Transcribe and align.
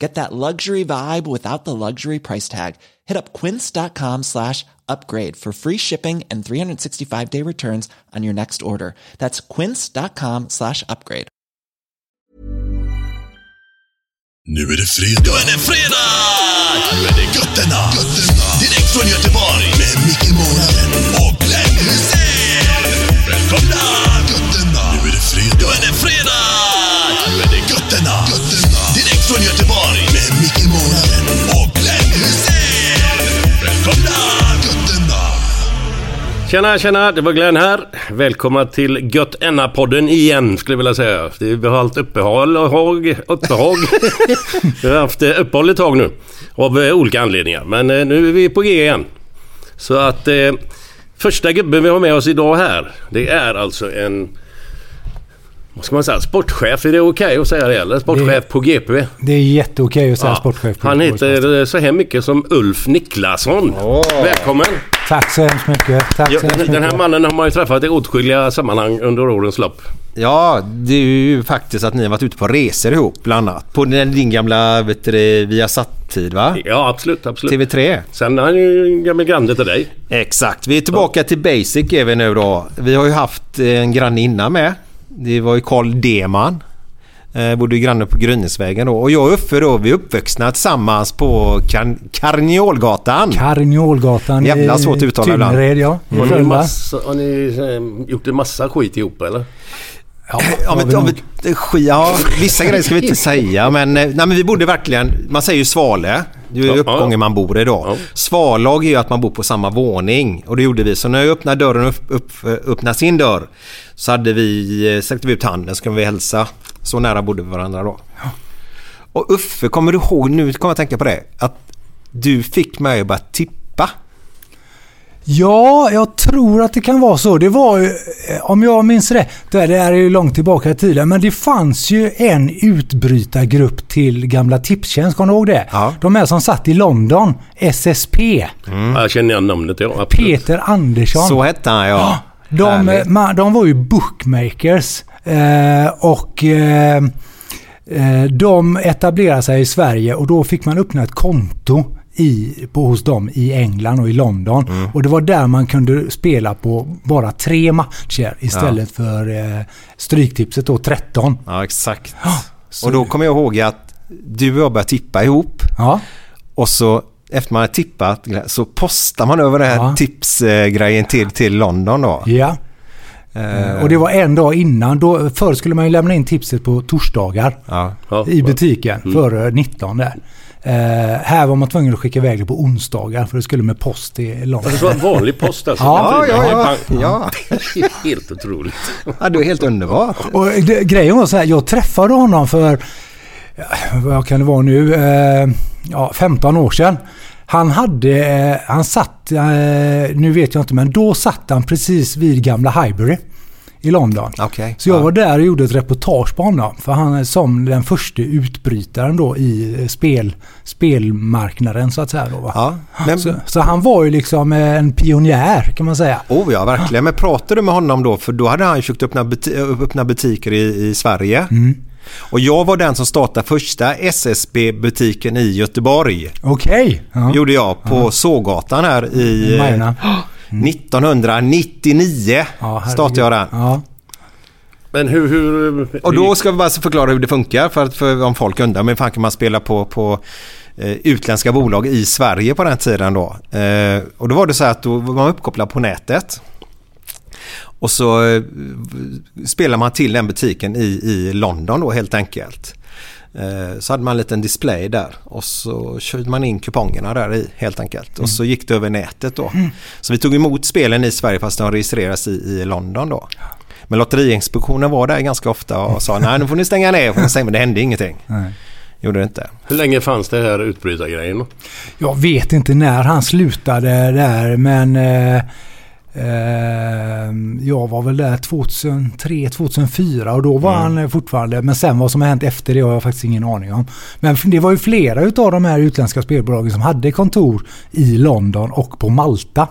Get 0.00 0.14
that 0.14 0.32
luxury 0.32 0.84
vibe 0.84 1.26
without 1.26 1.64
the 1.64 1.74
luxury 1.74 2.20
price 2.20 2.48
tag. 2.48 2.76
Hit 3.04 3.16
up 3.16 3.32
quince.com 3.32 4.22
slash 4.22 4.64
upgrade 4.88 5.36
for 5.36 5.52
free 5.52 5.76
shipping 5.76 6.22
and 6.30 6.44
365 6.44 7.30
day 7.30 7.42
returns 7.42 7.88
on 8.14 8.22
your 8.22 8.34
next 8.34 8.62
order. 8.62 8.94
That's 9.18 9.40
quince.com 9.40 10.48
slash 10.50 10.84
upgrade. 10.88 11.28
Nu 14.50 14.62
är 14.62 14.76
det 14.76 14.86
fredag. 14.86 15.22
Nu 15.24 15.30
är 15.30 15.46
det 15.52 15.58
fredag! 15.58 16.06
Nu 16.92 17.06
är 17.08 17.12
det 17.12 17.38
götterna. 17.38 17.80
götterna. 17.96 18.46
Direkt 18.60 18.90
från 18.94 19.08
Göteborg. 19.08 19.66
Med 19.78 20.06
Micke 20.06 20.30
Månaden 20.38 20.90
och 21.24 21.34
Glenn 21.44 21.76
Hysén. 21.84 22.74
Välkomna! 23.28 23.84
Götterna. 24.28 24.92
Nu 24.92 25.08
är 25.08 25.12
det 25.12 25.24
fredag. 25.32 25.56
Nu 25.58 25.66
är 25.66 25.80
det 25.86 25.94
fredag! 25.98 26.37
Tjena, 36.50 36.78
tjena! 36.78 37.12
Det 37.12 37.20
var 37.20 37.32
Glenn 37.32 37.56
här. 37.56 37.80
Välkomna 38.10 38.64
till 38.64 39.10
Gött 39.14 39.36
podden 39.74 40.08
igen, 40.08 40.58
skulle 40.58 40.72
jag 40.72 40.76
vilja 40.78 40.94
säga. 40.94 41.30
Vi 41.40 41.68
har 41.68 41.82
haft 41.82 41.96
uppehåll 41.96 42.56
och 42.56 42.70
hag, 42.70 43.16
uppehåll. 43.26 43.78
vi 44.82 44.88
har 44.88 45.00
haft 45.00 45.22
eh, 45.22 45.40
uppehåll 45.40 45.70
ett 45.70 45.76
tag 45.76 45.96
nu. 45.96 46.10
Av 46.54 46.82
eh, 46.82 46.92
olika 46.92 47.20
anledningar. 47.20 47.64
Men 47.64 47.90
eh, 47.90 48.06
nu 48.06 48.28
är 48.28 48.32
vi 48.32 48.48
på 48.48 48.60
G 48.60 48.82
igen. 48.82 49.04
Så 49.76 49.96
att 49.96 50.28
eh, 50.28 50.52
första 51.18 51.52
gubben 51.52 51.82
vi 51.82 51.88
har 51.88 52.00
med 52.00 52.14
oss 52.14 52.26
idag 52.26 52.56
här. 52.56 52.92
Det 53.10 53.28
är 53.28 53.54
alltså 53.54 53.92
en... 53.92 54.28
Vad 55.74 55.84
ska 55.84 55.96
man 55.96 56.04
säga? 56.04 56.20
Sportchef, 56.20 56.84
är 56.84 56.92
det 56.92 57.00
okej 57.00 57.26
okay 57.26 57.38
att 57.38 57.48
säga 57.48 57.68
det 57.68 57.78
eller? 57.78 57.98
Sportchef 57.98 58.26
Det- 58.26 58.40
på 58.48 58.60
GP. 58.60 59.06
Det 59.20 59.32
är 59.32 59.42
jätteokej 59.42 60.12
att 60.12 60.18
säga 60.18 60.30
Ja, 60.30 60.36
sportchef. 60.36 60.78
på 60.78 60.88
Han 60.88 61.00
heter 61.00 61.64
så 61.64 61.78
här 61.78 61.92
mycket 61.92 62.24
som 62.24 62.46
Ulf 62.50 62.86
Niklasson. 62.86 63.74
Välkommen! 64.22 64.66
Tack 65.08 65.30
så 65.30 65.40
hemskt 65.42 65.68
mycket. 65.68 66.16
Tack 66.16 66.30
Ja, 66.32 66.40
så 66.40 66.46
hemskt 66.46 66.66
den 66.66 66.74
här 66.74 66.80
mycket. 66.80 66.98
mannen 66.98 67.24
har 67.24 67.32
man 67.32 67.46
ju 67.46 67.50
träffat 67.50 67.84
i 67.84 67.88
åtskilliga 67.88 68.50
sammanhang 68.50 69.00
under 69.00 69.28
årens 69.28 69.58
lopp. 69.58 69.82
Ja, 70.14 70.60
det 70.64 70.94
är 70.94 70.98
ju 71.04 71.42
faktiskt 71.42 71.84
att 71.84 71.94
ni 71.94 72.02
har 72.02 72.10
varit 72.10 72.22
ute 72.22 72.36
på 72.36 72.48
resor 72.48 72.92
ihop 72.92 73.14
bland 73.22 73.48
annat. 73.48 73.72
På 73.72 73.84
den- 73.84 74.12
din 74.12 74.30
gamla 74.30 74.82
vet 74.82 75.04
du, 75.04 75.46
Viasat-tid 75.46 76.34
va? 76.34 76.56
Ja, 76.64 76.88
absolut, 76.88 77.26
absolut. 77.26 77.52
TV3. 77.74 77.98
Sen 78.12 78.38
är 78.38 78.42
han 78.42 78.56
ju 78.56 78.86
en 78.86 79.04
gammal 79.04 79.24
granne 79.26 79.54
till 79.54 79.64
dig. 79.66 79.86
Exakt. 80.08 80.66
Vi 80.66 80.76
är 80.76 80.80
tillbaka 80.80 81.24
till 81.24 81.38
basic 81.38 81.92
är 81.92 82.04
vi 82.04 82.16
nu 82.16 82.34
då. 82.34 82.66
Vi 82.76 82.94
har 82.94 83.04
ju 83.04 83.12
haft 83.12 83.58
en 83.58 83.92
granne 83.92 84.20
innan 84.20 84.52
med. 84.52 84.74
Det 85.08 85.40
var 85.40 85.54
ju 85.54 85.60
Carl 85.60 86.00
Deman. 86.00 86.62
Eh, 87.32 87.54
bodde 87.56 87.76
ju 87.76 87.82
granne 87.82 88.06
på 88.06 88.18
Grynäsvägen 88.18 88.86
då. 88.86 88.96
Och 88.98 89.10
jag 89.10 89.22
och 89.26 89.32
Uffe 89.32 89.60
då, 89.60 89.76
vi 89.78 89.90
är 89.90 89.94
uppvuxna 89.94 90.52
tillsammans 90.52 91.12
på 91.12 91.60
Kar- 91.68 91.98
Karniolgatan. 92.12 93.32
Karniolgatan 93.32 94.44
Jävla 94.44 94.78
svårt 94.78 94.96
att 94.96 95.02
uttala 95.02 95.34
ibland. 95.34 95.52
Tynnered, 95.52 95.78
ja. 95.78 95.98
i 96.10 96.16
Har 96.18 96.26
ni, 96.38 96.42
massa, 96.42 97.00
har 97.06 97.14
ni 97.14 97.56
eh, 98.06 98.10
gjort 98.10 98.26
en 98.26 98.34
massa 98.36 98.68
skit 98.68 98.96
ihop 98.96 99.22
eller? 99.22 99.44
Ja, 100.32 100.40
Ja, 100.64 100.70
har 100.70 100.76
vi 100.86 100.92
nog. 100.94 101.04
men, 101.04 101.54
sk- 101.54 101.78
ja, 101.78 102.16
vissa 102.40 102.64
grejer 102.64 102.82
ska 102.82 102.94
vi 102.94 103.00
inte 103.02 103.16
säga 103.16 103.70
men, 103.70 103.96
eh, 103.96 104.06
nej, 104.06 104.14
men 104.26 104.30
vi 104.36 104.44
bodde 104.44 104.66
verkligen, 104.66 105.26
man 105.28 105.42
säger 105.42 105.58
ju 105.58 105.64
Svale. 105.64 106.24
Det 106.52 106.60
är 106.60 106.64
ju 106.64 106.78
uppgången 106.78 107.18
man 107.20 107.34
bor 107.34 107.58
i 107.58 107.64
då. 107.64 107.84
Ja. 107.88 107.96
Svallag 108.14 108.84
är 108.84 108.88
ju 108.88 108.96
att 108.96 109.10
man 109.10 109.20
bor 109.20 109.30
på 109.30 109.42
samma 109.42 109.70
våning 109.70 110.44
och 110.46 110.56
det 110.56 110.62
gjorde 110.62 110.82
vi. 110.82 110.96
Så 110.96 111.08
när 111.08 111.18
jag 111.18 111.28
öppnade 111.28 111.64
dörren 111.64 111.86
upp, 111.86 112.04
upp, 112.08 112.30
öppnade 112.66 112.98
sin 112.98 113.16
dörr 113.16 113.46
så 113.94 114.10
hade 114.12 114.32
vi, 114.32 114.94
eh, 114.96 115.00
sträckte 115.00 115.26
vi 115.26 115.32
ut 115.32 115.42
handen 115.42 115.74
så 115.74 115.82
kunde 115.82 115.98
vi 115.98 116.04
hälsa. 116.04 116.46
Så 116.88 116.98
nära 116.98 117.22
bodde 117.22 117.42
vi 117.42 117.50
varandra 117.50 117.82
då. 117.82 117.98
Och 119.12 119.30
Uffe, 119.30 119.68
kommer 119.68 119.92
du 119.92 119.98
ihåg, 119.98 120.30
nu 120.30 120.52
kommer 120.52 120.70
jag 120.70 120.76
tänka 120.76 120.98
på 120.98 121.04
det, 121.04 121.20
att 121.38 121.56
du 122.10 122.42
fick 122.42 122.78
mig 122.78 123.00
att 123.00 123.06
börja 123.06 123.18
tippa. 123.32 123.90
Ja, 125.24 125.90
jag 125.92 126.16
tror 126.16 126.62
att 126.62 126.72
det 126.72 126.80
kan 126.80 127.00
vara 127.00 127.18
så. 127.18 127.38
Det 127.38 127.48
var 127.48 127.78
ju, 127.78 127.86
eh, 127.86 128.40
om 128.42 128.62
jag 128.62 128.84
minns 128.84 129.10
rätt, 129.10 129.28
det 129.50 129.58
här 129.58 129.68
är 129.68 129.92
ju 129.92 130.10
långt 130.10 130.34
tillbaka 130.34 130.70
i 130.70 130.74
tiden, 130.74 131.08
men 131.08 131.20
det 131.20 131.30
fanns 131.30 131.90
ju 131.90 132.10
en 132.16 132.50
utbrytargrupp 132.62 133.88
till 133.88 134.26
gamla 134.26 134.58
Tipstjänst, 134.58 135.16
kommer 135.16 135.32
du 135.32 135.36
ihåg 135.36 135.46
det? 135.46 135.68
Ja. 135.72 135.94
De 136.00 136.14
här 136.14 136.26
som 136.26 136.40
satt 136.40 136.68
i 136.68 136.74
London, 136.74 137.34
SSP. 137.56 138.46
Ja, 138.64 139.00
jag 139.02 139.10
känner 139.10 139.30
igen 139.30 139.46
namnet 139.46 139.80
ja. 139.80 139.86
Absolut. 139.98 140.10
Peter 140.40 140.62
Andersson. 140.64 141.28
Så 141.28 141.42
hette 141.42 141.70
han 141.70 141.88
ja. 141.88 142.18
De, 142.48 142.62
Härligt. 142.86 143.06
ma- 143.06 143.34
de 143.34 143.52
var 143.52 143.66
ju 143.66 143.74
bookmakers 143.74 145.04
eh, 145.24 145.86
och 146.00 146.44
eh, 146.44 146.96
eh, 147.90 148.22
de 148.30 148.76
etablerade 148.76 149.42
sig 149.42 149.60
i 149.60 149.66
Sverige 149.66 150.14
och 150.14 150.26
då 150.26 150.44
fick 150.44 150.64
man 150.64 150.78
öppna 150.78 151.02
ett 151.02 151.10
konto 151.12 151.84
i, 152.14 152.54
på, 152.72 152.86
hos 152.86 153.04
dem 153.04 153.30
i 153.34 153.52
England 153.52 154.00
och 154.00 154.08
i 154.10 154.12
London. 154.12 154.66
Mm. 154.68 154.90
Och 154.94 155.02
det 155.02 155.08
var 155.08 155.20
där 155.20 155.46
man 155.46 155.66
kunde 155.66 156.10
spela 156.10 156.54
på 156.54 156.96
bara 157.04 157.32
tre 157.32 157.72
matcher 157.72 158.36
istället 158.40 158.90
för 158.90 159.28
eh, 159.58 159.60
Stryktipset 159.96 160.66
då 160.66 160.78
13. 160.78 161.38
Ja, 161.46 161.64
exakt. 161.64 162.16
så- 162.70 162.86
Och 162.86 162.92
då 162.92 163.04
kommer 163.04 163.24
jag 163.24 163.36
ihåg 163.36 163.60
att 163.60 163.94
du 164.26 164.54
och 164.54 164.60
jag 164.60 164.72
började 164.72 164.88
tippa 164.88 165.24
ihop. 165.24 165.62
Ja, 165.78 166.00
Och 166.54 166.68
så 166.68 167.02
efter 167.32 167.52
man 167.52 167.60
har 167.62 167.66
tippat 167.66 168.26
så 168.46 168.64
postar 168.64 169.26
man 169.26 169.40
över 169.40 169.58
den 169.58 169.68
här 169.68 169.76
Ja. 169.76 169.94
tipsgrejen 169.96 171.04
till, 171.04 171.30
till 171.30 171.56
London 171.56 172.00
då. 172.02 172.22
ja. 172.26 172.56
Eh, 173.32 173.82
Och 173.82 173.88
det 173.88 173.96
var 173.96 174.10
en 174.10 174.34
dag 174.34 174.54
innan. 174.54 174.98
Då, 174.98 175.30
förr 175.30 175.54
skulle 175.54 175.74
man 175.74 175.84
ju 175.84 175.90
lämna 175.90 176.14
in 176.14 176.24
tipset 176.24 176.64
på 176.64 176.82
torsdagar. 176.82 177.58
ja. 177.66 177.94
Ja, 178.08 178.26
i 178.28 178.42
butiken 178.42 179.00
före 179.12 179.50
19 179.50 179.96
där. 179.96 180.14
Eh, 180.62 180.72
här 181.22 181.46
var 181.46 181.56
man 181.56 181.68
tvungen 181.68 181.92
att 181.94 181.98
skicka 182.00 182.18
iväg 182.18 182.38
det 182.38 182.46
på 182.46 182.60
onsdagar 182.62 183.26
för 183.26 183.36
det 183.36 183.42
skulle 183.42 183.62
med 183.62 183.80
post 183.80 184.14
till 184.14 184.50
London. 184.50 184.72
Det 184.72 184.82
var 184.82 184.94
vanlig 184.94 185.38
post 185.38 185.68
alltså? 185.68 185.84
Ja, 185.84 186.24
ja, 186.28 186.44
ja, 186.90 186.96
ja. 187.00 187.30
Helt 188.04 188.32
otroligt. 188.32 188.74
ja, 189.20 189.28
det 189.28 189.38
är 189.38 189.44
helt 189.44 189.62
underbart. 189.62 190.16
Och 190.32 190.46
det, 190.46 190.84
grejen 190.84 191.16
var 191.16 191.26
så 191.26 191.36
här, 191.36 191.44
jag 191.44 191.66
träffade 191.66 192.14
honom 192.14 192.48
för, 192.48 192.78
vad 194.04 194.26
kan 194.26 194.40
det 194.40 194.46
vara 194.46 194.62
nu, 194.62 194.94
eh, 194.94 195.48
ja, 195.90 196.12
15 196.14 196.56
år 196.56 196.70
sedan. 196.70 196.96
Han 197.50 197.70
hade, 197.70 198.26
eh, 198.28 198.56
han 198.66 198.84
satt, 198.84 199.32
eh, 199.32 199.38
nu 200.14 200.32
vet 200.32 200.54
jag 200.54 200.62
inte, 200.62 200.74
men 200.74 200.90
då 200.90 201.14
satt 201.14 201.42
han 201.48 201.62
precis 201.62 202.16
vid 202.16 202.44
gamla 202.44 202.70
Highbury 202.70 203.16
i 203.80 203.90
London. 203.90 204.32
Okej. 204.38 204.74
Så 204.78 204.88
jag 204.88 204.96
Ja. 204.98 205.02
var 205.02 205.12
där 205.12 205.38
och 205.38 205.44
gjorde 205.44 205.64
ett 205.64 205.74
reportage 205.74 206.36
på 206.36 206.42
honom. 206.42 206.74
För 206.80 206.92
han 206.92 207.12
är 207.14 207.24
som 207.24 207.64
den 207.64 207.82
första 207.82 208.22
utbrytaren 208.22 209.16
då 209.16 209.36
i 209.36 209.76
eh, 209.82 209.86
spel, 209.86 210.34
spelmarknaden 210.64 211.90
så 211.90 212.00
att 212.00 212.10
säga. 212.10 212.26
Då? 212.30 212.52
Ja, 212.54 212.74
men, 213.06 213.18
Så, 213.20 213.34
så 213.46 213.60
han 213.60 213.80
var 213.82 214.04
ju 214.04 214.10
liksom 214.10 214.52
en 214.52 214.92
pionjär 214.92 215.62
kan 215.76 215.86
man 215.86 215.96
säga. 215.96 216.20
Oh 216.28 216.52
ja, 216.52 216.64
verkligen. 216.64 217.04
Men 217.04 217.14
pratade 217.14 217.54
du 217.60 217.62
med 217.64 217.74
honom 217.74 218.02
då? 218.02 218.16
För 218.16 218.32
då 218.32 218.48
hade 218.48 218.64
han 218.64 218.76
ju 218.76 218.82
försökt 218.82 219.02
öppna, 219.02 219.24
buti- 219.24 219.82
öppna 219.84 220.04
butiker 220.04 220.52
i, 220.52 220.88
i 220.88 220.94
Sverige. 220.94 221.46
Mm. 221.50 221.74
Och 222.16 222.40
jag 222.40 222.64
var 222.64 222.76
den 222.76 222.94
som 222.94 223.06
startade 223.06 223.46
första 223.46 223.94
SSB-butiken 223.94 225.36
i 225.36 225.50
Göteborg. 225.50 226.30
Okej. 226.42 227.02
Ja. 227.12 227.34
Gjorde 227.34 227.52
jag 227.52 227.82
på 227.82 228.10
Sågatan 228.10 228.84
här 228.84 229.14
i 229.14 229.52
eh, 229.54 229.58
Majorna. 229.58 229.94
1999. 230.50 232.46
Ja, 232.58 232.78
herregud. 232.78 232.92
startade 232.92 233.20
jag 233.20 233.32
den. 233.32 233.46
Ja. 233.50 233.82
Men 234.90 235.08
hur... 235.08 235.28
hur 235.28 236.06
Och 236.06 236.14
då 236.14 236.34
ska 236.34 236.50
vi 236.50 236.56
bara 236.56 236.70
förklara 236.70 237.10
hur 237.10 237.18
det 237.18 237.28
funkar 237.28 237.68
för, 237.68 237.84
att, 237.84 237.94
för 237.94 238.24
om 238.24 238.34
folk 238.34 238.60
undrar. 238.60 238.82
Men 238.82 238.96
fan 238.96 239.10
kan 239.10 239.22
man 239.22 239.30
spela 239.30 239.60
på, 239.60 239.84
på 239.84 240.18
eh, 240.76 240.92
utländska 240.92 241.52
bolag 241.52 241.86
i 241.86 242.04
Sverige 242.04 242.54
på 242.54 242.64
den 242.64 242.76
tiden 242.76 243.14
då? 243.14 243.36
Eh, 243.58 244.02
och 244.16 244.28
då 244.28 244.34
var 244.34 244.46
det 244.46 244.54
så 244.54 244.64
här 244.64 244.70
att 244.70 244.82
då 244.82 244.98
var 244.98 245.14
man 245.14 245.28
uppkopplad 245.30 245.70
på 245.70 245.80
nätet. 245.80 246.40
Och 247.78 247.90
så 247.90 248.24
eh, 248.26 248.42
spelar 249.46 249.76
man 249.78 249.90
till 249.92 250.12
den 250.12 250.26
butiken 250.26 250.76
i, 250.76 251.00
i 251.02 251.32
London 251.32 251.80
då 251.80 251.90
helt 251.90 252.14
enkelt. 252.14 252.74
Eh, 253.34 253.78
Så 253.80 253.92
hade 253.92 254.02
man 254.02 254.10
en 254.12 254.16
liten 254.18 254.40
display 254.40 254.88
där 254.88 255.14
och 255.24 255.44
så 255.44 255.98
körde 255.98 256.30
man 256.30 256.44
in 256.44 256.58
kupongerna 256.60 257.14
där 257.14 257.34
i 257.34 257.46
helt 257.56 257.80
enkelt. 257.80 258.18
Och 258.18 258.30
så 258.30 258.44
gick 258.44 258.68
det 258.68 258.74
över 258.74 258.90
nätet 258.90 259.36
då. 259.36 259.52
Så 260.00 260.12
vi 260.12 260.18
tog 260.18 260.34
emot 260.34 260.64
spelen 260.64 261.04
i 261.04 261.10
Sverige 261.10 261.38
fast 261.38 261.58
de 261.58 261.72
registreras 261.72 262.28
i, 262.28 262.30
i 262.30 262.64
London 262.64 263.08
då. 263.08 263.28
Men 263.88 263.98
Lotteriinspektionen 263.98 264.90
var 264.90 265.06
där 265.06 265.20
ganska 265.20 265.50
ofta 265.50 265.78
och 265.78 266.02
sa 266.02 266.18
nej 266.18 266.38
nu 266.38 266.46
får 266.46 266.56
ni 266.56 266.64
stänga 266.64 266.90
ner. 266.90 267.12
Får 267.12 267.20
ni 267.20 267.28
stänga. 267.28 267.44
Men 267.44 267.52
det 267.52 267.58
hände 267.58 267.80
ingenting. 267.80 268.16
Nej. 268.26 268.52
Gjorde 269.00 269.18
det 269.18 269.22
inte. 269.22 269.50
hur 269.68 269.76
länge 269.76 270.00
fanns 270.00 270.28
det 270.28 270.42
här 270.42 270.58
utbrytargrejen? 270.58 271.44
Jag 271.98 272.16
vet 272.18 272.52
inte 272.52 272.74
när 272.74 273.02
han 273.02 273.22
slutade 273.22 274.12
där 274.12 274.56
men 274.56 274.96
eh, 274.96 275.42
jag 277.62 277.88
var 277.88 278.02
väl 278.02 278.16
där 278.16 278.36
2003, 278.36 279.48
2004 279.50 280.34
och 280.34 280.42
då 280.42 280.58
var 280.58 280.70
Mm. 280.72 280.82
han 280.82 280.98
eh, 280.98 281.08
fortfarande. 281.08 281.62
Men 281.62 281.74
sen 281.74 281.98
vad 281.98 282.10
som 282.10 282.20
har 282.22 282.28
hänt 282.28 282.42
efter 282.42 282.74
det 282.74 282.80
har 282.80 282.92
jag 282.92 283.02
faktiskt 283.02 283.24
ingen 283.24 283.44
aning 283.44 283.74
om. 283.74 283.86
Men 284.20 284.36
det 284.44 284.60
var 284.60 284.70
ju 284.70 284.76
flera 284.76 285.22
utav 285.22 285.52
de 285.52 285.64
här 285.64 285.78
utländska 285.78 286.22
spelbolagen 286.22 286.70
som 286.70 286.80
hade 286.80 287.12
kontor 287.12 287.66
i 287.90 288.16
London 288.18 288.70
och 288.70 288.98
på 288.98 289.08
Malta. 289.08 289.66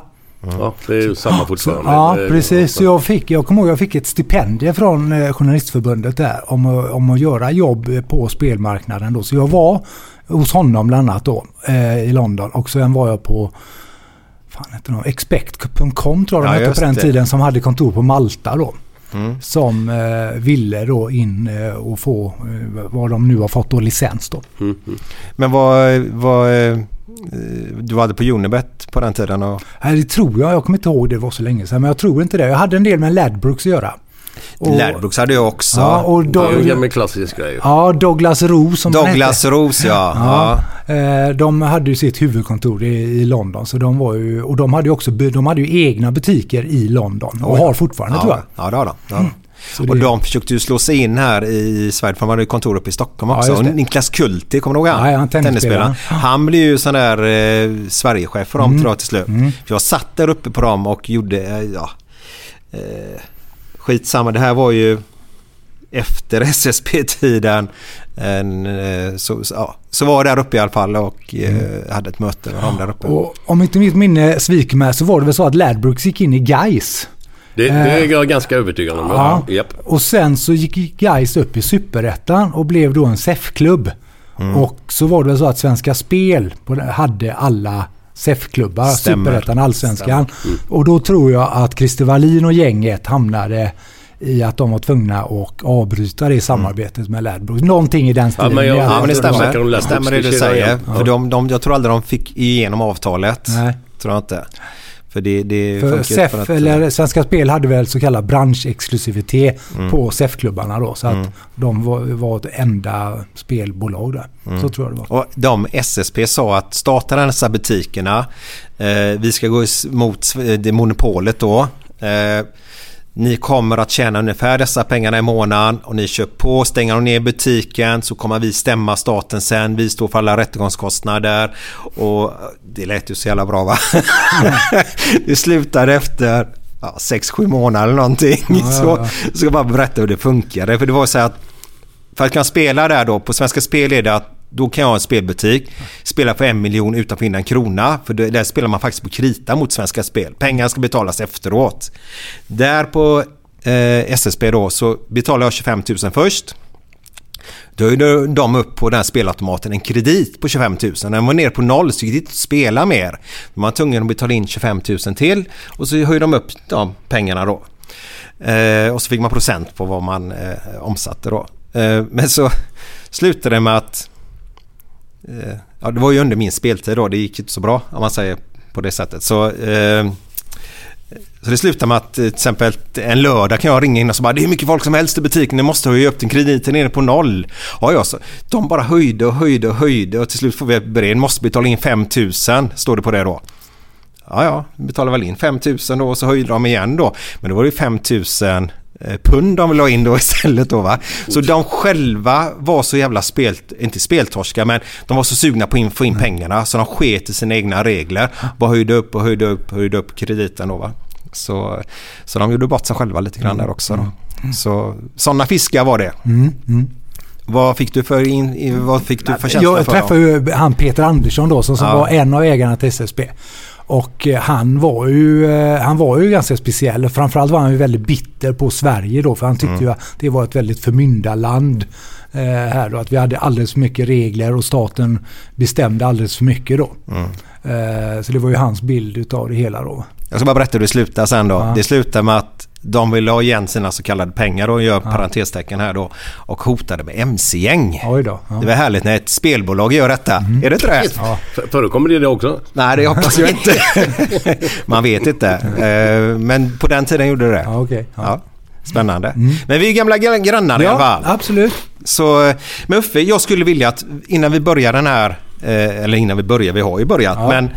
Ja, 0.59 0.73
det 0.87 0.93
är 0.93 1.01
ju 1.01 1.15
samma 1.15 1.45
fortfarande. 1.45 1.91
Ja, 1.91 2.17
precis. 2.27 2.73
Så 2.73 2.83
jag, 2.83 3.03
fick, 3.03 3.31
jag 3.31 3.45
kommer 3.45 3.61
ihåg 3.61 3.69
jag 3.71 3.79
fick 3.79 3.95
ett 3.95 4.07
stipendium 4.07 4.73
från 4.73 5.11
eh, 5.11 5.33
Journalistförbundet 5.33 6.17
där 6.17 6.39
om, 6.53 6.65
att- 6.65 6.91
om 6.91 7.09
att 7.09 7.19
göra 7.19 7.51
jobb 7.51 7.89
eh, 7.89 8.01
på 8.01 8.27
spelmarknaden. 8.27 9.13
Då. 9.13 9.23
Så 9.23 9.35
jag 9.35 9.47
var 9.49 9.81
hos 10.27 10.53
honom 10.53 10.87
bland 10.87 11.09
annat 11.09 11.25
då 11.25 11.45
i 12.05 12.11
London 12.11 12.49
och 12.51 12.69
sen 12.69 12.93
var 12.93 13.07
jag 13.07 13.23
på 13.23 13.51
fan 14.57 14.73
heter 14.73 14.91
de, 14.91 15.03
expect.com 15.09 16.25
tror 16.25 16.45
jag 16.45 16.55
Ja, 16.55 16.59
de 16.59 16.65
hette 16.65 16.79
på 16.79 16.85
den 16.85 16.95
det. 16.95 17.01
tiden 17.01 17.27
som 17.27 17.39
hade 17.39 17.59
kontor 17.59 17.91
på 17.91 18.01
Malta 18.01 18.55
då. 18.55 18.73
Mm. 19.13 19.41
Som 19.41 19.89
eh, 19.89 20.39
ville 20.39 20.85
då 20.85 21.11
in 21.11 21.47
eh, 21.47 21.73
och 21.73 21.99
få 21.99 22.25
eh, 22.27 22.81
vad 22.91 23.09
de 23.09 23.27
nu 23.27 23.37
har 23.37 23.47
fått 23.47 23.69
då 23.69 23.79
licens 23.79 24.29
då. 24.29 24.41
Mm, 24.59 24.75
mm. 24.87 24.99
Men 25.35 25.51
vad, 25.51 25.99
vad 25.99 26.69
eh, 26.71 26.77
du 27.81 27.99
hade 27.99 28.13
på 28.13 28.23
Unibet 28.23 28.91
på 28.91 28.99
den 28.99 29.13
tiden? 29.13 29.43
Och, 29.43 29.61
Nej, 29.83 29.95
det 29.95 30.09
tror 30.09 30.39
jag. 30.39 30.53
Jag 30.53 30.63
kommer 30.65 30.77
inte 30.77 30.89
ihåg 30.89 31.09
det 31.09 31.17
var 31.17 31.31
så 31.31 31.43
länge 31.43 31.67
sedan. 31.67 31.81
Men 31.81 31.87
jag 31.87 31.97
tror 31.97 32.21
inte 32.21 32.37
det. 32.37 32.47
Jag 32.47 32.57
hade 32.57 32.77
en 32.77 32.83
del 32.83 32.99
med 32.99 33.13
Ladbrokes 33.13 33.65
att 33.65 33.71
göra. 33.71 33.93
Och- 34.57 34.77
Ladbrokes 34.77 35.17
hade 35.17 35.33
jag 35.33 35.47
också. 35.47 35.79
Ja, 35.79 36.01
och 36.03 36.25
Det 36.25 36.39
är 36.39 36.59
en 36.59 36.67
gammal 36.67 36.89
klassisk 36.89 37.37
grej. 37.37 37.59
ja, 37.63 37.93
Douglas 37.93 38.41
Roos 38.43 38.81
som 38.81 38.95
han 38.95 39.05
Douglas 39.05 39.43
hette. 39.43 39.55
Ros 39.55 39.85
ja. 39.85 40.13
Ja. 40.15 40.59
ja. 40.87 40.93
Eh, 40.95 41.29
De 41.29 41.61
hade 41.61 41.89
ju 41.89 41.95
sitt 41.95 42.21
huvudkontor 42.21 42.83
i, 42.83 42.87
i 43.21 43.25
London. 43.25 43.65
Så 43.65 43.77
de 43.77 43.97
var 43.97 44.13
ju, 44.13 44.41
och 44.43 44.55
de 44.55 44.73
hade 44.73 44.87
ju 44.87 44.91
också 44.91 45.11
de 45.11 45.47
hade 45.47 45.61
ju 45.61 45.85
egna 45.87 46.11
butiker 46.11 46.63
i 46.65 46.87
London. 46.87 47.39
Och 47.43 47.53
Oj. 47.53 47.59
har 47.59 47.73
fortfarande 47.73 48.19
tror 48.19 48.31
jag. 48.31 48.39
Ja, 48.39 48.63
ja 48.63 48.69
det 48.69 48.77
har 48.77 48.85
de. 48.85 48.93
Det 49.07 49.13
har 49.15 49.21
de. 49.23 49.31
Så 49.75 49.83
Och 49.83 49.95
det- 49.95 50.01
de 50.01 50.21
försökte 50.21 50.53
ju 50.53 50.59
slå 50.59 50.79
sig 50.79 50.97
in 50.97 51.17
här 51.17 51.43
i 51.45 51.91
Sverige 51.91 52.13
för 52.15 52.19
de 52.19 52.29
hade 52.29 52.41
ju 52.41 52.45
kontor 52.45 52.75
uppe 52.75 52.89
i 52.89 52.93
Stockholm 52.93 53.29
Ja, 53.29 53.37
också. 53.37 53.51
det. 53.53 53.69
och 53.69 53.75
Niklas 53.75 54.09
Kulti, 54.09 54.59
kommer 54.59 54.73
du 54.73 54.79
ihåg 54.79 54.87
han? 54.87 55.11
Ja, 55.13 55.19
ja, 55.19 55.27
tennisspelaren. 55.27 55.93
Han 56.07 56.45
blev 56.45 56.61
ju 56.61 56.77
sån 56.77 56.93
där 56.93 57.17
eh, 57.17 57.71
Sverigechef 57.89 58.47
för 58.47 58.59
dem 58.59 58.69
Mm. 58.71 58.81
tror 58.81 58.91
jag 58.91 58.97
till 58.97 59.07
slut. 59.07 59.25
För 59.25 59.73
jag 59.75 59.81
satt 59.81 60.07
där 60.15 60.29
uppe 60.29 60.49
på 60.49 60.61
dem 60.61 60.87
och 60.87 61.09
gjorde, 61.09 61.37
eh, 61.43 61.61
ja, 61.61 61.89
eh, 62.71 62.79
skitsamma. 63.87 64.31
Det 64.31 64.39
här 64.39 64.53
var 64.53 64.71
ju 64.71 64.97
efter 65.91 66.41
SSP-tiden. 66.41 67.67
En, 68.15 68.65
eh, 68.65 69.15
så, 69.15 69.41
ja, 69.49 69.75
så 69.89 70.05
var 70.05 70.25
jag 70.25 70.37
där 70.37 70.41
uppe 70.41 70.57
i 70.57 70.59
alla 70.59 70.71
fall 70.71 70.95
och 70.95 71.35
eh, 71.35 71.93
hade 71.93 72.09
ett 72.09 72.19
möte 72.19 72.49
med 72.49 72.63
dem 72.63 72.77
där 72.77 72.89
uppe. 72.89 73.07
Och 73.07 73.35
om 73.45 73.61
inte 73.61 73.79
mitt 73.79 73.95
minne 73.95 74.39
sviker 74.39 74.77
mig 74.77 74.93
så 74.93 75.05
var 75.05 75.19
det 75.19 75.25
väl 75.25 75.33
så 75.33 75.47
att 75.47 75.55
Ladbrokes 75.55 76.05
gick 76.05 76.21
in 76.21 76.33
i 76.33 76.39
Gais. 76.39 77.09
Det, 77.55 77.63
det 77.63 77.69
är 77.69 78.05
jag 78.05 78.27
ganska 78.27 78.55
övertygad 78.55 78.99
om. 78.99 79.09
Ja. 79.09 79.43
Ja. 79.47 79.63
Och 79.83 80.01
sen 80.01 80.37
så 80.37 80.53
gick 80.53 80.99
Gais 80.99 81.37
upp 81.37 81.57
i 81.57 81.61
Superettan 81.61 82.53
och 82.53 82.65
blev 82.65 82.93
då 82.93 83.05
en 83.05 83.17
SEF-klubb. 83.17 83.91
Mm. 84.39 84.55
Och 84.55 84.79
så 84.87 85.07
var 85.07 85.23
det 85.23 85.29
väl 85.29 85.37
så 85.37 85.45
att 85.45 85.57
Svenska 85.57 85.93
Spel 85.93 86.53
hade 86.91 87.33
alla 87.33 87.85
SEF-klubbar. 88.17 88.85
Superettan, 88.91 89.59
Allsvenskan. 89.59 90.25
Och 90.69 90.85
då 90.85 90.99
tror 90.99 91.31
jag 91.31 91.49
att 91.53 91.77
Christer 91.77 92.05
Wallin 92.05 92.45
och 92.45 92.53
gänget 92.53 93.07
hamnade 93.07 93.71
i 94.19 94.43
att 94.43 94.57
de 94.57 94.71
var 94.71 94.79
tvungna 94.79 95.21
att 95.21 95.63
avbryta 95.63 96.29
det 96.29 96.41
samarbetet 96.41 97.09
med 97.09 97.23
Ladbrokes. 97.23 97.63
Någonting 97.63 98.09
i 98.09 98.13
den 98.13 98.31
stilen. 98.31 98.55
men 98.55 98.67
jag- 98.67 98.77
Ja 98.77 98.99
men 98.99 99.09
det 99.09 99.15
stämmer. 99.15 99.71
Det 99.71 99.81
stämmer 99.81 100.11
det 100.11 100.21
du 100.21 100.31
säger. 100.31 100.65
igen. 100.65 100.79
För 100.97 101.03
de, 101.03 101.29
de, 101.29 101.47
jag 101.47 101.61
tror 101.61 101.73
aldrig 101.75 101.91
de 101.93 102.01
fick 102.01 102.37
igenom 102.37 102.81
avtalet. 102.81 103.47
Nej. 103.47 103.77
Tror 104.01 104.13
jag 104.13 104.19
inte. 104.23 104.45
För 105.09 105.21
det, 105.21 105.43
det 105.43 105.79
För 105.81 106.03
SEF, 106.03 106.31
för 106.31 106.41
att- 106.41 106.49
eller 106.49 106.89
Svenska 106.89 107.23
Spel 107.23 107.49
hade 107.49 107.67
väl 107.67 107.87
så 107.87 107.99
kallad 107.99 108.25
branschexklusivitet 108.25 109.59
Mm. 109.77 109.91
på 109.91 110.11
SEF-klubbarna 110.11 110.79
då. 110.79 110.95
Så 110.95 111.07
att 111.07 111.27
de 111.55 111.83
var, 111.83 111.99
var 111.99 112.37
ett 112.37 112.45
enda 112.53 113.25
spelbolag 113.35 114.13
där. 114.13 114.27
Mm. 114.47 114.61
Så 114.61 114.69
tror 114.69 114.87
jag 114.87 114.95
det 114.95 114.99
var. 115.09 115.19
Och 115.19 115.25
de 115.35 115.67
SSP 115.71 116.27
sa 116.27 116.57
att 116.57 116.73
starta 116.73 117.25
dessa 117.25 117.49
butikerna. 117.49 118.25
Eh, 118.77 119.19
vi 119.19 119.31
ska 119.31 119.47
gå 119.47 119.63
is- 119.63 119.85
mot 119.91 120.33
det 120.59 120.71
monopolet 120.71 121.39
då. 121.39 121.67
Eh, 121.99 122.45
ni 123.17 123.37
kommer 123.37 123.77
att 123.77 123.91
tjäna 123.91 124.19
ungefär 124.19 124.57
dessa 124.57 124.83
pengarna 124.83 125.17
i 125.17 125.21
månaden 125.21 125.79
och 125.83 125.95
ni 125.95 126.07
kör 126.07 126.25
på, 126.25 126.65
stänger 126.65 126.93
de 126.93 127.03
ner 127.03 127.19
butiken 127.19 128.01
så 128.01 128.15
kommer 128.15 128.39
vi 128.39 128.53
stämma 128.53 128.95
staten 128.95 129.41
sen. 129.41 129.75
Vi 129.75 129.89
står 129.89 130.07
för 130.07 130.19
alla 130.19 130.37
rättegångskostnader 130.37 131.55
och 131.95 132.33
det 132.73 132.85
lät 132.85 133.09
ju 133.09 133.15
så 133.15 133.27
jävla 133.27 133.45
bra 133.45 133.63
va? 133.63 133.77
det 135.25 135.35
slutade 135.35 135.93
efter 135.93 136.47
ja, 136.81 136.95
6-7 136.99 137.47
månader 137.47 137.85
eller 137.85 137.95
någonting. 137.95 138.45
Ja, 138.49 138.55
ja, 138.59 138.71
Så, 138.71 139.07
så 139.31 139.37
ska 139.37 139.45
jag 139.45 139.53
bara 139.53 139.63
berätta 139.63 140.01
hur 140.01 140.07
det 140.07 140.17
funkade. 140.17 140.79
För 140.79 140.85
det 140.85 140.93
var 140.93 141.05
så 141.05 141.19
att 141.19 141.33
för 142.17 142.25
att 142.25 142.31
kunna 142.31 142.43
spela 142.43 142.87
där 142.87 143.05
då, 143.05 143.19
på 143.19 143.33
Svenska 143.33 143.61
Spel 143.61 143.93
är 143.93 144.01
det 144.01 144.15
att 144.15 144.36
då 144.49 144.69
kan 144.69 144.81
jag 144.81 144.87
ha 144.87 144.95
en 144.95 144.99
spelbutik, 144.99 145.71
spela 146.03 146.33
för 146.33 146.45
en 146.45 146.61
miljon 146.61 146.95
utan 146.95 147.15
att 147.15 147.19
få 147.19 147.25
in 147.25 147.35
en 147.35 147.43
krona. 147.43 147.99
För 148.05 148.13
där 148.13 148.43
spelar 148.43 148.67
man 148.67 148.79
faktiskt 148.79 149.03
på 149.03 149.09
krita 149.09 149.55
mot 149.55 149.71
Svenska 149.71 150.03
Spel. 150.03 150.33
Pengarna 150.39 150.69
ska 150.69 150.81
betalas 150.81 151.21
efteråt. 151.21 151.91
Där 152.47 152.83
på 152.83 153.23
eh, 153.63 154.13
SSB 154.13 154.51
då 154.51 154.69
så 154.69 154.97
betalar 155.07 155.45
jag 155.45 155.53
25 155.53 155.83
000 156.03 156.11
först. 156.11 156.55
Då 157.75 157.85
höjde 157.85 158.27
de 158.27 158.55
upp 158.55 158.75
på 158.75 158.89
den 158.89 158.97
här 158.97 159.03
spelautomaten 159.03 159.71
en 159.71 159.79
kredit 159.79 160.41
på 160.41 160.47
25 160.47 160.77
000. 160.83 160.93
När 161.03 161.09
den 161.09 161.25
var 161.25 161.33
ner 161.33 161.49
på 161.49 161.61
noll 161.61 161.93
så 161.93 162.05
gick 162.05 162.13
det 162.13 162.19
inte 162.19 162.29
att 162.29 162.35
spela 162.35 162.85
mer. 162.85 163.11
Då 163.11 163.17
var 163.53 163.61
man 163.61 163.71
tvungen 163.71 164.03
att 164.03 164.07
betala 164.07 164.33
in 164.33 164.47
25 164.47 164.81
000 164.89 165.15
till 165.15 165.49
och 165.77 165.87
så 165.87 165.95
höjde 165.95 166.19
de 166.19 166.33
upp 166.33 166.51
de 166.69 166.95
pengarna 167.09 167.45
då. 167.45 167.63
Eh, 168.39 168.93
och 168.93 169.01
så 169.01 169.09
fick 169.09 169.21
man 169.21 169.29
procent 169.29 169.75
på 169.75 169.85
vad 169.85 170.03
man 170.03 170.31
eh, 170.31 170.57
omsatte 170.79 171.29
då. 171.29 171.47
Eh, 171.73 172.05
men 172.11 172.29
så 172.29 172.51
slutade 173.09 173.55
det 173.55 173.59
med 173.59 173.77
att 173.77 174.09
Eh, 175.27 175.53
ja, 175.79 175.91
det 175.91 175.99
var 175.99 176.11
ju 176.11 176.19
under 176.19 176.35
min 176.35 176.51
speltid 176.51 176.95
då. 176.95 177.07
Det 177.07 177.17
gick 177.17 177.39
inte 177.39 177.51
så 177.51 177.59
bra 177.59 177.81
om 177.89 178.01
man 178.01 178.11
säger 178.11 178.37
på 178.73 178.81
det 178.81 178.91
sättet. 178.91 179.23
Så, 179.23 179.51
eh, 179.51 180.11
så 181.41 181.49
det 181.49 181.57
slutade 181.57 181.87
med 181.87 181.97
att 181.97 182.13
till 182.13 182.27
exempel 182.27 182.73
en 182.95 183.21
lördag 183.21 183.59
kan 183.59 183.71
jag 183.71 183.83
ringa 183.83 184.01
in 184.01 184.09
och 184.09 184.15
så 184.15 184.23
bara 184.23 184.33
det 184.33 184.39
är 184.39 184.43
hur 184.43 184.49
mycket 184.49 184.67
folk 184.67 184.83
som 184.83 184.93
helst 184.93 185.17
i 185.17 185.21
butiken. 185.21 185.57
Ni 185.57 185.63
måste 185.63 185.89
höja 185.89 186.09
upp 186.09 186.19
den 186.19 186.29
krediten 186.29 186.73
nere 186.73 186.89
på 186.89 187.01
noll. 187.01 187.47
Ja, 187.81 187.93
ja, 187.93 188.03
så 188.03 188.19
de 188.49 188.67
bara 188.67 188.81
höjde 188.81 189.25
och 189.25 189.33
höjde 189.33 189.69
och 189.69 189.75
höjde 189.75 190.19
och 190.19 190.29
till 190.29 190.39
slut 190.39 190.55
får 190.55 190.65
vi 190.65 190.75
ett 190.75 190.87
brev. 190.87 191.15
Ni 191.15 191.21
måste 191.21 191.41
betala 191.41 191.67
in 191.67 191.77
5000 191.77 192.69
står 192.75 192.95
det 192.95 193.01
på 193.01 193.11
det 193.11 193.23
då. 193.23 193.41
Ja, 194.29 194.43
ja, 194.43 194.65
vi 194.75 194.85
betalar 194.85 195.11
väl 195.11 195.23
in 195.23 195.35
5000 195.35 195.97
då 195.97 196.09
och 196.09 196.17
så 196.17 196.25
höjde 196.25 196.47
de 196.47 196.65
igen 196.65 196.95
då. 196.95 197.15
Men 197.39 197.49
då 197.49 197.55
var 197.55 197.63
det 197.63 197.69
ju 197.69 197.75
5000 197.75 198.71
pund 199.23 199.57
de 199.57 199.73
la 199.77 199.89
in 199.89 200.03
då 200.03 200.15
istället 200.17 200.69
då 200.69 200.81
va. 200.81 200.99
Så 201.27 201.41
de 201.41 201.63
själva 201.63 202.51
var 202.57 202.83
så 202.83 202.97
jävla 202.97 203.21
spel, 203.21 203.55
inte 203.79 203.99
speltorska 203.99 204.65
men 204.65 204.79
de 205.07 205.17
var 205.17 205.23
så 205.23 205.35
sugna 205.35 205.67
på 205.67 205.85
att 205.87 205.93
få 205.93 206.05
in 206.05 206.15
pengarna 206.15 206.65
så 206.65 206.77
de 206.77 206.85
sket 206.85 207.29
i 207.29 207.33
sina 207.33 207.55
egna 207.55 207.83
regler. 207.83 208.29
Bara 208.57 208.69
höjde 208.69 208.93
upp 208.93 209.15
och 209.15 209.21
höjde 209.21 209.45
upp, 209.45 209.71
höjde 209.71 209.97
upp 209.97 210.15
krediten 210.15 210.67
då 210.67 210.77
va. 210.77 210.91
Så, 211.31 211.81
så 212.25 212.39
de 212.39 212.51
gjorde 212.51 212.67
bort 212.67 212.85
sig 212.85 212.95
själva 212.95 213.19
lite 213.19 213.39
grann 213.39 213.57
där 213.57 213.69
också. 213.69 213.95
Då. 213.95 214.01
Mm. 214.41 214.53
Så 214.53 214.95
sådana 215.15 215.45
fiskar 215.45 215.85
var 215.85 215.97
det. 215.97 216.11
Mm, 216.25 216.53
mm. 216.67 216.87
Vad 217.49 217.77
fick 217.77 217.93
du 217.93 218.03
för, 218.03 218.27
in, 218.27 218.85
vad 218.85 219.03
fick 219.03 219.25
du 219.25 219.33
för 219.33 219.49
känsla 219.49 219.61
Jag 219.61 219.85
för 219.85 219.91
träffade 219.91 220.33
dem? 220.33 220.45
ju 220.45 220.51
han 220.51 220.73
Peter 220.73 221.03
Andersson 221.03 221.49
då 221.49 221.63
som, 221.63 221.77
som 221.77 221.87
Ja. 221.87 221.97
var 221.97 222.07
en 222.07 222.33
av 222.33 222.43
ägarna 222.43 222.75
till 222.77 222.89
SSB. 222.89 223.29
Och 223.87 224.27
eh, 224.27 224.39
han 224.39 224.79
var, 224.79 225.07
ju, 225.07 225.45
eh, 225.51 225.79
han 225.81 225.97
var 225.97 226.19
ju 226.19 226.29
ganska 226.29 226.57
speciell. 226.57 227.09
Framförallt 227.09 227.51
var 227.51 227.59
han 227.59 227.71
ju 227.71 227.77
väldigt 227.77 228.07
bitter 228.07 228.53
på 228.53 228.69
Sverige 228.69 229.21
då. 229.21 229.35
För 229.35 229.45
han 229.47 229.55
tyckte 229.55 229.67
Mm. 229.73 229.83
ju 229.83 229.91
att 229.91 229.99
det 230.19 230.29
var 230.29 230.43
ett 230.43 230.55
väldigt 230.55 230.79
förmyndarland. 230.79 231.85
Eh, 232.31 232.41
här 232.43 232.89
då, 232.89 232.97
att 232.97 233.11
vi 233.11 233.17
hade 233.17 233.37
alldeles 233.37 233.73
för 233.73 233.79
mycket 233.79 234.07
regler 234.07 234.55
och 234.55 234.65
staten 234.65 235.25
bestämde 235.55 236.05
alldeles 236.05 236.37
för 236.37 236.45
mycket 236.45 236.77
då. 236.77 236.91
Mm. 237.11 237.23
Eh, 237.63 238.21
så 238.21 238.31
det 238.31 238.39
var 238.39 238.49
ju 238.49 238.55
hans 238.55 238.81
bild 238.81 239.17
utav 239.17 239.49
det 239.49 239.55
hela 239.55 239.81
då. 239.81 240.05
Jag 240.29 240.39
ska 240.39 240.45
bara 240.45 240.55
berätta 240.55 240.71
hur 240.73 240.79
det 240.79 240.87
slutar 240.87 241.25
sen 241.25 241.47
då. 241.47 241.55
Ja. 241.55 241.73
Det 241.75 241.83
slutar 241.83 242.21
med 242.21 242.37
att 242.37 242.67
de 242.81 243.11
ville 243.11 243.31
ha 243.31 243.41
igen 243.41 243.67
sina 243.67 243.91
så 243.91 244.03
kallade 244.03 244.31
pengar 244.31 244.67
och 244.69 244.83
gör 244.83 244.99
parentestecken 244.99 245.79
här 245.79 245.93
då. 245.93 246.11
Och 246.35 246.61
hotade 246.61 247.03
med 247.03 247.15
mc-gäng. 247.19 247.99
Ja. 248.03 248.17
Det 248.61 248.65
var 248.67 248.73
härligt 248.73 249.03
när 249.03 249.15
ett 249.15 249.29
spelbolag 249.29 249.93
gör 249.93 250.09
detta. 250.09 250.35
Är 250.63 250.69
det 250.69 250.73
inte 250.75 250.87
det? 250.87 251.03
Ja. 251.17 251.37
Förekommer 251.71 252.09
det 252.09 252.19
det 252.19 252.27
också? 252.27 252.59
Nej, 252.73 252.97
det 252.97 253.07
hoppas 253.07 253.39
jag 253.39 253.49
inte. 253.49 253.73
Man 254.85 255.03
vet 255.03 255.27
inte. 255.27 255.49
Eh, 255.51 256.37
Men 256.39 256.77
på 256.77 256.87
den 256.87 257.05
tiden 257.05 257.27
gjorde 257.27 257.51
det. 257.51 257.63
Ja, 257.63 257.77
okej. 257.81 258.05
Ja. 258.15 258.23
Ja. 258.25 258.41
Spännande. 258.83 259.33
Men 259.67 259.79
vi 259.79 259.89
är 259.89 259.93
gamla 259.93 260.17
gr- 260.17 260.37
grannar 260.43 260.81
i 260.81 260.85
alla 260.85 260.93
ja, 260.93 260.99
fall. 260.99 261.23
absolut. 261.25 261.73
Så, 262.05 262.53
men 262.87 262.99
Uffe, 262.99 263.19
jag 263.21 263.41
skulle 263.41 263.65
vilja 263.65 263.87
att 263.87 264.05
innan 264.27 264.51
vi 264.51 264.59
börjar 264.59 264.93
den 264.93 265.07
här, 265.07 265.29
eh, 265.61 266.03
eller 266.03 266.17
innan 266.17 266.37
vi 266.37 266.43
börjar, 266.43 266.73
vi 266.73 266.81
har 266.81 266.99
ju 266.99 267.05
börjat, 267.05 267.37
Ja. 267.39 267.47
men 267.47 267.65
eh, 267.65 267.71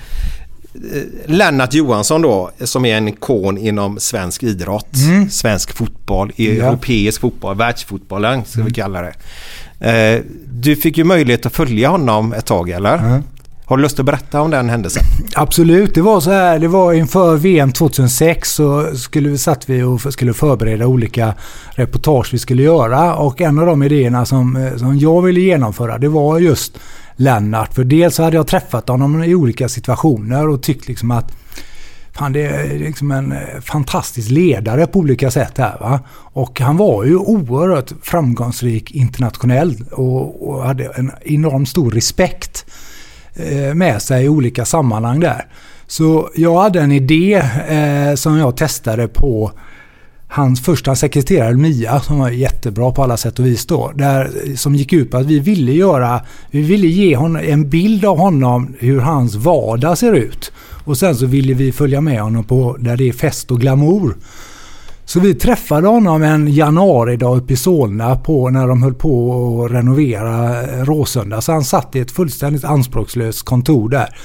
Lennart 1.26 1.74
Johansson 1.74 2.22
då, 2.22 2.50
som 2.64 2.84
är 2.84 2.96
en 2.96 3.08
ikon 3.08 3.58
inom 3.58 3.98
svensk 3.98 4.42
idrott, 4.42 4.88
svensk 5.30 5.76
fotboll, 5.76 6.32
Mm. 6.36 6.50
Ja. 6.56 6.62
Mm. 6.62 6.66
europeisk 6.68 7.20
fotboll, 7.20 7.56
världsfotbollen 7.56 8.44
ska 8.44 8.62
vi 8.62 8.70
kalla 8.70 9.02
det. 9.02 9.14
Eh, 9.90 10.22
Du 10.52 10.76
fick 10.76 10.98
ju 10.98 11.04
möjlighet 11.04 11.46
att 11.46 11.54
följa 11.56 11.88
honom 11.88 12.32
ett 12.32 12.46
tag, 12.46 12.70
eller? 12.70 12.90
Ja. 12.96 13.22
Har 13.64 13.76
du 13.76 13.82
lust 13.82 14.00
att 14.00 14.06
berätta 14.06 14.40
om 14.40 14.50
den 14.50 14.68
händelsen? 14.70 15.02
Absolut, 15.34 15.94
det 15.94 16.02
var 16.02 16.20
så 16.20 16.30
här. 16.30 16.58
Det 16.58 16.68
var 16.68 16.92
inför 16.92 17.36
VM 17.36 17.72
2006 17.72 18.52
så 18.54 18.96
skulle 18.96 19.28
vi, 19.28 19.38
satt 19.38 19.68
vi 19.68 19.82
och 19.82 20.00
skulle 20.12 20.34
förbereda 20.34 20.86
olika 20.86 21.34
reportage 21.70 22.28
vi 22.32 22.38
skulle 22.38 22.62
göra. 22.62 23.14
Och 23.16 23.40
en 23.40 23.58
av 23.58 23.66
de 23.66 23.82
idéerna 23.82 24.26
som, 24.26 24.56
eh, 24.56 24.76
som 24.76 24.98
jag 24.98 25.22
ville 25.22 25.40
genomföra 25.40 25.98
det 25.98 26.08
var 26.08 26.38
just 26.38 26.78
Lennart. 27.20 27.74
För 27.74 27.84
dels 27.84 28.14
så 28.14 28.22
hade 28.22 28.36
jag 28.36 28.46
träffat 28.46 28.88
honom 28.88 29.24
i 29.24 29.34
olika 29.34 29.68
situationer 29.68 30.48
och 30.48 30.62
tyckt 30.62 30.88
liksom 30.88 31.10
att 31.10 31.32
Fan, 32.12 32.32
det 32.32 32.46
är 32.46 32.78
liksom 32.78 33.10
en 33.10 33.32
eh, 33.32 33.60
fantastisk 33.60 34.30
ledare 34.30 34.86
på 34.86 34.98
olika 34.98 35.30
sätt 35.30 35.58
här. 35.58 35.76
Va? 35.80 36.00
Och 36.32 36.60
han 36.60 36.76
var 36.76 37.04
ju 37.04 37.16
oerhört 37.16 37.92
framgångsrik 38.02 38.90
internationellt 38.90 39.92
och, 39.92 40.48
och 40.48 40.64
hade 40.64 40.84
en 40.84 41.12
enormt 41.20 41.68
stor 41.68 41.90
respekt 41.90 42.66
eh, 43.34 43.74
med 43.74 44.02
sig 44.02 44.24
i 44.24 44.28
olika 44.28 44.64
sammanhang 44.64 45.20
där. 45.20 45.46
Så 45.86 46.30
jag 46.34 46.60
hade 46.60 46.80
en 46.80 46.92
idé 46.92 47.34
eh, 47.68 48.14
som 48.14 48.38
jag 48.38 48.56
testade 48.56 49.08
på 49.08 49.52
hans 50.32 50.60
första 50.60 50.96
sekreterare 50.96 51.54
Mia 51.54 52.00
som 52.00 52.18
var 52.18 52.30
jättebra 52.30 52.92
på 52.92 53.02
alla 53.02 53.16
sätt 53.16 53.38
och 53.38 53.46
vis 53.46 53.66
då. 53.66 53.92
Där, 53.94 54.30
som 54.56 54.74
gick 54.74 54.92
ut 54.92 55.10
på 55.10 55.16
att 55.16 55.26
vi 55.26 55.38
ville 55.40 55.72
göra, 55.72 56.20
vi 56.50 56.62
ville 56.62 56.86
ge 56.86 57.16
honom 57.16 57.42
en 57.46 57.70
bild 57.70 58.04
av 58.04 58.18
honom 58.18 58.74
hur 58.78 59.00
hans 59.00 59.34
vardag 59.34 59.98
ser 59.98 60.12
ut. 60.12 60.52
Och 60.84 60.96
sen 60.96 61.16
så 61.16 61.26
ville 61.26 61.54
vi 61.54 61.72
följa 61.72 62.00
med 62.00 62.20
honom 62.20 62.44
på 62.44 62.76
där 62.80 62.96
det 62.96 63.08
är 63.08 63.12
fest 63.12 63.50
och 63.50 63.60
glamour. 63.60 64.16
Så 65.04 65.20
vi 65.20 65.34
träffade 65.34 65.88
honom 65.88 66.22
en 66.22 66.52
januaridag 66.52 67.36
uppe 67.36 67.52
i 67.52 67.56
Solna 67.56 68.16
på, 68.16 68.50
när 68.50 68.68
de 68.68 68.82
höll 68.82 68.94
på 68.94 69.64
att 69.64 69.72
renovera 69.72 70.62
eh, 70.62 70.84
Råsunda. 70.84 71.40
Så 71.40 71.52
han 71.52 71.64
satt 71.64 71.96
i 71.96 72.00
ett 72.00 72.10
fullständigt 72.10 72.64
anspråkslöst 72.64 73.44
kontor 73.44 73.88
där. 73.88 74.16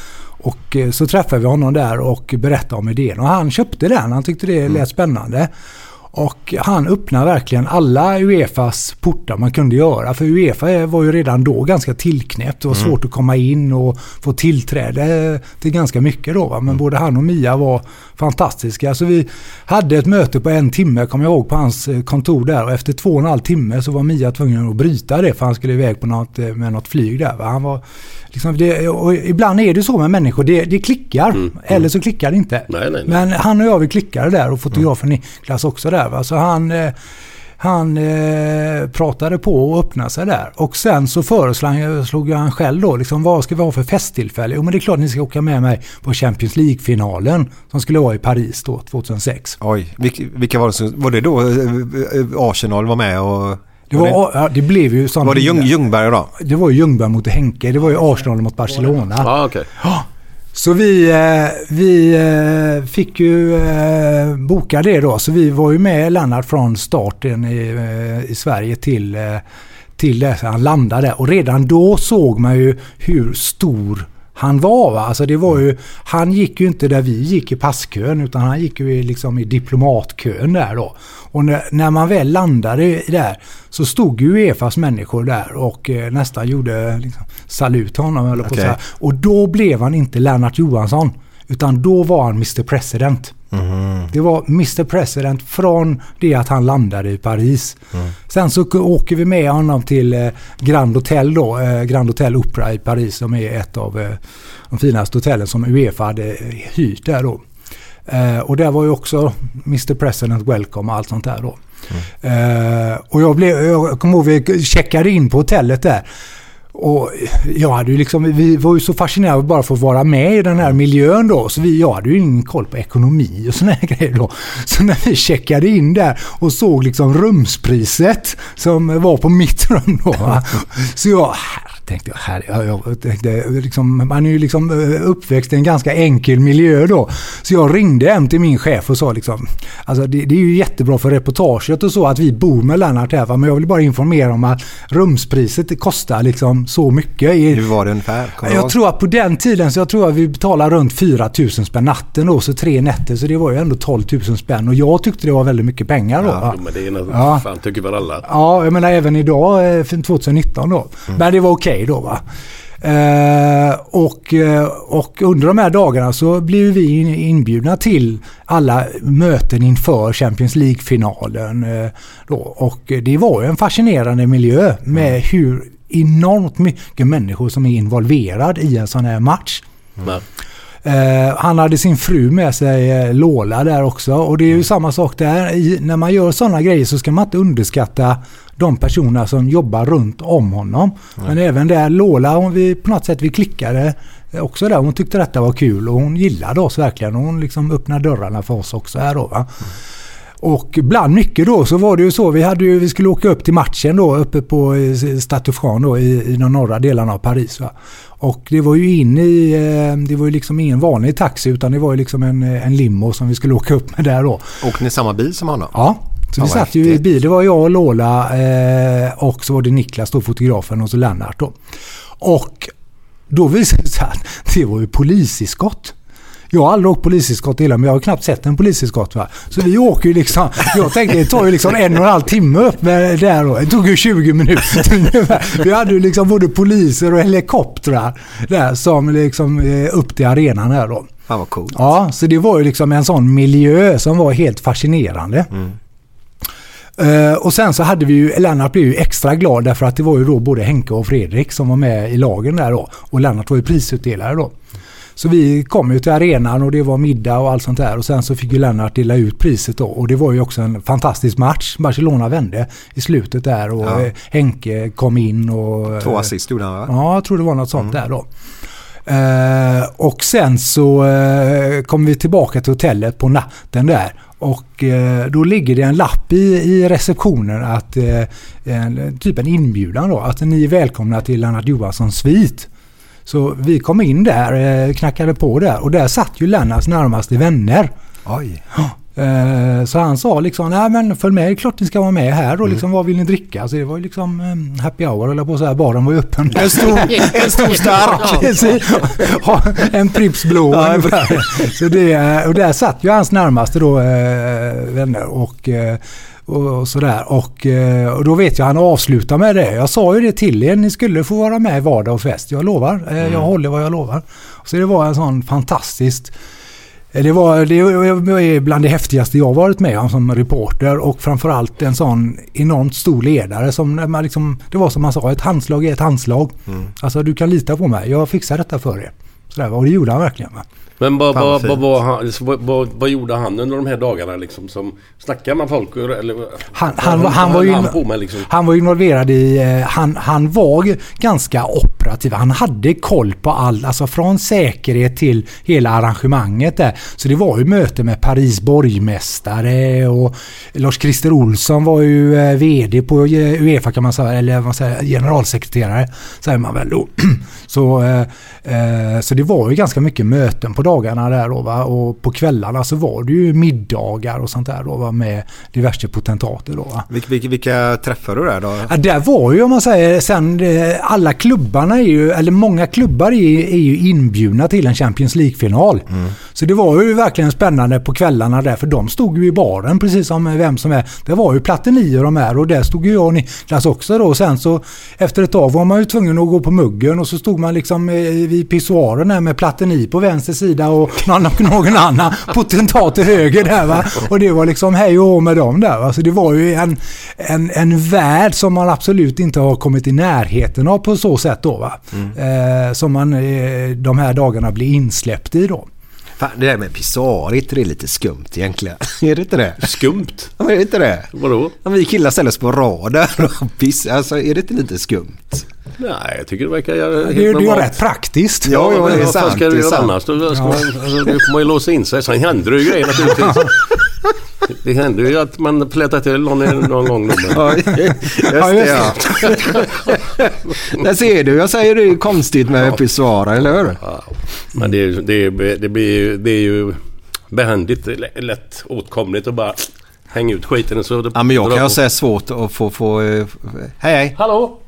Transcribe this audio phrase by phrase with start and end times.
[0.46, 3.20] Och eh, så träffade vi honom där och berättade om idén.
[3.20, 4.12] Och han köpte den.
[4.12, 5.50] Han tyckte det lät spännande.
[6.18, 10.14] Och han öppnade verkligen alla Uefas portar man kunde göra.
[10.14, 12.62] För Uefa var ju redan då ganska tillknäppt.
[12.62, 16.48] Det var svårt att komma in och få tillträde till ganska mycket då.
[16.48, 16.62] Va?
[16.62, 17.82] Men både han och Mia var
[18.16, 18.96] fantastiska.
[18.96, 19.28] Så vi
[19.66, 22.64] hade ett möte på en timme, kommer jag ihåg, på hans eh, kontor där.
[22.64, 25.46] Och efter två och en halv timme så var Mia tvungen att bryta det för
[25.46, 27.36] han skulle iväg på något, eh, med något flyg där.
[27.38, 27.46] Va?
[27.46, 27.82] Han var,
[28.30, 28.84] liksom det,
[29.26, 31.50] ibland är det så med människor, det, det klickar.
[31.64, 32.62] Eller så klickar det inte.
[32.70, 33.04] Nej, nej, nej.
[33.08, 36.05] Men han och jag vi klickade där och fotografen Niklas också där.
[36.10, 36.24] Va?
[36.24, 36.92] Så han, eh,
[37.58, 40.52] han eh, pratade på och öppnade sig där.
[40.56, 44.56] Och sen så föreslog han själv då, liksom, vad ska vi ha för festtillfälle?
[44.56, 48.00] Jo men det är klart ni ska åka med mig på Champions League-finalen som skulle
[48.00, 49.58] vara i Paris då 2006.
[49.62, 50.94] Oj, vilka, vilka var det som...
[50.96, 53.58] Var det då eh, eh, Arsenal var med och...
[53.90, 55.28] Det, var ja, det blev ju sån...
[55.28, 56.30] Var det Ljung, Ljungberg då?
[56.40, 57.72] Det var ju Ljungberg mot Henke.
[57.72, 59.16] Det var ju Arsenal mot Barcelona.
[59.18, 59.64] Ja, okej.
[60.58, 65.20] Så vi, eh, vi eh, fick ju eh, boka det då.
[65.20, 69.38] Så vi var ju med Lennart från starten i, eh, i Sverige till, eh,
[69.98, 71.14] till det han landade.
[71.14, 74.92] Och redan då såg man ju hur stor han var.
[74.92, 75.02] Va?
[75.02, 78.62] Alltså det var ju, han gick ju inte där vi gick i passkön utan han
[78.62, 80.96] gick ju liksom i diplomatkön där då.
[81.32, 83.38] Och när, när man väl landade där
[83.70, 88.32] så stod ju Uefas människor där och eh, nästan gjorde liksom, salut honom.
[88.32, 88.64] Eller på Okej.
[88.64, 88.82] så här.
[89.00, 91.12] Och då blev han inte Lennart Johansson.
[91.48, 93.34] Utan då var han Mr President.
[94.14, 97.78] Det var Mr President från det att han landade i Paris.
[98.28, 100.28] Sen så åker vi med honom till eh,
[100.60, 101.60] Grand Hotel då.
[101.60, 104.12] Eh, Grand Hotel Opera i Paris som är ett av eh,
[104.70, 106.38] de finaste hotellen som Uefa hade
[106.74, 107.42] hyrt där då.
[108.44, 109.34] Och där var ju också
[109.66, 111.58] Mr President Welcome och allt sånt där då.
[112.22, 116.08] Eh, och jag, blev, jag kommer ihåg vi checkade in på hotellet där.
[116.78, 117.12] Och
[117.56, 120.42] jag hade ju liksom, vi var ju så fascinerade bara för att vara med i
[120.42, 121.50] den här miljön då.
[121.50, 124.32] Så vi, jag hade ju ingen koll på ekonomi och såna här grejer då.
[124.66, 130.00] Så när vi checkade in där och såg liksom rumspriset som var på mitt rum
[130.04, 130.12] då.
[130.12, 130.44] va.
[130.96, 131.36] Så jag,
[131.86, 135.64] tänkte jag, här, jag, jag tänkte, liksom, man är ju liksom eh, uppväxt i en
[135.64, 137.10] ganska enkel miljö då.
[137.42, 139.48] Så jag ringde hem till min chef och sa liksom,
[139.86, 143.12] alltså det, det är ju jättebra för reportaget och så att vi bor med Lennart
[143.12, 143.38] här va?
[143.38, 147.36] men jag vill bara informera om att rumspriset kostar liksom så mycket.
[147.36, 148.30] I, Hur var det ungefär?
[148.42, 148.70] Du jag ihåg?
[148.70, 151.86] tror att på den tiden så jag tror att vi betalade runt 4 000 spänn
[151.86, 153.16] natten då, så tre nätter.
[153.16, 154.68] Så det var ju ändå 12 000 spänn.
[154.68, 156.28] Och jag tyckte det var väldigt mycket pengar då.
[156.30, 156.54] va?
[156.58, 157.40] Jo, men det är något, Ja.
[157.44, 158.26] fan tycker väl alla.
[158.30, 160.88] Ja, jag menar även idag, eh, för 2019 då.
[161.08, 161.20] Mm.
[161.20, 162.20] Men det var okej då va.
[162.82, 168.84] Eh, och, eh, och under de här dagarna så blev vi in- inbjudna till alla
[169.02, 171.64] möten inför Champions League-finalen.
[171.64, 171.90] Eh,
[172.28, 172.36] då.
[172.36, 178.78] och det var en fascinerande miljö med hur enormt mycket människor som är involverad i
[178.78, 179.62] en sån här match.
[180.08, 180.20] Ja.
[180.92, 184.14] Eh, han hade sin fru med sig, eh, Lola, där också.
[184.16, 185.56] Och det är ju samma sak där.
[185.56, 188.18] I, när man gör sådana grejer så ska man inte underskatta
[188.56, 190.92] de personer som jobbar runt om honom.
[191.16, 193.94] Men även där, Lola, hon, vi, på något sätt vi klickade
[194.32, 194.78] också där.
[194.78, 197.16] Hon tyckte detta var kul och hon gillade oss verkligen.
[197.16, 199.28] Hon liksom öppnade dörrarna för oss också här då.
[199.28, 199.46] Va?
[200.40, 202.32] Och bland mycket då så var det ju så.
[202.32, 205.98] Vi, hade ju, vi skulle åka upp till matchen då uppe på eh, Stade då
[205.98, 207.60] i, i de norra delarna av Paris.
[207.60, 207.72] Va?
[208.08, 211.72] Och det var ju in i, eh, det var ju liksom ingen vanlig taxi utan
[211.72, 214.40] det var ju liksom en, en limo som vi skulle åka upp med där då.
[214.66, 215.68] Åkte ni samma bil som honom?
[215.74, 215.98] Ja,
[216.36, 217.22] så vi satt ju i bil.
[217.22, 220.98] Det var jag och Lola eh, och så var det Niklas då, fotografen och så
[220.98, 221.54] Lennart då.
[222.20, 222.70] Och
[223.28, 225.94] då visade det sig att det var ju poliseskott.
[226.50, 229.16] Jag har aldrig åkt poliseskott hela men jag har knappt sett en poliseskott.
[229.16, 229.28] Va?
[229.50, 232.22] Så vi åker ju liksom, jag tänkte det tar ju liksom en och en halv
[232.22, 233.60] timme upp med där då.
[233.60, 235.64] Det tog ju 20 minuter.
[235.64, 240.72] Vi hade ju liksom både poliser och helikoptrar där som liksom eh, upp till arenan
[240.72, 241.06] här då.
[241.28, 241.76] Fan vad coolt.
[241.78, 245.38] Ja, så det var ju liksom en sån miljö som var helt fascinerande.
[245.38, 245.68] Eh,
[247.40, 250.18] och sen så hade vi ju, Lennart blev ju extra glad därför att det var
[250.18, 252.90] ju då både Henke och Fredrik som var med i lagen där då.
[252.94, 254.52] Och Lennart var ju prisutdelare då.
[255.18, 257.98] Så vi kom ju till arenan och det var middag och allt sånt där.
[257.98, 259.86] Och sen så fick ju Lennart dela ut priset då.
[259.86, 261.76] Och det var ju också en fantastisk match.
[261.80, 264.02] Barcelona vände i slutet där och Ja.
[264.06, 266.02] eh, Henke kom in och...
[266.04, 266.86] Två eh, assist gjorde han va?
[266.90, 268.26] Ja, jag tror det var något sånt där då.
[269.08, 274.14] Eh, och sen så eh, kom vi tillbaka till hotellet på natten där.
[274.40, 278.24] Och eh, då ligger det en lapp i, i receptionen att eh,
[278.64, 280.20] en, typ en inbjudan då.
[280.20, 282.68] Att ni är välkomna till Lennart Johanssons svit.
[283.24, 287.38] Så vi kom in där, eh, knackade på där och där satt ju Lennarts närmaste
[287.38, 287.90] vänner.
[288.26, 288.64] Oj.
[289.18, 292.62] Eh, Så han sa liksom, nej men följ med, klart ni ska vara med här
[292.62, 293.68] och liksom vad vill ni dricka?
[293.68, 296.20] Så det var ju liksom eh, happy hour eller på så här, baren var ju
[296.20, 296.52] öppen.
[296.56, 297.00] En stor,
[297.44, 298.44] en stor stark.
[299.94, 300.74] En Pripps blå.
[301.80, 305.98] Så det, och där satt ju hans närmaste då eh, vänner och eh,
[306.48, 307.24] och, sådär.
[307.32, 309.72] Och, eh, och då vet jag han avslutar med det.
[309.72, 312.52] Jag sa ju det till er, ni skulle få vara med i vardag och fest.
[312.52, 313.04] Jag lovar.
[313.12, 314.22] Eh, Jag håller vad jag lovar.
[314.66, 316.38] Så det var en sån fantastiskt Eh,
[317.24, 317.76] det var, det
[318.56, 322.96] är bland det häftigaste jag varit med om som reporter och framförallt en sån enormt
[322.96, 326.52] stor ledare som man liksom, det var som man sa, ett handslag är ett handslag.
[327.02, 329.12] Alltså du kan lita på mig, jag fixar detta för er.
[329.50, 330.52] Sådär, och det gjorde han verkligen.
[330.56, 330.64] Va?
[330.98, 331.44] Men vad, Fan,
[332.42, 334.68] vad, vad vad, gjorde han under de här dagarna liksom?
[334.68, 335.96] Som snackade med folk?
[335.96, 336.36] Eller,
[336.72, 338.40] Han, han, var- han, var ju, han på med liksom?
[338.50, 341.64] han var involverad i, eh, han, han var ju ganska
[342.06, 342.34] operativ.
[342.34, 346.98] Han hade koll på allt, alltså från säkerhet till hela arrangemanget där.
[347.16, 350.36] Så det var ju möte med Paris borgmästare och
[350.74, 355.04] Lars-Christer Olsson var ju eh, VD på eh, Uefa kan man säga, eller vad säger,
[355.04, 356.08] generalsekreterare
[356.40, 357.08] säger man väl då.
[357.68, 358.22] Så, eh,
[358.64, 361.84] eh, så det var ju ganska mycket möten på dagarna där då va?
[361.84, 365.12] och på kvällarna så var det ju middagar och sånt där då va?
[365.12, 367.04] med diverse potentater då va.
[367.10, 368.78] Vilka, vilka, vilka träffar du där då?
[368.90, 370.62] Ja, där var ju om man säger sen
[371.02, 376.02] alla klubbarna är ju, eller många klubbar är, är ju inbjudna till en Champions League-final.
[376.54, 380.00] Så det var ju verkligen spännande på kvällarna där för de stod ju i baren
[380.00, 381.10] precis som vem som är.
[381.26, 384.18] Det var ju Platini och de här och där stod ju jag och Niklas också
[384.18, 384.26] då.
[384.26, 384.84] Och sen så
[385.18, 387.74] efter ett tag var man ju tvungen att gå på muggen och så stod man
[387.74, 393.16] liksom eh, vid pissoaren där med Platini på vänster sida och någon, någon annan potentat
[393.16, 394.04] till höger där va.
[394.30, 396.14] Och det var liksom hej och med dem där va.
[396.14, 396.98] Så det var ju en,
[397.38, 401.62] en, en värld som man absolut inte har kommit i närheten av på så sätt
[401.62, 401.85] då va.
[402.38, 405.88] Eh, som man eh, de här dagarna blir insläppt i då.
[406.38, 408.98] Fan, det där med pissoarit det är lite skumt egentligen.
[409.22, 409.74] är det inte det?
[409.88, 410.28] Skumt?
[410.58, 411.26] Ja, är det inte det?
[411.32, 411.72] Vadå?
[411.84, 413.28] Vi killar ställer oss på raden
[413.62, 415.38] och pissar, alltså är det inte lite skumt?
[415.98, 418.68] Nej, jag tycker det verkar Det, är- det är ju rätt praktiskt.
[418.68, 420.26] Ja, ja, det är vad sant, ska du göra annars?
[420.26, 422.24] Då, ska man, alltså, då får man ju låsa in sig.
[422.24, 423.46] Sen händer det ju grejer naturligtvis.
[424.84, 427.32] Det händer ju att man plättar till någon, någon gång.
[427.56, 429.14] Ja, just det ja.
[431.04, 433.98] Där ser du, jag säger det är konstigt med pissoarer, eller hur?
[434.74, 436.94] men det, är- det, är- det, blir, ju- det är ju
[437.50, 439.74] behändigt lä- lätt åtkomligt att bara
[440.28, 440.98] hänga ut skiten.
[440.98, 441.90] och Så Ja, men jag kan på.
[441.90, 442.90] säga svårt att få...
[442.90, 443.46] få eh,
[444.00, 444.36] hej, hej.
[444.38, 444.80] Hallå?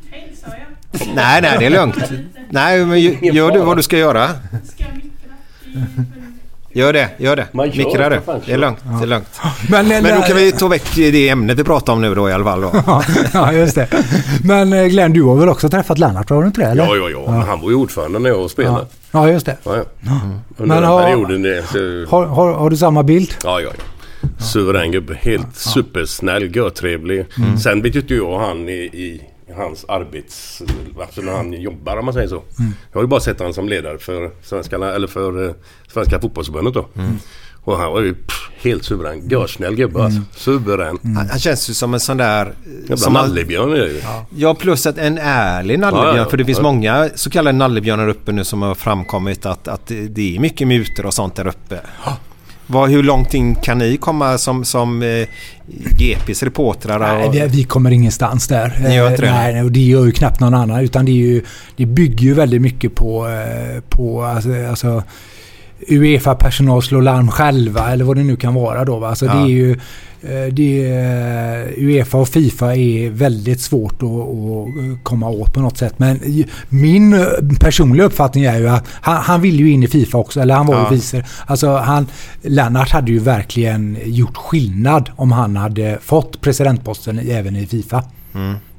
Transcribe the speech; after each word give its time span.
Nej, 1.15 1.41
nej, 1.41 1.55
det 1.59 1.65
är 1.65 1.69
lugnt. 1.69 1.95
Nej, 2.49 2.85
men 2.85 2.97
gö- 2.97 3.33
gör 3.33 3.51
du 3.51 3.59
vad 3.59 3.77
du 3.77 3.83
ska 3.83 3.97
göra. 3.97 4.29
Gör 6.77 6.93
det, 6.93 7.09
gör 7.17 7.35
det. 7.35 7.47
Man 7.51 7.67
Mikra 7.77 8.09
det. 8.09 8.21
fan, 8.21 8.41
Det 8.45 8.51
är 8.53 8.57
lugnt. 8.57 8.79
Det 8.99 9.03
är 9.03 9.07
lugnt. 9.07 9.39
Men, 9.69 9.87
Men 9.87 10.03
då 10.03 10.21
kan 10.21 10.35
vi 10.35 10.51
ta 10.51 10.67
väck 10.67 10.95
det 10.95 11.29
ämnet 11.29 11.59
vi 11.59 11.63
pratar 11.63 11.93
om 11.93 12.01
nu 12.01 12.15
då 12.15 12.29
i 12.29 12.33
alla 12.33 12.43
fall. 12.43 12.61
Då. 12.61 12.71
Ja, 12.87 13.03
ja, 13.33 13.53
just 13.53 13.75
det. 13.75 13.87
Men 14.43 14.73
eh, 14.73 14.85
Glenn, 14.85 15.13
du 15.13 15.23
har 15.23 15.35
väl 15.35 15.49
också 15.49 15.69
träffat 15.69 15.97
Lennart, 15.97 16.29
har 16.29 16.41
du 16.41 16.47
inte 16.47 16.61
det? 16.61 16.67
Eller? 16.67 16.83
Ja, 16.85 16.95
ja, 16.95 17.09
ja. 17.09 17.31
Men 17.31 17.41
han 17.41 17.61
var 17.61 17.69
ju 17.69 17.75
ordförande 17.75 18.19
när 18.19 18.29
jag 18.29 18.49
spelade. 18.49 18.85
Ja, 19.11 19.27
ja 19.27 19.31
just 19.31 19.45
det. 19.45 19.57
Ja, 19.63 19.75
ja. 19.77 19.83
Under 20.01 20.21
Men 20.57 20.69
den 20.69 20.83
har- 20.83 21.03
perioden. 21.03 21.41
Det, 21.41 21.63
så, 21.71 22.05
Har, 22.15 22.25
har, 22.25 22.53
har 22.53 22.69
du 22.69 22.77
samma 22.77 23.03
bild? 23.03 23.35
ja, 23.43 23.59
ja, 23.61 23.69
ja. 23.77 23.83
Suverän 24.39 24.91
gubbe. 24.91 25.17
Helt 25.21 25.55
supersnäll, 25.55 26.55
görtrevlig. 26.55 27.25
Sen 27.63 27.81
vet 27.81 27.95
ju 27.95 27.99
inte 27.99 28.15
jag 28.15 28.39
han 28.39 28.69
i, 28.69 28.71
i 28.73 29.21
hans 29.55 29.85
arbets... 29.87 30.61
Alltså 31.01 31.21
när 31.21 31.31
han 31.31 31.53
jobbar 31.53 31.97
om 31.97 32.05
man 32.05 32.13
säger 32.13 32.27
så. 32.27 32.43
Jag 32.91 32.97
har 32.99 33.01
ju 33.01 33.07
bara 33.07 33.19
sett 33.19 33.39
honom 33.39 33.53
som 33.53 33.69
ledare 33.69 33.97
för 33.97 34.31
Svenska, 34.43 34.75
eller 34.75 35.07
för 35.07 35.45
eh, 35.47 35.53
Svenska 35.93 36.19
fotbollsförbundet 36.19 36.73
då. 36.73 36.87
Och 37.63 37.77
han 37.77 37.91
var 37.91 38.01
ju 38.01 38.13
pff, 38.13 38.49
helt 38.61 38.83
suverän. 38.83 39.29
Görsnäll 39.29 39.75
gubbe 39.75 40.03
alltså. 40.03 40.21
Suverän. 40.35 40.99
Han, 41.03 41.29
han 41.29 41.39
känns 41.39 41.69
ju 41.69 41.73
som 41.73 41.93
en 41.93 41.99
sån 41.99 42.17
där... 42.17 42.53
Jävla 42.79 42.97
som 42.97 43.13
man- 43.13 43.27
nallebjörn 43.27 43.71
är 43.71 43.79
det 43.79 43.91
ju. 43.91 44.01
Ja, 44.35 44.55
plus 44.55 44.85
att 44.85 44.97
en 44.97 45.17
ärlig 45.17 45.79
nallebjörn. 45.79 46.15
Ja, 46.15 46.21
ja, 46.23 46.29
För 46.29 46.37
det 46.37 46.45
finns 46.45 46.61
många 46.61 47.09
så 47.15 47.29
kallade 47.29 47.57
nallebjörnar 47.57 48.07
uppe 48.07 48.31
nu 48.31 48.43
som 48.43 48.61
har 48.61 48.75
framkommit 48.75 49.45
att, 49.45 49.67
att 49.67 49.87
det 50.09 50.35
är 50.35 50.39
mycket 50.39 50.67
mutor 50.67 51.05
och 51.05 51.13
sånt 51.13 51.35
där 51.35 51.47
uppe. 51.47 51.79
Vad, 52.67 52.89
hur 52.89 53.03
långt 53.03 53.33
in 53.33 53.55
kan 53.55 53.77
ni 53.77 53.97
komma 53.97 54.37
som, 54.37 54.65
som 54.65 55.01
eh, 55.01 55.27
GPs 55.97 56.43
reportrar? 56.43 56.99
Nej, 56.99 57.27
Och, 57.27 57.35
vi, 57.35 57.47
vi 57.47 57.63
kommer 57.63 57.91
ingenstans 57.91 58.47
där. 58.47 58.77
Ni 58.83 58.95
gör 58.95 59.09
inte 59.09 59.21
det? 59.21 59.27
Eh, 59.27 59.33
Nej, 59.33 59.63
och 59.63 59.71
det 59.71 59.79
gör 59.79 60.05
ju 60.05 60.11
knappt 60.11 60.39
någon 60.39 60.53
annan. 60.53 60.79
Utan 60.79 61.05
det, 61.05 61.11
är 61.11 61.13
ju, 61.27 61.43
det 61.75 61.85
bygger 61.85 62.25
ju 62.25 62.33
väldigt 62.33 62.61
mycket 62.61 62.95
på, 62.95 63.27
eh, 63.27 63.81
på 63.89 64.23
alltså, 64.23 64.49
alltså 64.69 65.03
Uefa-personal 65.89 66.83
slår 66.83 67.01
larm 67.01 67.31
själva 67.31 67.91
eller 67.91 68.05
vad 68.05 68.15
det 68.17 68.23
nu 68.23 68.35
kan 68.35 68.53
vara 68.53 68.85
då. 68.85 68.99
Va? 68.99 69.09
Alltså 69.09 69.25
Ja. 69.25 69.33
det 69.33 69.39
är 69.39 69.47
ju, 69.47 69.79
det 70.51 70.85
är, 70.91 71.67
eh, 71.67 71.83
Uefa 71.83 72.17
och 72.17 72.27
Fifa 72.29 72.75
är 72.75 73.09
väldigt 73.09 73.61
svårt 73.61 74.03
att, 74.03 74.09
att 74.09 75.03
komma 75.03 75.29
åt 75.29 75.53
på 75.53 75.59
något 75.59 75.77
sätt. 75.77 75.93
Men 75.99 76.19
min 76.69 77.13
eh, 77.13 77.25
personliga 77.59 78.05
uppfattning 78.05 78.43
är 78.43 78.59
ju 78.59 78.67
att 78.67 78.85
han, 79.01 79.15
han 79.23 79.41
vill 79.41 79.59
ju 79.59 79.71
in 79.71 79.83
i 79.83 79.87
Fifa 79.87 80.17
också. 80.17 80.39
Eller 80.41 80.55
han 80.55 80.65
var 80.65 80.75
Ja. 80.75 80.87
ju 80.91 80.95
vice. 80.95 81.25
Alltså 81.45 81.75
han, 81.77 82.07
Lennart 82.41 82.89
hade 82.91 83.11
ju 83.11 83.19
verkligen 83.19 83.97
gjort 84.05 84.37
skillnad 84.37 85.09
om 85.15 85.31
han 85.31 85.55
hade 85.55 85.97
fått 86.01 86.41
presidentposten 86.41 87.19
även 87.19 87.55
i 87.55 87.65
Fifa. 87.67 88.03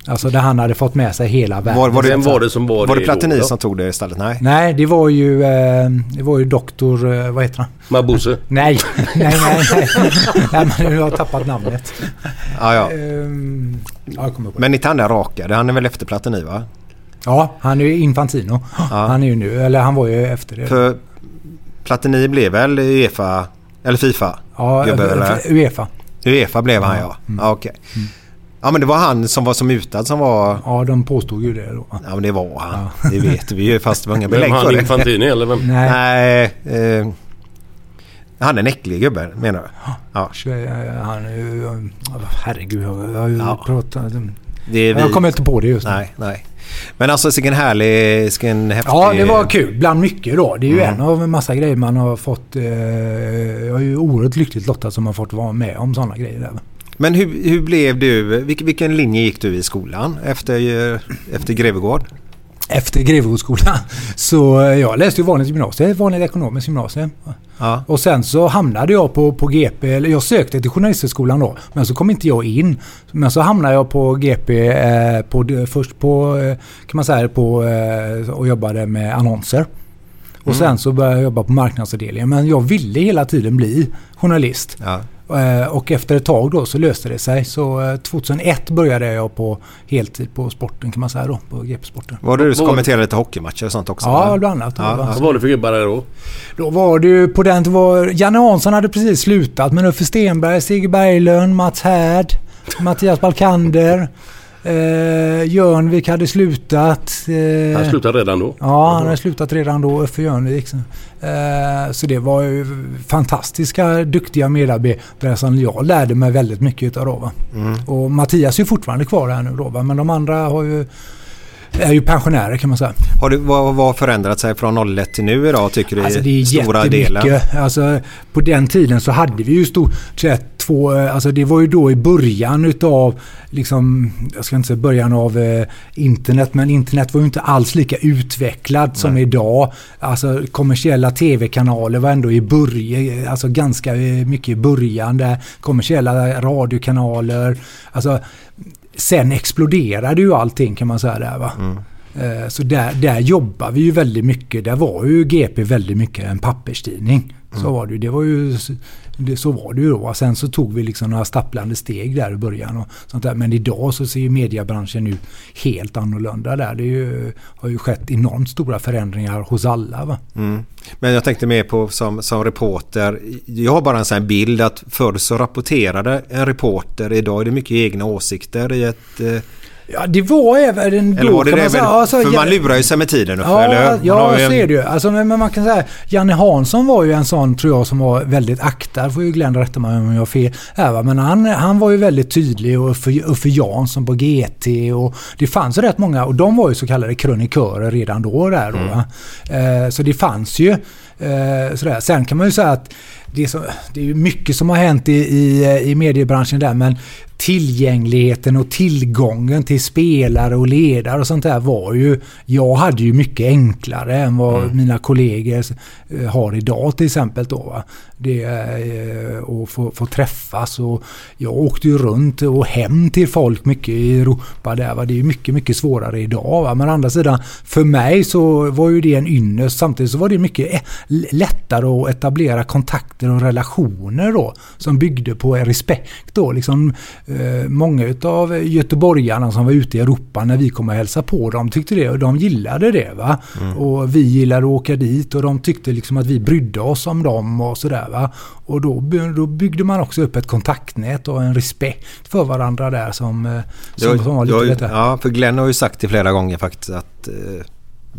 Alltså 0.08 0.30
där 0.30 0.38
han 0.40 0.58
hade 0.58 0.74
fått 0.74 0.94
med 0.94 1.14
sig 1.14 1.28
hela 1.28 1.60
världen. 1.60 1.80
Var- 1.80 1.88
var 1.88 2.02
det- 2.02 2.08
Vem 2.08 2.22
var 2.22 2.40
det 2.40 2.50
som 2.50 2.66
var, 2.66 2.86
var 2.86 2.94
det 2.96 3.00
då, 3.00 3.04
Platini 3.04 3.36
då? 3.38 3.44
som 3.44 3.58
tog 3.58 3.76
det 3.76 3.88
istället? 3.88 4.18
Nej. 4.18 4.38
Nej, 4.40 4.74
det 4.74 4.86
var 4.86 5.08
ju, 5.08 5.42
eh, 5.44 5.90
det 6.16 6.22
var 6.22 6.38
ju 6.38 6.44
doktor, 6.44 7.14
eh, 7.14 7.30
vad 7.30 7.44
heter 7.44 7.56
han? 7.58 7.66
Mabuse. 7.88 8.38
Nej, 8.48 8.78
nej, 8.96 9.14
nej. 9.16 9.64
nej. 9.74 9.88
nej 10.52 10.66
men 10.78 10.94
jag 10.94 11.02
har 11.02 11.10
tappat 11.10 11.46
namnet. 11.46 11.92
Ja, 12.60 12.74
ja. 12.74 12.90
Ehm, 12.90 13.78
ja, 14.04 14.22
jag 14.22 14.34
kommer 14.34 14.50
på 14.50 14.58
det. 14.58 14.60
Men 14.60 14.74
inte 14.74 14.88
han 14.88 14.96
där 14.96 15.08
rakade. 15.08 15.54
Han 15.54 15.68
är 15.68 15.72
väl 15.72 15.86
efter 15.86 16.06
Platini 16.06 16.42
va? 16.42 16.62
Ja, 17.24 17.54
han 17.60 17.80
är 17.80 17.84
ju 17.84 17.96
Infantino. 17.96 18.60
Han 18.72 19.22
är 19.22 19.26
ju 19.26 19.36
nu, 19.36 19.62
eller 19.62 19.80
han 19.80 19.94
var 19.94 20.06
ju 20.06 20.26
efter 20.26 20.56
det. 20.56 20.66
För 20.66 20.96
Platini 21.84 22.28
blev 22.28 22.52
väl 22.52 22.78
Uefa 22.78 23.44
eller 23.84 23.96
Fifa? 23.98 24.38
ja, 24.56 24.84
för 24.96 25.52
Uefa. 25.52 25.86
Uefa 26.26 26.62
blev 26.62 26.82
han 26.82 26.96
ja. 26.98 27.16
Mm. 27.28 27.40
ja 27.42 27.50
okej. 27.50 27.72
Ja 28.60 28.70
men 28.70 28.80
det 28.80 28.86
var 28.86 28.96
han 28.96 29.28
som 29.28 29.44
var 29.44 29.54
som 29.54 29.66
mutad 29.66 30.04
som 30.04 30.18
var... 30.18 30.58
Ja, 30.64 30.84
de 30.84 31.04
påstod 31.04 31.42
ju 31.42 31.54
det 31.54 31.72
då. 31.72 31.86
Ja 31.90 31.98
men 32.14 32.22
det 32.22 32.32
var 32.32 32.58
han. 32.60 32.88
Det 33.12 33.18
vet 33.20 33.52
vi 33.52 33.62
ju 33.62 33.78
fast 33.80 34.04
det 34.04 34.10
var 34.10 34.16
inga 34.16 34.28
Vem 34.28 34.40
belägg 34.40 34.50
för 34.50 34.56
han 34.64 34.74
det. 34.74 34.80
Infantini 34.80 35.26
eller 35.26 35.46
vem? 35.46 35.58
Nej. 35.66 35.90
Nej. 36.62 36.98
Eh, 37.00 37.08
han 38.38 38.56
är 38.56 38.60
en 38.60 38.66
äcklig 38.66 39.00
gubbe 39.00 39.28
menar 39.36 39.60
du? 39.62 39.68
Ja. 40.12 40.30
Han 41.02 41.26
är 41.26 41.36
ju... 41.36 41.90
Herregud, 42.44 42.82
jag 42.82 43.20
har 43.20 43.28
ju 43.28 43.36
Ja. 43.38 43.62
pratat... 43.66 44.12
Det 44.72 44.78
är 44.78 44.94
vi. 44.94 45.00
Jag 45.00 45.12
kommer 45.12 45.28
inte 45.28 45.42
på 45.42 45.60
det 45.60 45.66
just 45.68 45.86
nu. 45.86 45.92
Nej, 45.92 46.12
nej. 46.16 46.44
Men 46.96 47.10
alltså 47.10 47.28
vilken 47.36 47.54
härlig, 47.54 48.20
vilken 48.22 48.70
häftig... 48.70 48.90
Ja, 48.92 49.12
det 49.12 49.24
var 49.24 49.44
kul. 49.50 49.74
Bland 49.78 50.00
mycket 50.00 50.36
då. 50.36 50.56
Det 50.56 50.66
är 50.66 50.68
ju 50.70 50.80
Mm. 50.80 50.94
en 50.94 51.00
av 51.00 51.22
en 51.22 51.30
massa 51.30 51.54
grejer 51.54 51.76
man 51.76 51.96
har 51.96 52.16
fått... 52.16 52.56
Eh, 52.56 52.64
jag 53.66 53.76
är 53.76 53.84
ju 53.84 53.96
oerhört 53.96 54.36
lyckligt 54.36 54.66
lottad 54.66 54.90
som 54.90 55.06
har 55.06 55.12
fått 55.12 55.32
vara 55.32 55.52
med 55.52 55.76
om 55.76 55.94
sådana 55.94 56.16
grejer. 56.16 56.40
Där. 56.40 56.50
Men 57.00 57.14
hur, 57.14 57.50
hur 57.50 57.60
blev 57.60 57.98
du, 57.98 58.42
vilken, 58.44 58.96
linje 58.96 59.22
gick 59.22 59.40
du 59.40 59.54
i 59.54 59.62
skolan 59.62 60.18
efter, 60.24 60.54
eh, 60.92 61.00
efter 61.32 61.54
Grevegård? 61.54 62.04
Efter 62.68 63.02
Grevegårdsskolan. 63.02 63.78
Så 64.16 64.60
eh, 64.60 64.78
jag 64.78 64.98
läste 64.98 65.20
ju 65.20 65.26
vanligt 65.26 65.48
gymnasium, 65.48 65.94
vanligt 65.94 66.22
ekonomiskt 66.22 66.68
gymnasium. 66.68 67.10
Ja. 67.58 67.84
Och 67.86 68.00
sen 68.00 68.24
så 68.24 68.46
hamnade 68.46 68.92
jag 68.92 69.14
på, 69.14 69.32
på 69.32 69.46
GP, 69.46 69.90
eller 69.90 70.08
jag 70.08 70.22
sökte 70.22 70.60
till 70.60 70.70
Journalisthögskolan 70.70 71.40
då, 71.40 71.56
men 71.72 71.86
så 71.86 71.94
kom 71.94 72.10
inte 72.10 72.28
jag 72.28 72.44
in. 72.44 72.76
Men 73.12 73.30
så 73.30 73.40
hamnade 73.40 73.74
jag 73.74 73.90
på 73.90 74.14
GP 74.14 74.68
eh, 74.68 75.20
på, 75.22 75.66
först 75.68 75.98
på, 75.98 76.36
eh, 76.36 76.56
kan 76.86 76.96
man 76.96 77.04
säga, 77.04 77.28
på, 77.28 77.64
eh, 77.64 78.30
och 78.30 78.48
jobbade 78.48 78.86
med 78.86 79.14
annonser. 79.14 79.66
Och 80.44 80.56
sen 80.56 80.78
så 80.78 80.92
började 80.92 81.16
jag 81.16 81.22
jobba 81.22 81.42
på 81.42 81.52
marknadsavdelningen. 81.52 82.28
Men 82.28 82.46
jag 82.46 82.60
ville 82.60 83.00
hela 83.00 83.24
tiden 83.24 83.56
bli 83.56 83.88
journalist. 84.16 84.76
Ja. 84.80 85.00
Eh, 85.30 85.66
Och 85.68 85.90
efter 85.92 86.16
ett 86.16 86.24
tag 86.24 86.50
då 86.50 86.66
så 86.66 86.78
löste 86.78 87.08
det 87.08 87.18
sig. 87.18 87.44
Så 87.44 87.80
eh, 87.80 87.96
2001 87.96 88.70
började 88.70 89.06
jag 89.12 89.34
på 89.36 89.58
heltid 89.86 90.34
på 90.34 90.50
sporten 90.50 90.92
kan 90.92 91.00
man 91.00 91.10
säga 91.10 91.26
då, 91.26 91.38
på 91.50 91.56
GP-sporten. 91.62 92.16
Var 92.20 92.36
det 92.36 92.44
du 92.44 92.54
som 92.54 92.66
kommenterade 92.66 93.02
lite 93.02 93.16
hockeymatcher 93.16 93.66
och 93.66 93.72
sånt 93.72 93.88
också? 93.90 94.08
Ja, 94.08 94.36
bland 94.38 94.62
annat. 94.62 94.74
Ja, 94.78 94.90
Det 94.90 94.96
var- 94.96 95.06
Vad 95.06 95.20
var 95.20 95.34
det 95.34 95.40
för 95.40 95.48
gubbar 95.48 95.72
där 95.72 95.84
då? 95.84 96.04
Då 96.56 96.70
var 96.70 96.98
det 96.98 97.08
ju 97.08 97.28
på 97.28 97.42
den... 97.42 97.62
Det 97.62 97.70
var, 97.70 98.06
Janne 98.14 98.38
Hansson 98.38 98.72
hade 98.72 98.88
precis 98.88 99.20
slutat. 99.20 99.72
Men 99.72 99.84
Uffe 99.86 100.04
Stenberg, 100.04 100.60
Stig 100.60 100.90
Berglund, 100.90 101.56
Mats 101.56 101.80
Härd, 101.82 102.32
Mattias 102.80 103.20
Balkander. 103.20 104.08
Eh, 104.62 105.44
Jörnvik 105.44 106.08
hade 106.08 106.26
slutat. 106.26 107.12
Eh, 107.28 107.80
Han 107.80 107.90
slutade 107.90 108.18
redan 108.18 108.38
då. 108.38 108.54
Ja, 108.60 108.92
han 108.92 109.04
hade 109.04 109.16
slutat 109.16 109.52
redan 109.52 109.80
då, 109.80 110.02
Uffe 110.02 110.22
Jörnvik. 110.22 110.68
Så, 110.68 110.76
eh, 111.26 111.92
så 111.92 112.06
det 112.06 112.18
var 112.18 112.42
ju 112.42 112.66
fantastiska, 113.08 114.04
duktiga 114.04 114.48
medarbetare 114.48 115.36
som 115.36 115.56
jag 115.56 115.86
lärde 115.86 116.14
mig 116.14 116.30
väldigt 116.30 116.60
mycket 116.60 116.86
utav 116.86 117.06
då. 117.06 117.16
Va? 117.16 117.32
Och 117.86 118.10
Mattias 118.10 118.58
är 118.58 118.62
ju 118.62 118.66
fortfarande 118.66 119.04
kvar 119.04 119.28
här 119.28 119.42
nu 119.42 119.50
då, 119.56 119.68
va? 119.68 119.82
men 119.82 119.96
de 119.96 120.10
andra 120.10 120.36
har 120.36 120.62
ju, 120.62 120.86
är 121.72 121.92
ju 121.92 122.00
pensionärer 122.00 122.56
kan 122.56 122.70
man 122.70 122.78
säga. 122.78 122.92
Har 123.20 123.30
det, 123.30 123.36
vad 123.36 123.74
har 123.74 123.92
förändrat 123.92 124.40
sig 124.40 124.54
från 124.54 124.98
01 124.98 125.12
till 125.12 125.24
nu 125.24 125.48
idag 125.48 125.72
tycker 125.72 125.96
du? 125.96 126.04
Alltså 126.04 126.20
det 126.20 126.40
är 126.40 126.44
stora 126.44 126.86
jättemycket. 126.86 127.54
Alltså, 127.54 128.00
på 128.32 128.40
den 128.40 128.66
tiden 128.66 129.00
så 129.00 129.12
hade 129.12 129.42
vi 129.42 129.52
ju 129.52 129.64
stort 129.64 129.90
sett 130.16 130.58
två, 130.68 130.90
alltså 130.90 131.30
det 131.30 131.44
var 131.44 131.60
ju 131.60 131.66
då 131.66 131.90
i 131.90 131.96
början 131.96 132.64
utav, 132.64 133.20
liksom, 133.50 134.12
jag 134.34 134.44
ska 134.44 134.56
inte 134.56 134.66
säga 134.66 134.76
början 134.76 135.12
av 135.12 135.38
eh, 135.38 135.66
internet, 135.94 136.54
men 136.54 136.70
internet 136.70 137.14
var 137.14 137.20
ju 137.20 137.24
inte 137.24 137.40
alls 137.40 137.74
lika 137.74 137.96
utvecklad 137.96 138.96
som 138.96 139.16
idag. 139.16 139.72
Alltså 139.98 140.42
kommersiella 140.50 141.10
tv-kanaler 141.10 141.98
var 141.98 142.10
ändå 142.10 142.32
i 142.32 142.40
början, 142.40 143.28
alltså 143.28 143.48
ganska 143.48 143.94
eh, 143.94 144.26
mycket 144.26 144.48
i 144.48 144.56
början 144.56 145.16
där. 145.16 145.36
Kommersiella 145.60 146.40
radiokanaler, 146.40 147.56
alltså 147.92 148.20
sen 148.98 149.32
exploderade 149.32 150.22
ju 150.22 150.34
allting 150.34 150.74
kan 150.74 150.88
man 150.88 150.98
säga 150.98 151.18
där 151.18 151.38
va. 151.38 151.52
Eh, 152.14 152.48
Så 152.48 152.62
där, 152.62 152.92
där 152.94 153.20
jobbar 153.20 153.70
vi 153.70 153.80
ju 153.80 153.90
väldigt 153.90 154.24
mycket. 154.24 154.64
Där 154.64 154.76
var 154.76 155.04
ju 155.04 155.24
GP 155.24 155.62
väldigt 155.64 155.96
mycket 155.96 156.24
en 156.24 156.38
papperstidning. 156.38 157.34
Så 157.62 157.72
var 157.72 157.86
det 157.86 157.92
ju. 157.92 157.98
Det 157.98 158.08
var 158.10 158.22
ju 158.22 158.56
det, 159.18 159.36
så 159.36 159.52
var 159.52 159.74
det 159.74 159.80
ju 159.80 159.90
då. 159.90 160.14
Sen 160.14 160.36
så 160.36 160.48
tog 160.48 160.74
vi 160.74 160.82
liksom 160.82 161.10
några 161.10 161.24
stapplande 161.24 161.76
steg 161.76 162.16
där 162.16 162.32
i 162.32 162.36
början. 162.36 162.76
Och 162.76 162.86
sånt 163.06 163.22
där. 163.22 163.34
Men 163.34 163.52
idag 163.52 163.94
så 163.94 164.06
ser 164.06 164.20
ju 164.20 164.30
mediebranschen 164.30 165.06
ut 165.06 165.20
helt 165.64 165.96
annorlunda 165.96 166.56
där. 166.56 166.74
Det 166.74 166.84
ju, 166.84 167.32
har 167.38 167.68
ju 167.68 167.78
skett 167.78 168.10
enormt 168.10 168.48
stora 168.48 168.78
förändringar 168.78 169.40
hos 169.40 169.64
alla. 169.64 170.04
Va? 170.04 170.18
Mm. 170.36 170.64
Men 171.00 171.12
jag 171.12 171.24
tänkte 171.24 171.46
mer 171.46 171.64
på 171.64 171.88
som, 171.88 172.22
som 172.22 172.44
reporter. 172.44 173.20
Jag 173.44 173.72
har 173.72 173.82
bara 173.82 173.98
en 173.98 174.04
sån 174.04 174.18
här 174.18 174.26
bild 174.26 174.60
att 174.60 174.84
förr 174.88 175.16
så 175.16 175.38
rapporterade 175.38 176.22
en 176.28 176.46
reporter. 176.46 177.12
Idag 177.12 177.40
är 177.40 177.44
det 177.44 177.50
mycket 177.50 177.70
egna 177.70 178.04
åsikter 178.04 178.72
i 178.72 178.84
ett... 178.84 179.20
eh, 179.20 179.42
Ja, 179.92 180.06
det 180.06 180.22
var 180.22 180.58
även 180.58 181.14
då 181.14 181.20
Eller 181.20 181.32
var 181.32 181.44
det 181.44 181.50
det? 181.50 181.56
man 181.56 181.70
säga. 181.70 181.82
Alltså, 181.84 182.22
för 182.22 182.30
man 182.30 182.48
lurar 182.50 182.76
ju 182.76 182.82
sig 182.82 182.96
med 182.96 183.08
tiden. 183.08 183.40
Uffe, 183.40 183.48
Ja, 183.50 183.62
eller 183.64 183.98
ja 184.02 184.32
ju 184.38 184.46
så 184.46 184.52
en- 184.52 184.58
är 184.58 184.66
det 184.66 184.72
ju. 184.72 184.82
Alltså, 184.82 185.10
men 185.10 185.28
man 185.38 185.50
kan 185.50 185.64
säga 185.64 185.84
Janne 186.06 186.32
Hansson 186.32 186.86
var 186.86 187.04
ju 187.04 187.12
en 187.12 187.24
sån 187.24 187.56
tror 187.56 187.76
jag 187.76 187.86
som 187.86 187.98
var 187.98 188.24
väldigt 188.24 188.60
aktad. 188.60 189.10
Får 189.10 189.22
ju 189.24 189.30
Glenn 189.30 189.54
rätta 189.56 189.80
mig 189.80 189.96
om 189.98 190.12
jag 190.12 190.20
har 190.20 190.26
fel. 190.26 190.52
Här, 190.74 190.92
va? 190.92 191.02
Men 191.02 191.18
han, 191.18 191.46
han 191.46 191.78
var 191.78 191.90
ju 191.90 191.96
väldigt 191.96 192.30
tydlig 192.30 192.80
och 192.80 192.90
Uffe, 192.90 193.10
Uffe 193.26 193.48
Jansson 193.48 194.06
på 194.06 194.12
GT 194.14 194.66
och 194.94 195.14
det 195.38 195.46
fanns 195.46 195.78
ju 195.78 195.82
rätt 195.82 195.98
många 195.98 196.24
och 196.24 196.34
de 196.34 196.56
var 196.56 196.68
ju 196.68 196.74
så 196.74 196.86
kallade 196.86 197.14
krönikörer 197.14 197.90
redan 197.90 198.22
då. 198.22 198.50
Där, 198.50 198.72
då 198.72 198.78
va? 198.78 199.04
eh, 199.58 199.90
så 199.90 200.02
det 200.02 200.14
fanns 200.14 200.58
ju 200.58 200.70
eh, 201.18 201.74
sådär. 201.76 202.00
Sen 202.00 202.24
kan 202.24 202.38
man 202.38 202.46
ju 202.46 202.50
säga 202.50 202.68
att 202.70 202.90
det, 203.34 203.42
är 203.42 203.46
så, 203.46 203.62
det 203.94 204.10
är 204.10 204.14
mycket 204.14 204.56
som 204.56 204.70
har 204.70 204.76
hänt 204.76 205.08
i, 205.08 205.12
i, 205.12 205.64
i 205.84 205.94
mediebranschen 205.94 206.60
där 206.60 206.74
men 206.74 206.96
tillgängligheten 207.38 208.56
och 208.56 208.70
tillgången 208.70 209.62
till 209.62 209.80
spelare 209.82 210.56
och 210.56 210.66
ledare 210.66 211.20
och 211.20 211.26
sånt 211.26 211.42
där 211.42 211.60
var 211.60 211.94
ju... 211.94 212.20
Jag 212.44 212.74
hade 212.74 213.02
ju 213.02 213.12
mycket 213.12 213.46
enklare 213.46 214.16
än 214.16 214.36
vad 214.36 214.62
Mm. 214.62 214.76
mina 214.76 214.98
kollegor 214.98 215.64
eh, 216.08 216.26
har 216.28 216.54
idag 216.56 216.96
till 216.96 217.06
exempel. 217.06 217.44
Då, 217.44 217.56
va. 217.56 217.82
Det, 218.16 218.42
eh, 218.42 219.38
och 219.38 219.68
få, 219.68 219.90
få 219.90 220.06
träffas 220.06 220.78
och 220.78 221.02
jag 221.36 221.52
åkte 221.52 221.88
ju 221.88 221.98
runt 221.98 222.42
och 222.42 222.66
hem 222.66 223.10
till 223.10 223.28
folk 223.28 223.64
mycket 223.64 223.88
i 223.88 224.20
Europa 224.20 224.74
där. 224.74 224.94
Va. 224.94 225.04
Det 225.04 225.14
är 225.14 225.16
ju 225.16 225.22
mycket, 225.22 225.54
mycket 225.54 225.76
svårare 225.76 226.20
idag. 226.20 226.62
Va. 226.62 226.74
Men 226.74 226.88
å 226.88 226.92
andra 226.92 227.10
sidan, 227.10 227.38
för 227.64 227.84
mig 227.84 228.24
så 228.24 228.70
var 228.70 228.90
ju 228.90 229.00
det 229.00 229.14
en 229.14 229.26
ynnest. 229.26 229.78
Samtidigt 229.78 230.12
så 230.12 230.18
var 230.18 230.28
det 230.28 230.38
mycket 230.38 230.74
eh, 230.74 230.80
lättare 231.30 231.86
att 231.86 232.08
etablera 232.10 232.64
kontakter 232.64 233.30
och 233.30 233.40
relationer 233.40 234.32
då. 234.32 234.54
Som 234.78 234.98
byggde 234.98 235.34
på 235.34 235.54
respekt 235.56 236.34
då. 236.34 236.52
Liksom, 236.52 236.94
många 237.68 238.04
utav 238.06 238.58
göteborgarna 238.64 239.52
som 239.52 239.64
var 239.64 239.72
ute 239.72 239.96
i 239.96 240.00
Europa 240.00 240.44
när 240.44 240.56
vi 240.56 240.68
kom 240.68 240.88
och 240.88 240.94
hälsade 240.94 241.26
på 241.26 241.50
dem 241.50 241.68
tyckte 241.70 241.94
det 241.94 242.10
och 242.10 242.18
de 242.18 242.36
gillade 242.36 242.92
det. 242.92 243.12
Va? 243.16 243.38
Och 243.76 244.16
vi 244.16 244.20
gillade 244.20 244.66
att 244.66 244.70
åka 244.72 244.96
dit 244.96 245.34
och 245.34 245.42
de 245.42 245.58
tyckte 245.58 245.92
liksom 245.92 246.16
att 246.16 246.26
vi 246.26 246.40
brydde 246.40 246.80
oss 246.80 247.06
om 247.06 247.22
dem 247.22 247.60
och 247.60 247.78
sådär. 247.78 248.06
Va? 248.10 248.30
Och 248.66 248.80
då, 248.80 249.02
då 249.36 249.46
byggde 249.46 249.84
man 249.84 250.00
också 250.00 250.22
upp 250.22 250.36
ett 250.36 250.46
kontaktnät 250.46 251.28
och 251.28 251.42
en 251.42 251.54
respekt 251.54 252.06
för 252.28 252.44
varandra 252.44 252.90
där 252.90 253.12
som, 253.12 253.46
eh, 253.46 253.52
som, 253.96 254.08
Jag- 254.08 254.20
som 254.20 254.36
var 254.36 254.44
lite 254.44 254.56
jag- 254.56 254.66
lättare. 254.66 254.90
Ja, 254.92 255.18
för 255.22 255.28
Glenn 255.28 255.58
har 255.58 255.66
ju 255.66 255.72
sagt 255.74 256.00
det 256.00 256.08
flera 256.08 256.32
gånger 256.32 256.58
faktiskt 256.58 256.90
att 256.90 257.28
eh, 257.28 257.64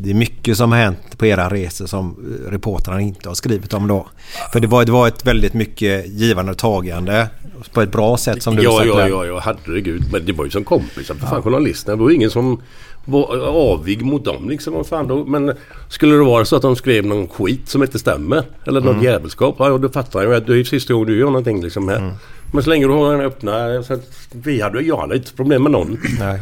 det 0.04 0.10
är 0.10 0.14
mycket 0.14 0.58
som 0.58 0.72
har 0.72 0.80
hänt 0.80 1.18
på 1.18 1.26
era 1.26 1.50
resor 1.50 1.86
som 1.86 2.16
reportrarna 2.50 3.02
inte 3.02 3.30
har 3.30 3.36
skrivit 3.36 3.74
om 3.74 3.88
då. 3.88 4.08
För 4.54 4.60
det 4.60 4.68
var, 4.68 4.86
det 4.86 4.92
var 4.92 5.08
ett 5.08 5.26
väldigt 5.26 5.54
mycket 5.54 6.08
givande 6.08 6.52
och 6.52 6.58
tagande 6.58 7.30
på 7.74 7.82
ett 7.82 7.92
bra 7.92 8.18
sätt 8.18 8.44
som 8.44 8.56
du 8.56 8.64
ja, 8.64 8.78
sagt 8.78 8.88
ja, 8.88 9.08
ja, 9.08 9.26
ja, 9.26 9.40
herregud. 9.40 10.04
Men 10.12 10.26
det 10.26 10.34
var 10.34 10.46
ju 10.46 10.52
som 10.52 10.64
kompisar 10.64 11.16
för 11.16 11.28
fan 11.28 11.42
journalisterna. 11.42 11.96
Det 11.96 12.02
var 12.04 12.10
ju 12.10 12.16
ingen 12.16 12.32
som 12.32 12.62
var 13.06 13.38
avig 13.48 14.02
mot 14.02 14.26
dem 14.26 14.50
liksom. 14.50 14.84
Fan 14.84 15.08
då? 15.08 15.26
Men 15.26 15.54
skulle 15.90 16.16
det 16.16 16.24
vara 16.24 16.46
så 16.46 16.56
att 16.56 16.62
de 16.62 16.76
skrev 16.76 17.06
någon 17.06 17.28
skit 17.28 17.70
som 17.70 17.84
inte 17.84 18.00
stämmer. 18.00 18.44
Eller 18.66 18.82
något 18.82 19.04
jävelskap. 19.04 19.56
Ja, 19.60 19.78
då 19.78 19.90
fattar 19.90 20.24
jag 20.24 20.34
att 20.34 20.48
det 20.48 20.60
är 20.60 20.64
sista 20.64 20.94
gången 20.94 21.08
du 21.08 21.20
gör 21.20 21.26
någonting 21.26 21.64
liksom 21.64 21.88
här. 21.88 22.14
Men 22.54 22.64
så 22.64 22.70
länge 22.70 22.88
du 22.88 22.94
har 22.94 23.12
den 23.12 23.22
öppna. 23.22 23.84
Så 23.84 24.00
vi 24.32 24.62
hade, 24.62 24.82
jag 24.82 24.98
hade 24.98 25.16
inte 25.16 25.34
problem 25.34 25.64
med 25.64 25.72
någon. 25.72 25.98
Nej. 26.20 26.42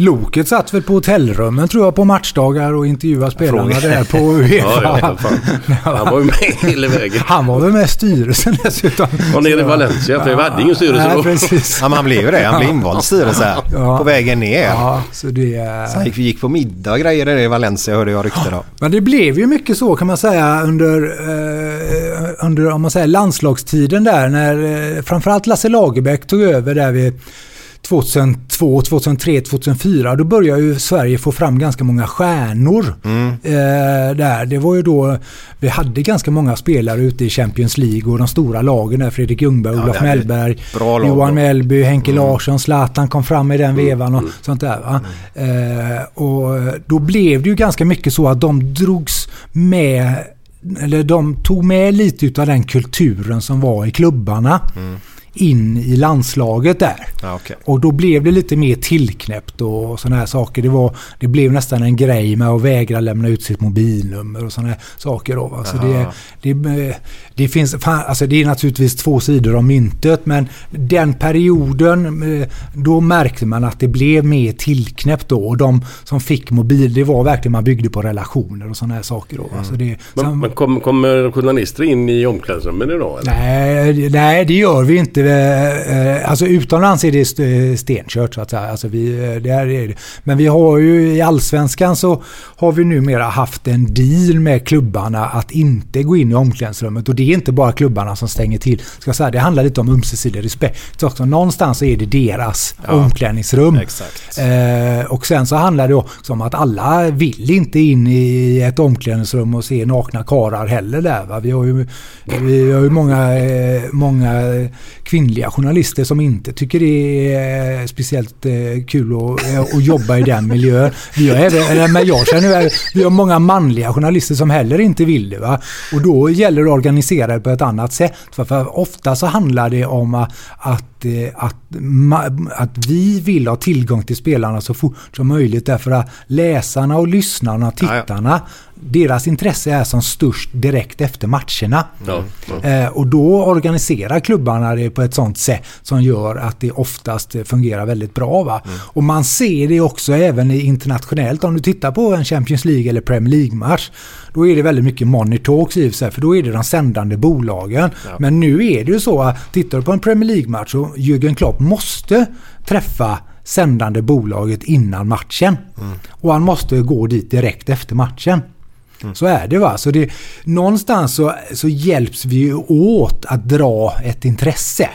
Loket 0.00 0.48
satt 0.48 0.74
väl 0.74 0.82
på 0.82 0.92
hotellrummen 0.92 1.68
tror 1.68 1.84
jag 1.84 1.94
på 1.94 2.04
matchdagar 2.04 2.72
och 2.72 2.86
intervjuade 2.86 3.30
spelarna 3.30 3.74
Fråga. 3.74 3.94
där 3.94 4.04
på 4.04 4.18
Uefa. 4.38 5.08
Ja. 5.68 5.78
Han 5.84 6.10
var 6.10 6.18
ju 6.18 6.24
med 6.24 6.34
hela 6.70 6.88
vägen. 6.88 7.22
Han 7.26 7.46
var 7.46 7.60
väl 7.60 7.72
med 7.72 7.84
i 7.84 7.88
styrelsen 7.88 8.56
dessutom. 8.64 9.06
Och 9.34 9.42
nere 9.42 9.60
i 9.60 9.62
Valencia. 9.62 10.24
För 10.24 10.36
vi 10.36 10.42
hade 10.42 10.62
ingen 10.62 10.74
styrelse 10.76 11.06
Nej, 11.06 11.16
då. 11.16 11.22
precis. 11.30 11.78
Ja, 11.82 11.88
men 11.88 11.96
han 11.96 12.04
blev 12.04 12.20
ju 12.20 12.30
det. 12.30 12.44
Han 12.44 12.60
blev 12.60 12.70
invald 12.70 13.00
i 13.00 13.02
styrelse 13.02 13.44
här. 13.44 13.62
Ja. 13.72 13.98
På 13.98 14.04
vägen 14.04 14.40
ner. 14.40 14.64
Ja, 14.64 15.02
så 15.12 15.26
det... 15.26 15.88
Så 15.92 15.98
han 15.98 16.06
gick, 16.06 16.40
på 16.40 16.48
middag 16.48 16.92
och 16.92 16.98
grejer 16.98 17.26
där 17.26 17.36
i 17.36 17.46
Valencia 17.46 17.94
hörde 17.94 18.10
jag 18.10 18.24
rykten 18.24 18.54
om. 18.54 18.62
Men 18.80 18.90
det 18.90 19.00
blev 19.00 19.38
ju 19.38 19.46
mycket 19.46 19.78
så 19.78 19.96
kan 19.96 20.06
man 20.06 20.16
säga 20.16 20.62
under, 20.62 21.02
eh, 21.02 22.46
under 22.46 22.70
om 22.70 22.82
man 22.82 22.90
säger 22.90 23.06
landslagstiden 23.06 24.04
där 24.04 24.28
när 24.28 24.96
eh, 24.96 25.02
framförallt 25.02 25.46
Lasse 25.46 25.68
Lagerbäck 25.68 26.26
tog 26.26 26.42
över 26.42 26.74
där 26.74 26.92
vid 26.92 27.20
2002, 27.82 28.82
2003, 28.82 29.40
2004. 29.40 30.16
Då 30.16 30.24
började 30.24 30.62
ju 30.62 30.78
Sverige 30.78 31.18
få 31.18 31.32
fram 31.32 31.58
ganska 31.58 31.84
många 31.84 32.06
stjärnor. 32.06 32.84
Eh, 33.42 34.16
där. 34.16 34.46
Det 34.46 34.58
var 34.58 34.74
ju 34.74 34.82
då 34.82 35.18
vi 35.58 35.68
hade 35.68 36.02
ganska 36.02 36.30
många 36.30 36.56
spelare 36.56 37.00
ute 37.00 37.24
i 37.24 37.30
Champions 37.30 37.78
League 37.78 38.12
och 38.12 38.18
de 38.18 38.28
stora 38.28 38.62
lagen 38.62 39.00
där. 39.00 39.10
Fredrik 39.10 39.42
Ljungberg, 39.42 39.76
Ja, 39.76 39.82
Olof 39.82 40.00
Mellberg, 40.02 40.58
Johan. 41.08 41.34
Mellby, 41.34 41.82
Henke 41.82 42.12
Larsson, 42.12 42.58
Zlatan 42.58 43.08
kom 43.08 43.24
fram 43.24 43.52
i 43.52 43.56
den 43.58 43.76
vevan 43.76 44.14
och 44.14 44.22
sånt 44.40 44.60
där. 44.60 44.80
Va? 44.80 45.00
Eh, 45.34 46.02
och 46.24 46.72
då 46.86 46.98
blev 46.98 47.42
det 47.42 47.48
ju 47.48 47.54
ganska 47.54 47.84
mycket 47.84 48.12
så 48.12 48.28
att 48.28 48.40
de 48.40 48.74
drogs 48.74 49.28
med 49.52 50.14
eller 50.80 51.02
de 51.02 51.36
tog 51.42 51.64
med 51.64 51.94
lite 51.94 52.26
utav 52.26 52.46
den 52.46 52.62
kulturen 52.62 53.40
som 53.42 53.60
var 53.60 53.86
i 53.86 53.90
klubbarna 53.90 54.60
in 55.34 55.76
i 55.76 55.96
landslaget 55.96 56.78
där. 56.78 57.06
Ja, 57.22 57.34
okej. 57.34 57.56
Och 57.64 57.80
då 57.80 57.92
blev 57.92 58.24
det 58.24 58.30
lite 58.30 58.56
mer 58.56 58.74
tillknäppt 58.74 59.60
och 59.60 60.00
sådana 60.00 60.16
här 60.16 60.26
saker. 60.26 60.62
Det, 60.62 60.68
var, 60.68 60.96
det 61.18 61.28
blev 61.28 61.52
nästan 61.52 61.82
en 61.82 61.96
grej 61.96 62.36
med 62.36 62.48
att 62.48 62.62
vägra 62.62 63.00
lämna 63.00 63.28
ut 63.28 63.42
sitt 63.42 63.60
mobilnummer 63.60 64.44
och 64.44 64.52
sådana 64.52 64.68
här 64.68 64.78
saker. 64.98 65.36
Då, 65.36 65.46
va? 65.48 65.64
Så 65.64 65.76
det, 65.76 66.06
det, 66.42 66.94
det, 67.34 67.48
finns, 67.48 67.86
alltså 67.86 68.26
det 68.26 68.42
är 68.42 68.46
naturligtvis 68.46 68.96
två 68.96 69.20
sidor 69.20 69.56
av 69.56 69.64
myntet 69.64 70.26
men 70.26 70.48
den 70.70 71.14
perioden 71.14 72.22
eh, 72.42 72.48
då 72.74 73.00
märkte 73.00 73.46
man 73.46 73.64
att 73.64 73.80
det 73.80 73.88
blev 73.88 74.24
mer 74.24 74.52
tillknäppt 74.52 75.28
då. 75.28 75.48
Och 75.48 75.56
de 75.56 75.84
som 76.04 76.20
fick 76.20 76.50
mobil, 76.50 76.94
det 76.94 77.04
var 77.04 77.24
verkligen 77.24 77.52
man 77.52 77.64
byggde 77.64 77.90
på 77.90 78.02
relationer 78.02 78.70
och 78.70 78.76
sådana 78.76 78.94
här 78.94 79.02
saker. 79.02 79.36
Då, 79.36 79.42
va? 79.42 79.64
Så 79.64 79.74
det, 79.74 79.96
Men, 80.14 80.24
sen- 80.24 80.40
men 80.40 80.50
kom, 80.50 80.80
kommer 80.80 81.30
journalister 81.30 81.82
in 81.82 82.08
i 82.08 82.26
omklädningsrummen 82.26 82.90
idag? 82.90 83.18
Eller? 83.20 83.32
Nej, 83.32 84.10
nej, 84.10 84.44
det 84.44 84.54
gör 84.54 84.82
vi 84.82 84.96
inte. 84.96 85.19
Eh, 85.26 86.30
Alltså 86.30 86.46
utomlands 86.46 87.04
är 87.04 87.12
det 87.12 87.20
st- 87.20 87.76
stenkört 87.76 88.34
så 88.34 88.40
att 88.40 88.50
säga. 88.50 88.62
Alltså 88.70 88.88
vi, 88.88 89.12
eh, 89.34 89.42
där 89.42 89.66
är 89.70 89.88
det. 89.88 89.94
Men 90.24 90.38
vi 90.38 90.46
har 90.46 90.78
ju 90.78 91.12
i 91.16 91.20
Allsvenskan 91.20 91.96
så 91.96 92.22
har 92.56 92.72
vi 92.72 92.84
numera 92.84 93.24
haft 93.24 93.68
en 93.68 93.94
deal 93.94 94.40
med 94.40 94.66
klubbarna 94.66 95.26
att 95.26 95.50
inte 95.50 96.02
gå 96.02 96.16
in 96.16 96.30
i 96.30 96.34
omklädningsrummet. 96.34 97.08
Och 97.08 97.14
det 97.14 97.22
är 97.30 97.34
inte 97.34 97.52
bara 97.52 97.72
klubbarna 97.72 98.16
som 98.16 98.28
stänger 98.28 98.58
till. 98.58 98.82
Ska 98.98 99.12
säga, 99.12 99.30
det 99.30 99.38
handlar 99.38 99.62
lite 99.62 99.80
om 99.80 99.88
ömsesidig 99.88 100.44
respekt. 100.44 101.02
Också 101.02 101.24
någonstans 101.24 101.78
så 101.78 101.84
är 101.84 101.96
det 101.96 102.06
deras 102.06 102.74
omklädningsrum. 102.88 103.76
Exakt. 103.76 104.38
Eh, 104.38 105.12
och 105.12 105.26
sen 105.26 105.46
så 105.46 105.56
handlar 105.56 105.88
det 105.88 105.94
också 105.94 106.32
om 106.32 106.40
att 106.42 106.54
alla 106.54 107.10
vill 107.10 107.50
inte 107.50 107.80
in 107.80 108.06
i 108.06 108.60
ett 108.60 108.78
omklädningsrum 108.78 109.54
och 109.54 109.64
se 109.64 109.86
nakna 109.86 110.22
karar 110.24 110.66
heller 110.66 111.02
där. 111.02 111.24
Va? 111.24 111.40
Vi 111.40 111.50
har 111.50 111.64
ju, 111.64 111.86
vi 112.40 112.72
har 112.72 112.80
ju 112.82 112.90
många, 112.90 113.38
eh, 113.38 113.82
många 113.92 114.30
kvinnliga 115.10 115.50
journalister 115.50 116.04
som 116.04 116.20
inte 116.20 116.52
tycker 116.52 116.80
det 116.80 117.34
är 117.34 117.86
speciellt 117.86 118.46
eh, 118.46 118.52
kul 118.86 119.16
att, 119.16 119.46
eh, 119.46 119.60
att 119.60 119.84
jobba 119.84 120.18
i 120.18 120.22
den 120.22 120.48
miljön. 120.48 120.90
Vi 121.16 121.28
har 121.30 121.36
även, 121.36 121.62
eller, 121.62 121.88
men 121.88 122.06
jag 122.06 122.26
känner 122.26 122.72
vi 122.94 123.02
har 123.02 123.10
många 123.10 123.38
manliga 123.38 123.92
journalister 123.92 124.34
som 124.34 124.50
heller 124.50 124.80
inte 124.80 125.04
vill 125.04 125.30
det. 125.30 125.38
Va? 125.38 125.60
Och 125.92 126.02
då 126.02 126.30
gäller 126.30 126.62
det 126.62 126.70
att 126.70 126.74
organisera 126.74 127.34
det 127.34 127.40
på 127.40 127.50
ett 127.50 127.62
annat 127.62 127.92
sätt. 127.92 128.12
För, 128.32 128.78
ofta 128.78 129.16
så 129.16 129.26
handlar 129.26 129.70
det 129.70 129.86
om 129.86 130.14
att, 130.14 130.32
att, 130.58 131.04
eh, 131.04 131.44
att, 131.44 131.56
att 132.56 132.86
vi 132.86 133.20
vill 133.20 133.48
ha 133.48 133.56
tillgång 133.56 134.02
till 134.02 134.16
spelarna 134.16 134.60
så 134.60 134.74
fort 134.74 134.96
som 135.16 135.28
möjligt. 135.28 135.66
Därför 135.66 135.90
att 135.90 136.10
läsarna 136.26 136.98
och 136.98 137.08
lyssnarna 137.08 137.68
och 137.68 137.76
tittarna, 137.76 138.40
deras 138.80 139.26
intresse 139.26 139.70
är 139.70 139.84
som 139.84 140.02
störst 140.02 140.50
direkt 140.52 141.00
efter 141.00 141.28
matcherna. 141.28 141.84
Ja, 142.06 142.24
ja. 142.62 142.68
Eh, 142.68 142.88
och 142.88 143.06
då 143.06 143.44
organiserar 143.44 144.20
klubbarna 144.20 144.74
det 144.74 144.90
på 144.90 145.02
ett 145.02 145.14
sånt 145.14 145.38
sätt 145.38 145.62
som 145.82 146.02
gör 146.02 146.36
att 146.36 146.60
det 146.60 146.70
oftast 146.70 147.36
fungerar 147.44 147.86
väldigt 147.86 148.14
bra. 148.14 148.42
Va? 148.42 148.62
Och 148.92 149.02
man 149.02 149.24
ser 149.24 149.68
det 149.68 149.80
också 149.80 150.12
även 150.12 150.50
internationellt. 150.50 151.44
Om 151.44 151.54
du 151.54 151.60
tittar 151.60 151.92
på 151.92 152.14
en 152.14 152.24
Champions 152.24 152.64
League 152.64 152.88
eller 152.90 153.00
Premier 153.00 153.34
League-match. 153.34 153.90
Då 154.34 154.46
är 154.46 154.56
det 154.56 154.62
väldigt 154.62 154.84
mycket 154.84 155.06
money 155.06 155.38
talks 155.38 155.76
i 155.76 155.92
sig, 155.92 156.10
för 156.10 156.20
då 156.20 156.36
är 156.36 156.42
det 156.42 156.52
de 156.52 156.64
sändande 156.64 157.16
bolagen. 157.16 157.90
Men 158.18 158.40
nu 158.40 158.72
är 158.72 158.84
det 158.84 158.92
ju 158.92 159.00
så 159.00 159.22
att 159.22 159.52
tittar 159.52 159.78
du 159.78 159.84
på 159.84 159.92
en 159.92 160.00
Premier 160.00 160.28
League-match 160.28 160.74
och 160.74 160.96
Jürgen 160.96 161.34
Klopp 161.34 161.60
måste 161.60 162.26
träffa 162.66 163.18
sändande 163.44 164.02
bolaget 164.02 164.62
innan 164.62 165.08
matchen. 165.08 165.56
Och 166.10 166.32
han 166.32 166.42
måste 166.42 166.80
gå 166.80 167.06
dit 167.06 167.30
direkt 167.30 167.68
efter 167.68 167.94
matchen. 167.94 168.40
Så 169.14 169.26
är 169.26 169.48
det 169.48 169.58
va. 169.58 169.78
Så 169.78 169.90
det, 169.90 170.10
någonstans 170.44 171.14
så, 171.14 171.34
så 171.54 171.68
hjälps 171.68 172.24
vi 172.24 172.36
ju 172.36 172.54
åt 172.68 173.24
att 173.26 173.48
dra 173.48 173.92
ett 174.04 174.24
intresse. 174.24 174.88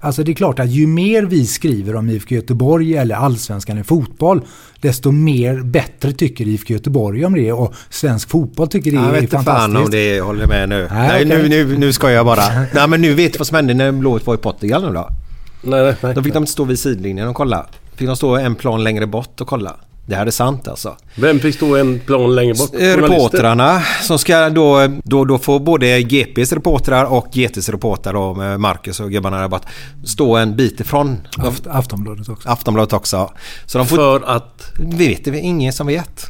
Alltså 0.00 0.22
det 0.24 0.32
är 0.32 0.34
klart 0.34 0.58
att 0.58 0.68
ju 0.70 0.86
mer 0.86 1.22
vi 1.22 1.46
skriver 1.46 1.96
om 1.96 2.10
IFK 2.10 2.34
Göteborg 2.34 2.96
eller 2.96 3.14
Allsvenskan 3.14 3.78
i 3.78 3.84
fotboll, 3.84 4.40
desto 4.80 5.10
mer 5.10 5.60
bättre 5.62 6.12
tycker 6.12 6.48
IFK 6.48 6.72
Göteborg 6.74 7.24
om 7.24 7.34
det 7.34 7.52
och 7.52 7.74
svensk 7.90 8.28
fotboll 8.30 8.68
tycker 8.68 8.90
det 8.90 8.96
Jag 8.96 9.06
är 9.06 9.12
vet 9.12 9.22
inte 9.22 9.36
fantastiskt. 9.36 9.72
fan 9.74 9.84
om 9.84 9.90
det 9.90 10.20
håller 10.20 10.46
med 10.46 10.68
nu. 10.68 10.88
Nej, 10.92 11.24
Nej, 11.24 11.36
okej. 11.36 11.48
nu, 11.48 11.64
nu, 11.64 11.78
nu 11.78 11.92
ska 11.92 12.10
jag 12.10 12.26
bara. 12.26 12.42
Nej 12.74 12.88
men 12.88 13.00
nu 13.00 13.14
vet 13.14 13.32
du 13.32 13.38
vad 13.38 13.46
som 13.46 13.54
hände 13.54 13.74
när 13.74 13.92
Blåvitt 13.92 14.26
var 14.26 14.34
i 14.34 14.38
Portugal 14.38 14.82
nu 14.86 14.92
då? 14.92 15.08
Nej, 15.62 15.82
nej, 15.84 15.94
nej. 16.00 16.14
Då 16.14 16.22
fick 16.22 16.32
de 16.34 16.42
inte 16.42 16.52
stå 16.52 16.64
vid 16.64 16.78
sidlinjen 16.78 17.28
och 17.28 17.34
kolla. 17.36 17.66
Fick 17.94 18.06
de 18.06 18.16
stå 18.16 18.36
en 18.36 18.54
plan 18.54 18.84
längre 18.84 19.06
bort 19.06 19.40
och 19.40 19.46
kolla. 19.48 19.76
Det 20.06 20.14
här 20.14 20.26
är 20.26 20.30
sant 20.30 20.68
alltså. 20.68 20.96
Vem 21.14 21.40
fick 21.40 21.54
stå 21.54 21.76
en 21.76 21.98
plan 21.98 22.34
längre 22.34 22.54
bort? 22.54 22.74
Eh? 22.74 22.96
Reportrarna 22.96 23.82
som 24.02 24.18
ska 24.18 24.50
då, 24.50 24.88
då, 25.04 25.24
då 25.24 25.38
få 25.38 25.58
både 25.58 26.02
GPs 26.02 26.52
reportrar 26.52 27.04
och 27.04 27.26
GTs 27.32 27.68
reportrar 27.68 28.58
Marcus 28.58 29.00
och 29.00 29.10
gubbarna 29.10 29.40
där 29.40 29.48
bort 29.48 29.62
stå 30.04 30.36
en 30.36 30.56
bit 30.56 30.80
ifrån. 30.80 31.18
Aft, 31.38 31.66
Aftonbladet 31.66 32.28
också. 32.28 32.48
Aftonbladet 32.48 32.92
också. 32.92 33.32
Så 33.66 33.78
de 33.78 33.86
får... 33.86 33.96
För 33.96 34.22
att... 34.26 34.72
Vi 34.78 35.08
vet 35.08 35.24
det, 35.24 35.38
ingen 35.38 35.72
som 35.72 35.86
vet. 35.86 36.26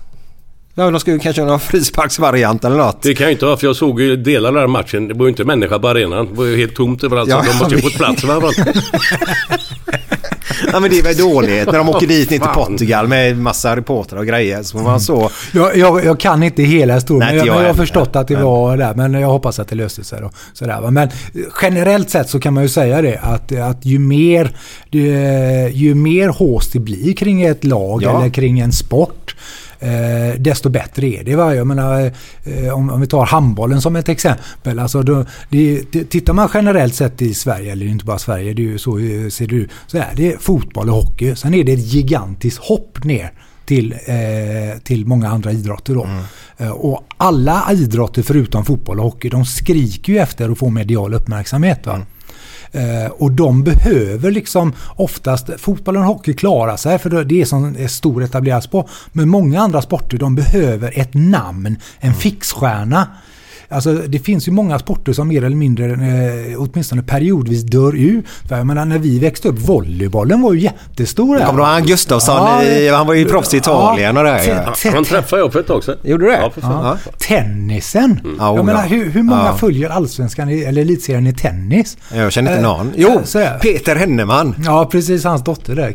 Ja, 0.75 0.91
de 0.91 1.01
skulle 1.01 1.19
kanske 1.19 1.43
ha 1.43 1.53
en 1.53 1.61
frisparksvariant 1.61 2.65
eller 2.65 2.77
något. 2.77 3.03
Det 3.03 3.15
kan 3.15 3.25
jag 3.25 3.33
inte 3.33 3.47
ha 3.47 3.57
för 3.57 3.67
jag 3.67 3.77
såg 3.77 4.01
ju 4.01 4.17
delar 4.17 4.49
av 4.49 4.55
den 4.55 4.61
här 4.61 4.69
matchen. 4.69 5.09
Det 5.09 5.15
var 5.15 5.25
ju 5.25 5.29
inte 5.29 5.45
människa 5.45 5.79
på 5.79 5.89
arenan. 5.89 6.27
Det 6.27 6.35
var 6.35 6.45
ju 6.45 6.57
helt 6.57 6.75
tomt 6.75 7.05
överallt. 7.05 7.31
Ja, 7.31 7.43
så 7.43 7.51
de 7.51 7.59
måste 7.59 7.75
ju 7.75 7.81
fått 7.81 7.95
plats 7.95 8.25
i 8.25 8.31
alla 8.31 8.41
fall. 8.41 8.53
Ja 10.73 10.81
men 10.81 10.91
det 10.91 10.99
är 10.99 11.03
väl 11.03 11.17
dåligt 11.17 11.67
när 11.67 11.79
de 11.79 11.89
åker 11.89 12.07
dit 12.07 12.31
ner 12.31 12.39
till. 12.39 12.49
Portugal 12.55 13.09
med 13.09 13.39
massa 13.39 13.77
reportrar 13.77 14.19
och 14.19 14.27
grejer. 14.27 14.63
Så 14.63 14.79
man 14.79 15.01
så... 15.01 15.31
Jag, 15.53 15.77
jag, 15.77 16.05
jag 16.05 16.21
kan 16.21 16.43
inte 16.43 16.63
hela 16.63 16.95
historien, 16.95 17.19
Nej, 17.21 17.29
men 17.29 17.35
inte 17.37 17.47
jag, 17.47 17.55
jag 17.55 17.59
men 17.59 17.67
jag 17.67 17.75
har 17.75 17.77
förstått 17.77 18.17
att 18.17 18.29
det 18.29 18.37
var 18.37 18.77
där. 18.77 18.95
Men 18.95 19.15
jag 19.15 19.29
hoppas 19.29 19.59
att 19.59 19.69
det 19.69 19.75
löste 19.75 20.05
sig 20.05 20.21
då. 20.21 20.31
Sådär, 20.53 20.81
va. 20.81 20.91
Men 20.91 21.09
generellt 21.63 22.11
sett 22.11 22.29
så 22.31 22.41
kan 22.41 22.55
man 22.55 22.63
ju 22.63 22.69
säga 22.69 23.03
det 23.03 23.19
att, 23.23 23.53
att 23.59 23.85
ju 23.85 23.99
mer 23.99 24.51
det, 24.91 25.71
ju 25.73 25.95
mer 25.95 26.29
hås 26.29 26.71
det 26.73 26.79
blir 26.79 27.13
kring 27.13 27.43
ett 27.43 27.65
lag 27.65 28.03
Ja. 28.03 28.19
eller 28.21 28.31
kring 28.31 28.61
en 28.61 28.73
sport 28.73 29.37
Eh, 29.81 30.41
desto 30.41 30.69
bättre 30.69 31.07
är 31.07 31.25
det. 31.25 31.37
Va? 31.37 31.55
Jag 31.55 31.67
menar, 31.67 32.13
eh, 32.45 32.75
om, 32.75 32.91
om 32.91 33.01
vi 33.01 33.07
tar 33.07 33.27
handbollen 33.27 33.81
som 33.81 33.97
ett 33.97 34.09
exempel. 34.09 34.79
Alltså 34.79 35.03
då, 35.03 35.25
det, 35.49 35.85
tittar 36.11 36.33
man 36.33 36.49
generellt 36.55 36.95
sett 36.95 37.23
i 37.23 37.35
Sverige, 37.35 37.73
eller 37.73 37.87
inte 37.87 38.05
bara 38.05 38.19
Sverige, 38.19 38.55
det 38.55 38.63
är 38.63 38.65
ju 38.65 38.79
så 38.79 38.99
eh, 38.99 39.29
ser 39.29 39.47
det 39.47 39.55
ut. 39.55 39.71
Så 39.87 39.99
är 39.99 40.13
det 40.17 40.43
fotboll 40.43 40.89
och 40.89 40.97
hockey. 40.97 41.35
Sen 41.37 41.55
är 41.55 41.65
det 41.65 41.73
ett 41.73 41.93
gigantiskt 41.93 42.59
hopp 42.59 43.05
ner 43.05 43.33
till, 43.67 43.93
eh, 43.93 44.79
till 44.83 45.07
många 45.07 45.29
andra 45.29 45.53
idrotter. 45.53 45.95
Då. 45.95 46.09
Eh, 46.57 46.71
och 46.71 47.05
alla 47.17 47.73
idrotter 47.73 48.23
förutom 48.23 48.65
fotboll 48.65 48.99
och 48.99 49.05
hockey, 49.05 49.29
de 49.29 49.45
skriker 49.45 50.13
ju 50.13 50.19
efter 50.19 50.51
att 50.51 50.59
få 50.59 50.71
medial 50.71 51.15
uppmärksamhet. 51.15 51.87
Va? 51.87 52.01
Eh, 52.77 53.11
och 53.11 53.33
de 53.33 53.63
behöver 53.63 54.31
liksom 54.31 54.73
oftast, 54.97 55.51
fotbollen 55.61 56.03
och 56.03 56.09
hockey 56.09 56.35
klarar 56.35 56.77
sig 56.77 56.99
för 56.99 57.25
det 57.25 57.41
är 57.41 57.45
som 57.45 57.77
är 57.79 57.89
stor 57.89 58.23
etablerad 58.23 58.63
sport. 58.63 58.91
Men 59.13 59.29
många 59.29 59.61
andra 59.61 59.83
sporter 59.83 60.19
de 60.19 60.35
behöver 60.35 60.99
ett 60.99 61.15
namn, 61.15 61.77
en 61.99 62.15
fixstjärna. 62.15 63.09
Alltså 63.69 63.93
det 63.93 64.19
finns 64.19 64.49
ju 64.49 64.53
många 64.53 64.79
sporter 64.79 65.13
som 65.13 65.29
mer 65.29 65.45
eller 65.45 65.57
mindre, 65.57 65.85
eh, 65.93 66.61
åtminstone 66.63 67.03
periodvis 67.03 67.63
dör 67.63 67.97
ut. 67.97 68.25
För 68.49 68.57
jag 68.57 68.67
menar 68.67 68.85
när 68.85 68.99
vi 68.99 69.19
växte 69.19 69.49
upp, 69.49 69.59
volleybollen 69.59 70.43
var 70.43 70.53
ju 70.53 70.61
jättestor. 70.61 71.27
Kommer 71.39 71.53
du 71.53 71.59
ihåg 71.59 71.67
han 71.67 71.83
Gustafsson? 71.87 72.37
Ja, 72.87 72.97
han 72.97 73.07
var 73.07 73.15
ju 73.15 73.25
proffs 73.25 73.55
i 73.55 73.57
Italien 73.57 74.17
och 74.17 74.25
det. 74.25 74.75
Han 74.95 75.05
träffade 75.05 75.43
jag 75.43 75.53
för 75.53 75.61
ett 75.61 75.67
tag 75.67 75.85
sedan. 75.85 75.97
Gjorde 76.03 76.25
du 76.25 76.31
det? 76.31 76.39
Ja, 76.43 76.51
för 76.51 76.61
fan. 76.61 76.85
Ja. 77.05 77.11
Tennisen. 77.19 78.21
Ja, 78.39 78.51
oh, 78.51 78.57
jag 78.57 78.65
menar 78.67 78.87
hur, 78.87 79.11
hur 79.11 79.23
många 79.23 79.45
Ja. 79.47 79.57
följer 79.57 79.91
allsvenskan 79.91 80.49
eller 80.49 80.83
elitserien 80.83 81.27
i 81.27 81.33
tennis? 81.35 81.97
Jag 82.15 82.33
känner 82.33 82.51
inte 82.51 82.63
Eh, 82.67 82.69
någon. 82.77 82.93
Jo, 82.97 83.11
eh. 83.41 83.59
Peter 83.61 83.97
Henneman. 83.97 84.55
Ja, 84.65 84.89
precis. 84.93 85.25
Hans 85.25 85.45
dotter 85.45 85.75
där. 85.77 85.95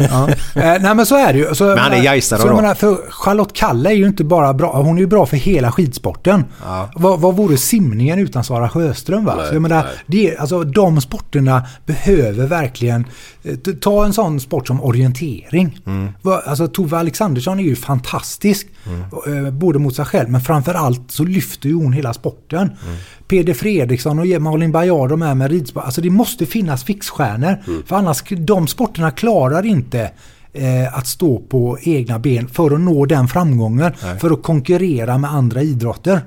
Ja. 0.00 0.28
Eh, 0.54 0.82
nej 0.82 0.94
men 0.94 1.06
så 1.06 1.16
är 1.16 1.32
det 1.32 1.38
ju. 1.38 1.54
Så, 1.54 1.64
Men 1.64 1.78
han 1.78 1.92
är 1.92 2.02
gaisare 2.02 2.48
då. 2.48 2.56
menar, 2.56 2.74
för 2.74 3.10
Charlotte 3.10 3.52
Kalla 3.52 3.90
är 3.90 3.94
ju 3.94 4.06
inte 4.06 4.24
bara 4.24 4.54
bra, 4.54 4.82
hon 4.82 4.96
är 4.96 5.00
ju 5.00 5.06
bra 5.06 5.26
för 5.26 5.36
hela 5.36 5.72
skidsporten. 5.72 6.44
Vad, 6.94 7.20
vad 7.20 7.36
vore 7.36 7.56
simningen 7.56 8.18
utan 8.18 8.44
Sara 8.44 8.68
Sjöström? 8.68 9.24
Va? 9.24 9.34
Nej, 9.36 9.48
så 9.48 9.54
jag 9.54 9.62
menar, 9.62 9.82
nej. 9.82 9.92
det, 10.06 10.36
alltså, 10.36 10.64
de 10.64 11.00
sporterna 11.00 11.66
behöver 11.86 12.46
verkligen, 12.46 13.06
eh, 13.42 13.56
ta 13.80 14.04
en 14.04 14.12
sån 14.12 14.40
sport 14.40 14.66
som 14.66 14.82
orientering. 14.82 15.78
Mm. 15.86 16.08
Alltså 16.46 16.68
Tove 16.68 16.98
Alexandersson 16.98 17.58
är 17.60 17.64
ju 17.64 17.76
fantastisk. 17.76 18.66
Mm. 18.86 19.46
eh, 19.46 19.52
Både 19.52 19.78
mot 19.78 19.96
sig 19.96 20.04
själv 20.04 20.28
men 20.30 20.40
framförallt 20.40 21.10
så 21.10 21.24
lyfter 21.24 21.68
ju 21.68 21.74
hon 21.74 21.92
hela 21.92 22.14
sporten. 22.14 22.58
Mm. 22.58 22.96
Peder 23.32 23.54
Fredriksson 23.54 24.18
och 24.18 24.42
Malin 24.42 24.72
Baryard 24.72 25.10
de 25.10 25.22
är 25.22 25.34
med 25.34 25.50
ridsport. 25.50 25.84
Alltså 25.84 26.00
det 26.00 26.10
måste 26.10 26.46
finnas 26.46 26.84
fixstjärnor. 26.84 27.62
Mm. 27.66 27.82
För 27.86 27.96
annars, 27.96 28.22
de 28.28 28.66
sporterna 28.66 29.10
klarar 29.10 29.66
inte 29.66 30.10
eh, 30.52 30.98
att 30.98 31.06
stå 31.06 31.38
på 31.38 31.78
egna 31.80 32.18
ben 32.18 32.48
för 32.48 32.74
att 32.74 32.80
nå 32.80 33.06
den 33.06 33.28
framgången. 33.28 33.92
För 34.20 34.30
att 34.30 34.42
konkurrera 34.42 35.18
med 35.18 35.30
andra 35.30 35.62
idrotter. 35.62 36.20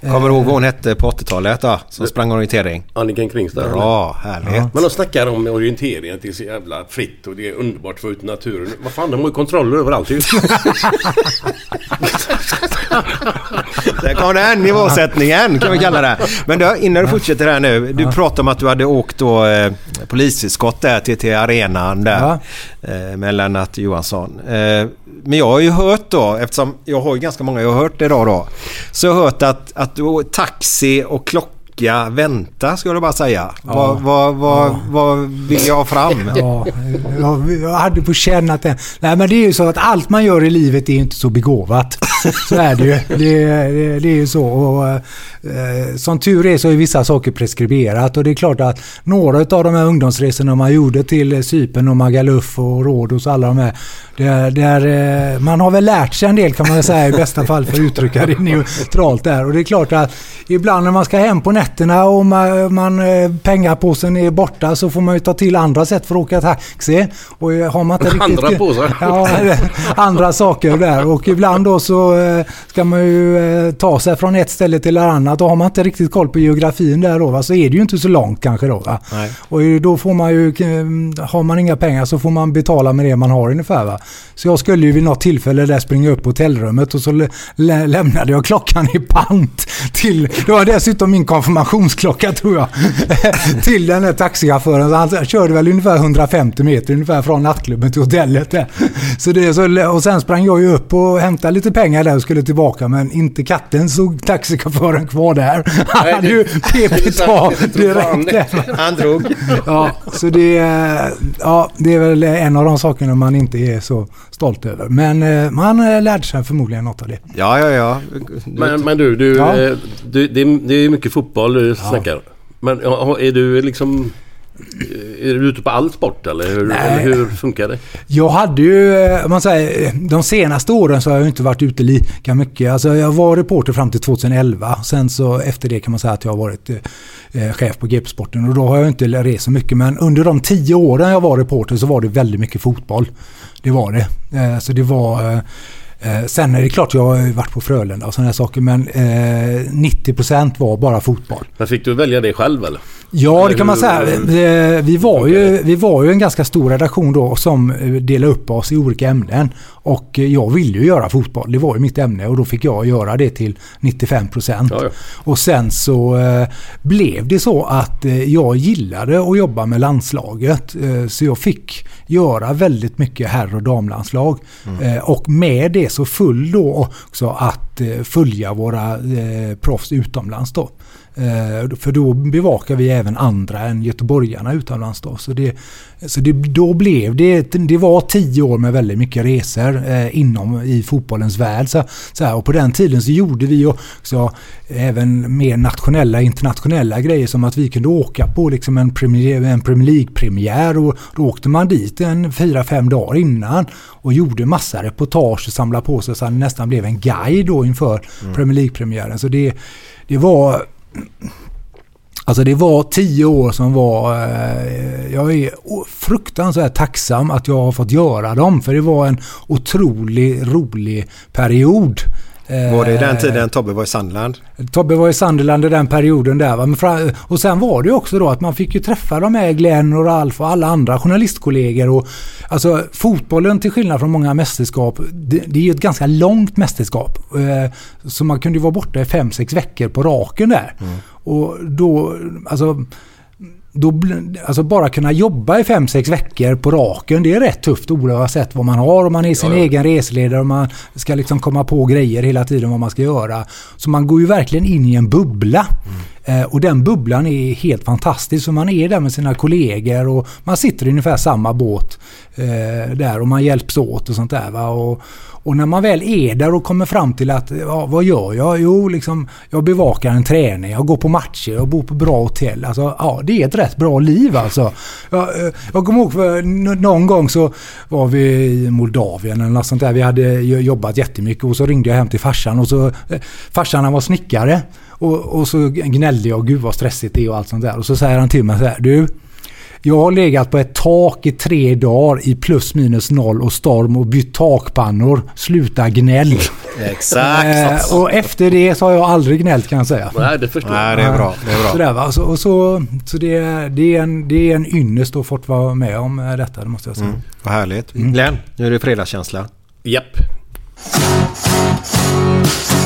Kommer 0.00 0.28
du 0.28 0.34
ihåg 0.34 0.44
vad 0.44 0.54
hon 0.54 0.64
hette 0.64 0.94
på 0.94 1.10
80-talet 1.10 1.60
då? 1.60 1.80
Som 1.88 2.06
sprang 2.06 2.32
orientering? 2.32 2.82
Anniken 2.92 3.28
Kringstad. 3.28 3.68
Bra, 3.68 4.12
härligt. 4.12 4.56
Ja. 4.56 4.70
Men 4.74 4.82
de 4.82 4.90
snackar 4.90 5.26
om 5.26 5.46
orientering, 5.46 6.10
att 6.10 6.22
det 6.22 6.28
är 6.28 6.32
så 6.32 6.44
jävla 6.44 6.84
fritt 6.88 7.26
och 7.26 7.36
det 7.36 7.48
är 7.48 7.52
underbart 7.52 8.00
få 8.00 8.10
ut 8.10 8.22
naturen. 8.22 8.68
Vad 8.82 8.92
fan, 8.92 9.10
de 9.10 9.20
har 9.20 9.26
ju 9.26 9.32
kontroller 9.32 9.76
överallt 9.76 10.10
ju. 10.10 10.20
Där 14.02 14.14
kom 14.14 14.34
den 14.34 14.62
nivåsättningen 14.62 15.58
kan 15.58 15.72
vi 15.72 15.78
kalla 15.78 16.00
det. 16.00 16.16
Men 16.46 16.58
du, 16.58 16.76
innan 16.80 17.04
du 17.04 17.08
fortsätter 17.10 17.46
här 17.46 17.60
nu. 17.60 17.92
Du 17.92 18.12
pratade 18.12 18.40
om 18.40 18.48
att 18.48 18.58
du 18.58 18.68
hade 18.68 18.84
åkt 18.84 19.18
då 19.18 19.46
eh, 19.46 19.72
polisskott 20.08 20.80
där 20.80 21.00
till, 21.00 21.18
till 21.18 21.34
arenan 21.34 22.04
där. 22.04 22.38
Eh, 22.82 23.16
med 23.16 23.34
Lennart 23.34 23.78
Johansson. 23.78 24.40
Eh, 24.48 24.86
men 25.24 25.38
jag 25.38 25.46
har 25.46 25.60
ju 25.60 25.70
hört 25.70 26.10
då, 26.10 26.34
eftersom 26.36 26.74
jag 26.84 27.00
har 27.00 27.14
ju 27.14 27.20
ganska 27.20 27.44
många 27.44 27.62
jag 27.62 27.72
har 27.72 27.82
hört 27.82 28.02
idag 28.02 28.26
då. 28.26 28.48
Så 28.92 29.06
jag 29.06 29.14
har 29.14 29.22
hört 29.22 29.42
att, 29.42 29.72
att 29.74 29.98
taxi 30.32 31.04
och 31.08 31.26
klock 31.26 31.55
orka 31.76 32.10
vänta 32.10 32.76
skulle 32.76 32.94
jag 32.94 33.02
bara 33.02 33.12
säga. 33.12 33.50
Vad, 33.62 34.00
vad, 34.00 34.34
vad, 34.34 34.76
vad 34.88 35.18
vill 35.18 35.66
jag 35.66 35.88
fram? 35.88 36.30
Ja, 36.36 36.66
jag, 37.20 37.52
jag 37.62 37.74
hade 37.74 38.02
på 38.02 38.14
känn 38.14 38.50
att 38.50 38.62
det... 38.62 38.76
Nej 39.00 39.16
men 39.16 39.28
det 39.28 39.34
är 39.34 39.46
ju 39.46 39.52
så 39.52 39.68
att 39.68 39.78
allt 39.78 40.10
man 40.10 40.24
gör 40.24 40.44
i 40.44 40.50
livet 40.50 40.88
är 40.88 40.94
inte 40.94 41.16
så 41.16 41.30
begåvat. 41.30 41.98
Så 42.48 42.54
är 42.54 42.76
det 42.76 42.84
ju. 42.84 42.98
Det, 43.08 43.16
det, 43.16 43.98
det 43.98 44.08
är 44.08 44.14
ju 44.14 44.26
så. 44.26 44.44
Och, 44.44 44.88
eh, 44.88 45.96
som 45.96 46.18
tur 46.18 46.46
är 46.46 46.58
så 46.58 46.68
är 46.68 46.76
vissa 46.76 47.04
saker 47.04 47.30
preskriberat 47.30 48.16
och 48.16 48.24
det 48.24 48.30
är 48.30 48.34
klart 48.34 48.60
att 48.60 48.80
några 49.04 49.38
av 49.38 49.64
de 49.64 49.74
här 49.74 49.84
ungdomsresorna 49.84 50.54
man 50.54 50.72
gjorde 50.72 51.04
till 51.04 51.44
Cypern 51.44 51.88
och 51.88 51.96
Magaluf 51.96 52.58
och 52.58 52.84
Rhodos 52.84 53.26
och 53.26 53.32
alla 53.32 53.46
de 53.46 53.58
här. 53.58 53.72
Där, 54.16 54.50
där, 54.50 55.34
eh, 55.34 55.40
man 55.40 55.60
har 55.60 55.70
väl 55.70 55.84
lärt 55.84 56.14
sig 56.14 56.28
en 56.28 56.36
del 56.36 56.54
kan 56.54 56.68
man 56.68 56.82
säga 56.82 57.08
i 57.08 57.12
bästa 57.12 57.46
fall 57.46 57.64
för 57.64 57.72
att 57.72 57.78
uttrycka 57.78 58.26
det 58.26 58.38
neutralt 58.38 59.24
där. 59.24 59.46
Och 59.46 59.52
det 59.52 59.60
är 59.60 59.64
klart 59.64 59.92
att 59.92 60.12
ibland 60.48 60.84
när 60.84 60.90
man 60.90 61.04
ska 61.04 61.18
hem 61.18 61.40
på 61.40 61.52
nätterna 61.52 61.65
och 62.06 62.26
man, 62.26 62.74
man, 62.74 62.98
eh, 62.98 63.30
pengapåsen 63.42 64.16
är 64.16 64.30
borta 64.30 64.76
så 64.76 64.90
får 64.90 65.00
man 65.00 65.14
ju 65.14 65.20
ta 65.20 65.34
till 65.34 65.56
andra 65.56 65.86
sätt 65.86 66.06
för 66.06 66.14
att 66.14 66.20
åka 66.20 66.40
taxi. 66.40 67.06
Och 67.38 67.50
har 67.50 67.84
man 67.84 68.00
inte 68.00 68.14
riktigt... 68.14 68.44
Andra 68.44 68.58
påsar? 68.58 68.96
Ja, 69.00 69.28
andra 69.96 70.32
saker 70.32 70.76
där. 70.76 71.06
Och 71.06 71.28
ibland 71.28 71.64
då 71.64 71.80
så 71.80 72.18
eh, 72.18 72.46
ska 72.66 72.84
man 72.84 73.00
ju 73.00 73.38
eh, 73.66 73.72
ta 73.72 74.00
sig 74.00 74.16
från 74.16 74.34
ett 74.34 74.50
ställe 74.50 74.78
till 74.78 74.96
ett 74.96 75.02
annat. 75.02 75.40
Och 75.40 75.48
har 75.48 75.56
man 75.56 75.66
inte 75.66 75.82
riktigt 75.82 76.10
koll 76.10 76.28
på 76.28 76.38
geografin 76.38 77.00
där 77.00 77.18
då 77.18 77.30
va, 77.30 77.42
så 77.42 77.54
är 77.54 77.70
det 77.70 77.76
ju 77.76 77.82
inte 77.82 77.98
så 77.98 78.08
långt 78.08 78.40
kanske 78.40 78.66
då. 78.66 78.78
Va? 78.78 79.00
Nej. 79.12 79.30
Och 79.48 79.80
då 79.80 79.96
får 79.96 80.14
man 80.14 80.30
ju, 80.30 80.54
har 81.20 81.42
man 81.42 81.58
inga 81.58 81.76
pengar 81.76 82.04
så 82.04 82.18
får 82.18 82.30
man 82.30 82.52
betala 82.52 82.92
med 82.92 83.06
det 83.06 83.16
man 83.16 83.30
har 83.30 83.50
ungefär. 83.50 83.84
Va? 83.84 83.98
Så 84.34 84.48
jag 84.48 84.58
skulle 84.58 84.86
ju 84.86 84.92
vid 84.92 85.02
något 85.02 85.20
tillfälle 85.20 85.66
där 85.66 85.78
springa 85.78 86.10
upp 86.10 86.22
på 86.22 86.28
hotellrummet 86.28 86.94
och 86.94 87.00
så 87.00 87.12
lä 87.12 87.28
lä 87.56 87.86
lämnade 87.86 88.32
jag 88.32 88.44
klockan 88.44 88.88
i 88.94 88.98
pant 88.98 89.66
till, 89.92 90.28
det 90.46 90.52
var 90.52 90.64
dessutom 90.64 91.10
min 91.10 91.24
konfirmationsklocka 91.64 92.32
tror 92.32 92.54
jag, 92.54 92.68
till 93.62 93.86
den 93.86 94.02
där 94.02 94.12
taxichauffören. 94.12 94.92
Han 94.92 95.26
körde 95.26 95.54
väl 95.54 95.68
ungefär 95.68 95.96
150 95.96 96.62
meter 96.62 96.94
ungefär 96.94 97.22
från 97.22 97.42
nattklubben 97.42 97.92
till 97.92 98.02
hotellet. 98.02 98.54
Så 99.18 99.32
det, 99.32 99.54
så, 99.54 99.90
och 99.90 100.02
sen 100.02 100.20
sprang 100.20 100.44
jag 100.44 100.60
ju 100.60 100.74
upp 100.74 100.94
och 100.94 101.20
hämtade 101.20 101.54
lite 101.54 101.72
pengar 101.72 102.04
där 102.04 102.16
och 102.16 102.22
skulle 102.22 102.42
tillbaka 102.42 102.88
men 102.88 103.12
inte 103.12 103.44
katten 103.44 103.88
såg 103.88 104.26
taxichauffören 104.26 105.06
kvar 105.06 105.34
där. 105.34 105.64
Han 105.88 106.14
hade 106.14 106.28
ju 106.28 106.44
pepit 106.44 107.20
av 107.20 107.54
direkt. 107.74 108.54
Han 108.76 108.94
drog. 108.94 109.34
Ja, 109.66 109.90
så 110.12 110.30
det, 110.30 110.54
ja, 111.38 111.70
det 111.76 111.94
är 111.94 111.98
väl 111.98 112.22
en 112.22 112.56
av 112.56 112.64
de 112.64 112.78
sakerna 112.78 113.14
man 113.14 113.34
inte 113.34 113.58
är 113.58 113.80
så 113.80 114.06
stolt 114.36 114.66
över. 114.66 114.88
Men 114.88 115.22
eh, 115.22 115.50
man 115.50 115.80
eh, 115.80 116.02
lärde 116.02 116.22
sig 116.24 116.44
förmodligen 116.44 116.84
något 116.84 117.02
av 117.02 117.08
det. 117.08 117.18
Ja, 117.34 117.58
ja, 117.58 117.70
ja. 117.70 118.00
Men, 118.46 118.80
men 118.84 118.98
du, 118.98 119.16
du, 119.16 119.36
Ja. 119.36 119.56
eh, 119.56 119.72
du 120.10 120.28
det, 120.28 120.40
är, 120.40 120.58
det 120.68 120.74
är 120.74 120.88
mycket 120.88 121.12
fotboll 121.12 121.54
du 121.54 121.74
snackar. 121.74 122.20
Men 122.60 122.80
ja, 122.82 123.18
är 123.20 123.32
du 123.32 123.62
liksom... 123.62 124.12
Är 125.20 125.34
du 125.34 125.48
ute 125.48 125.62
på 125.62 125.70
all 125.70 125.92
sport 125.92 126.26
eller 126.26 126.46
hur, 126.46 126.72
eller 126.72 127.00
hur 127.00 127.26
funkar 127.26 127.68
det? 127.68 127.78
Jag 128.06 128.28
hade 128.28 128.62
ju, 128.62 128.94
eh, 128.94 129.28
man 129.28 129.40
säger, 129.40 129.92
de 130.10 130.22
senaste 130.22 130.72
åren 130.72 131.02
så 131.02 131.10
har 131.10 131.18
jag 131.18 131.26
inte 131.26 131.42
varit 131.42 131.62
ute 131.62 131.82
lika 131.82 132.34
mycket. 132.34 132.72
Alltså 132.72 132.96
jag 132.96 133.12
var 133.12 133.36
reporter 133.36 133.72
fram 133.72 133.90
till 133.90 134.00
2011. 134.00 134.82
Sen 134.84 135.08
så 135.08 135.38
efter 135.40 135.68
det 135.68 135.80
kan 135.80 135.90
man 135.90 135.98
säga 136.00 136.12
att 136.12 136.24
jag 136.24 136.32
har 136.32 136.38
varit 136.38 136.70
eh, 137.32 137.52
chef 137.52 137.78
på 137.78 137.86
GP-sporten 137.86 138.48
och 138.48 138.54
då 138.54 138.66
har 138.66 138.78
jag 138.78 138.88
inte 138.88 139.04
rest 139.06 139.44
så 139.44 139.50
mycket. 139.50 139.78
Men 139.78 139.98
under 139.98 140.24
de 140.24 140.40
tio 140.40 140.74
åren 140.74 141.10
jag 141.10 141.20
var 141.20 141.36
reporter 141.36 141.76
så 141.76 141.86
var 141.86 142.00
det 142.00 142.08
väldigt 142.08 142.40
mycket 142.40 142.60
fotboll. 142.60 143.08
Det 143.62 143.70
var 143.70 143.92
det. 143.92 144.06
Eh, 144.38 144.58
så 144.58 144.72
det 144.72 144.82
var... 144.82 145.32
Eh, 145.32 145.38
eh, 146.00 146.26
sen 146.26 146.54
är 146.54 146.62
det 146.62 146.68
klart 146.68 146.94
jag 146.94 147.02
har 147.02 147.32
varit 147.32 147.52
på 147.52 147.60
Frölunda 147.60 148.06
och 148.06 148.14
sådana 148.14 148.28
här 148.28 148.32
saker 148.32 148.60
men 148.60 148.88
eh, 148.88 149.72
90% 149.72 150.52
var 150.58 150.76
bara 150.76 151.00
fotboll. 151.00 151.44
Men 151.56 151.68
fick 151.68 151.84
du 151.84 151.94
välja 151.94 152.20
det 152.20 152.32
själv 152.32 152.64
eller? 152.64 152.80
Ja, 153.10 153.48
det 153.48 153.54
kan 153.54 153.66
man 153.66 153.76
säga. 153.76 154.02
Vi, 154.82 154.96
var 154.96 155.26
ju, 155.26 155.62
vi 155.62 155.76
var 155.76 156.04
ju 156.04 156.10
en 156.10 156.18
ganska 156.18 156.44
stor 156.44 156.70
redaktion 156.70 157.12
då 157.12 157.36
som 157.36 157.70
eh, 157.70 157.92
delade 157.92 158.32
upp 158.32 158.50
oss 158.50 158.72
i 158.72 158.76
olika 158.76 159.08
ämnen. 159.08 159.50
Och 159.68 160.18
eh, 160.18 160.24
jag 160.24 160.50
ville 160.50 160.78
ju 160.78 160.86
göra 160.86 161.08
fotboll. 161.08 161.52
Det 161.52 161.58
var 161.58 161.74
ju 161.74 161.80
mitt 161.80 161.98
ämne 161.98 162.26
och 162.26 162.36
då 162.36 162.44
fick 162.44 162.64
jag 162.64 162.86
göra 162.86 163.16
det 163.16 163.30
till 163.30 163.58
95 163.80 164.28
procent. 164.28 164.70
Ja, 164.70 164.80
ja. 164.82 164.88
Och 165.24 165.38
sen 165.38 165.70
så 165.70 166.16
eh, 166.16 166.48
blev 166.82 167.28
det 167.28 167.38
så 167.38 167.64
att 167.64 168.04
jag 168.26 168.56
gillade 168.56 169.30
att 169.30 169.38
jobba 169.38 169.66
med 169.66 169.80
landslaget. 169.80 170.76
Så 171.08 171.24
jag 171.24 171.38
fick 171.38 171.86
göra 172.06 172.52
väldigt 172.52 172.98
mycket 172.98 173.28
herr 173.28 173.54
och 173.54 173.62
damlandslag. 173.62 174.38
Eh, 174.82 175.10
och 175.10 175.28
med 175.28 175.72
det 175.72 175.92
så 175.92 176.04
föll 176.04 176.50
då 176.50 176.88
också 177.06 177.28
att 177.28 177.80
följa 178.04 178.54
våra 178.54 178.98
proffs 179.60 179.92
utomlands 179.92 180.52
då. 180.52 180.70
Eh, 181.18 181.76
för 181.76 181.92
då 181.92 182.12
bevakar 182.12 182.76
vi 182.76 182.90
även 182.90 183.16
andra 183.16 183.60
än 183.60 183.82
göteborgarna 183.82 184.52
utomlands 184.52 185.00
då. 185.00 185.16
Så, 185.16 185.32
det, 185.32 185.56
så 186.06 186.20
det, 186.20 186.32
då 186.32 186.74
blev 186.74 187.16
det, 187.16 187.52
det 187.52 187.76
var 187.76 188.00
tio 188.00 188.42
år 188.42 188.58
med 188.58 188.72
väldigt 188.72 188.98
mycket 188.98 189.24
resor 189.24 189.88
eh, 189.88 190.18
inom 190.18 190.62
i 190.62 190.82
fotbollens 190.82 191.38
värld. 191.38 191.68
Så, 191.68 191.84
så 192.12 192.24
här, 192.24 192.34
och 192.34 192.44
på 192.44 192.52
den 192.52 192.72
tiden 192.72 193.02
så 193.02 193.10
gjorde 193.10 193.46
vi 193.46 193.66
också 193.66 194.30
även 194.68 195.36
mer 195.36 195.56
nationella 195.56 196.22
internationella 196.22 197.00
grejer 197.00 197.26
som 197.26 197.44
att 197.44 197.56
vi 197.56 197.68
kunde 197.68 197.88
åka 197.88 198.26
på 198.26 198.48
liksom 198.48 198.78
en 198.78 198.94
Premier, 198.94 199.42
en 199.42 199.60
Premier 199.60 199.86
League-premiär 199.86 200.78
och 200.78 200.96
då 201.16 201.26
åkte 201.26 201.48
man 201.48 201.68
dit 201.68 202.00
en 202.00 202.32
fyra, 202.32 202.64
fem 202.64 202.88
dagar 202.88 203.20
innan 203.20 203.66
och 203.74 204.12
gjorde 204.12 204.46
massa 204.46 204.82
reportage 204.82 205.44
och 205.46 205.52
samlade 205.52 205.86
på 205.86 206.00
sig 206.00 206.14
så 206.14 206.24
att 206.24 206.30
det 206.30 206.38
nästan 206.38 206.68
blev 206.68 206.84
en 206.84 206.98
guide 206.98 207.46
då 207.46 207.64
inför 207.64 208.00
Premier 208.34 208.54
League-premiären. 208.54 209.18
Så 209.18 209.28
det, 209.28 209.54
det 210.08 210.16
var 210.16 210.66
Alltså 212.24 212.44
det 212.44 212.54
var 212.54 212.82
tio 212.82 213.24
år 213.24 213.52
som 213.52 213.72
var... 213.72 214.14
Eh, 214.14 215.14
jag 215.14 215.34
är 215.34 215.50
fruktansvärt 215.86 216.74
tacksam 216.74 217.30
att 217.30 217.48
jag 217.48 217.56
har 217.56 217.72
fått 217.72 217.90
göra 217.90 218.34
dem. 218.34 218.62
För 218.62 218.74
det 218.74 218.80
var 218.80 219.06
en 219.06 219.20
otroligt 219.46 220.46
rolig 220.46 221.06
period. 221.32 222.00
Var 222.48 222.84
det 222.84 222.94
i 222.94 222.96
den 222.96 223.16
Eh, 223.16 223.20
tiden 223.20 223.48
Tobbe 223.48 223.72
var 223.72 223.82
i 223.82 223.86
Sandland? 223.86 224.38
Tobbe 224.72 224.94
var 224.94 225.08
i 225.08 225.12
Sunderland 225.12 225.64
i 225.64 225.68
den 225.68 225.86
perioden 225.86 226.38
där. 226.38 226.56
Va? 226.56 226.66
Men 226.66 226.76
fra, 226.76 226.98
och 227.18 227.40
sen 227.40 227.60
var 227.60 227.82
det 227.82 227.88
ju 227.88 227.94
också 227.94 228.18
då 228.18 228.28
att 228.28 228.40
man 228.40 228.54
fick 228.54 228.74
ju 228.74 228.80
träffa 228.80 229.20
de 229.20 229.34
här 229.34 229.52
Glenn 229.52 229.92
och 229.92 230.04
Ralf 230.04 230.40
och 230.40 230.48
alla 230.48 230.66
andra 230.66 230.98
journalistkollegor. 230.98 231.88
Och, 231.88 232.06
alltså 232.48 232.84
fotbollen 232.92 233.60
till 233.60 233.70
skillnad 233.70 234.00
från 234.00 234.10
många 234.10 234.34
mästerskap, 234.34 235.00
det, 235.12 235.42
det 235.46 235.58
är 235.58 235.62
ju 235.62 235.70
ett 235.70 235.80
ganska 235.80 236.06
långt 236.06 236.56
mästerskap. 236.56 237.18
Eh, 237.34 237.72
så 238.04 238.24
man 238.24 238.40
kunde 238.40 238.58
ju 238.58 238.62
vara 238.62 238.72
borta 238.72 239.00
i 239.00 239.04
fem 239.04 239.32
sex 239.32 239.52
veckor 239.52 239.88
på 239.88 240.02
raken 240.02 240.48
där. 240.48 240.76
Och 241.24 241.56
då, 241.64 242.16
alltså 242.46 242.84
då, 243.76 244.00
alltså 244.46 244.62
bara 244.62 244.88
kunna 244.88 245.12
jobba 245.12 245.58
i 245.58 245.64
fem 245.64 245.88
sex 245.88 246.08
veckor 246.08 246.56
på 246.56 246.70
raken, 246.70 247.22
det 247.22 247.34
är 247.34 247.40
rätt 247.40 247.62
tufft 247.62 247.90
oavsett 247.90 248.54
vad 248.54 248.64
man 248.64 248.78
har. 248.78 249.06
Om 249.06 249.12
man 249.12 249.24
är 249.24 249.34
sin 249.34 249.50
Ja, 249.50 249.56
ja. 249.56 249.62
egen 249.62 249.82
reseledare 249.84 250.40
och 250.40 250.46
man 250.46 250.68
ska 250.94 251.14
liksom 251.14 251.40
komma 251.40 251.64
på 251.64 251.84
grejer 251.86 252.22
hela 252.22 252.44
tiden 252.44 252.70
vad 252.70 252.80
man 252.80 252.90
ska 252.90 253.02
göra. 253.02 253.44
Så 253.76 253.90
man 253.90 254.06
går 254.06 254.20
ju 254.20 254.26
verkligen 254.26 254.64
in 254.64 254.84
i 254.86 254.94
en 254.94 255.08
bubbla. 255.08 255.66
Eh, 256.24 256.42
och 256.42 256.60
den 256.60 256.84
bubblan 256.84 257.26
är 257.26 257.54
helt 257.54 257.84
fantastisk. 257.84 258.44
Så 258.44 258.52
man 258.52 258.68
är 258.68 258.88
där 258.88 259.00
med 259.00 259.12
sina 259.12 259.34
kollegor 259.34 260.08
och 260.08 260.26
man 260.44 260.56
sitter 260.56 260.86
i 260.86 260.90
ungefär 260.90 261.16
samma 261.16 261.52
båt 261.52 261.98
eh, 262.34 262.96
där 262.96 263.20
och 263.20 263.28
man 263.28 263.44
hjälps 263.44 263.76
åt 263.76 264.08
och 264.08 264.14
sånt 264.14 264.30
där. 264.30 264.50
Va? 264.50 264.68
Och, 264.68 265.00
och 265.46 265.56
när 265.56 265.66
man 265.66 265.82
väl 265.82 266.02
är 266.02 266.34
där 266.34 266.54
och 266.54 266.64
kommer 266.64 266.86
fram 266.86 267.14
till 267.14 267.30
att, 267.30 267.50
ja, 267.50 267.86
vad 267.86 268.04
gör 268.04 268.34
jag? 268.34 268.60
Jo, 268.60 268.88
liksom, 268.88 269.28
jag 269.50 269.64
bevakar 269.64 270.10
en 270.10 270.24
träning, 270.24 270.70
jag 270.70 270.86
går 270.86 270.96
på 270.96 271.08
matcher, 271.08 271.52
jag 271.52 271.68
bor 271.68 271.82
på 271.82 271.94
bra 271.94 272.22
hotell. 272.22 272.64
Alltså, 272.64 272.96
ja, 272.98 273.20
det 273.24 273.42
är 273.42 273.48
ett 273.48 273.54
rätt 273.54 273.76
bra 273.76 273.98
liv 273.98 274.36
alltså. 274.36 274.72
Jag, 275.10 275.22
eh, 275.22 275.52
jag 275.72 275.84
kommer 275.84 276.00
ihåg 276.00 276.12
för 276.12 276.42
någon 276.76 277.06
gång 277.06 277.28
så 277.28 277.52
var 277.88 278.06
vi 278.06 278.44
i 278.44 278.70
Moldavien 278.70 279.40
eller 279.40 279.50
något 279.50 279.66
sånt 279.66 279.80
där. 279.80 279.92
Vi 279.92 280.02
hade 280.02 280.40
jobbat 280.40 280.96
jättemycket 280.96 281.44
och 281.44 281.56
så 281.56 281.66
ringde 281.66 281.90
jag 281.90 281.96
hem 281.96 282.08
till 282.08 282.20
farsan 282.20 282.58
och 282.58 282.68
så, 282.68 282.86
eh, 282.86 283.20
farsan 283.50 283.84
han 283.84 283.92
var 283.92 284.00
snickare. 284.00 284.62
Och, 284.88 285.18
och 285.18 285.48
så 285.48 285.68
gnällde 285.68 286.28
jag, 286.28 286.46
gud 286.46 286.60
vad 286.60 286.74
stressigt 286.74 287.14
det 287.14 287.24
är 287.24 287.30
och 287.30 287.36
allt 287.36 287.48
sånt 287.48 287.62
där. 287.62 287.78
Och 287.78 287.86
så 287.86 287.96
säger 287.96 288.18
han 288.18 288.28
till 288.28 288.44
mig 288.44 288.58
så 288.58 288.64
här, 288.64 288.76
du 288.80 289.06
jag 289.86 289.96
har 290.00 290.12
legat 290.12 290.50
på 290.50 290.58
ett 290.58 290.74
tak 290.74 291.26
i 291.26 291.32
tre 291.32 291.74
dagar 291.74 292.28
i 292.28 292.34
plus 292.34 292.74
minus 292.74 293.10
noll 293.10 293.42
och 293.42 293.52
storm 293.52 293.96
och 293.96 294.06
bytt 294.06 294.34
takpannor. 294.34 295.22
Sluta 295.34 295.88
gnäll. 295.90 296.38
Exakt. 296.84 297.90
Eh, 297.92 297.98
och 297.98 298.12
efter 298.12 298.50
det 298.50 298.74
så 298.74 298.84
har 298.84 298.92
jag 298.92 299.02
aldrig 299.02 299.40
gnällt 299.40 299.68
kan 299.68 299.78
jag 299.78 299.86
säga. 299.86 300.10
Nej, 300.18 300.38
det 300.38 300.48
förstår 300.48 300.70
Nej, 300.70 300.96
det 300.96 301.02
är 301.02 301.12
bra. 301.16 301.34
Det 301.46 301.52
är 301.52 301.62
bra. 301.62 301.72
Sådär, 301.72 301.92
va? 301.92 302.12
Så, 302.12 302.22
och 302.22 302.38
så, 302.38 302.82
så 303.06 303.16
det, 303.16 303.36
är- 303.36 303.68
det, 303.68 303.96
är 303.96 304.02
en, 304.02 304.28
det 304.28 304.52
är 304.52 304.56
en 304.56 304.76
ynnest 304.76 305.16
att 305.16 305.26
fått 305.26 305.48
vara 305.48 305.74
med 305.74 305.98
om 305.98 306.18
eh, 306.18 306.36
detta, 306.36 306.60
det 306.60 306.68
måste 306.68 306.88
jag 306.88 306.96
säga. 306.96 307.08
Mm, 307.08 307.20
vad 307.42 307.54
härligt. 307.54 307.92
Glenn, 307.92 308.36
nu 308.56 308.66
är 308.66 308.70
det 308.70 308.78
fredagskänsla. 308.78 309.48
Japp. 309.82 310.16
Måndag 310.94 312.85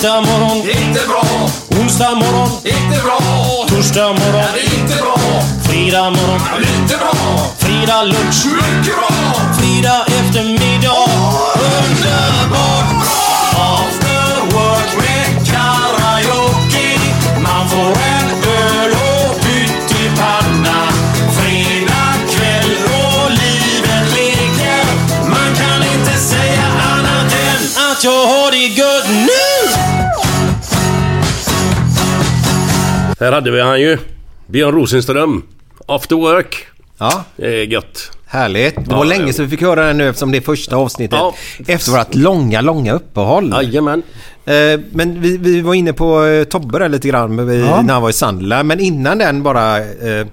Tisdag 0.00 0.20
morgon, 0.20 0.56
inte 0.56 1.00
bra. 1.08 1.22
Onsdag 1.80 2.14
morgon, 2.14 2.48
inte 2.64 3.02
bra. 3.04 3.18
Torsdag 3.68 4.08
morgon, 4.08 4.44
inte 4.74 4.96
bra. 4.96 5.16
Fredag 5.62 6.10
morgon, 6.10 6.40
lite 6.58 6.96
bra. 6.96 7.12
Fredag 7.58 8.02
lunch, 8.02 8.46
mycket 8.46 8.94
bra. 8.94 9.34
Fredag 9.58 10.04
eftermiddag, 10.06 11.06
underbart 11.54 12.90
bra. 13.02 13.20
After 13.74 14.56
work 14.56 14.96
med 14.96 15.46
karaoke. 15.46 16.98
Man 17.42 17.68
får 17.68 18.19
Här 33.20 33.32
hade 33.32 33.50
vi 33.50 33.60
han 33.60 33.80
ju. 33.80 33.98
Björn 34.46 34.74
Rosenström. 34.74 35.42
After 35.86 36.16
work. 36.16 36.56
Ja. 36.98 37.24
Det 37.36 37.46
är 37.62 37.66
gött. 37.66 38.10
Härligt. 38.26 38.74
Det 38.76 38.90
var 38.90 38.98
Ja, 38.98 39.04
länge 39.04 39.26
ja. 39.26 39.32
sedan 39.32 39.44
vi 39.44 39.50
fick 39.50 39.60
höra 39.62 39.86
den 39.86 39.98
nu 39.98 40.08
eftersom 40.08 40.32
det 40.32 40.38
är 40.38 40.42
första 40.42 40.76
avsnittet. 40.76 41.18
Ja. 41.18 41.34
Efter 41.66 41.92
vårt 41.92 42.14
långa, 42.14 42.60
långa 42.60 42.92
uppehåll. 42.92 43.50
Jajamän. 43.62 44.02
Eh, 44.44 44.54
Men 44.92 45.20
vi, 45.20 45.36
vi 45.36 45.60
var 45.60 45.74
inne 45.74 45.92
på 45.92 46.24
eh, 46.24 46.44
Tobbe 46.44 46.78
där 46.78 46.88
lite 46.88 47.08
grann 47.08 47.34
med- 47.34 47.60
Ja. 47.60 47.82
när 47.82 47.92
han 47.94 48.02
var 48.02 48.10
i 48.10 48.12
Sandla. 48.12 48.62
Men 48.62 48.80
innan 48.80 49.18
den 49.18 49.42
bara... 49.42 49.78
eh, 49.78 50.26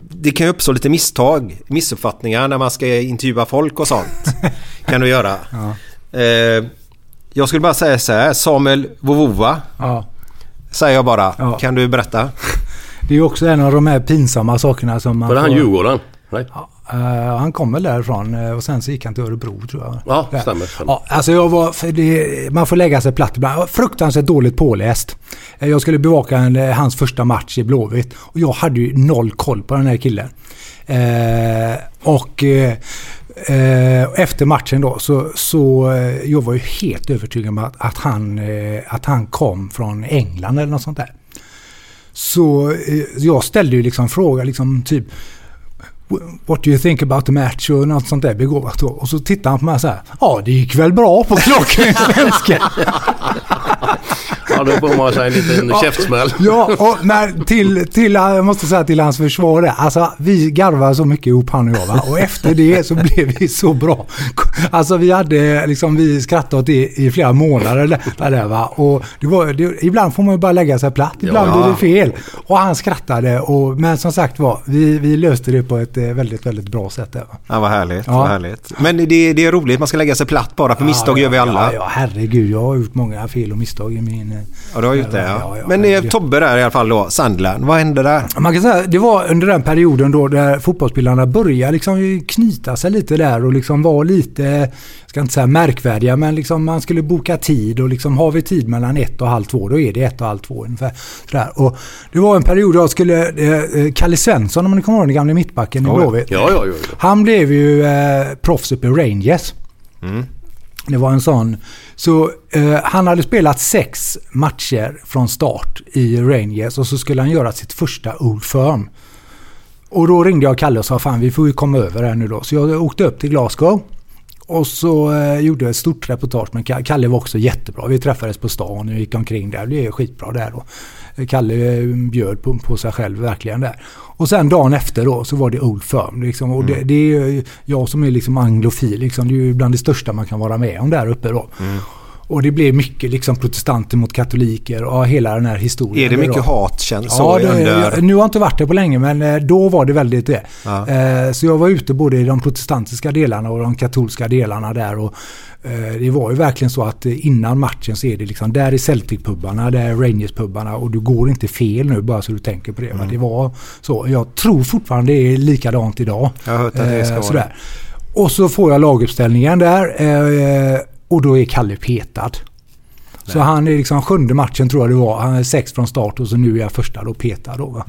Det 0.00 0.30
kan 0.30 0.46
ju 0.46 0.50
uppstå 0.50 0.72
lite 0.72 0.88
misstag, 0.88 1.56
missuppfattningar 1.66 2.48
när 2.48 2.58
man 2.58 2.70
ska 2.70 2.86
intervjua 2.86 3.46
folk 3.46 3.80
och 3.80 3.88
sånt. 3.88 4.24
kan 4.86 5.00
du 5.00 5.08
göra. 5.08 5.34
Eh, 6.12 6.64
Jag 7.32 7.48
skulle 7.48 7.60
bara 7.60 7.74
säga 7.74 7.98
så 7.98 8.12
här. 8.12 8.32
Samuel 8.32 8.88
Vovova 9.00 9.60
Ja. 9.78 10.06
Säger 10.78 10.94
jag 10.94 11.04
bara. 11.04 11.34
Ja. 11.38 11.52
Kan 11.52 11.74
du 11.74 11.88
berätta? 11.88 12.28
Det 13.08 13.16
är 13.16 13.22
också 13.22 13.46
en 13.46 13.60
av 13.60 13.72
de 13.72 13.86
här 13.86 14.00
pinsamma 14.00 14.58
sakerna 14.58 15.00
som 15.00 15.18
man 15.18 15.28
Var 15.28 15.34
det 15.34 15.40
han 15.40 15.50
får- 15.50 15.56
Djurgården? 15.58 15.98
Nej. 16.30 16.46
Eh, 16.92 17.36
han 17.36 17.52
kom 17.52 17.72
väl 17.72 17.82
därifrån 17.82 18.34
eh, 18.34 18.50
och 18.52 18.64
sen 18.64 18.82
så 18.82 18.90
gick 18.90 19.04
han 19.04 19.14
till 19.14 19.24
Örebro 19.24 19.60
tror 19.70 19.82
jag. 19.84 19.98
Ja, 20.06 20.28
Där. 20.30 20.38
stämmer. 20.38 20.66
stämmer. 20.66 20.92
Ja, 20.92 21.04
alltså 21.08 21.32
jag 21.32 21.48
var, 21.48 21.72
för 21.72 21.92
det, 21.92 22.52
man 22.52 22.66
får 22.66 22.76
lägga 22.76 23.00
sig 23.00 23.12
platt 23.12 23.32
ibland. 23.36 23.68
Fruktansvärt 23.68 24.24
dåligt 24.24 24.56
påläst. 24.56 25.16
Eh, 25.58 25.68
Jag 25.68 25.80
skulle 25.80 25.98
bevaka 25.98 26.36
en, 26.38 26.72
hans 26.72 26.96
första 26.96 27.24
match 27.24 27.58
i 27.58 27.64
Blåvitt 27.64 28.14
och 28.18 28.40
jag 28.40 28.52
hade 28.52 28.80
ju 28.80 28.96
noll 28.96 29.30
koll 29.30 29.62
på 29.62 29.74
den 29.76 29.86
här 29.86 29.96
killen. 29.96 30.28
Eh, 30.86 31.78
och 32.02 32.44
eh, 32.44 32.74
Eh, 33.46 34.20
efter 34.20 34.44
matchen 34.46 34.80
då 34.80 34.98
så, 34.98 35.32
så 35.34 35.92
eh, 35.92 36.30
jag 36.30 36.44
var 36.44 36.52
ju 36.52 36.58
helt 36.58 37.10
övertygad 37.10 37.48
om 37.48 37.58
att, 37.58 37.74
att, 37.78 37.98
han, 37.98 38.38
eh, 38.38 38.82
att 38.88 39.04
han 39.04 39.26
kom 39.26 39.70
från 39.70 40.04
England 40.04 40.58
eller 40.58 40.70
något 40.70 40.82
sånt 40.82 40.96
där. 40.96 41.12
Så 42.12 42.70
eh, 42.70 42.76
jag 43.16 43.44
ställde 43.44 43.76
ju 43.76 43.82
liksom 43.82 44.08
fråga 44.08 44.44
liksom 44.44 44.82
typ 44.82 45.04
What 46.46 46.62
do 46.62 46.70
you 46.70 46.78
think 46.78 47.02
about 47.02 47.26
the 47.26 47.32
match 47.32 47.70
och 47.70 47.88
något 47.88 48.08
sånt 48.08 48.22
där 48.22 48.34
begåvat 48.34 48.78
då. 48.78 48.86
Och 48.86 49.08
så 49.08 49.18
tittade 49.18 49.48
han 49.48 49.58
på 49.58 49.64
mig 49.64 49.80
så 49.80 49.88
här. 49.88 50.00
Ja, 50.20 50.42
det 50.44 50.52
gick 50.52 50.74
väl 50.74 50.92
bra 50.92 51.24
på 51.24 51.36
klockren 51.36 51.94
svenska. 51.94 52.62
Ja, 54.58 54.64
då 54.64 54.88
får 54.88 54.96
man 54.96 55.12
sig 55.12 55.26
en 55.26 55.32
liten 55.32 55.72
käftsmäll. 55.82 56.32
Ja, 56.38 56.70
och 56.78 56.96
men 57.02 57.44
till, 57.44 57.86
till, 57.92 58.14
jag 58.14 58.44
måste 58.44 58.66
säga 58.66 58.84
till 58.84 59.00
hans 59.00 59.16
försvar 59.16 59.62
där. 59.62 59.72
Alltså 59.76 60.12
vi 60.18 60.50
garvade 60.50 60.94
så 60.94 61.04
mycket 61.04 61.26
ihop 61.26 61.50
han 61.50 61.68
och 61.68 61.76
jag 61.80 61.86
va. 61.86 62.02
Och 62.08 62.18
efter 62.18 62.54
det 62.54 62.86
så 62.86 62.94
blev 62.94 63.34
vi 63.38 63.48
så 63.48 63.72
bra. 63.74 64.06
Alltså 64.70 64.96
vi 64.96 65.10
hade 65.10 65.66
liksom, 65.66 65.96
vi 65.96 66.22
skrattade 66.22 66.60
åt 66.60 66.66
det 66.66 66.86
i 66.88 67.10
flera 67.10 67.32
månader 67.32 67.86
där, 68.18 68.30
där 68.30 68.44
va. 68.44 68.66
Och 68.66 69.04
det 69.20 69.26
var, 69.26 69.46
det, 69.52 69.84
ibland 69.84 70.14
får 70.14 70.22
man 70.22 70.34
ju 70.34 70.38
bara 70.38 70.52
lägga 70.52 70.78
sig 70.78 70.90
platt. 70.90 71.16
Ibland 71.20 71.48
Ja. 71.48 71.56
blir 71.56 71.70
det 71.70 71.76
fel. 71.76 72.12
Och 72.46 72.58
han 72.58 72.74
skrattade. 72.74 73.40
Och, 73.40 73.80
men 73.80 73.98
som 73.98 74.12
sagt 74.12 74.38
var, 74.38 74.58
vi, 74.64 74.98
vi 74.98 75.16
löste 75.16 75.50
det 75.50 75.62
på 75.62 75.76
ett 75.78 75.96
eh, 75.96 76.02
väldigt, 76.04 76.46
väldigt 76.46 76.68
bra 76.68 76.90
sätt 76.90 77.12
där 77.12 77.20
va. 77.20 77.36
Ja, 77.46 77.60
vad 77.60 77.70
härligt. 77.70 78.06
Ja. 78.06 78.18
Vad 78.18 78.28
härligt. 78.28 78.72
Men 78.80 78.96
det, 78.96 79.32
det 79.32 79.44
är 79.44 79.52
roligt. 79.52 79.78
Man 79.78 79.88
ska 79.88 79.96
lägga 79.98 80.14
sig 80.14 80.26
platt 80.26 80.56
bara 80.56 80.76
för 80.76 80.84
misstag 80.84 81.18
ja, 81.18 81.22
gör 81.22 81.30
vi 81.30 81.38
alla. 81.38 81.60
Ja, 81.62 81.72
ja, 81.72 81.86
herregud. 81.90 82.50
Jag 82.50 82.62
har 82.62 82.76
gjort 82.76 82.94
många 82.94 83.28
fel 83.28 83.52
och 83.52 83.58
misstag 83.58 83.92
i 83.94 84.00
min... 84.00 84.38
Ja, 84.74 84.80
du 84.80 84.86
har 84.86 84.94
gjort 84.94 85.10
det 85.10 85.22
ja. 85.22 85.38
Ja, 85.40 85.58
ja, 85.58 85.64
Men 85.68 85.84
eh, 85.84 85.90
herregud. 85.90 86.10
Tobbe 86.10 86.40
där 86.40 86.58
i 86.58 86.62
alla 86.62 86.70
fall 86.70 86.88
då, 86.88 87.10
Sandland. 87.10 87.64
Vad 87.64 87.78
hände 87.78 88.02
där? 88.02 88.40
Man 88.40 88.52
kan 88.52 88.62
säga 88.62 88.82
det 88.86 88.98
var 88.98 89.30
under 89.30 89.46
den 89.46 89.62
perioden 89.62 90.10
då 90.10 90.28
där 90.28 90.58
fotbollsspelarna 90.58 91.26
började 91.26 91.72
liksom 91.72 92.20
knyta 92.28 92.76
sig 92.76 92.90
lite 92.90 93.16
där 93.16 93.44
och 93.44 93.52
liksom 93.52 93.82
var 93.82 94.04
lite, 94.04 94.42
jag 94.42 95.10
ska 95.10 95.20
inte 95.20 95.34
säga 95.34 95.46
märkvärdiga, 95.46 96.16
men 96.16 96.34
liksom 96.34 96.64
man 96.64 96.80
skulle 96.80 97.02
boka 97.02 97.36
tid 97.36 97.80
och 97.80 97.88
liksom 97.88 98.18
har 98.18 98.30
vi 98.32 98.42
tid 98.42 98.68
mellan 98.68 98.96
ett 98.96 99.20
och 99.22 99.28
halv 99.28 99.44
två, 99.44 99.68
då 99.68 99.80
är 99.80 99.92
det 99.92 100.02
ett 100.02 100.20
och 100.20 100.26
halv 100.26 100.38
två 100.38 100.64
ungefär. 100.64 100.92
Sådär. 101.30 101.48
Och 101.54 101.76
det 102.12 102.18
var 102.18 102.36
en 102.36 102.42
period 102.42 102.74
då 102.74 102.80
jag 102.80 102.90
skulle, 102.90 103.28
eh, 103.28 103.80
eh, 103.80 103.92
Kalle 103.92 104.16
Svensson 104.16 104.66
om 104.66 104.76
ni 104.76 104.82
kommer 104.82 104.98
ihåg 104.98 105.08
den 105.08 105.14
gamla 105.14 105.34
mittbacken 105.34 105.86
i 105.86 105.90
Blåvitt. 105.90 106.30
ja, 106.30 106.48
ja, 106.50 106.66
ja. 106.66 106.72
Han 106.98 107.22
blev 107.22 107.52
ju 107.52 107.84
eh, 107.84 108.34
proffs 108.42 108.72
uppe 108.72 108.86
i 108.86 108.90
Rangers. 108.90 109.54
Det 110.88 110.96
var 110.96 111.12
en 111.12 111.20
sån. 111.20 111.56
Så 111.96 112.30
eh, 112.50 112.74
han 112.84 113.06
hade 113.06 113.22
spelat 113.22 113.60
sex 113.60 114.18
matcher 114.30 115.00
från 115.06 115.28
start 115.28 115.80
i 115.92 116.16
Rangers 116.20 116.78
och 116.78 116.86
så 116.86 116.98
skulle 116.98 117.22
han 117.22 117.30
göra 117.30 117.52
sitt 117.52 117.72
första 117.72 118.16
Old 118.18 118.44
Firm. 118.44 118.88
Och 119.88 120.08
då 120.08 120.24
ringde 120.24 120.46
jag 120.46 120.58
Kalle 120.58 120.78
och 120.78 120.84
sa 120.84 120.98
fan 120.98 121.20
vi 121.20 121.30
får 121.30 121.46
ju 121.46 121.52
komma 121.52 121.78
över 121.78 122.02
här 122.02 122.14
nu 122.14 122.28
då. 122.28 122.42
Så 122.42 122.54
jag 122.54 122.82
åkte 122.82 123.04
upp 123.04 123.18
till 123.20 123.30
Glasgow. 123.30 123.82
Och 124.46 124.66
så 124.66 125.12
eh, 125.12 125.38
gjorde 125.40 125.64
jag 125.64 125.70
ett 125.70 125.76
stort 125.76 126.08
reportage 126.10 126.48
med 126.54 126.64
Ka- 126.64 126.82
Kalle 126.84 127.08
var 127.08 127.16
också 127.18 127.38
jättebra. 127.38 127.86
Vi 127.86 127.98
träffades 127.98 128.38
på 128.38 128.48
stan 128.48 128.88
och 128.88 128.94
gick 128.94 129.14
omkring 129.14 129.50
där. 129.50 129.66
Det 129.66 129.86
är 129.86 129.90
skitbra 129.90 130.32
där 130.32 130.50
då. 130.50 130.64
Kalle 131.26 131.78
eh, 131.78 131.86
bjöd 131.86 132.42
på, 132.42 132.58
på 132.58 132.76
sig 132.76 132.92
själv 132.92 133.18
verkligen 133.18 133.60
där. 133.60 133.82
Och 134.16 134.28
sen 134.28 134.48
dagen 134.48 134.72
efter 134.72 135.04
då 135.04 135.24
så 135.24 135.36
var 135.36 135.50
det 135.50 135.60
Old 135.60 135.82
Firm. 135.82 136.22
Liksom, 136.22 136.52
och 136.52 136.64
det, 136.64 136.82
det 136.82 137.14
är 137.14 137.44
jag 137.64 137.88
som 137.88 138.04
är 138.04 138.10
liksom 138.10 138.36
anglofil. 138.36 139.00
Liksom, 139.00 139.28
det 139.28 139.34
är 139.34 139.36
ju 139.36 139.54
bland 139.54 139.74
det 139.74 139.78
största 139.78 140.12
man 140.12 140.26
kan 140.26 140.40
vara 140.40 140.58
med 140.58 140.80
om 140.80 140.90
där 140.90 141.06
uppe 141.06 141.28
då. 141.28 141.48
Och 142.28 142.42
det 142.42 142.50
blev 142.50 142.74
mycket 142.74 143.10
liksom 143.10 143.36
protestanter 143.36 143.96
mot 143.96 144.12
katoliker 144.12 144.84
och 144.84 145.06
hela 145.06 145.34
den 145.34 145.46
här 145.46 145.56
historien. 145.56 146.06
Är 146.06 146.10
det 146.10 146.16
mycket 146.16 146.36
då. 146.36 146.42
hatkänslor 146.42 147.40
Ja, 147.40 147.48
det, 147.48 147.58
under... 147.58 148.02
nu 148.02 148.14
har 148.14 148.20
jag 148.20 148.26
inte 148.26 148.38
varit 148.38 148.58
där 148.58 148.66
på 148.66 148.72
länge 148.72 148.98
men 148.98 149.22
eh, 149.22 149.36
då 149.36 149.68
var 149.68 149.84
det 149.84 149.92
väldigt 149.92 150.26
det. 150.26 150.42
Ja. 150.64 150.88
Eh, 150.88 151.32
Så 151.32 151.46
jag 151.46 151.58
var 151.58 151.68
ute 151.68 151.94
både 151.94 152.16
i 152.16 152.24
de 152.24 152.40
protestantiska 152.40 153.12
delarna 153.12 153.50
och 153.50 153.58
de 153.58 153.74
katolska 153.74 154.28
delarna 154.28 154.72
där. 154.74 154.98
Och 154.98 155.14
eh, 155.62 156.00
det 156.00 156.10
var 156.10 156.30
ju 156.30 156.36
verkligen 156.36 156.70
så 156.70 156.82
att 156.82 157.06
innan 157.06 157.58
matchen 157.58 157.96
så 157.96 158.06
är 158.06 158.16
det 158.16 158.26
liksom, 158.26 158.52
där 158.52 158.72
är 158.72 158.76
Celtic-pubbarna, 158.76 159.70
där 159.70 159.90
är 159.90 159.94
Rangers-pubbarna 159.94 160.74
och 160.74 160.90
du 160.90 161.00
går 161.00 161.30
inte 161.30 161.48
fel 161.48 161.86
nu 161.86 162.02
bara 162.02 162.22
så 162.22 162.32
du 162.32 162.38
tänker 162.38 162.72
på 162.72 162.80
det. 162.80 162.90
Mm. 162.90 163.08
Det 163.08 163.18
var 163.18 163.50
så. 163.80 164.06
Jag 164.08 164.34
tror 164.34 164.62
fortfarande 164.62 165.12
det 165.12 165.32
är 165.32 165.36
likadant 165.36 166.00
idag. 166.00 166.30
Jag 166.44 166.52
har 166.52 166.58
hört 166.58 166.78
att 166.78 166.88
det 166.88 167.04
ska 167.04 167.14
vara 167.14 167.22
sådär. 167.22 167.54
Och 168.14 168.30
så 168.30 168.48
får 168.48 168.72
jag 168.72 168.80
laguppställningen 168.80 169.58
där 169.58 169.94
och 171.08 171.22
då 171.22 171.38
är 171.38 171.44
Kalle 171.44 171.76
petad. 171.76 172.30
Så 173.32 173.40
han 173.40 173.68
är 173.68 173.76
liksom 173.76 174.02
sjunde 174.02 174.34
matchen 174.34 174.68
tror 174.68 174.82
jag 174.82 174.90
det 174.90 174.94
var. 174.94 175.20
Han 175.20 175.34
är 175.34 175.42
sex 175.42 175.72
från 175.72 175.86
start 175.86 176.20
och 176.20 176.28
så 176.28 176.36
nu 176.36 176.56
är 176.56 176.60
jag 176.60 176.72
första 176.72 177.04
då 177.04 177.14
petad 177.14 177.56
då. 177.56 177.66
Va? 177.66 177.84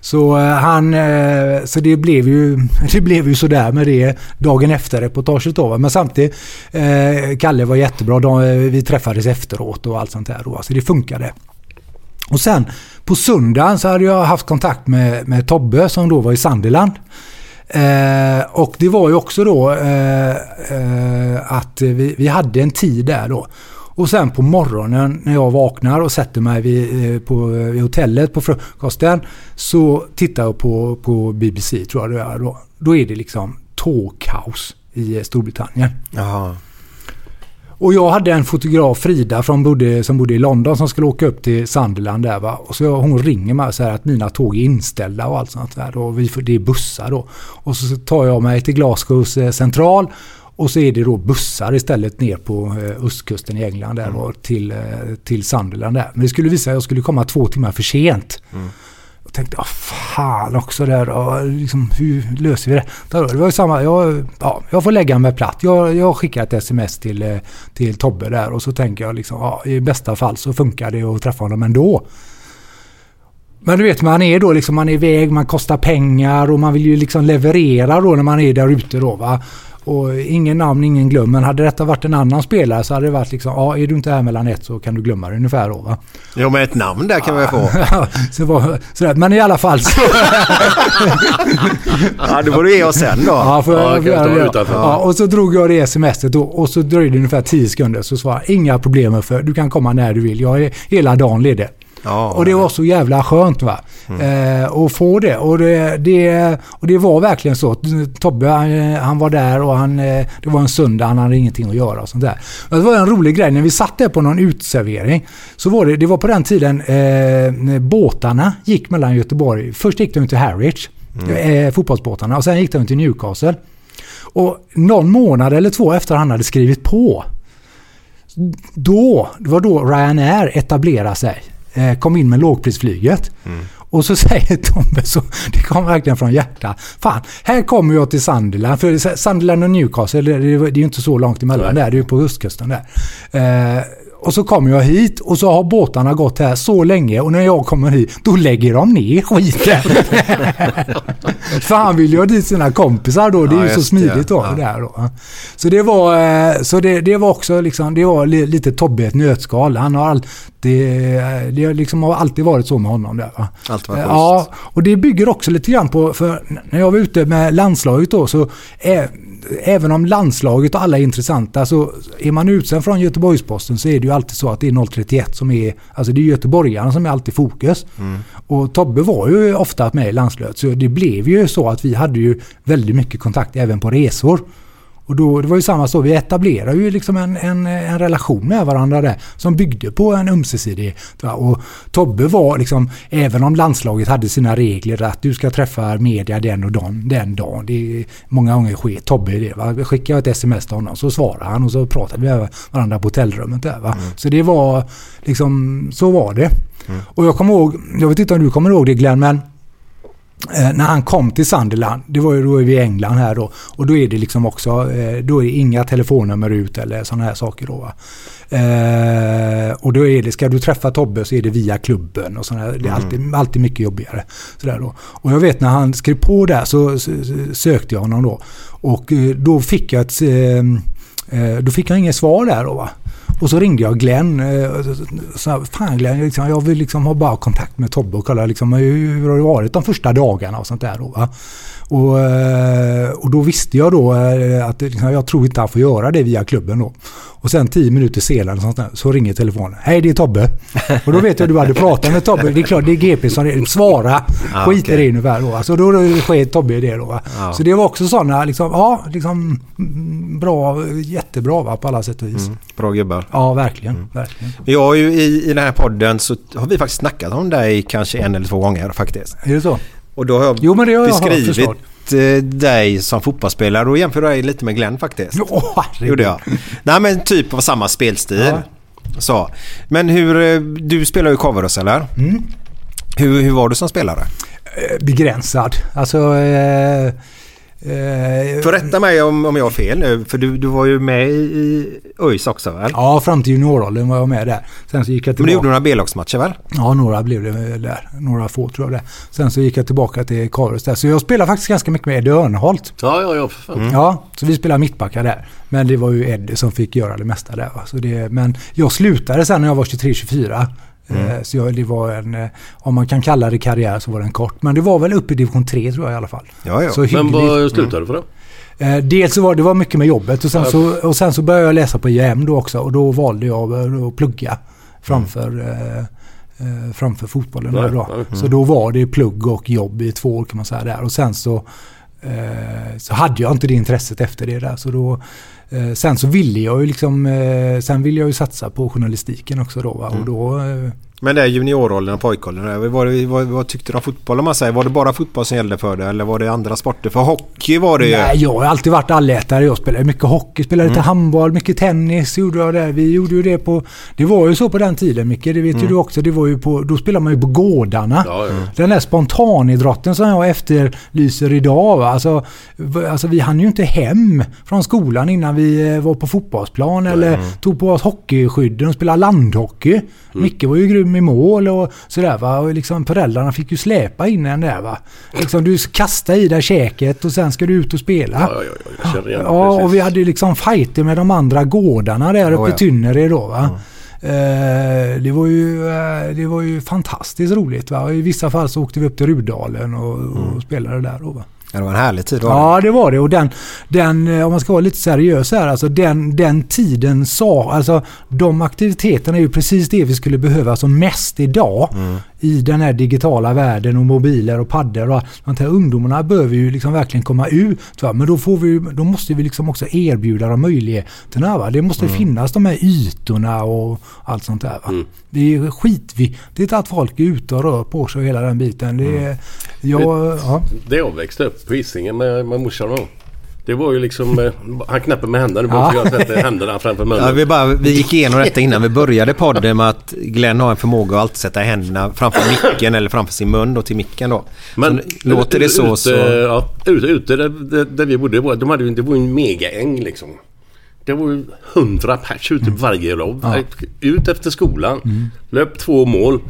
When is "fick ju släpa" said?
373.52-374.28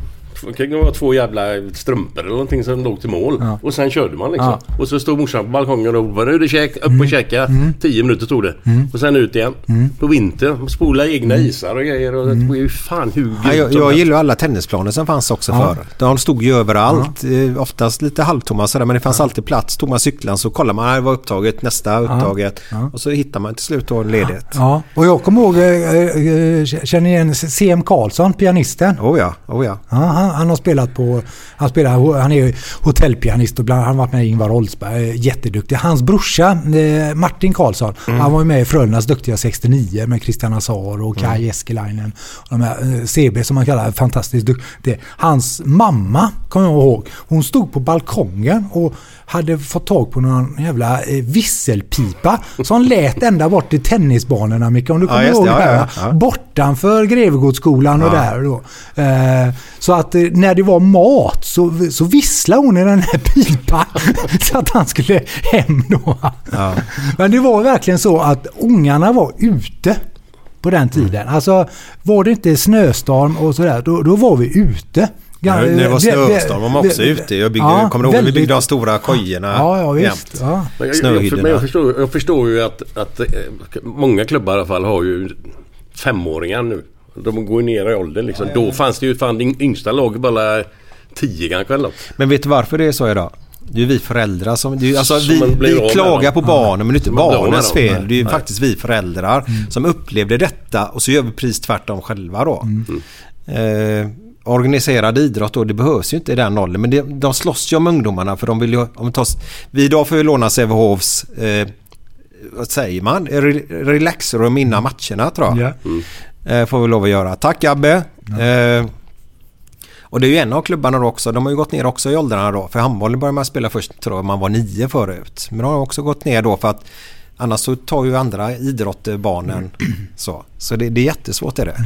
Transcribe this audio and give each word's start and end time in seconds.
Det 0.56 0.66
kan 0.66 0.78
vara 0.78 0.92
två 0.92 1.14
jävla 1.14 1.42
strumpor 1.74 2.20
eller 2.20 2.30
någonting 2.30 2.64
som 2.64 2.84
låg 2.84 3.00
till 3.00 3.10
mål. 3.10 3.36
Ja. 3.40 3.58
Och 3.62 3.74
sen 3.74 3.90
körde 3.90 4.16
man 4.16 4.32
liksom. 4.32 4.58
Ja. 4.68 4.74
Och 4.78 4.88
så 4.88 5.00
stod 5.00 5.18
morsan 5.18 5.44
på 5.44 5.50
balkongen 5.50 5.96
och 5.96 6.04
var 6.04 6.26
nu 6.26 6.38
det 6.38 6.48
käk, 6.48 6.76
upp 6.76 7.00
och 7.00 7.08
käka. 7.08 7.44
Mm. 7.44 7.72
Tio 7.80 8.02
minuter 8.02 8.26
tog 8.26 8.42
det. 8.42 8.54
Mm. 8.66 8.88
Och 8.92 9.00
sen 9.00 9.16
ut 9.16 9.36
igen. 9.36 9.54
Mm. 9.68 9.88
På 9.98 10.06
vintern. 10.06 10.68
Spola 10.68 11.06
egna 11.06 11.36
isar 11.36 11.74
och 11.76 11.82
grejer. 11.84 12.14
Och 12.14 12.36
det 12.36 12.46
var 12.48 12.56
ju 12.56 12.68
fan 12.68 13.12
hur 13.14 13.32
Ja, 13.44 13.52
jag, 13.54 13.72
jag 13.72 13.92
gillar 13.92 14.16
alla 14.16 14.34
tennisplaner 14.34 14.90
som 14.90 15.06
fanns 15.06 15.30
också 15.30 15.52
Ja. 15.52 15.74
förr. 15.74 15.84
De 15.98 16.18
stod 16.18 16.42
ju 16.42 16.54
överallt. 16.54 17.24
Eh, 17.24 17.62
Oftast 17.62 18.02
lite 18.02 18.22
halvtomma 18.22 18.66
sådär 18.66 18.84
men 18.84 18.94
det 18.94 19.00
fanns 19.00 19.20
alltid 19.20 19.44
plats. 19.44 19.76
Tog 19.76 19.88
man 19.88 20.00
cyklan 20.00 20.38
så 20.38 20.50
kollar 20.50 20.74
man, 20.74 20.88
"Ah, 20.88 20.94
det 20.94 21.00
var 21.00 21.12
upptaget, 21.12 21.62
nästa 21.62 21.98
upptaget. 22.00 22.60
Ja. 22.70 22.90
Och 22.92 23.00
så 23.00 23.10
hittar 23.10 23.40
man 23.40 23.54
till 23.54 23.64
slut 23.64 23.88
då 23.88 23.96
en 23.96 24.08
ledighet. 24.08 24.46
Ja, 24.54 24.82
och 24.94 25.06
jag 25.06 25.22
kommer 25.22 25.40
ihåg, 25.42 25.56
äh, 25.56 25.62
äh, 25.62 26.64
känner 26.84 27.10
igen 27.10 27.34
C.M. 27.34 27.82
Karlsson, 27.82 28.32
pianisten. 28.32 28.96
Oh 29.00 29.18
ja, 29.18 29.34
oh 29.46 29.64
ja. 29.66 29.78
Ja, 29.90 30.25
han, 30.26 30.34
han 30.34 30.48
har 30.48 30.56
spelat 30.56 30.94
på, 30.94 31.22
han, 31.56 31.68
spelar, 31.68 32.20
han 32.20 32.32
är 32.32 32.54
hotellpianist 32.84 33.58
och 33.58 33.64
bland, 33.64 33.80
han 33.82 33.88
har 33.98 34.04
varit 34.06 34.12
med 34.12 34.24
i 34.24 34.28
Ingvar 34.28 34.50
Oldsberg, 34.50 35.10
eh, 35.10 35.16
jätteduktig. 35.16 35.76
Hans 35.76 36.02
brorsa 36.02 36.50
eh, 36.52 37.14
Martin 37.14 37.52
Karlsson, 37.54 37.94
Mm. 38.08 38.20
han 38.20 38.32
var 38.32 38.38
ju 38.40 38.44
med 38.44 38.60
i 38.60 38.64
Frölundas 38.64 39.06
duktiga 39.06 39.36
69 39.36 40.06
med 40.06 40.22
Christian 40.22 40.52
Azar 40.54 41.02
och 41.02 41.16
Kai 41.16 41.36
Mm. 41.36 41.50
Eskeläinen. 41.50 42.12
Och 42.38 42.48
De 42.58 42.60
här, 42.60 42.76
eh, 43.00 43.04
CB 43.04 43.44
som 43.44 43.54
man 43.54 43.66
kallar 43.66 43.90
fantastiskt 43.92 44.46
duktig. 44.46 45.00
Hans 45.04 45.62
mamma, 45.64 46.30
kommer 46.48 46.66
jag 46.66 46.74
ihåg, 46.74 47.08
hon 47.28 47.42
stod 47.44 47.72
på 47.72 47.80
balkongen 47.80 48.64
och 48.72 48.92
hade 49.26 49.58
fått 49.58 49.86
tag 49.86 50.10
på 50.10 50.20
någon 50.20 50.56
jävla 50.58 51.00
visselpipa 51.22 52.38
som 52.64 52.82
lät 52.82 53.22
ända 53.22 53.48
bort 53.48 53.70
till 53.70 53.82
tennisbanorna 53.82 54.70
Micke, 54.70 54.90
om 54.90 55.00
du 55.00 55.06
Ja, 55.06 55.12
kommer 55.12 55.22
just 55.24 55.36
ihåg 55.36 55.46
det. 55.46 55.50
Ja, 55.50 55.58
här, 55.58 55.74
ja, 55.76 55.88
ja. 55.96 56.12
Bortanför 56.12 57.04
Grevegårdsskolan 57.04 58.02
och 58.02 58.08
Ja. 58.08 58.12
där 58.20 58.42
då. 58.42 58.60
Så 59.78 59.92
att 59.92 60.14
när 60.16 60.54
det 60.54 60.62
var 60.62 60.80
mat 60.80 61.44
så, 61.44 61.72
så 61.90 62.04
visslade 62.04 62.62
hon 62.66 62.76
i 62.76 62.84
den 62.84 62.98
här 63.02 63.18
pipan 63.18 63.84
så 64.40 64.58
att 64.58 64.70
han 64.70 64.86
skulle 64.86 65.20
hem 65.52 65.82
då. 65.88 66.18
Ja. 66.52 66.74
Men 67.18 67.30
det 67.30 67.40
var 67.40 67.62
verkligen 67.62 67.98
så 67.98 68.18
att 68.20 68.46
ungarna 68.60 69.12
var 69.12 69.32
ute 69.38 69.96
på 70.60 70.70
den 70.70 70.88
tiden. 70.88 71.28
Alltså 71.28 71.68
var 72.02 72.24
det 72.24 72.30
inte 72.30 72.56
snöstorm 72.56 73.36
och 73.36 73.54
sådär, 73.54 73.82
då, 73.82 74.02
då 74.02 74.16
var 74.16 74.36
vi 74.36 74.58
ute. 74.58 75.08
Ja, 75.40 75.54
när 75.56 75.66
det 75.82 75.88
var 75.88 75.98
snöstorm 75.98 76.62
var 76.62 76.68
man 76.68 76.86
också 76.86 77.02
ute. 77.02 77.36
Jag 77.36 77.52
byggde, 77.52 77.68
Ja, 77.68 77.88
kommer 77.92 78.02
du 78.04 78.08
ihåg 78.08 78.12
när 78.14 78.20
vi 78.20 78.24
väldigt- 78.24 78.34
byggde 78.34 78.54
de 78.54 78.62
stora 78.62 78.98
kojorna 78.98 79.52
Ja, 79.58 79.78
ja 79.80 79.92
visst. 79.92 80.06
jämt? 80.06 80.36
Ja. 80.40 80.46
Men 80.46 80.62
jag, 80.78 80.88
jag, 80.88 80.96
Snöhyddorna. 80.96 81.42
men 81.42 81.50
jag, 81.52 81.60
förstår, 81.60 82.00
jag 82.00 82.12
förstår 82.12 82.48
ju 82.48 82.62
att, 82.62 82.82
att 82.96 83.20
eh, 83.20 83.26
många 83.82 84.24
klubbar 84.24 84.52
i 84.52 84.56
alla 84.56 84.66
fall 84.66 84.84
har 84.84 85.02
ju 85.02 85.28
femåringar 85.94 86.62
nu. 86.62 86.82
De 87.24 87.46
går 87.46 87.62
ner 87.62 87.90
i 87.90 87.94
åldern 87.94 88.26
liksom. 88.26 88.48
Då 88.54 88.72
fanns 88.72 88.98
det 88.98 89.06
ju 89.06 89.14
fan 89.14 89.40
yng- 89.40 89.62
yngsta 89.62 89.92
laget 89.92 90.20
bara 90.20 90.64
10 91.14 91.48
kanske 91.48 91.74
eller 91.74 91.84
något. 91.84 91.94
Men 92.16 92.28
vet 92.28 92.42
du 92.42 92.48
varför 92.48 92.78
det 92.78 92.84
är 92.84 92.92
så 92.92 93.10
idag? 93.10 93.32
Det 93.70 93.82
är 93.82 93.86
vi 93.86 93.98
föräldrar 93.98 94.56
som... 94.56 94.78
Det 94.78 94.90
är, 94.90 94.98
alltså, 94.98 95.20
Som 95.20 95.58
vi, 95.60 95.72
vi 95.72 95.88
klagar 95.88 96.32
på 96.32 96.40
barnen 96.42 96.86
men 96.86 96.94
det 96.94 96.96
är 96.96 97.00
inte 97.00 97.10
barnens 97.10 97.72
fel. 97.72 98.08
Det 98.08 98.14
är 98.14 98.16
ju 98.16 98.24
Nej. 98.24 98.32
faktiskt 98.32 98.60
vi 98.60 98.76
föräldrar 98.76 99.44
som 99.70 99.84
upplevde 99.84 100.36
detta 100.36 100.88
och 100.88 101.02
så 101.02 101.10
gör 101.10 101.22
vi 101.22 101.30
precis 101.30 101.60
tvärtom 101.60 102.02
själva 102.02 102.44
då. 102.44 102.68
Eh, 103.46 104.08
organiserad 104.44 105.18
idrott 105.18 105.52
då, 105.52 105.64
det 105.64 105.74
behövs 105.74 106.12
ju 106.12 106.16
inte 106.16 106.32
i 106.32 106.34
den 106.34 106.58
åldern. 106.58 106.80
Men 106.80 106.90
det, 106.90 107.02
de 107.02 107.34
slåss 107.34 107.72
ju 107.72 107.76
om 107.76 107.86
ungdomarna 107.86 108.36
för 108.36 108.46
de 108.46 108.58
vill 108.58 108.72
ju... 108.72 108.86
Om 108.94 109.06
vi, 109.06 109.12
tar, 109.12 109.26
vi 109.70 109.84
idag 109.84 110.08
får 110.08 110.16
ju 110.18 110.22
låna 110.24 110.50
Sävehofs... 110.50 111.24
Eh, 111.24 111.68
vad 112.52 112.68
säger 112.68 113.02
man? 113.02 113.26
Re, 113.26 113.52
relaxrum 113.70 114.58
innan 114.58 114.82
matcherna 114.82 115.30
tror 115.30 115.48
jag. 115.48 115.58
Ja. 115.58 115.72
Eh, 116.46 116.66
får 116.66 116.82
vi 116.82 116.88
lov 116.88 117.02
att 117.04 117.08
göra. 117.08 117.36
Tack 117.36 117.64
Abbe! 117.64 118.04
Eh, 118.40 118.86
och 120.02 120.20
det 120.20 120.26
är 120.26 120.30
ju 120.30 120.36
en 120.36 120.52
av 120.52 120.62
klubbarna 120.62 120.98
då 120.98 121.06
också. 121.06 121.32
De 121.32 121.46
har 121.46 121.50
ju 121.50 121.56
gått 121.56 121.72
ner 121.72 121.86
också 121.86 122.10
i 122.10 122.16
åldrarna 122.16 122.52
då. 122.52 122.68
För 122.68 122.78
handbollen 122.78 123.20
började 123.20 123.34
man 123.34 123.44
spela 123.44 123.70
först 123.70 124.00
tror 124.00 124.16
jag 124.16 124.24
man 124.24 124.40
var 124.40 124.48
nio 124.48 124.88
förut. 124.88 125.48
Men 125.50 125.58
de 125.58 125.66
har 125.66 125.80
också 125.80 126.02
gått 126.02 126.24
ner 126.24 126.42
då 126.42 126.56
för 126.56 126.68
att 126.68 126.84
annars 127.36 127.60
så 127.60 127.76
tar 127.76 128.04
ju 128.04 128.16
andra 128.16 128.56
idrotter 128.56 129.16
barnen. 129.16 129.70
Så, 130.16 130.44
så 130.58 130.76
det, 130.76 130.88
det 130.88 131.00
är 131.00 131.04
jättesvårt 131.04 131.58
är 131.58 131.66
det. 131.66 131.76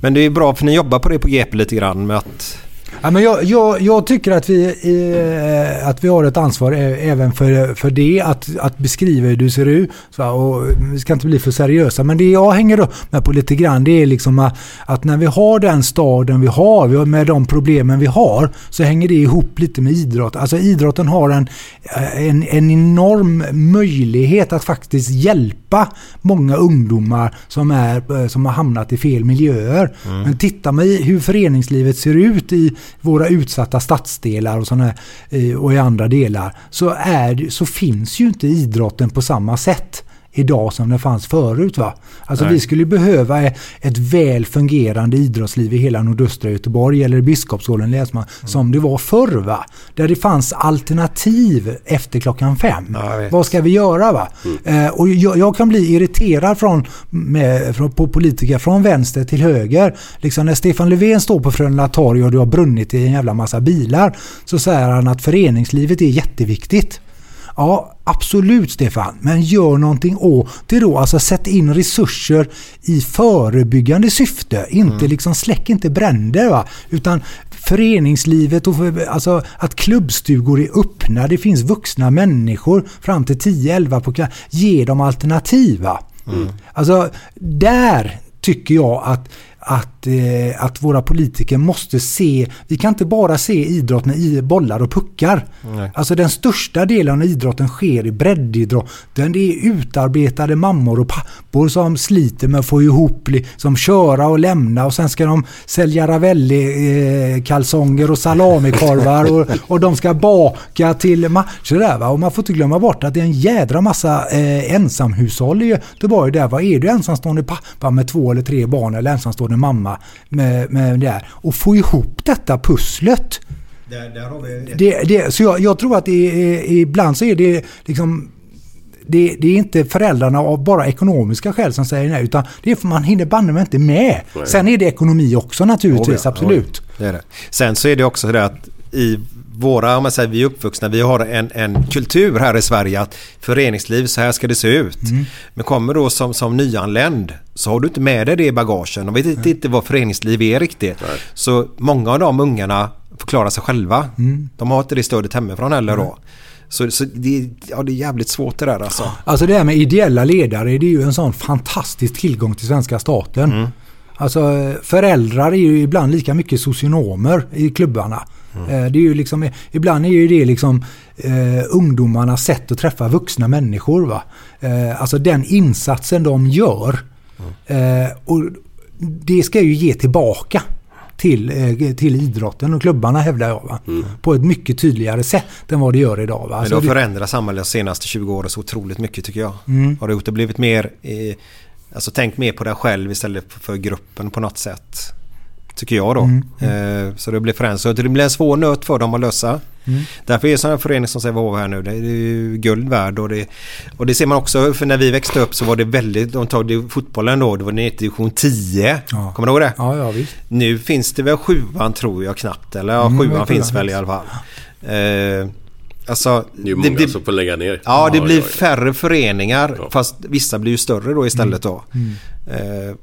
Men 0.00 0.14
det 0.14 0.20
är 0.20 0.30
bra 0.30 0.54
för 0.54 0.64
ni 0.64 0.74
jobbar 0.74 0.98
på 0.98 1.08
det 1.08 1.18
på 1.18 1.28
GP 1.28 1.56
lite 1.56 1.76
grann 1.76 2.06
med 2.06 2.16
att 2.16 2.58
Ja, 3.02 3.10
men 3.10 3.22
jag, 3.22 3.44
jag, 3.44 3.80
jag 3.80 4.06
tycker 4.06 4.32
att 4.32 4.50
vi, 4.50 4.64
eh, 4.64 5.88
att 5.88 6.04
vi 6.04 6.08
har 6.08 6.24
ett 6.24 6.36
ansvar 6.36 6.72
även 6.72 7.32
för, 7.32 7.74
för 7.74 7.90
det, 7.90 8.20
att, 8.20 8.56
att 8.58 8.78
beskriva 8.78 9.28
hur 9.28 9.36
du 9.36 9.50
ser 9.50 9.66
ut. 9.66 9.90
Så, 10.10 10.30
och 10.30 10.62
vi 10.92 10.98
ska 10.98 11.12
inte 11.12 11.26
bli 11.26 11.38
för 11.38 11.50
seriösa, 11.50 12.04
men 12.04 12.18
det 12.18 12.30
jag 12.30 12.50
hänger 12.50 12.80
upp 12.80 12.92
med 13.10 13.24
på 13.24 13.32
lite 13.32 13.54
grann 13.54 13.84
det 13.84 14.02
är 14.02 14.06
liksom 14.06 14.38
att, 14.38 14.58
att 14.86 15.04
när 15.04 15.16
vi 15.16 15.26
har 15.26 15.58
den 15.58 15.82
staden 15.82 16.40
vi 16.40 16.46
har, 16.46 17.06
med 17.06 17.26
de 17.26 17.46
problemen 17.46 17.98
vi 17.98 18.06
har, 18.06 18.50
så 18.70 18.82
hänger 18.82 19.08
det 19.08 19.14
ihop 19.14 19.58
lite 19.58 19.80
med 19.80 19.92
idrott. 19.92 20.36
Alltså 20.36 20.58
idrotten 20.58 21.08
har 21.08 21.30
en, 21.30 21.48
en, 22.16 22.42
en 22.42 22.70
enorm 22.70 23.44
möjlighet 23.72 24.52
att 24.52 24.64
faktiskt 24.64 25.10
hjälpa 25.10 25.88
många 26.20 26.56
ungdomar 26.56 27.34
som, 27.48 27.70
är, 27.70 28.22
eh, 28.22 28.28
som 28.28 28.46
har 28.46 28.52
hamnat 28.52 28.92
i 28.92 28.96
fel 28.96 29.24
miljöer. 29.24 29.92
Men 30.24 30.38
tittar 30.38 30.72
man 30.72 30.84
i 30.84 31.02
hur 31.02 31.20
föreningslivet 31.20 31.96
ser 31.96 32.14
ut 32.14 32.52
i, 32.52 32.76
våra 33.00 33.28
utsatta 33.28 33.80
stadsdelar 33.80 34.58
och, 34.58 34.66
såna 34.66 34.94
eh, 35.30 35.54
och 35.54 35.74
i 35.74 35.78
andra 35.78 36.08
delar 36.08 36.56
så, 36.70 36.88
är, 36.98 37.50
så 37.50 37.66
finns 37.66 38.20
ju 38.20 38.26
inte 38.26 38.46
idrotten 38.46 39.10
på 39.10 39.22
samma 39.22 39.56
sätt 39.56 40.04
idag 40.32 40.72
som 40.72 40.88
den 40.88 40.98
fanns 40.98 41.26
förut. 41.26 41.78
Va? 41.78 41.94
Alltså 42.24 42.44
Nej. 42.44 42.54
vi 42.54 42.60
skulle 42.60 42.84
behöva 42.84 43.42
ett 43.80 43.98
väl 43.98 44.46
fungerande 44.46 45.16
idrottsliv 45.16 45.74
i 45.74 45.76
hela 45.76 46.02
nordöstra 46.02 46.50
Göteborg 46.50 47.04
eller 47.04 47.20
Biskopsgården 47.20 47.90
Läsman 47.90 48.24
som 48.44 48.72
det 48.72 48.78
var 48.78 48.98
förr. 48.98 49.40
Va? 49.40 49.64
Där 49.94 50.08
det 50.08 50.16
fanns 50.16 50.52
alternativ 50.52 51.76
efter 51.84 52.20
klockan 52.20 52.56
fem. 52.56 52.96
Vad 53.30 53.46
ska 53.46 53.60
vi 53.60 53.70
göra? 53.70 54.12
Va? 54.12 54.28
Eh, 54.64 54.88
och 54.88 55.08
jag, 55.08 55.36
jag 55.36 55.56
kan 55.56 55.68
bli 55.68 55.94
irriterad 55.94 56.58
från, 56.58 56.86
med, 57.10 57.76
från, 57.76 57.92
på 57.92 58.08
politiker 58.08 58.58
från 58.58 58.82
vänster 58.82 59.24
till 59.24 59.40
höger. 59.42 59.96
Liksom 60.18 60.46
när 60.46 60.54
Stefan 60.54 60.88
Löfven 60.88 61.20
står 61.20 61.40
på 61.40 61.52
Frölunda 61.52 61.88
torg 61.88 62.24
och 62.24 62.30
det 62.30 62.38
har 62.38 62.46
brunnit 62.46 62.94
i 62.94 63.06
en 63.06 63.12
jävla 63.12 63.34
massa 63.34 63.60
bilar 63.60 64.16
så 64.44 64.58
säger 64.58 64.88
han 64.88 65.08
att 65.08 65.22
föreningslivet 65.22 66.02
är 66.02 66.06
jätteviktigt. 66.06 67.00
Ja, 67.56 67.96
absolut 68.10 68.70
Stefan. 68.70 69.18
Men 69.20 69.42
gör 69.42 69.78
någonting 69.78 70.16
åt 70.16 70.48
det 70.66 70.80
då. 70.80 70.98
Alltså 70.98 71.18
sätt 71.18 71.46
in 71.46 71.74
resurser 71.74 72.48
i 72.82 73.00
förebyggande 73.00 74.10
syfte. 74.10 74.66
Inte 74.70 75.06
liksom 75.06 75.34
släck 75.34 75.70
inte 75.70 75.90
bränder. 75.90 76.50
Va? 76.50 76.66
Utan 76.90 77.22
föreningslivet 77.50 78.66
och 78.66 78.76
för, 78.76 79.06
alltså 79.06 79.42
att 79.58 79.74
klubbstugor 79.74 80.60
är 80.60 80.80
öppna. 80.80 81.28
Det 81.28 81.38
finns 81.38 81.62
vuxna 81.62 82.10
människor 82.10 82.88
fram 83.00 83.24
till 83.24 83.38
10-11 83.38 84.00
på 84.00 84.12
kvällen. 84.12 84.32
Ge 84.50 84.84
dem 84.84 85.00
alternativ. 85.00 85.80
Va? 85.80 86.00
Alltså 86.72 87.10
där 87.34 88.20
tycker 88.40 88.74
jag 88.74 89.02
att 89.04 89.28
att, 89.60 90.06
eh, 90.06 90.64
att 90.64 90.82
våra 90.82 91.02
politiker 91.02 91.58
måste 91.58 92.00
se, 92.00 92.46
vi 92.68 92.76
kan 92.76 92.88
inte 92.88 93.04
bara 93.04 93.38
se 93.38 93.66
idrotten 93.66 94.14
i 94.14 94.42
bollar 94.42 94.82
och 94.82 94.90
puckar. 94.90 95.46
Nej. 95.74 95.90
Alltså 95.94 96.14
den 96.14 96.30
största 96.30 96.86
delen 96.86 97.22
av 97.22 97.26
idrotten 97.26 97.68
sker 97.68 98.06
i 98.06 98.12
breddidrotten. 98.12 99.32
Det 99.32 99.38
är 99.38 99.72
utarbetade 99.72 100.56
mammor 100.56 101.00
och 101.00 101.08
pappor 101.08 101.68
som 101.68 101.96
sliter 101.96 102.48
med 102.48 102.60
att 102.60 102.66
få 102.66 102.82
ihop, 102.82 103.28
som 103.56 103.76
köra 103.76 104.28
och 104.28 104.38
lämna 104.38 104.86
och 104.86 104.94
sen 104.94 105.08
ska 105.08 105.26
de 105.26 105.44
sälja 105.66 106.06
Ravelli-kalsonger 106.06 108.10
och 108.10 108.18
salamikorvar 108.18 109.32
och, 109.32 109.46
och 109.66 109.80
de 109.80 109.96
ska 109.96 110.14
baka 110.14 110.94
till 110.94 111.28
matcher 111.28 111.78
där 111.78 111.98
va. 111.98 112.08
Och 112.08 112.20
man 112.20 112.30
får 112.30 112.42
inte 112.42 112.52
glömma 112.52 112.78
bort 112.78 113.04
att 113.04 113.14
det 113.14 113.20
är 113.20 113.24
en 113.24 113.32
jädra 113.32 113.80
massa 113.80 114.28
eh, 114.30 114.74
ensamhushåll 114.74 115.62
i 115.62 115.66
Göteborg 115.66 116.32
där. 116.32 116.48
Vad 116.48 116.62
är 116.62 116.78
du 116.78 116.88
ensamstående 116.88 117.42
pappa 117.42 117.90
med 117.90 118.08
två 118.08 118.32
eller 118.32 118.42
tre 118.42 118.66
barn 118.66 118.94
eller 118.94 119.10
ensamstående 119.10 119.49
mamma 119.56 119.98
med, 120.28 120.70
med 120.72 121.00
det 121.00 121.08
här. 121.08 121.28
Och 121.30 121.54
få 121.54 121.76
ihop 121.76 122.20
detta 122.24 122.58
pusslet. 122.58 123.40
Där, 123.90 124.08
där 124.08 124.28
har 124.28 124.40
vi 124.40 124.74
Det, 124.74 125.02
det, 125.02 125.34
så 125.34 125.42
jag, 125.42 125.60
jag 125.60 125.78
tror 125.78 125.96
att 125.96 126.04
det 126.04 126.30
är, 126.30 126.70
ibland 126.70 127.16
så 127.16 127.24
är 127.24 127.34
det 127.34 127.64
liksom 127.84 128.30
det, 129.06 129.36
det 129.40 129.48
är 129.48 129.56
inte 129.56 129.84
föräldrarna 129.84 130.38
av 130.38 130.64
bara 130.64 130.86
ekonomiska 130.86 131.52
skäl 131.52 131.72
som 131.72 131.84
säger 131.84 132.10
nej 132.10 132.24
utan 132.24 132.44
det 132.62 132.70
är 132.70 132.76
för 132.76 132.88
man 132.88 133.04
hinner 133.04 133.24
banne 133.24 133.52
mig 133.52 133.60
inte 133.60 133.78
med. 133.78 134.20
Nej. 134.34 134.46
Sen 134.46 134.68
är 134.68 134.78
det 134.78 134.84
ekonomi 134.84 135.36
också 135.36 135.64
naturligtvis, 135.64 136.08
Oh 136.08 136.22
ja, 136.24 136.30
absolut. 136.30 136.78
oh 136.78 136.84
ja, 136.86 136.94
det 136.98 137.06
är 137.08 137.12
det. 137.12 137.22
Sen 137.50 137.76
så 137.76 137.88
är 137.88 137.96
det 137.96 138.04
också 138.04 138.32
det 138.32 138.44
att 138.44 138.68
i 138.92 139.18
våra, 139.60 139.96
om 139.96 140.02
man 140.02 140.12
säger 140.12 140.28
vi 140.28 140.42
är 140.42 140.46
uppvuxna, 140.46 140.88
vi 140.88 141.00
har 141.00 141.20
en, 141.20 141.50
en 141.54 141.86
kultur 141.86 142.38
här 142.38 142.56
i 142.56 142.62
Sverige 142.62 143.00
att 143.00 143.16
föreningsliv, 143.40 144.06
så 144.06 144.20
här 144.20 144.32
ska 144.32 144.48
det 144.48 144.54
se 144.54 144.68
ut. 144.68 145.02
Mm. 145.10 145.24
Men 145.54 145.64
kommer 145.64 145.94
då 145.94 146.10
som, 146.10 146.34
som 146.34 146.56
nyanländ 146.56 147.32
så 147.54 147.70
har 147.70 147.80
du 147.80 147.88
inte 147.88 148.00
med 148.00 148.26
dig 148.26 148.36
det 148.36 148.46
i 148.46 148.52
bagagen 148.52 149.08
och 149.08 149.16
vet 149.16 149.26
inte, 149.26 149.50
inte 149.50 149.68
vad 149.68 149.84
föreningsliv 149.84 150.42
är 150.42 150.60
riktigt. 150.60 150.98
Så 151.34 151.68
många 151.76 152.10
av 152.10 152.18
de 152.18 152.40
ungarna 152.40 152.90
får 153.18 153.26
klara 153.26 153.50
sig 153.50 153.62
själva. 153.62 154.08
Mm. 154.18 154.48
De 154.56 154.70
har 154.70 154.80
inte 154.80 154.94
det 154.94 155.02
stödet 155.02 155.34
hemifrån 155.34 155.72
heller 155.72 155.96
då. 155.96 156.18
Så, 156.68 156.90
så 156.90 157.04
det, 157.04 157.50
ja, 157.66 157.82
det 157.82 157.92
är 157.92 157.94
jävligt 157.94 158.28
svårt 158.28 158.58
det 158.58 158.66
där 158.66 158.80
alltså. 158.80 159.12
Alltså 159.24 159.46
det 159.46 159.54
här 159.54 159.64
med 159.64 159.76
ideella 159.76 160.24
ledare, 160.24 160.78
det 160.78 160.86
är 160.86 160.90
ju 160.90 161.02
en 161.02 161.14
sån 161.14 161.32
fantastisk 161.32 162.20
tillgång 162.20 162.54
till 162.54 162.66
svenska 162.66 162.98
staten. 162.98 163.52
Mm. 163.52 163.68
Alltså 164.16 164.74
föräldrar 164.82 165.52
är 165.52 165.56
ju 165.56 165.80
ibland 165.80 166.12
lika 166.12 166.34
mycket 166.34 166.60
socionomer 166.60 167.46
i 167.52 167.70
klubbarna. 167.70 168.22
Mm. 168.56 168.92
Det 168.92 168.98
är 168.98 169.02
ju 169.02 169.14
liksom, 169.14 169.50
ibland 169.70 170.06
är 170.06 170.10
ju 170.10 170.28
det 170.28 170.44
liksom 170.44 170.84
eh, 171.16 171.64
ungdomarnas 171.70 172.44
sätt 172.44 172.72
att 172.72 172.78
träffa 172.78 173.08
vuxna 173.08 173.48
människor. 173.48 174.06
Va? 174.06 174.22
Eh, 174.60 175.00
alltså 175.00 175.18
den 175.18 175.44
insatsen 175.44 176.22
de 176.22 176.46
gör. 176.46 176.98
Mm. 177.66 178.04
Eh, 178.04 178.10
och 178.24 178.42
det 179.00 179.42
ska 179.42 179.60
ju 179.60 179.74
ge 179.74 179.94
tillbaka 179.94 180.62
till, 181.16 181.50
eh, 181.50 181.94
till 181.94 182.16
idrotten 182.22 182.74
och 182.74 182.82
klubbarna 182.82 183.20
hävdar 183.20 183.48
jag. 183.48 183.62
Va? 183.62 183.80
På 184.22 184.34
ett 184.34 184.44
mycket 184.44 184.78
tydligare 184.78 185.22
sätt 185.22 185.72
än 185.72 185.80
vad 185.80 185.92
det 185.92 185.98
gör 185.98 186.20
idag. 186.20 186.38
Va? 186.38 186.46
Men 186.48 186.58
Alltså 186.58 186.80
det 186.80 186.88
har 186.88 186.94
förändrat 186.94 187.30
samhället 187.30 187.64
de 187.64 187.68
senaste 187.70 188.06
20 188.06 188.34
åren 188.34 188.50
så 188.50 188.60
otroligt 188.60 188.98
mycket 188.98 189.24
tycker 189.24 189.40
jag. 189.40 189.52
Mm. 189.68 189.96
Har 190.00 190.08
det 190.08 190.14
gjort 190.14 190.24
det 190.24 190.32
blivit 190.32 190.58
mer, 190.58 190.90
eh, 191.02 191.34
alltså 191.94 192.10
tänk 192.10 192.36
mer 192.36 192.52
på 192.52 192.64
dig 192.64 192.74
själv 192.74 193.10
istället 193.10 193.44
för 193.48 193.76
gruppen 193.76 194.30
på 194.30 194.40
något 194.40 194.58
sätt. 194.58 195.19
Tycker 195.74 195.96
jag 195.96 196.14
då. 196.14 196.20
Mm, 196.20 196.42
Eh, 197.08 197.14
så 197.16 197.30
det 197.30 197.40
blir 197.40 197.52
förändrat. 197.52 197.80
Så 197.80 197.92
det 197.92 198.08
blir 198.08 198.24
en 198.24 198.30
svår 198.30 198.56
nöt 198.56 198.84
för 198.84 198.98
dem 198.98 199.14
att 199.14 199.20
lösa. 199.20 199.60
Mm. 199.84 200.02
Därför 200.26 200.48
är 200.48 200.56
sådana 200.56 200.78
föreningar 200.78 201.06
som 201.06 201.20
Sävehof 201.20 201.58
här 201.58 201.68
nu, 201.68 201.82
det 201.82 201.90
är 201.90 201.94
ju 201.94 202.56
guld 202.56 202.88
värd. 202.88 203.18
Och 203.18 203.28
det, 203.28 203.46
och 203.96 204.06
det 204.06 204.14
ser 204.14 204.26
man 204.26 204.38
också, 204.38 204.72
för 204.74 204.86
när 204.86 204.96
vi 204.96 205.10
växte 205.10 205.40
upp 205.40 205.54
så 205.54 205.64
var 205.64 205.76
det 205.76 205.84
väldigt, 205.84 206.32
de 206.32 206.46
tog 206.46 206.66
det, 206.68 206.88
fotbollen 206.88 207.38
då, 207.38 207.56
det 207.56 207.64
var 207.64 207.72
ner 207.72 207.90
till 207.90 207.98
division 207.98 208.30
10. 208.30 209.00
Ja. 209.10 209.32
Kommer 209.36 209.46
du 209.46 209.52
ihåg 209.52 209.60
det? 209.60 209.72
Ja, 209.78 209.96
ja 209.96 210.10
visst. 210.10 210.32
Nu 210.48 210.78
finns 210.78 211.12
det 211.12 211.22
väl 211.22 211.36
sjuan 211.36 211.92
tror 211.92 212.24
jag 212.24 212.36
knappt. 212.36 212.76
Eller 212.76 212.92
ja, 212.94 213.06
Mm, 213.06 213.18
sjuan 213.18 213.30
sjuan 213.32 213.46
finns 213.46 213.72
väl 213.72 213.90
i 213.90 213.92
alla 213.92 214.06
fall. 214.06 214.26
Eh, 214.82 215.48
alltså, 216.06 216.44
Det 216.52 216.70
är 216.70 216.74
många 216.74 217.08
som 217.08 217.22
får 217.24 217.32
lägga 217.32 217.56
ner. 217.56 217.82
Ja, 217.84 218.08
det 218.12 218.18
Ja, 218.18 218.24
blir 218.24 218.36
ja, 218.38 218.42
ja. 218.50 218.56
färre 218.56 218.94
föreningar. 218.94 219.78
Fast 219.90 220.14
vissa 220.18 220.58
blir 220.58 220.72
ju 220.72 220.78
större 220.78 221.14
då 221.14 221.26
istället 221.26 221.62
då. 221.62 221.84
Mm. 221.94 222.12
Eh, 222.46 222.94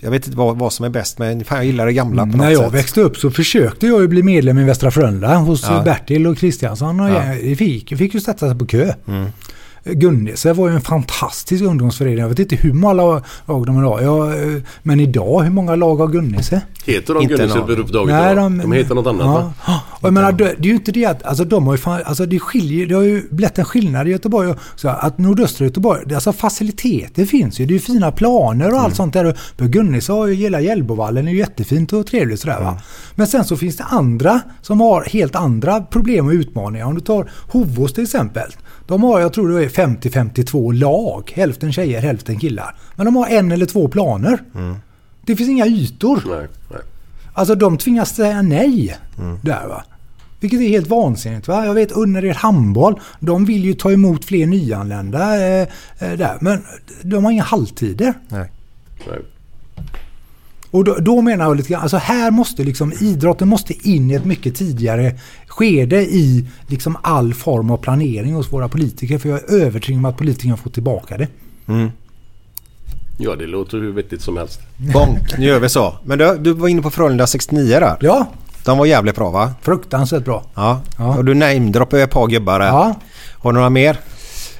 jag 0.00 0.10
vet 0.10 0.26
inte 0.26 0.38
vad, 0.38 0.56
vad 0.58 0.72
som 0.72 0.84
är 0.86 0.90
bäst 0.90 1.18
men 1.18 1.44
fan, 1.44 1.58
jag 1.58 1.66
gillar 1.66 1.86
det 1.86 1.92
gamla 1.92 2.22
på 2.22 2.28
något 2.28 2.36
När 2.36 2.50
jag 2.50 2.64
sätt. 2.64 2.74
växte 2.74 3.00
upp 3.00 3.16
så 3.16 3.30
försökte 3.30 3.86
jag 3.86 4.00
ju 4.00 4.08
bli 4.08 4.22
medlem 4.22 4.58
i 4.58 4.64
Västra 4.64 4.90
Frölunda 4.90 5.34
hos 5.36 5.62
Ja. 5.68 5.82
Bertil 5.82 6.26
och 6.26 6.38
Kristiansson. 6.38 7.00
Och 7.00 7.10
Ja. 7.10 7.34
jag, 7.34 7.58
fick, 7.58 7.96
fick 7.98 8.14
ju 8.14 8.20
sätta 8.20 8.48
sig 8.48 8.58
på 8.58 8.66
kö. 8.66 8.92
Mm. 9.08 9.26
Gunnese 9.92 10.52
var 10.52 10.68
ju 10.68 10.74
en 10.74 10.80
fantastisk 10.80 11.64
ungdomsförening. 11.64 12.18
Jag 12.18 12.28
vet 12.28 12.38
inte 12.38 12.56
hur 12.56 12.72
många 12.72 12.92
lag 12.92 13.66
de 13.66 13.76
har. 13.76 14.00
Jag, 14.02 14.52
eh, 14.54 14.62
men 14.82 15.00
idag, 15.00 15.42
hur 15.42 15.50
många 15.50 15.74
lag 15.76 15.96
har 15.96 16.08
Gunnese? 16.08 16.60
Heter 16.84 17.14
de 17.14 17.22
Inte 17.22 17.34
Gunnese 17.34 17.58
överhuvudtaget? 17.58 18.14
Nej, 18.14 18.32
idag? 18.32 18.44
de- 18.44 18.58
de 18.58 18.72
heter 18.72 18.94
något 18.94 19.06
annat 19.06 19.26
va? 19.26 19.52
Ja. 19.66 19.80
Och 19.90 20.06
jag 20.06 20.12
menar, 20.14 20.32
det, 20.32 20.44
det 20.44 20.68
är 20.68 20.70
ju 20.70 20.74
inte 20.74 20.92
det 20.92 21.04
att, 21.06 21.22
alltså 21.22 21.44
de 21.44 21.66
har 21.66 21.74
ju 21.74 21.78
fan, 21.78 22.00
alltså 22.04 22.26
det 22.26 22.38
skiljer, 22.38 22.86
det 22.86 22.94
har 22.94 23.02
ju 23.02 23.22
blivit 23.30 23.58
en 23.58 23.64
skillnad 23.64 24.08
i 24.08 24.10
Göteborg 24.10 24.50
också. 24.50 24.88
Att 24.88 25.18
nordöstra 25.18 25.64
Göteborg, 25.64 26.02
det- 26.06 26.14
alltså 26.14 26.32
faciliteter 26.32 27.24
finns 27.24 27.60
ju. 27.60 27.66
Det 27.66 27.70
är 27.72 27.74
ju 27.74 27.80
fina 27.80 28.12
planer 28.12 28.72
och 28.72 28.80
allt 28.80 28.96
sånt 28.96 29.12
där. 29.12 29.38
För 29.58 29.64
Gunnisa 29.66 30.12
har 30.12 30.26
ju 30.26 30.34
hela 30.34 30.60
Hjällbovallen, 30.60 31.24
det 31.24 31.30
är 31.30 31.32
ju 31.32 31.38
jättefint 31.38 31.92
och 31.92 32.06
trevligt 32.06 32.40
sådär 32.40 32.60
va. 32.60 32.78
Men 33.14 33.26
sen 33.26 33.44
så 33.44 33.56
finns 33.56 33.76
det 33.76 33.84
andra 33.84 34.40
som 34.62 34.80
har 34.80 35.04
helt 35.04 35.36
andra 35.36 35.80
problem 35.80 36.26
och 36.26 36.32
utmaningar. 36.32 36.86
Om 36.86 36.94
du 36.94 37.00
tar 37.00 37.30
Hovås 37.52 37.92
till 37.92 38.02
exempel. 38.02 38.50
De 38.86 39.02
har, 39.02 39.20
jag 39.20 39.32
tror 39.32 39.48
det 39.48 39.64
är 39.64 39.68
50-52 39.68 40.72
lag. 40.72 41.32
Hälften 41.34 41.72
tjejer, 41.72 42.00
hälften 42.00 42.38
killar. 42.38 42.76
Men 42.96 43.06
de 43.06 43.16
har 43.16 43.26
en 43.26 43.52
eller 43.52 43.66
två 43.66 43.88
planer. 43.88 44.38
Det 45.26 45.36
finns 45.36 45.50
inga 45.50 45.66
ytor. 45.66 46.22
Nej, 46.26 46.46
nej. 46.70 46.80
Alltså 47.34 47.54
de 47.54 47.78
tvingas 47.78 48.14
säga 48.14 48.42
nej 48.42 48.96
där 49.42 49.66
va. 49.68 49.84
Vilket 50.40 50.60
är 50.60 50.68
helt 50.68 50.86
vansinnigt 50.86 51.48
va. 51.48 51.66
Jag 51.66 51.74
vet 51.74 51.96
Önnered 51.96 52.36
Handboll, 52.36 53.00
de 53.20 53.44
vill 53.44 53.64
ju 53.64 53.74
ta 53.74 53.92
emot 53.92 54.24
fler 54.24 54.46
nyanlända 54.46 55.46
eh, 55.46 55.68
eh, 55.98 56.12
där. 56.12 56.38
Men 56.40 56.64
de 57.02 57.24
har 57.24 57.32
inga 57.32 57.42
halvtider. 57.42 58.14
Nej. 58.28 58.52
nej. 59.08 59.18
Och 60.76 60.84
då, 60.84 60.94
då 61.00 61.20
menar 61.20 61.44
jag 61.44 61.56
lite 61.56 61.68
grann, 61.68 61.82
alltså 61.82 61.96
här 61.96 62.30
måste 62.30 62.64
liksom 62.64 62.92
idrotten 63.00 63.48
måste 63.48 63.88
in 63.88 64.10
i 64.10 64.14
ett 64.14 64.24
mycket 64.24 64.54
tidigare 64.54 65.14
skede 65.46 66.02
i 66.02 66.46
liksom 66.66 66.96
all 67.02 67.34
form 67.34 67.70
av 67.70 67.76
planering 67.76 68.34
hos 68.34 68.52
våra 68.52 68.68
politiker. 68.68 69.18
För 69.18 69.28
jag 69.28 69.38
är 69.38 69.54
övertygad 69.64 69.98
om 69.98 70.04
att 70.04 70.16
politikerna 70.18 70.56
får 70.56 70.70
tillbaka 70.70 71.16
det. 71.16 71.28
Mm. 71.68 71.90
Ja, 73.18 73.34
det 73.36 73.46
låter 73.46 73.78
hur 73.78 73.92
vettigt 73.92 74.22
som 74.22 74.36
helst. 74.36 74.60
Bonk, 74.76 75.38
nu 75.38 75.46
gör 75.46 75.60
vi 75.60 75.68
så. 75.68 75.94
Men 76.04 76.18
du, 76.18 76.38
du 76.40 76.52
var 76.52 76.68
inne 76.68 76.82
på 76.82 76.90
Frölunda 76.90 77.26
69 77.26 77.80
där. 77.80 77.96
Ja, 78.00 78.26
De 78.64 78.78
var 78.78 78.86
jävligt 78.86 79.16
bra 79.16 79.30
va? 79.30 79.52
fruktansvärt 79.62 80.24
bra. 80.24 80.44
Ja. 80.54 80.80
Ja. 80.98 81.16
Och 81.16 81.24
du 81.24 81.34
namedroppade 81.34 82.02
ett 82.02 82.10
par 82.10 82.26
gubbar 82.26 82.58
där. 82.58 82.66
Ja. 82.66 82.94
Har 83.38 83.52
du 83.52 83.54
några 83.58 83.70
mer? 83.70 83.98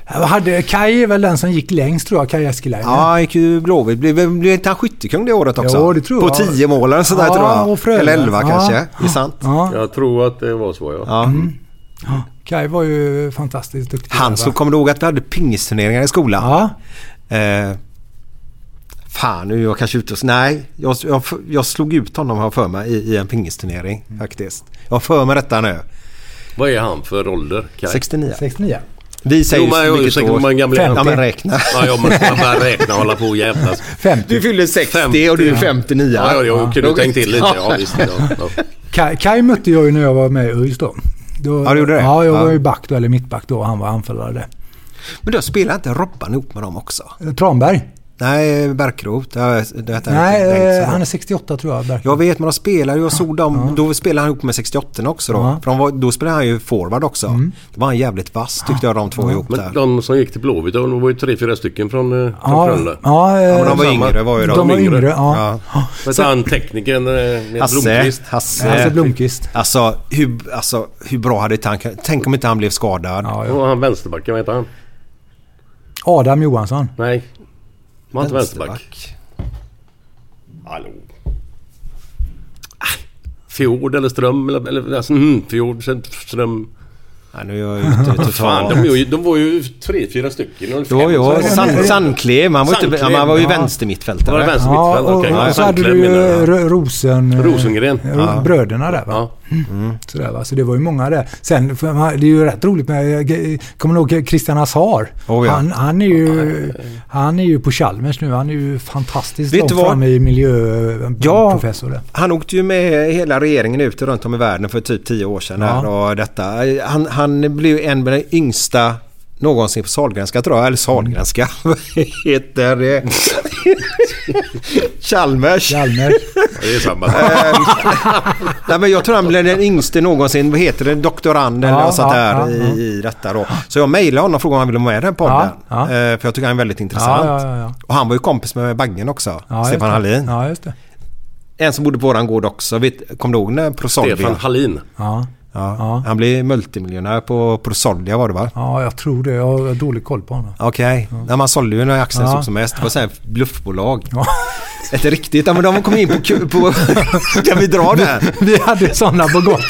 Hade, 0.09 0.63
Kai 0.63 1.03
är 1.03 1.07
väl 1.07 1.21
den 1.21 1.39
som 1.39 1.51
gick 1.53 1.71
längst 1.71 2.09
tror 2.09 2.21
jag, 2.21 2.29
Kai 2.31 2.45
Eskeläinen. 2.45 2.89
Ja, 2.91 3.21
gick 3.21 3.35
ju 3.35 3.61
Blåvitt. 3.61 3.99
Blev, 3.99 4.31
blev 4.31 4.53
inte 4.55 4.69
han 4.69 4.77
skyttekung 4.77 5.25
det 5.25 5.33
året 5.33 5.59
också? 5.59 5.77
Jo, 5.79 5.93
det 5.93 6.01
tror 6.01 6.21
På 6.21 6.27
jag. 6.27 6.37
10 6.55 6.67
mål 6.67 6.93
eller 6.93 7.03
sådär 7.03 7.27
Ja, 7.27 7.35
tror 7.35 7.47
jag. 7.49 7.69
och. 7.69 8.01
Eller 8.01 8.13
11 8.13 8.41
Ja. 8.43 8.49
kanske. 8.49 8.73
Det 8.73 9.05
är 9.05 9.09
sant. 9.09 9.35
Ja. 9.41 9.71
Jag 9.75 9.93
tror 9.93 10.27
att 10.27 10.41
det 10.41 10.55
var 10.55 10.73
så 10.73 10.93
ja. 10.93 11.05
Ja. 11.07 11.25
Mm. 11.25 11.53
Kai 12.45 12.67
var 12.69 12.83
ju 12.83 13.31
fantastiskt 13.31 13.91
duktig. 13.91 14.11
Han 14.13 14.37
va? 14.51 14.55
kommer 14.55 14.71
du 14.73 14.77
ihåg 14.79 14.91
att 14.91 15.03
vi 15.03 15.07
hade 15.07 15.21
pingisturneringar 15.21 16.03
i 16.03 16.09
skolan? 16.09 16.43
Ja. 17.29 17.37
Eh, 17.37 17.77
Fan, 19.09 19.49
nu 19.49 19.55
är 19.59 19.63
jag 19.63 19.79
kanske 19.79 19.99
ute 19.99 20.13
och... 20.13 20.19
Nej, 20.25 20.63
jag, 20.77 20.97
jag, 21.03 21.23
jag 21.49 21.67
slog 21.67 21.95
ut 21.95 22.17
honom 22.17 22.39
har 22.39 22.51
för 22.51 22.69
mig 22.69 22.91
i, 22.91 22.97
i 22.97 23.17
en 23.17 23.27
pingisturnering 23.27 24.05
faktiskt. 24.19 24.65
Jag 24.89 24.95
har 24.95 25.01
för 25.01 25.25
mig 25.25 25.37
detta 25.37 25.61
nu. 25.61 25.79
Vad 26.57 26.71
är 26.71 26.81
han 26.81 27.03
för 27.03 27.29
ålder? 27.29 27.67
Kaj? 27.77 27.89
69. 27.93 28.33
69. 28.39 28.79
Vi 29.29 29.45
säger 29.45 29.65
Jo, 29.65 29.71
men 29.71 29.99
vilket 29.99 30.27
på 30.27 30.33
år. 30.33 30.51
är 30.53 30.87
han? 30.87 30.97
Ja, 30.97 31.05
men 31.05 31.17
räkna. 31.17 31.53
Ja, 31.75 31.87
jag 31.87 32.01
måste 32.01 32.27
man 32.31 32.39
bara 32.39 32.65
räkna 32.65 32.95
och 32.95 33.01
hålla 33.01 33.17
på 33.17 33.25
och 33.27 33.37
jävlas. 33.37 33.83
50. 33.99 34.25
Du 34.29 34.41
fyller 34.41 34.67
60 34.67 35.31
och 35.31 35.39
du 35.39 35.49
är 35.49 35.55
59. 35.57 36.13
Ja, 36.15 36.33
ja, 36.35 36.45
jag 36.45 36.73
kunde 36.75 36.95
tänkt 36.95 37.15
till 37.15 37.31
lite. 37.33 37.47
Ja, 37.57 37.75
visst. 37.79 37.95
Ja, 37.99 38.07
ja. 38.39 38.49
Kai, 38.91 39.17
Kai 39.17 39.43
mötte 39.43 39.71
jag 39.71 39.85
ju 39.85 39.91
när 39.93 40.01
jag 40.01 40.15
var 40.15 40.29
med 40.29 40.45
i 40.47 40.49
ÖIS 40.53 40.79
då. 40.79 40.95
då. 41.45 41.65
Ja, 41.65 41.73
du 41.75 41.81
gjorde 41.81 41.93
det? 41.95 42.01
Ja, 42.01 42.25
jag 42.25 42.35
Ja. 42.37 42.45
var 42.45 42.51
ju 42.51 42.59
back 42.59 42.85
då, 42.89 42.95
eller 42.95 43.09
mittback 43.09 43.43
då. 43.47 43.63
Han 43.63 43.79
var 43.79 43.89
anfallare. 43.89 44.47
Men 45.21 45.33
då 45.33 45.43
spelar 45.43 45.75
inte 45.75 45.89
Robban 45.91 46.33
ihop 46.33 46.55
med 46.55 46.63
dem 46.63 46.77
också? 46.77 47.03
Tranberg? 47.39 47.81
Nej, 48.19 48.75
Bärkroth. 48.75 49.39
Ja, 49.39 49.47
Nej, 49.51 50.43
eh, 50.43 50.49
Bengtsson. 50.49 50.91
han 50.93 51.01
är 51.01 51.05
68 51.05 51.57
tror 51.57 51.75
jag. 51.75 51.87
Berk. 51.87 52.01
Jag 52.05 52.19
vet, 52.19 52.39
men 52.39 52.47
de 52.47 52.53
spelar 52.53 52.97
ju. 52.97 53.03
Jag 53.03 53.13
såg 53.13 53.37
dem. 53.37 53.75
Då 53.77 53.95
spelade 53.95 54.21
han 54.21 54.31
ihop 54.33 54.43
med 54.43 54.55
68 54.55 55.09
också 55.09 55.33
då. 55.33 55.39
Ja. 55.39 55.49
Mm. 55.49 55.61
För 55.61 55.75
var, 55.79 55.91
då 55.91 56.13
spelade 56.13 56.37
han 56.37 56.47
ju 56.47 56.59
forward 56.59 57.05
också. 57.05 57.27
Då 57.75 57.81
var 57.81 57.87
han 57.87 57.97
jävligt 57.97 58.35
vass 58.35 58.65
tyckte 58.67 58.87
jag 58.87 58.97
de 58.97 59.11
två 59.11 59.31
ihop 59.31 59.49
Men 59.49 59.59
där. 59.59 59.71
de 59.75 60.03
som 60.03 60.19
gick 60.19 60.33
till 60.33 60.41
Blåvitt, 60.41 60.75
de 60.75 61.01
var 61.01 61.09
ju 61.11 61.17
tre, 61.17 61.37
fyra 61.37 61.57
stycken 61.57 61.91
från, 61.91 62.13
eh, 62.27 62.33
från 62.45 62.53
Ja, 62.53 62.67
Frölunda. 62.67 62.97
ja, 63.03 63.41
Ja, 63.43 63.55
men 63.55 63.65
de 63.65 63.79
var 63.79 63.85
samma. 63.85 64.09
yngre 64.09 64.23
var 64.23 64.41
ju 64.41 64.47
de. 64.47 64.57
de 64.57 64.69
var 64.69 64.77
yngre. 64.79 65.09
Ja. 65.09 65.59
Vet 66.07 66.17
du 66.17 66.23
han 66.23 66.45
teknikern 66.45 67.07
eh, 67.09 67.61
Hasse, 67.61 67.75
Blomqvist? 67.83 68.23
Hasse. 68.29 68.69
Hasse 68.69 68.91
Blomqvist. 68.91 69.49
Alltså 69.53 69.95
hur, 70.11 70.39
alltså, 70.55 70.87
hur 71.11 71.19
bra 71.19 71.41
hade 71.41 71.59
han... 71.65 71.79
Tänk 72.05 72.27
om 72.27 72.35
inte 72.35 72.47
han 72.47 72.59
blev 72.59 72.71
skadad. 72.71 73.25
Ja, 73.25 73.47
ja. 73.47 73.53
Och 73.53 73.67
han 73.67 73.81
vänsterbacken, 73.81 74.35
vad 74.35 74.41
heter 74.41 74.53
han? 74.53 74.67
Adam 76.05 76.43
Johansson. 76.43 76.89
Nej. 76.97 77.25
Var 78.11 78.23
inte 78.23 78.35
vänsterback? 78.35 79.15
Hallå? 80.67 80.89
Ah, 82.79 82.85
Fjord 83.49 83.95
eller 83.95 84.09
Ström 84.09 84.49
eller... 84.49 84.69
eller 84.69 84.97
alltså, 84.97 85.13
mm, 85.13 85.43
Fjord, 85.49 85.85
Ström. 86.27 86.69
Ja, 87.33 87.45
nu 87.45 87.55
är 87.55 87.69
jag 87.69 87.79
ute 87.79 87.89
Vad 88.17 88.17
fan, 88.35 88.63
totalt. 88.65 88.75
de, 88.85 88.91
är 88.91 88.97
ju- 88.97 89.05
de 89.05 89.23
var 89.23 89.37
ju 89.37 89.63
tre, 89.63 90.07
fyra 90.13 90.31
stycken. 90.31 90.73
eller 90.73 90.87
Jo, 90.91 90.99
fem, 91.01 91.11
jo. 91.13 91.43
Sand, 91.43 91.71
Sandklev. 91.87 92.55
Han 92.55 92.67
var, 92.67 92.75
inte, 92.75 92.99
Sandklev, 92.99 93.19
han 93.19 93.29
var 93.29 93.37
ju 93.37 93.43
ja. 93.43 93.49
vänstermittfältare. 93.49 94.33
Var 94.33 94.41
det 94.41 94.47
vänster 94.47 94.71
Ja, 94.73 94.99
och, 95.01 95.19
Okej, 95.19 95.33
och 95.35 95.55
så 95.55 95.63
hade 95.63 95.83
du 95.83 95.99
ju 95.99 96.47
Rosen... 96.69 97.33
eh, 97.33 97.43
Rosengren. 97.43 98.01
Ro- 98.05 98.21
Ja. 98.21 98.41
Bröderna 98.45 98.91
där 98.91 99.05
va? 99.07 99.13
Ja. 99.13 99.31
Sådär, 100.07 100.31
va? 100.31 100.45
Så 100.45 100.55
det 100.55 100.63
var 100.63 100.75
ju 100.75 100.81
många 100.81 101.11
där. 101.11 101.29
Sen, 101.43 101.69
det 101.81 101.87
är 101.87 102.25
ju 102.25 102.45
rätt 102.45 102.65
roligt 102.65 102.89
med, 102.89 103.31
eh, 103.31 103.59
kommer 103.79 103.95
du 103.95 104.01
ihåg 104.01 104.29
Christian 104.29 104.59
Azar? 104.59 105.09
Oh, 105.27 105.47
ja. 105.47 105.53
han, 105.53 105.73
han, 105.73 106.03
är 106.03 106.07
ju, 106.07 106.73
han 107.09 107.41
är 107.41 107.45
ju 107.45 107.61
på 107.61 107.71
Chalmers 107.71 108.21
nu. 108.21 108.31
Han 108.31 108.51
är 108.51 108.55
ju 108.55 108.79
fantastiskt 108.79 109.55
Vet 109.55 109.61
långt 109.61 109.69
du 109.69 109.75
vad? 109.75 109.87
fram 109.87 110.03
i 110.03 110.19
miljöprofessor. 110.19 111.91
där. 111.91 112.01
Han 112.13 112.33
åkte 112.33 112.57
ju 112.57 112.63
med 112.63 113.13
hela 113.15 113.41
regeringen 113.41 113.81
ut 113.81 114.03
runt 114.03 114.25
om 114.25 114.35
i 114.35 114.39
världen 114.39 114.69
för 114.69 114.81
typ 114.81 115.05
tio 115.05 115.25
år 115.25 115.41
sedan. 115.41 115.61
Ja. 115.61 115.89
Och 115.89 116.17
detta. 116.17 116.45
Han, 116.85 117.07
han 117.07 117.57
blev 117.57 117.79
en 117.79 117.99
av 117.99 118.05
de 118.05 118.25
yngsta 118.37 118.95
någonsin 119.39 119.83
på 119.83 119.89
Sahlgrenska 119.89 120.43
tror 120.43 120.57
jag. 120.57 120.67
Eller 120.67 120.77
Sahlgrenska. 120.77 121.49
Vad 121.63 121.79
heter 122.25 122.77
det? 122.77 123.03
Chalmers. 125.01 125.71
Chalmers. 125.71 126.15
Det 126.63 126.75
är 126.77 126.81
samma. 126.81 127.07
Nej, 128.69 128.79
men 128.79 128.91
jag 128.91 129.05
tror 129.05 129.15
han 129.15 129.29
blev 129.29 129.45
den 129.45 129.61
yngste 129.61 130.01
någonsin. 130.01 130.51
Vad 130.51 130.61
heter 130.61 130.85
det? 130.85 130.95
Doktorand 130.95 131.65
eller 131.65 131.75
Ja, 131.79 131.85
något 131.85 131.95
sånt 131.95 132.13
där 132.13 132.33
ja, 132.33 132.49
i, 132.51 132.59
ja. 132.59 132.75
i 132.75 133.01
detta 133.03 133.33
då. 133.33 133.47
Så 133.69 133.79
jag 133.79 133.89
mejlade 133.89 134.21
honom 134.23 134.35
och 134.35 134.43
frågade 134.43 134.57
om 134.57 134.59
han 134.61 134.69
ville 134.69 134.79
vara 134.79 134.93
med 134.93 134.99
i 134.99 135.05
den 135.07 135.15
podden. 135.15 135.49
Eh, 135.71 135.87
För 135.89 136.21
jag 136.23 136.35
tycker 136.35 136.47
han 136.47 136.57
är 136.57 136.59
väldigt 136.59 136.81
intressant. 136.81 137.77
Och 137.87 137.95
han 137.95 138.09
var 138.09 138.15
ju 138.15 138.19
kompis 138.19 138.55
med 138.55 138.77
Baggen 138.77 139.09
också. 139.09 139.43
Stefan. 139.69 139.91
Hallin. 139.91 140.31
En 141.59 141.73
som 141.73 141.85
bodde 141.85 141.99
på 141.99 142.07
våran 142.07 142.27
gård 142.27 142.45
också. 142.45 142.79
Vet, 142.79 143.19
kommer 143.19 143.33
du 143.33 143.39
ihåg 143.39 143.53
när 143.53 143.71
Prosolvia? 143.71 144.17
Stefan 144.17 144.35
Hallin. 144.37 144.81
Ja. 144.97 145.27
Ja. 145.57 145.77
Ja. 145.79 146.03
Han 146.07 146.17
blev 146.17 146.45
multimiljonär 146.45 147.21
på 147.21 147.59
Prosolvia 147.59 148.17
var 148.17 148.29
det 148.29 148.35
va? 148.35 148.51
ja, 148.55 148.83
jag 148.83 148.97
tror 148.97 149.23
det. 149.23 149.33
Jag 149.33 149.59
har 149.59 149.75
dålig 149.75 150.05
koll 150.05 150.23
på 150.23 150.35
honom. 150.35 150.55
Okej. 150.59 151.09
Okay. 151.25 151.37
Man 151.37 151.49
sålde 151.49 151.77
ju 151.77 151.85
några 151.85 152.03
aktier 152.03 152.23
Ja. 152.23 152.43
som 152.43 152.55
mest. 152.55 152.77
Det 152.77 152.83
var 152.83 152.89
så 152.89 152.99
här 152.99 153.09
bluffbolag. 153.23 154.09
Ja. 154.13 154.27
Ett 154.93 155.05
riktigt. 155.05 155.47
Ja 155.47 155.53
men 155.53 155.63
de 155.63 155.83
kom 155.83 155.97
in 155.97 156.09
på... 156.09 156.15
på 156.49 156.73
kan 157.45 157.59
vi 157.59 157.67
dra 157.67 157.95
det? 157.95 158.21
Vi 158.41 158.61
hade 158.61 158.95
sådana 158.95 159.25
på 159.29 159.41
Gotland. 159.41 159.63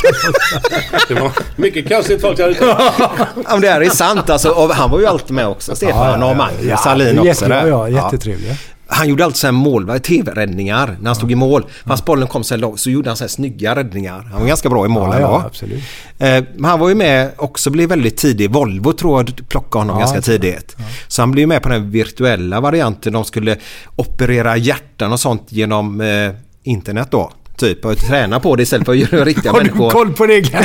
Det 1.09 1.15
var 1.15 1.31
mycket 1.57 1.89
konstigt 1.89 2.21
folk 2.21 2.41
hade 2.41 2.57
Ja 2.61 3.51
men 3.51 3.61
det 3.61 3.69
här 3.69 3.81
är 3.81 3.91
sant 3.91 4.31
alltså. 4.31 4.51
Och 4.51 4.75
han 4.75 4.91
var 4.91 5.01
ju 5.01 5.07
alltid 5.07 5.35
med 5.35 5.49
också. 5.49 5.77
Stefan 5.77 6.23
och 6.23 6.37
Magnus 6.37 6.81
Hallin 6.81 7.19
också. 7.19 7.27
jätte, 7.27 7.49
där. 7.49 7.67
ja, 7.67 7.89
jättetrevliga. 7.89 8.55
Han 8.89 9.09
gjorde 9.09 9.25
alltid 9.25 9.37
så 9.37 9.47
här 9.47 9.53
mål, 9.53 10.01
tv-räddningar 10.01 10.97
när 11.01 11.07
han 11.07 11.17
stod 11.17 11.33
i 11.33 11.35
mål. 11.35 11.67
Fast 11.87 12.05
bollen 12.05 12.29
kom 12.29 12.45
så 12.45 12.57
långt 12.57 12.81
så 12.81 12.91
gjorde 12.91 13.11
han 13.11 13.17
så 13.17 13.25
här 13.25 13.29
snygga 13.29 13.77
räddningar. 13.77 14.29
Han 14.33 14.41
var 14.41 14.49
ganska 14.49 14.69
bra 14.69 14.87
i 14.87 14.89
mål 14.89 15.11
Ja, 15.13 15.21
ja, 15.21 15.43
absolut. 15.47 15.83
Eh, 16.19 16.45
Men 16.55 16.65
han 16.65 16.81
var 16.81 16.89
ju 16.89 16.95
med 16.95 17.31
också, 17.37 17.71
blev 17.71 17.89
väldigt 17.89 18.17
tidig. 18.17 18.51
Volvo 18.51 18.93
tror 18.93 19.19
jag 19.21 19.49
plockade 19.49 19.81
honom 19.81 19.97
Ja, 19.97 20.01
ganska 20.01 20.21
tidigt. 20.21 20.77
Så 21.09 21.23
han 21.23 21.31
blev 21.31 21.49
med 21.49 21.63
på 21.63 21.69
den 21.69 21.91
virtuella 21.91 22.61
varianten. 22.61 23.13
De 23.13 23.25
skulle 23.25 23.57
operera 23.97 24.57
hjärtan 24.57 25.13
och 25.13 25.21
sånt 25.21 25.43
genom 25.49 26.01
eh, 26.01 26.31
internet 26.63 27.09
då. 27.11 27.31
Typ 27.57 27.85
och 27.85 27.99
träna 27.99 28.41
på 28.41 28.57
det 28.57 28.63
istället 28.63 28.85
för 28.87 28.93
att 28.93 29.13
göra 29.13 29.25
riktiga 29.25 29.53
Har 29.53 29.61
du 29.61 29.65
människor. 29.67 29.91
koll 29.91 30.13
på 30.13 30.27
det? 30.27 30.41
Glenn? 30.41 30.65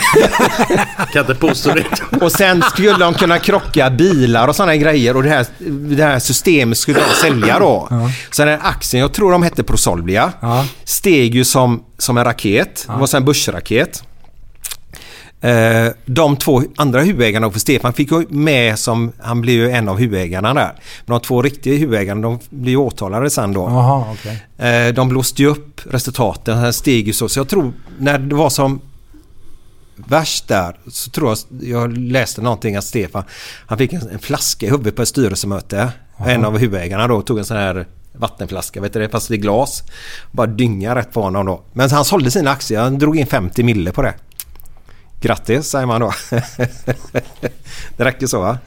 Kan 1.13 1.21
inte 1.21 1.35
påstå 1.35 1.73
det. 1.73 1.85
Och 2.25 2.31
sen 2.31 2.61
skulle 2.61 2.93
de 2.97 3.13
kunna 3.13 3.39
krocka 3.39 3.89
bilar 3.89 4.47
och 4.47 4.55
sådana 4.55 4.75
grejer 4.75 5.15
och 5.17 5.23
det 5.23 5.29
här, 5.29 5.45
det 5.95 6.03
här 6.03 6.19
systemet 6.19 6.77
skulle 6.77 6.99
de 6.99 7.15
sälja 7.21 7.59
då. 7.59 7.87
Så 8.31 8.45
den 8.45 8.59
här 8.59 8.67
aktien, 8.69 9.01
jag 9.01 9.13
tror 9.13 9.31
de 9.31 9.43
hette 9.43 9.63
Prosolvia, 9.63 10.33
Ja. 10.39 10.65
steg 10.83 11.35
ju 11.35 11.45
som, 11.45 11.83
som 11.97 12.17
en 12.17 12.23
raket. 12.23 12.85
Det 12.87 12.93
var 12.99 13.15
en 13.15 13.25
börsraket. 13.25 14.03
Eh, 15.41 15.87
De 16.05 16.37
två 16.37 16.61
andra 16.75 17.01
huvudägarna 17.01 17.51
för 17.51 17.59
Stefan 17.59 17.93
fick 17.93 18.11
ju 18.11 18.25
med 18.29 18.79
som, 18.79 19.11
han 19.19 19.41
blev 19.41 19.55
ju 19.55 19.69
en 19.71 19.89
av 19.89 19.97
huvudägarna 19.97 20.53
där. 20.53 20.73
Men 21.05 21.19
de 21.19 21.19
två 21.21 21.41
riktiga 21.41 21.77
huvudägarna 21.77 22.21
de 22.21 22.39
blev 22.49 22.79
åtalade 22.79 23.29
sen 23.29 23.53
då. 23.53 23.61
Jaha, 23.61 24.05
okej. 24.13 24.67
Eh, 24.87 24.93
De 24.93 25.09
blåste 25.09 25.41
ju 25.41 25.47
upp 25.47 25.81
resultaten, 25.89 26.57
han 26.57 26.73
steg 26.73 27.07
ju 27.07 27.13
så. 27.13 27.29
Så 27.29 27.39
jag 27.39 27.47
tror 27.49 27.73
när 27.99 28.19
det 28.19 28.35
var 28.35 28.49
som 28.49 28.81
värst 29.95 30.47
där 30.47 30.75
så 30.87 31.09
tror 31.09 31.29
jag, 31.29 31.37
jag 31.69 31.97
läste 31.97 32.41
någonting 32.41 32.75
att 32.75 32.83
Stefan 32.83 33.23
han 33.67 33.77
fick 33.77 33.93
en, 33.93 34.09
en 34.09 34.19
flaska 34.19 34.65
i 34.65 34.69
huvudet 34.69 34.95
på 34.95 35.01
ett 35.01 35.07
styrelsemöte. 35.07 35.89
En 36.25 36.45
av 36.45 36.57
huvudägarna 36.57 37.07
då 37.07 37.21
tog 37.21 37.37
en 37.39 37.45
sån 37.45 37.57
här 37.57 37.85
vattenflaska, 38.13 38.81
vet 38.81 38.93
du 38.93 38.99
det, 38.99 39.09
fast 39.09 39.31
i 39.31 39.37
glas. 39.37 39.83
Bara 40.31 40.47
dynga 40.47 40.95
rätt 40.95 41.13
på 41.13 41.21
honom 41.21 41.45
då. 41.45 41.61
Men 41.73 41.89
han 41.89 42.05
sålde 42.05 42.31
sina 42.31 42.51
aktier, 42.51 42.81
han 42.81 42.97
drog 42.97 43.17
in 43.17 43.27
50 43.27 43.63
mille 43.63 43.91
på 43.91 44.01
det. 44.01 44.13
Grattis 45.21 45.67
säger 45.69 45.85
man 45.85 46.01
då. 46.01 46.11
det 47.97 48.03
räcker 48.05 48.27
så 48.27 48.39
va? 48.41 48.57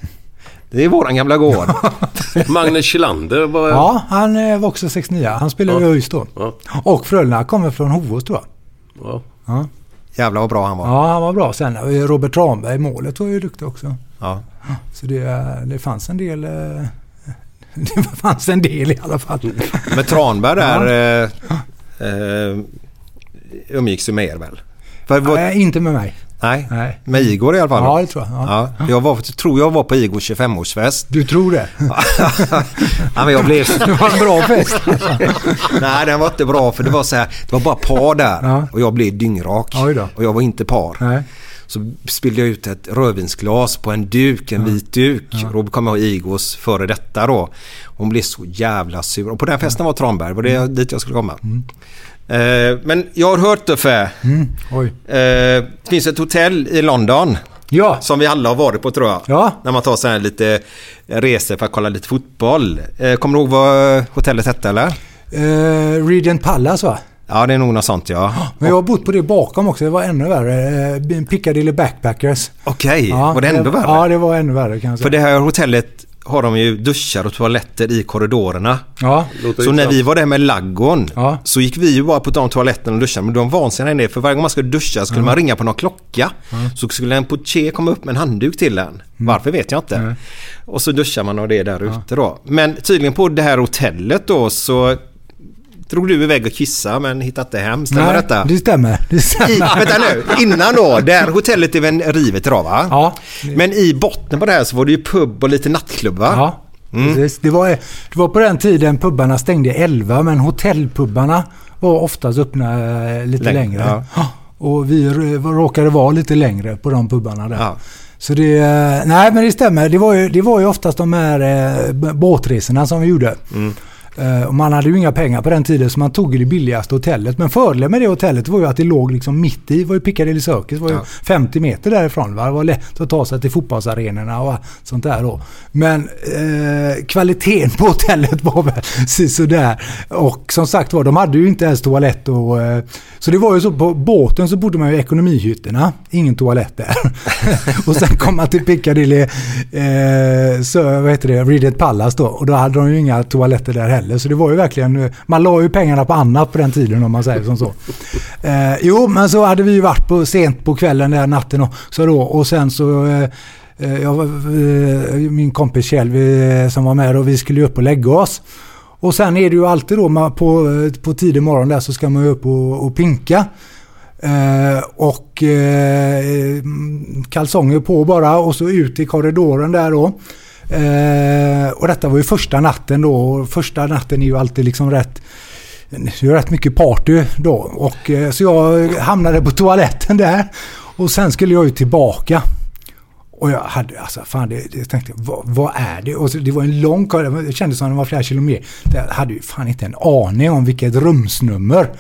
Det 0.70 0.84
är 0.84 0.88
våran 0.88 1.14
gamla 1.16 1.36
gård. 1.36 1.68
Magnus 2.48 2.84
Kjellander 2.84 3.46
var... 3.46 3.68
Ja, 3.68 4.02
han 4.09 4.36
eh, 4.36 4.59
var 4.59 4.68
också 4.68 4.88
69. 4.88 5.28
Han 5.28 5.50
spelade 5.50 5.80
i 5.84 5.88
ÖIS 5.88 6.09
då. 6.09 6.26
Ja. 6.36 6.55
Och 6.84 7.07
Frölunda 7.07 7.44
kommer 7.44 7.70
från 7.70 7.90
Hovås 7.90 8.24
tror 8.24 8.38
jag. 8.38 8.46
Ja. 9.07 9.22
Ja. 9.46 9.66
Jävlar 10.14 10.40
vad 10.40 10.50
bra 10.50 10.66
han 10.66 10.78
var. 10.78 10.86
ja, 10.86 11.12
han 11.12 11.22
var 11.22 11.32
bra. 11.32 11.52
Sen 11.52 11.76
eh, 11.76 11.82
Robert 11.82 12.34
Tranberg, 12.34 12.78
målet 12.78 13.20
var 13.20 13.26
ju 13.26 13.40
duktig 13.40 13.68
också. 13.68 13.94
Ja. 14.20 14.42
Så 14.92 15.07
det, 15.07 15.18
eh, 15.22 15.61
det 15.66 15.78
fanns 15.78 16.09
en 16.11 16.16
del... 16.16 16.40
Det 17.74 18.02
fanns 18.16 18.48
en 18.48 18.62
del 18.62 18.92
i 18.92 18.98
alla 19.05 19.18
fall. 19.18 19.52
Men 19.96 20.05
Tranberg 20.05 20.57
där 20.57 21.22
eh, 21.22 21.30
eh, 22.09 22.59
umgicks 23.68 24.09
ju 24.09 24.12
med 24.12 24.24
er 24.24 24.36
väl? 24.36 24.61
För, 25.07 25.20
vad- 25.20 25.34
Nej, 25.34 25.62
inte 25.62 25.80
med 25.80 25.92
mig. 25.92 26.14
Nej, 26.43 26.66
Nej. 26.70 27.01
med 27.05 27.22
Igor 27.22 27.57
i 27.57 27.61
alla 27.61 27.68
fall. 27.68 27.85
Ja, 27.85 27.91
då. 27.95 28.01
det 28.01 28.07
tror 28.07 28.24
jag. 28.24 28.32
Ja. 28.49 28.68
Ja, 28.78 28.87
jag 28.89 29.01
var, 29.01 29.16
tror 29.16 29.59
jag 29.59 29.70
var 29.70 29.85
på 29.85 29.95
Igors 29.95 30.30
25-årsfest. 30.30 31.07
Du 31.09 31.24
tror 31.24 31.53
det? 31.53 31.68
ja, 33.14 33.24
men 33.24 33.32
jag 33.32 33.45
blev... 33.45 33.66
Det 33.87 33.93
var 34.01 34.11
en 34.11 34.18
bra 34.18 34.43
fest. 34.43 34.80
Nej, 35.80 36.07
den 36.07 36.20
var 36.20 36.26
inte 36.26 36.45
bra 36.45 36.72
för 36.72 36.82
det 36.85 36.91
var 36.91 37.03
så 37.03 37.16
här, 37.16 37.26
det 37.26 37.53
var 37.53 37.61
bara 37.61 37.74
par 37.74 38.14
där 38.14 38.39
Ja. 38.43 38.68
och 38.72 38.80
jag 38.80 38.93
blev 38.93 39.18
dyngrak. 39.18 39.72
Då. 39.95 40.09
Och 40.14 40.24
jag 40.24 40.32
var 40.32 40.41
inte 40.41 40.64
par. 40.64 40.97
Nej. 41.01 41.22
Så 41.66 41.93
spillde 42.09 42.41
jag 42.41 42.49
ut 42.49 42.66
ett 42.66 42.89
rödvinsglas 42.93 43.76
på 43.76 43.93
en 43.93 44.07
duk, 44.09 44.53
en 44.53 44.64
vit 44.64 44.93
duk. 44.93 45.35
Robert 45.53 45.72
kom 45.72 45.89
ihåg 45.89 45.99
Igors 45.99 46.57
före 46.57 46.87
detta 46.87 47.26
då. 47.26 47.49
Hon 47.85 48.09
blev 48.09 48.22
så 48.22 48.45
jävla 48.45 49.03
sur. 49.03 49.28
Och 49.30 49.39
på 49.39 49.45
den 49.47 49.59
festen 49.59 49.87
var 49.87 49.93
Tranberg, 49.93 50.32
var 50.32 50.43
det 50.43 50.66
dit 50.66 50.93
jag 50.93 51.01
skulle 51.01 51.14
komma. 51.14 51.35
Eh, 52.28 52.78
men 52.82 53.06
jag 53.14 53.36
har 53.36 53.38
hört 53.48 53.68
Uffe. 53.70 54.10
Mm. 54.24 54.48
Oj. 54.72 54.86
Eh, 54.86 55.14
det 55.14 55.88
finns 55.90 56.06
ett 56.06 56.18
hotell 56.18 56.68
i 56.68 56.82
London. 56.82 57.36
Ja. 57.68 57.98
Som 58.00 58.18
vi 58.18 58.26
alla 58.26 58.48
har 58.48 58.56
varit 58.56 58.82
på 58.82 58.90
tror 58.90 59.08
jag. 59.08 59.20
Ja. 59.26 59.52
När 59.64 59.72
man 59.72 59.82
tar 59.82 59.96
så 59.96 60.08
här 60.08 60.18
lite 60.18 60.60
resor 61.06 61.56
för 61.56 61.66
att 61.66 61.72
kolla 61.72 61.88
lite 61.88 62.08
fotboll. 62.08 62.80
Eh, 62.98 63.14
kommer 63.14 63.38
du 63.38 63.42
ihåg 63.42 63.50
vad 63.50 64.04
hotellet 64.14 64.46
hette 64.46 64.68
eller? 64.68 64.86
Eh, 65.30 66.06
Regent 66.06 66.42
Palace 66.42 66.86
va? 66.86 66.98
Ja, 67.26 67.46
det 67.46 67.54
är 67.54 67.58
nog 67.58 67.74
något 67.74 67.84
sånt 67.84 68.08
ja. 68.08 68.34
Men 68.58 68.68
jag 68.68 68.74
har 68.76 68.82
bott 68.82 69.04
på 69.04 69.12
det 69.12 69.22
bakom 69.22 69.68
också. 69.68 69.84
Det 69.84 69.90
var 69.90 70.02
ännu 70.02 70.28
värre. 70.28 70.96
Eh, 71.16 71.24
Piccadilly 71.24 71.72
Backpackers. 71.72 72.50
Okej, 72.64 73.10
var 73.12 73.40
det 73.40 73.48
ändå 73.48 73.70
värre? 73.70 73.84
Ja, 73.86 74.08
det 74.08 74.18
var 74.18 74.34
ännu 74.36 74.52
värre 74.52 74.80
kan 74.80 74.90
jag 74.90 74.98
säga. 74.98 75.04
För 75.04 75.10
det 75.10 75.18
här 75.18 75.38
hotellet 75.38 76.03
har 76.24 76.42
de 76.42 76.58
ju 76.58 76.76
duschar 76.76 77.26
och 77.26 77.32
toaletter 77.32 77.92
i 77.92 78.02
korridorerna. 78.02 78.78
Ja. 79.00 79.26
Så 79.58 79.72
när 79.72 79.88
vi 79.88 80.02
var 80.02 80.14
där 80.14 80.26
med 80.26 80.40
laggon 80.40 81.08
så 81.44 81.60
gick 81.60 81.76
vi 81.76 81.90
ju 81.94 82.02
bara 82.02 82.20
på 82.20 82.30
de 82.30 82.48
toaletterna 82.48 82.94
och 82.94 83.00
duschade. 83.00 83.24
Men 83.24 83.34
de 83.34 83.50
var 83.50 83.60
vansinniga 83.60 83.94
det 83.94 84.08
för 84.08 84.20
varje 84.20 84.34
gång 84.34 84.42
man 84.42 84.50
skulle 84.50 84.68
duscha 84.68 85.06
skulle 85.06 85.20
Ja. 85.20 85.24
man 85.24 85.36
ringa 85.36 85.56
på 85.56 85.64
någon 85.64 85.74
klocka. 85.74 86.30
Så 86.76 86.88
skulle 86.88 87.16
en 87.16 87.24
portier 87.24 87.70
komma 87.70 87.90
upp 87.90 88.04
med 88.04 88.12
en 88.12 88.16
handduk 88.16 88.56
till 88.56 88.78
en. 88.78 89.02
Varför 89.16 89.50
vet 89.50 89.72
jag 89.72 89.78
inte. 89.78 90.16
Och 90.64 90.82
så 90.82 90.92
duschar 90.92 91.22
man 91.24 91.38
och 91.38 91.48
det 91.48 91.58
är 91.58 91.64
där 91.64 91.82
ute 91.82 92.14
då. 92.14 92.38
Men 92.44 92.76
tydligen 92.76 93.12
på 93.12 93.28
det 93.28 93.42
här 93.42 93.58
hotellet 93.58 94.26
då 94.26 94.50
så 94.50 94.96
drog 95.91 96.09
du 96.09 96.22
iväg 96.22 96.47
och 96.47 96.53
kissa 96.53 97.01
men 97.01 97.20
hittade 97.20 97.47
inte 97.47 97.59
hem. 97.59 97.87
Stämmer 97.87 98.05
Nej, 98.12 98.14
detta? 98.14 98.45
det 98.45 98.57
stämmer. 98.59 99.01
Det 99.11 99.20
stämmer. 99.20 99.51
I, 99.55 99.59
vänta 99.59 99.95
nu, 99.99 100.43
innan 100.43 100.74
då. 100.74 101.01
Det 101.01 101.12
här 101.12 101.28
hotellet 101.30 101.74
är 101.74 101.80
väl 101.80 102.03
rivet 102.03 102.47
idag 102.47 102.62
va? 102.64 102.87
Ja. 102.91 103.14
Men 103.57 103.72
i 103.72 103.95
botten 103.95 104.41
på 104.41 104.47
det 104.47 104.53
här 104.53 104.64
så 104.64 104.76
var 104.76 104.85
det 104.85 104.93
ju 104.93 105.03
pub 105.03 105.45
och 105.45 105.51
lite 105.51 105.68
nattklubb 105.68 106.18
va? 106.18 106.32
Ja. 106.37 106.61
Mm. 106.99 107.28
Det, 107.41 107.51
var, 107.51 107.68
det 107.68 107.78
var 108.16 108.28
på 108.28 108.39
den 108.39 108.59
tiden 108.59 108.99
pubbarna 108.99 109.39
stängde 109.39 109.70
11 109.70 110.22
men 110.22 110.39
hotellpubbarna 110.39 111.45
var 111.80 112.01
oftast 112.01 112.39
öppna 112.39 112.72
eh, 113.18 113.26
lite 113.26 113.45
Längre, 113.45 113.61
längre. 113.61 114.05
ja. 114.16 114.28
Och 114.59 114.91
vi 114.91 115.09
råkade 115.45 115.91
vara 115.91 116.11
lite 116.11 116.35
längre 116.35 116.76
på 116.76 116.91
de 116.91 117.09
pubbarna 117.09 117.49
där. 117.49 117.70
Så 118.18 118.35
det, 118.35 118.59
eh, 118.59 119.07
nej 119.07 119.32
men 119.32 119.45
det 119.45 119.53
stämmer. 119.53 119.89
Det 119.89 119.99
var 119.99 120.12
ju, 120.12 120.28
det 120.28 120.43
var 120.43 120.61
ju 120.61 120.66
oftast 120.66 120.99
de 120.99 121.12
här 121.12 121.41
eh, 121.89 121.93
båtresorna 122.12 122.87
som 122.87 123.01
vi 123.01 123.07
gjorde. 123.07 123.35
Mm. 123.55 123.74
Eh, 124.16 124.42
och 124.42 124.54
man 124.54 124.72
hade 124.72 124.88
ju 124.88 124.98
inga 124.98 125.12
pengar 125.12 125.42
på 125.42 125.50
den 125.50 125.64
tiden 125.64 125.90
så 125.90 125.98
man 125.98 126.10
tog 126.10 126.38
det 126.38 126.44
billigaste 126.44 126.94
hotellet. 126.94 127.38
Men 127.38 127.50
fördelen 127.50 127.90
med 127.90 128.00
det 128.00 128.06
hotellet 128.06 128.48
var 128.48 128.58
ju 128.58 128.66
att 128.66 128.76
det 128.76 128.84
låg 128.84 129.12
liksom 129.12 129.40
mitt 129.40 129.70
i. 129.70 129.84
Var 129.84 129.94
ju 129.94 130.00
Piccadilly 130.00 130.40
Circus. 130.40 130.80
Var 130.80 130.88
ju 130.88 130.94
Ja. 130.94 131.04
50 131.26 131.60
meter 131.60 131.90
därifrån. 131.90 132.34
Va? 132.34 132.44
Det 132.44 132.50
var 132.50 132.64
lätt 132.64 133.00
att 133.00 133.10
ta 133.10 133.24
sig 133.24 133.40
till 133.40 133.50
fotbollsarenorna 133.50 134.40
och 134.40 134.54
sånt 134.82 135.02
där 135.02 135.22
då. 135.22 135.40
Men 135.72 136.08
eh, 136.34 137.04
kvaliteten 137.04 137.70
på 137.70 137.84
hotellet 137.86 138.44
var 138.44 138.62
väl 138.62 139.28
sådär. 139.28 139.82
Och 140.08 140.52
som 140.52 140.66
sagt 140.66 140.92
var, 140.92 141.04
de 141.04 141.16
hade 141.16 141.38
ju 141.38 141.48
inte 141.48 141.64
ens 141.64 141.82
toalett. 141.82 142.28
Och, 142.28 142.62
eh, 142.62 142.84
så 143.18 143.30
det 143.30 143.38
var 143.38 143.54
ju 143.54 143.60
så 143.60 143.72
på 143.72 143.94
båten 143.94 144.48
så 144.48 144.56
bodde 144.56 144.78
man 144.78 144.90
ju 144.90 144.96
i 144.96 144.98
ekonomihytterna. 145.00 145.92
Ingen 146.10 146.34
toalett 146.34 146.76
där. 146.76 146.96
och 147.86 147.96
sen 147.96 148.16
kom 148.18 148.36
man 148.36 148.48
till 148.48 148.64
Piccadilly, 148.64 149.20
eh, 149.20 150.62
så, 150.62 150.82
vad 150.82 151.10
heter 151.10 151.28
det, 151.28 151.44
Regent 151.44 151.78
Palace 151.78 152.16
då. 152.16 152.26
Och 152.26 152.46
då 152.46 152.52
hade 152.52 152.74
de 152.74 152.90
ju 152.92 152.98
inga 152.98 153.22
toaletter 153.22 153.72
där 153.72 153.88
heller. 153.88 154.03
Så 154.18 154.28
det 154.28 154.34
var 154.34 154.50
ju 154.50 154.57
verkligen, 154.57 155.11
man 155.26 155.42
la 155.42 155.62
ju 155.62 155.68
pengarna 155.68 156.05
på 156.05 156.12
annat 156.12 156.52
på 156.52 156.59
den 156.59 156.72
tiden 156.72 157.05
om 157.05 157.12
man 157.12 157.24
säger 157.24 157.44
som 157.44 157.57
så. 157.57 157.72
Eh, 158.42 158.76
jo, 158.82 159.09
men 159.09 159.28
så 159.28 159.44
hade 159.44 159.62
vi 159.62 159.72
ju 159.72 159.80
varit 159.80 160.09
på, 160.09 160.26
sent 160.26 160.64
på 160.64 160.74
kvällen 160.74 161.11
där 161.11 161.26
natten 161.26 161.61
också 161.61 162.07
då. 162.07 162.20
Och 162.20 162.46
sen 162.46 162.70
så 162.70 163.07
eh, 163.07 163.28
eh 163.78 164.02
jag, 164.02 164.20
eh, 164.20 165.14
min 165.30 165.50
kompis 165.50 165.86
Kjell 165.86 166.11
vi, 166.11 166.68
som 166.70 166.84
var 166.84 166.94
med 166.94 167.16
och 167.16 167.28
vi 167.28 167.38
skulle 167.38 167.61
ju 167.61 167.66
upp 167.66 167.76
och 167.76 167.82
lägga 167.82 168.11
oss. 168.11 168.42
Och 169.00 169.14
sen 169.14 169.36
är 169.36 169.50
det 169.50 169.57
ju 169.57 169.66
alltid 169.66 169.98
då 169.98 170.09
man 170.09 170.32
på, 170.32 170.68
på 171.02 171.14
tidig 171.14 171.42
morgon 171.42 171.68
där 171.68 171.80
så 171.80 171.92
ska 171.92 172.09
man 172.09 172.22
ju 172.22 172.28
upp 172.28 172.46
och, 172.46 172.86
och 172.86 172.96
pinka. 172.96 173.44
Eh, 174.18 174.84
och 174.96 175.42
eh, 175.42 176.24
kalsonger 177.28 177.80
på 177.80 178.05
bara 178.05 178.38
och 178.38 178.55
så 178.55 178.68
ut 178.68 179.00
i 179.00 179.07
korridoren 179.07 179.72
där 179.72 179.90
då. 179.90 180.12
Eh, 180.68 181.70
och 181.70 181.88
detta 181.88 182.08
var 182.08 182.16
ju 182.16 182.22
första 182.22 182.60
natten 182.60 183.00
då 183.00 183.14
och 183.14 183.48
första 183.48 183.86
natten 183.86 184.22
är 184.22 184.26
ju 184.26 184.38
alltid 184.38 184.64
liksom 184.64 184.90
rätt 184.90 185.20
det 185.90 186.22
är 186.22 186.32
rätt 186.32 186.50
mycket 186.50 186.76
party 186.76 187.24
då. 187.36 187.54
Och, 187.54 188.10
eh, 188.10 188.30
så 188.30 188.42
jag 188.42 188.88
hamnade 188.88 189.42
på 189.42 189.50
toaletten 189.50 190.16
där. 190.16 190.48
Och 190.96 191.10
sen 191.10 191.32
skulle 191.32 191.54
jag 191.54 191.64
ju 191.64 191.70
tillbaka. 191.70 192.42
Och 193.30 193.50
jag 193.50 193.60
hade, 193.60 194.00
alltså 194.00 194.20
fan, 194.24 194.48
det, 194.48 194.72
det 194.72 194.78
jag 194.78 194.88
tänkte 194.88 195.12
vad, 195.16 195.42
vad 195.44 195.72
är 195.74 196.02
det? 196.02 196.14
Och 196.16 196.30
så, 196.30 196.38
det 196.38 196.50
var 196.50 196.62
en 196.62 196.80
lång 196.80 197.06
korridor, 197.06 197.42
det 197.42 197.52
kändes 197.52 197.78
som 197.78 197.90
det 197.90 197.96
var 197.96 198.04
flera 198.04 198.22
kilometer. 198.22 198.64
Jag 198.94 199.14
hade 199.14 199.34
ju 199.34 199.42
fan 199.42 199.68
inte 199.68 199.86
en 199.86 199.94
aning 200.00 200.50
om 200.50 200.64
vilket 200.64 200.94
rumsnummer. 200.94 201.90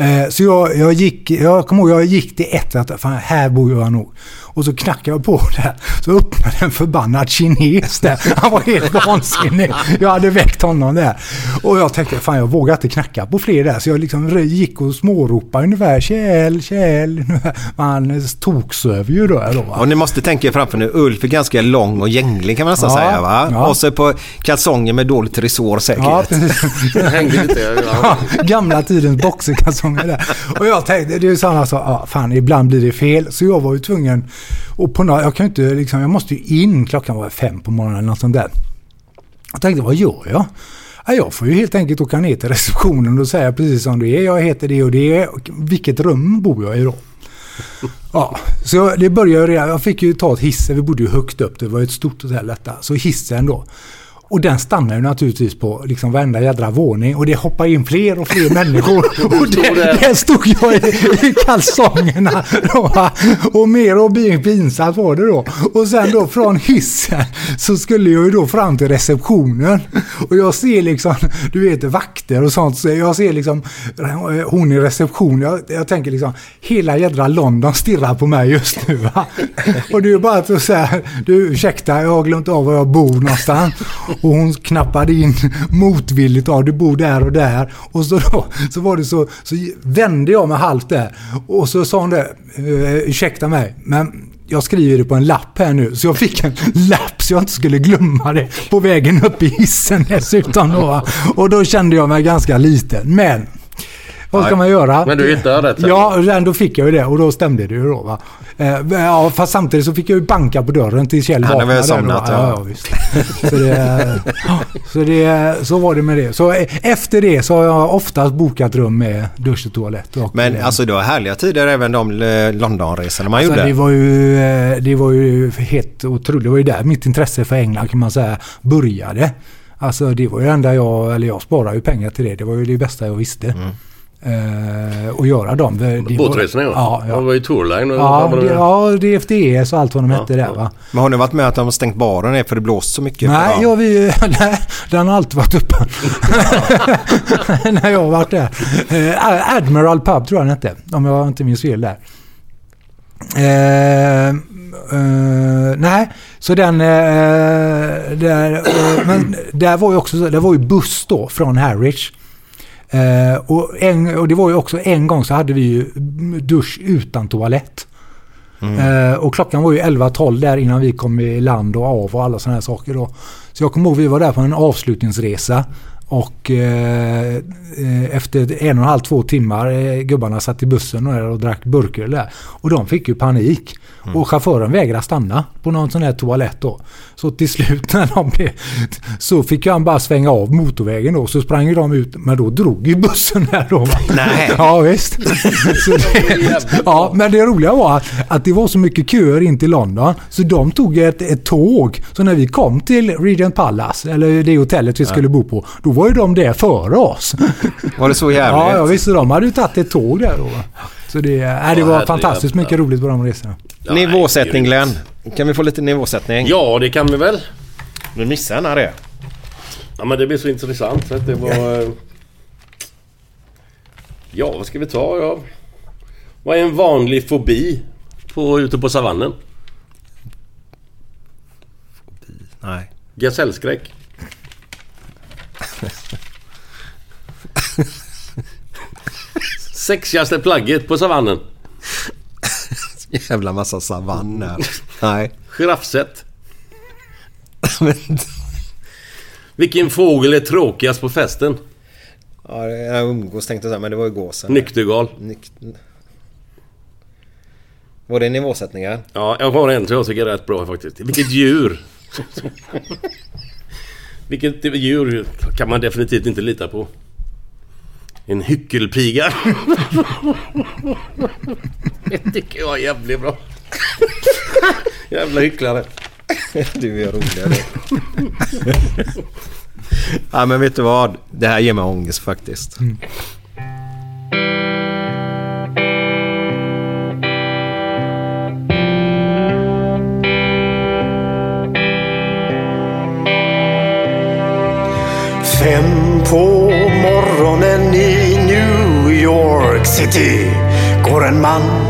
Eh, 0.00 0.28
så 0.30 0.42
jag, 0.42 0.76
jag 0.76 0.92
gick, 0.92 1.30
jag 1.30 1.66
kommer 1.66 1.82
ihåg, 1.82 1.90
jag 1.90 2.04
gick 2.04 2.36
till 2.36 2.46
ett, 2.50 2.74
att 2.76 3.00
fan, 3.00 3.16
här 3.22 3.48
bor 3.48 3.72
jag 3.80 3.92
nog. 3.92 4.12
Och 4.52 4.64
så 4.64 4.74
knackade 4.76 5.10
jag 5.10 5.24
på 5.24 5.40
där. 5.56 5.76
Så 6.04 6.10
öppnade 6.18 6.56
en 6.60 6.70
förbannad 6.70 7.28
kines 7.28 8.00
där. 8.00 8.20
Han 8.36 8.50
var 8.50 8.60
helt 8.60 9.06
vansinnig. 9.06 9.72
Jag 10.00 10.10
hade 10.10 10.30
väckt 10.30 10.62
honom 10.62 10.94
där. 10.94 11.16
Och 11.62 11.78
jag 11.78 11.92
tänkte, 11.94 12.16
fan 12.16 12.36
jag 12.36 12.46
vågar 12.46 12.74
inte 12.74 12.88
knacka 12.88 13.26
på 13.26 13.38
fler 13.38 13.64
där. 13.64 13.78
Så 13.78 13.90
jag 13.90 14.00
liksom 14.00 14.38
gick 14.48 14.80
och 14.80 14.94
småropade 14.94 15.64
ungefär, 15.64 16.00
Kjell, 16.00 16.62
Kjell. 16.62 17.24
Han 17.76 18.22
toksöv 18.40 19.10
ju 19.10 19.26
då. 19.26 19.44
då? 19.52 19.60
Och 19.60 19.88
ni 19.88 19.94
måste 19.94 20.20
tänka 20.22 20.48
er 20.48 20.52
framför 20.52 20.78
nu, 20.78 20.90
Ulf 20.94 21.24
är 21.24 21.28
ganska 21.28 21.62
lång 21.62 22.00
och 22.00 22.08
gänglig 22.08 22.56
kan 22.56 22.64
man 22.64 22.72
nästan 22.72 22.90
Ja, 22.90 22.96
säga 22.96 23.20
va? 23.20 23.48
ja. 23.50 23.66
Och 23.66 23.76
så 23.76 23.90
på 23.92 24.12
kalsonger 24.42 24.92
med 24.92 25.06
dåligt 25.06 25.38
resår 25.38 25.78
säkert. 25.78 26.04
Ja, 26.04 26.24
precis. 26.28 27.02
Hängde 27.02 27.42
lite, 27.42 27.60
ja. 27.60 27.92
Ja, 28.02 28.42
gamla 28.42 28.82
tidens 28.82 29.22
boxerkalsonger 29.22 29.89
där. 29.94 30.28
Och 30.58 30.66
jag 30.66 30.86
tänkte, 30.86 31.18
det 31.18 31.26
är 31.26 31.30
ju 31.30 31.36
samma 31.36 31.66
sak, 31.66 31.82
ah, 31.84 32.06
fan 32.06 32.32
ibland 32.32 32.68
blir 32.68 32.80
det 32.80 32.92
fel. 32.92 33.32
Så 33.32 33.44
jag 33.44 33.60
var 33.60 33.74
ju 33.74 33.80
tvungen, 33.80 34.24
och 34.76 34.94
på 34.94 35.04
jag 35.04 35.34
kan 35.34 35.46
ju 35.46 35.48
inte 35.48 35.74
liksom, 35.74 36.00
jag 36.00 36.10
måste 36.10 36.34
ju 36.34 36.62
in, 36.62 36.86
klockan 36.86 37.16
var 37.16 37.30
fem 37.30 37.60
på 37.60 37.70
morgonen 37.70 37.98
eller 37.98 38.08
något 38.08 38.20
sånt 38.20 38.34
där. 38.34 38.48
Jag 39.52 39.60
tänkte, 39.60 39.82
vad 39.82 39.94
gör 39.94 40.22
jag? 40.30 40.44
Ja, 41.06 41.12
jag 41.12 41.34
får 41.34 41.48
ju 41.48 41.54
helt 41.54 41.74
enkelt 41.74 42.00
åka 42.00 42.20
ner 42.20 42.36
till 42.36 42.48
receptionen 42.48 43.18
och 43.18 43.28
säga 43.28 43.52
precis 43.52 43.82
som 43.82 43.98
det 43.98 44.08
är. 44.08 44.22
Jag 44.22 44.42
heter 44.42 44.68
det 44.68 44.82
och 44.82 44.90
det. 44.90 45.26
Och 45.26 45.50
vilket 45.58 46.00
rum 46.00 46.42
bor 46.42 46.64
jag 46.64 46.78
i 46.78 46.84
då? 46.84 46.94
Ja, 48.12 48.38
så 48.64 48.96
det 48.96 49.10
började 49.10 49.46
redan. 49.46 49.68
Jag 49.68 49.82
fick 49.82 50.02
ju 50.02 50.14
ta 50.14 50.32
ett 50.32 50.38
hissen. 50.38 50.76
Vi 50.76 50.82
bodde 50.82 51.02
ju 51.02 51.08
högt 51.08 51.40
upp. 51.40 51.58
Det 51.58 51.68
var 51.68 51.78
ju 51.78 51.84
ett 51.84 51.90
stort 51.90 52.22
hotell 52.22 52.46
detta. 52.46 52.72
Så 52.80 52.94
hissen 52.94 53.46
då. 53.46 53.64
Och 54.30 54.40
den 54.40 54.58
stannar 54.58 54.94
ju 54.94 55.02
naturligtvis 55.02 55.58
på 55.58 55.84
liksom 55.86 56.12
varenda 56.12 56.40
jädra 56.40 56.70
våning 56.70 57.16
och 57.16 57.26
det 57.26 57.34
hoppar 57.34 57.66
in 57.66 57.84
fler 57.84 58.18
och 58.18 58.28
fler 58.28 58.54
människor. 58.54 58.98
Och 59.40 59.50
där, 59.50 60.00
där 60.00 60.14
stod 60.14 60.46
jag 60.46 60.74
i, 60.74 61.26
i 61.26 61.34
kalsongerna. 61.46 62.44
Då, 62.72 63.10
och 63.52 63.68
mer 63.68 63.98
och 63.98 64.12
mer 64.12 64.38
pinsamt 64.38 64.96
var 64.96 65.16
det 65.16 65.26
då. 65.26 65.44
Och 65.74 65.88
sen 65.88 66.10
då 66.10 66.26
från 66.26 66.56
hissen 66.56 67.24
så 67.58 67.76
skulle 67.76 68.10
jag 68.10 68.24
ju 68.24 68.30
då 68.30 68.46
fram 68.46 68.78
till 68.78 68.88
receptionen. 68.88 69.80
Och 70.28 70.36
jag 70.36 70.54
ser 70.54 70.82
liksom, 70.82 71.14
du 71.52 71.70
vet 71.70 71.84
vakter 71.84 72.42
och 72.42 72.52
sånt. 72.52 72.78
Så 72.78 72.88
jag 72.88 73.16
ser 73.16 73.32
liksom 73.32 73.62
hon 74.46 74.72
i 74.72 74.80
receptionen. 74.80 75.40
Jag, 75.40 75.60
jag 75.68 75.88
tänker 75.88 76.10
liksom, 76.10 76.32
hela 76.60 76.96
jädra 76.96 77.28
London 77.28 77.74
stirrar 77.74 78.14
på 78.14 78.26
mig 78.26 78.50
just 78.50 78.88
nu. 78.88 78.94
Va? 78.94 79.26
Och 79.92 80.02
det 80.02 80.12
är 80.12 80.18
bara 80.18 80.38
att 80.38 80.62
säga, 80.62 80.88
du 81.26 81.34
ursäkta, 81.34 82.02
jag 82.02 82.10
har 82.10 82.22
glömt 82.22 82.48
av 82.48 82.64
var 82.64 82.74
jag 82.74 82.88
bor 82.88 83.14
någonstans. 83.14 83.74
Och 84.22 84.30
hon 84.30 84.52
knappade 84.54 85.12
in 85.12 85.34
motvilligt 85.70 86.48
av 86.48 86.64
du 86.64 86.72
bor 86.72 86.96
där 86.96 87.22
och 87.24 87.32
där. 87.32 87.72
Och 87.92 88.06
så, 88.06 88.18
då, 88.18 88.46
så 88.70 88.80
var 88.80 88.96
det 88.96 89.04
så, 89.04 89.26
så 89.42 89.54
vände 89.82 90.32
jag 90.32 90.48
mig 90.48 90.58
halvt 90.58 90.88
där. 90.88 91.16
Och 91.46 91.68
så 91.68 91.84
sa 91.84 92.00
hon 92.00 92.10
det, 92.10 92.20
"Eh, 92.56 92.94
ursäkta 92.94 93.48
mig, 93.48 93.74
men 93.84 94.12
jag 94.46 94.62
skriver 94.62 94.98
det 94.98 95.04
på 95.04 95.14
en 95.14 95.24
lapp 95.26 95.58
här 95.58 95.72
nu. 95.72 95.96
Så 95.96 96.06
jag 96.06 96.16
fick 96.16 96.44
en 96.44 96.52
lapp 96.74 97.22
så 97.22 97.34
jag 97.34 97.42
inte 97.42 97.52
skulle 97.52 97.78
glömma 97.78 98.32
det 98.32 98.48
på 98.70 98.80
vägen 98.80 99.24
upp 99.24 99.42
i 99.42 99.46
hissen 99.48 100.04
dessutom. 100.08 100.68
Då. 100.72 101.02
Och 101.36 101.50
då 101.50 101.64
kände 101.64 101.96
jag 101.96 102.08
mig 102.08 102.22
ganska 102.22 102.58
liten. 102.58 103.14
Men 103.14 103.46
vad 104.30 104.46
ska 104.46 104.56
man 104.56 104.68
göra? 104.68 105.06
Men 105.06 105.18
du 105.18 105.36
hittade 105.36 105.68
rätt. 105.70 105.76
Ja, 105.78 106.40
då 106.40 106.54
fick 106.54 106.78
jag 106.78 106.86
ju 106.86 106.92
det 106.92 107.04
och 107.04 107.18
då 107.18 107.32
stämde 107.32 107.66
det 107.66 107.74
ju 107.74 107.82
då. 107.82 108.02
Va? 108.02 108.18
Eh, 108.60 108.80
ja, 108.90 109.30
fast 109.34 109.52
samtidigt 109.52 109.86
så 109.86 109.94
fick 109.94 110.10
jag 110.10 110.18
ju 110.18 110.26
banka 110.26 110.62
på 110.62 110.72
dörren 110.72 111.06
till 111.06 111.22
Kjell 111.22 111.44
Han 111.44 111.56
vaknade 111.56 111.78
då. 111.80 111.82
somnat, 111.84 112.24
ja. 112.28 112.48
ja. 112.56 112.62
visst. 112.62 112.86
Så, 113.50 113.56
det, 113.56 114.20
så, 114.92 114.98
det, 114.98 115.56
så 115.62 115.78
var 115.78 115.94
det 115.94 116.02
med 116.02 116.16
det. 116.16 116.32
Så 116.32 116.52
eh, 116.52 116.66
efter 116.82 117.20
det 117.20 117.42
så 117.42 117.56
har 117.56 117.64
jag 117.64 117.94
oftast 117.94 118.34
bokat 118.34 118.74
rum 118.74 118.98
med 118.98 119.26
dusch 119.36 119.66
och 119.66 119.72
toalett. 119.72 120.16
Och, 120.16 120.34
Men 120.34 120.62
alltså 120.62 120.84
det 120.84 120.92
var 120.92 121.02
härliga 121.02 121.34
tider 121.34 121.66
även 121.66 121.92
de 121.92 122.22
eh, 122.22 122.52
Londonresorna 122.52 123.30
man 123.30 123.38
Alltså, 123.38 123.52
gjorde. 123.52 123.66
det, 123.68 123.72
var 123.72 123.88
ju, 123.90 124.80
det 124.80 124.94
var 124.94 125.10
ju 125.12 125.50
helt 125.50 126.04
otroligt. 126.04 126.42
Det 126.44 126.50
var 126.50 126.56
ju 126.56 126.62
där 126.62 126.82
mitt 126.84 127.06
intresse 127.06 127.44
för 127.44 127.56
England 127.56 127.88
kan 127.90 128.00
man 128.00 128.10
säga 128.10 128.38
började. 128.62 129.30
Alltså 129.78 130.10
det 130.14 130.28
var 130.28 130.40
ju 130.40 130.46
det 130.46 130.52
enda 130.52 130.74
jag, 130.74 131.14
eller 131.14 131.26
jag 131.26 131.42
sparade 131.42 131.74
ju 131.76 131.80
pengar 131.82 132.10
till 132.10 132.24
det. 132.24 132.34
Det 132.34 132.44
var 132.44 132.54
ju 132.54 132.64
det 132.64 132.76
bästa 132.78 133.06
jag 133.06 133.14
visste. 133.14 133.46
Mm. 133.46 133.68
Eh, 134.22 135.10
att 135.18 135.28
göra 135.28 135.54
dem. 135.54 136.04
Båtresorna 136.18 136.62
ja. 136.64 136.70
Ja, 136.74 137.04
ja. 137.08 137.16
Det 137.16 137.22
var 137.22 137.32
ju 137.32 137.40
Tourline 137.40 137.90
och 137.90 137.96
Ja, 137.96 138.32
det, 138.40 138.46
ja, 138.46 138.90
DFDS 138.90 139.72
och 139.72 139.78
allt 139.78 139.94
vad 139.94 140.04
de 140.04 140.10
hette 140.10 140.34
där 140.36 140.48
va. 140.54 140.70
Men 140.92 141.02
har 141.02 141.08
ni 141.08 141.16
varit 141.16 141.32
med 141.32 141.48
att 141.48 141.54
de 141.54 141.64
har 141.66 141.70
stängt 141.70 141.96
baren 141.96 142.32
ner 142.32 142.44
för 142.44 142.54
det 142.54 142.60
blåst 142.60 142.94
så 142.94 143.02
mycket? 143.02 143.30
Nej, 143.30 143.50
Ja. 143.56 143.62
ja, 143.62 143.74
vi, 143.74 144.12
nej, 144.40 144.60
den 144.90 145.08
har 145.08 145.16
alltid 145.16 145.34
varit 145.34 145.54
öppen. 145.54 145.86
När 147.82 147.90
jag 147.90 148.02
har 148.04 148.10
varit 148.10 148.30
där. 148.30 148.48
Eh, 148.88 149.54
Admiral 149.56 150.00
Pub 150.00 150.26
tror 150.26 150.40
jag 150.40 150.46
den 150.46 150.48
hette. 150.50 150.74
Om 150.96 151.04
jag 151.04 151.28
inte 151.28 151.44
minns 151.44 151.62
fel 151.62 151.80
där. 151.80 151.98
Eh, 153.36 154.28
eh, 154.28 154.34
nej, 155.76 156.08
så 156.38 156.54
den... 156.54 156.80
Eh, 156.80 156.86
där, 158.16 158.52
eh, 158.52 159.06
men 159.06 159.36
där 159.52 159.76
var 159.76 159.90
ju 159.90 159.96
också 159.96 160.18
så- 160.18 160.28
det 160.28 160.40
var 160.40 160.52
ju 160.52 160.58
buss 160.58 161.06
då 161.08 161.28
från 161.28 161.56
Harwich. 161.56 162.12
Eh, 162.90 163.40
och, 163.46 163.82
en, 163.82 164.18
och 164.18 164.28
det 164.28 164.34
var 164.34 164.48
ju 164.48 164.54
också 164.54 164.78
en 164.80 165.06
gång 165.06 165.24
så 165.24 165.34
hade 165.34 165.52
vi 165.52 165.60
ju 165.60 165.84
dusch 166.40 166.80
utan 166.82 167.28
toalett. 167.28 167.86
Eh, 168.62 169.14
och 169.14 169.34
klockan 169.34 169.62
var 169.62 169.72
ju 169.72 169.78
11-12 169.78 170.40
där 170.40 170.56
innan 170.56 170.80
vi 170.80 170.92
kom 170.92 171.20
i 171.20 171.40
land 171.40 171.76
och 171.76 171.84
av 171.84 172.14
och 172.14 172.24
alla 172.24 172.38
sådana 172.38 172.54
här 172.54 172.60
saker 172.60 172.94
då. 172.94 173.10
Så 173.52 173.64
jag 173.64 173.72
kommer 173.72 173.90
ihåg 173.90 173.96
vi 173.96 174.06
var 174.06 174.20
där 174.20 174.32
på 174.32 174.40
en 174.40 174.52
avslutningsresa. 174.52 175.64
Och 176.10 176.50
eh, 176.50 177.34
eh, 177.78 178.16
efter 178.16 178.62
en 178.62 178.78
och 178.78 178.84
en 178.84 178.90
halv, 178.90 179.00
två 179.00 179.22
timmar 179.22 179.70
eh, 179.70 180.00
gubbarna 180.00 180.40
satt 180.40 180.62
i 180.62 180.66
bussen 180.66 181.06
och, 181.06 181.32
och 181.32 181.38
drack 181.38 181.64
burkar 181.64 182.08
där. 182.08 182.32
Och 182.34 182.70
de 182.70 182.86
fick 182.86 183.08
ju 183.08 183.14
panik. 183.14 183.74
Och 184.14 184.28
chauffören 184.28 184.72
vägrade 184.72 185.02
stanna 185.02 185.44
på 185.62 185.70
någon 185.70 185.90
sån 185.90 186.02
här 186.02 186.12
toalett 186.12 186.60
då. 186.60 186.80
Så 187.20 187.30
till 187.30 187.48
slut 187.48 187.92
när 187.92 188.10
de 188.14 188.30
blev, 188.30 188.50
så 189.18 189.42
fick 189.42 189.66
han 189.66 189.84
bara 189.84 189.98
svänga 189.98 190.30
av 190.30 190.54
motorvägen 190.54 191.14
då. 191.14 191.26
Så 191.26 191.42
sprang 191.42 191.68
ju 191.68 191.74
de 191.74 191.92
ut, 191.92 192.16
men 192.16 192.36
då 192.36 192.50
drog 192.50 192.86
ju 192.86 192.96
bussen 192.96 193.48
här 193.52 193.66
då. 193.70 193.86
Nej. 194.16 194.50
Ja 194.58 194.80
visst. 194.80 195.12
Så 195.84 195.90
det, 195.90 196.60
ja, 196.84 197.12
men 197.14 197.32
det 197.32 197.42
roliga 197.42 197.74
var 197.74 197.96
att, 197.96 198.04
att 198.28 198.44
det 198.44 198.52
var 198.52 198.68
så 198.68 198.78
mycket 198.78 199.10
köer 199.10 199.40
in 199.40 199.58
till 199.58 199.70
London. 199.70 200.14
Så 200.28 200.42
de 200.42 200.70
tog 200.70 200.98
ett, 200.98 201.22
ett 201.22 201.44
tåg. 201.44 202.02
Så 202.12 202.22
när 202.22 202.34
vi 202.34 202.46
kom 202.46 202.80
till 202.80 203.10
Regent 203.10 203.54
Palace, 203.54 204.10
eller 204.10 204.42
det 204.42 204.58
hotellet 204.58 205.00
vi 205.00 205.06
skulle 205.06 205.28
bo 205.28 205.44
på, 205.44 205.66
då 205.82 205.92
var 205.92 206.08
ju 206.08 206.14
de 206.14 206.34
där 206.34 206.52
före 206.52 206.96
oss. 206.96 207.34
Var 207.98 208.08
det 208.08 208.14
så 208.14 208.30
jävligt? 208.30 208.60
Ja, 208.60 208.76
ja 208.76 208.84
visst. 208.84 209.06
De 209.06 209.30
hade 209.30 209.46
ju 209.46 209.52
tagit 209.52 209.78
ett 209.78 209.90
tåg 209.90 210.20
där 210.20 210.34
då. 210.38 210.50
Så 211.08 211.20
det, 211.20 211.40
äh, 211.40 211.74
det 211.74 211.82
var 211.82 212.06
fantastiskt 212.06 212.54
mycket 212.54 212.78
roligt 212.78 213.00
på 213.00 213.06
de 213.06 213.26
resorna. 213.26 213.54
Nivåsättning 213.90 214.64
Glenn. 214.64 214.88
Kan 215.36 215.46
vi 215.46 215.54
få 215.54 215.62
lite 215.62 215.80
nivåsättning? 215.80 216.46
Ja, 216.46 216.78
det 216.78 216.90
kan 216.90 217.06
vi 217.06 217.16
väl. 217.16 217.40
Du 218.16 218.26
missade 218.26 218.68
en 218.68 218.76
det. 218.76 218.92
Ja, 219.98 220.04
men 220.04 220.18
det 220.18 220.26
blir 220.26 220.38
så 220.38 220.48
intressant. 220.48 221.06
Så 221.08 221.14
att 221.14 221.26
det 221.26 221.34
var... 221.34 221.82
eh, 221.82 221.88
Ja, 224.32 224.52
vad 224.52 224.66
ska 224.66 224.78
vi 224.78 224.86
ta? 224.86 225.18
Ja. 225.18 225.38
Vad 226.42 226.58
är 226.58 226.62
en 226.62 226.76
vanlig 226.76 227.28
fobi 227.28 227.82
på, 228.34 228.60
ute 228.60 228.78
på 228.78 228.88
savannen? 228.88 229.32
Nej. 232.60 232.90
Gasellskräck. 233.14 233.92
Sexigaste 239.74 240.38
plagget 240.38 240.88
på 240.88 240.98
savannen? 240.98 241.38
Jävla 243.10 243.52
massa 243.52 243.80
savanner. 243.80 244.56
Nej. 245.02 245.30
Giraffsätt. 245.58 246.24
Vilken 249.56 249.90
fågel 249.90 250.34
är 250.34 250.40
tråkigast 250.40 251.00
på 251.00 251.08
festen? 251.08 251.56
Ja, 252.48 252.68
jag 252.68 253.08
umgås 253.10 253.46
tänkte 253.46 253.66
jag 253.68 253.72
säga, 253.72 253.78
men 253.80 253.90
det 253.90 253.96
var 253.96 254.04
ju 254.04 254.10
gåsen. 254.10 254.52
Nyktergal. 254.54 255.08
Nykt- 255.20 255.52
Var 258.06 258.20
det 258.20 258.28
nivåsättningar? 258.28 259.00
Ja, 259.12 259.36
jag 259.40 259.50
har 259.50 259.68
en 259.68 259.86
som 259.86 259.96
jag 259.96 260.06
tycker 260.06 260.26
är 260.26 260.30
rätt 260.32 260.46
bra 260.46 260.66
faktiskt. 260.66 261.00
Vilket 261.00 261.30
djur! 261.30 261.80
Vilket 264.28 264.64
djur 264.64 265.24
kan 265.56 265.68
man 265.68 265.80
definitivt 265.80 266.26
inte 266.26 266.40
lita 266.40 266.68
på? 266.68 266.86
En 268.26 268.40
hyckelpiga. 268.42 269.32
Det 272.04 272.18
tycker 272.32 272.58
jag 272.60 272.78
är 272.78 272.82
jävligt 272.82 273.20
bra. 273.20 273.38
Jävla 275.08 275.40
hycklare. 275.40 275.84
Du 276.74 277.02
är 277.02 277.12
roligare. 277.12 277.54
ja, 280.32 280.46
men 280.46 280.60
vet 280.60 280.76
du 280.76 280.82
vad? 280.82 281.16
Det 281.30 281.46
här 281.46 281.58
ger 281.60 281.72
mig 281.72 281.84
ångest 281.84 282.18
faktiskt. 282.18 282.78
Fem 295.60 296.20
på 296.30 296.70
morgonen 297.02 297.94
i 297.94 298.36
New 298.46 299.12
York 299.12 299.86
City 299.86 300.50
går 301.04 301.26
en 301.26 301.40
man 301.40 301.89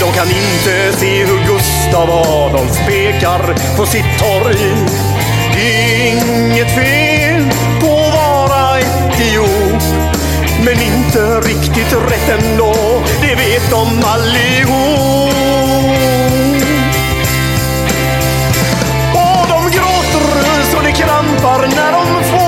De 0.00 0.12
kan 0.12 0.26
inte 0.26 0.98
se 0.98 1.24
hur 1.24 1.38
Gustav 1.46 2.10
Adolf 2.10 2.86
pekar 2.86 3.54
på 3.76 3.86
sitt 3.86 4.18
torg. 4.18 4.56
Inget 6.06 6.74
fel 6.74 7.44
på 7.80 7.86
att 7.86 8.14
vara 8.14 8.78
etiop. 8.78 9.82
Men 10.64 10.82
inte 10.82 11.40
riktigt 11.40 11.92
rätt 11.92 12.40
ändå, 12.40 12.74
det 13.20 13.34
vet 13.34 13.70
de 13.70 14.04
allihop. 14.04 15.34
Och 19.14 19.48
de 19.48 19.70
gråter 19.70 20.62
så 20.72 20.80
det 20.80 20.92
krampar 20.92 21.66
när 21.76 21.92
de 21.92 22.24
får 22.24 22.47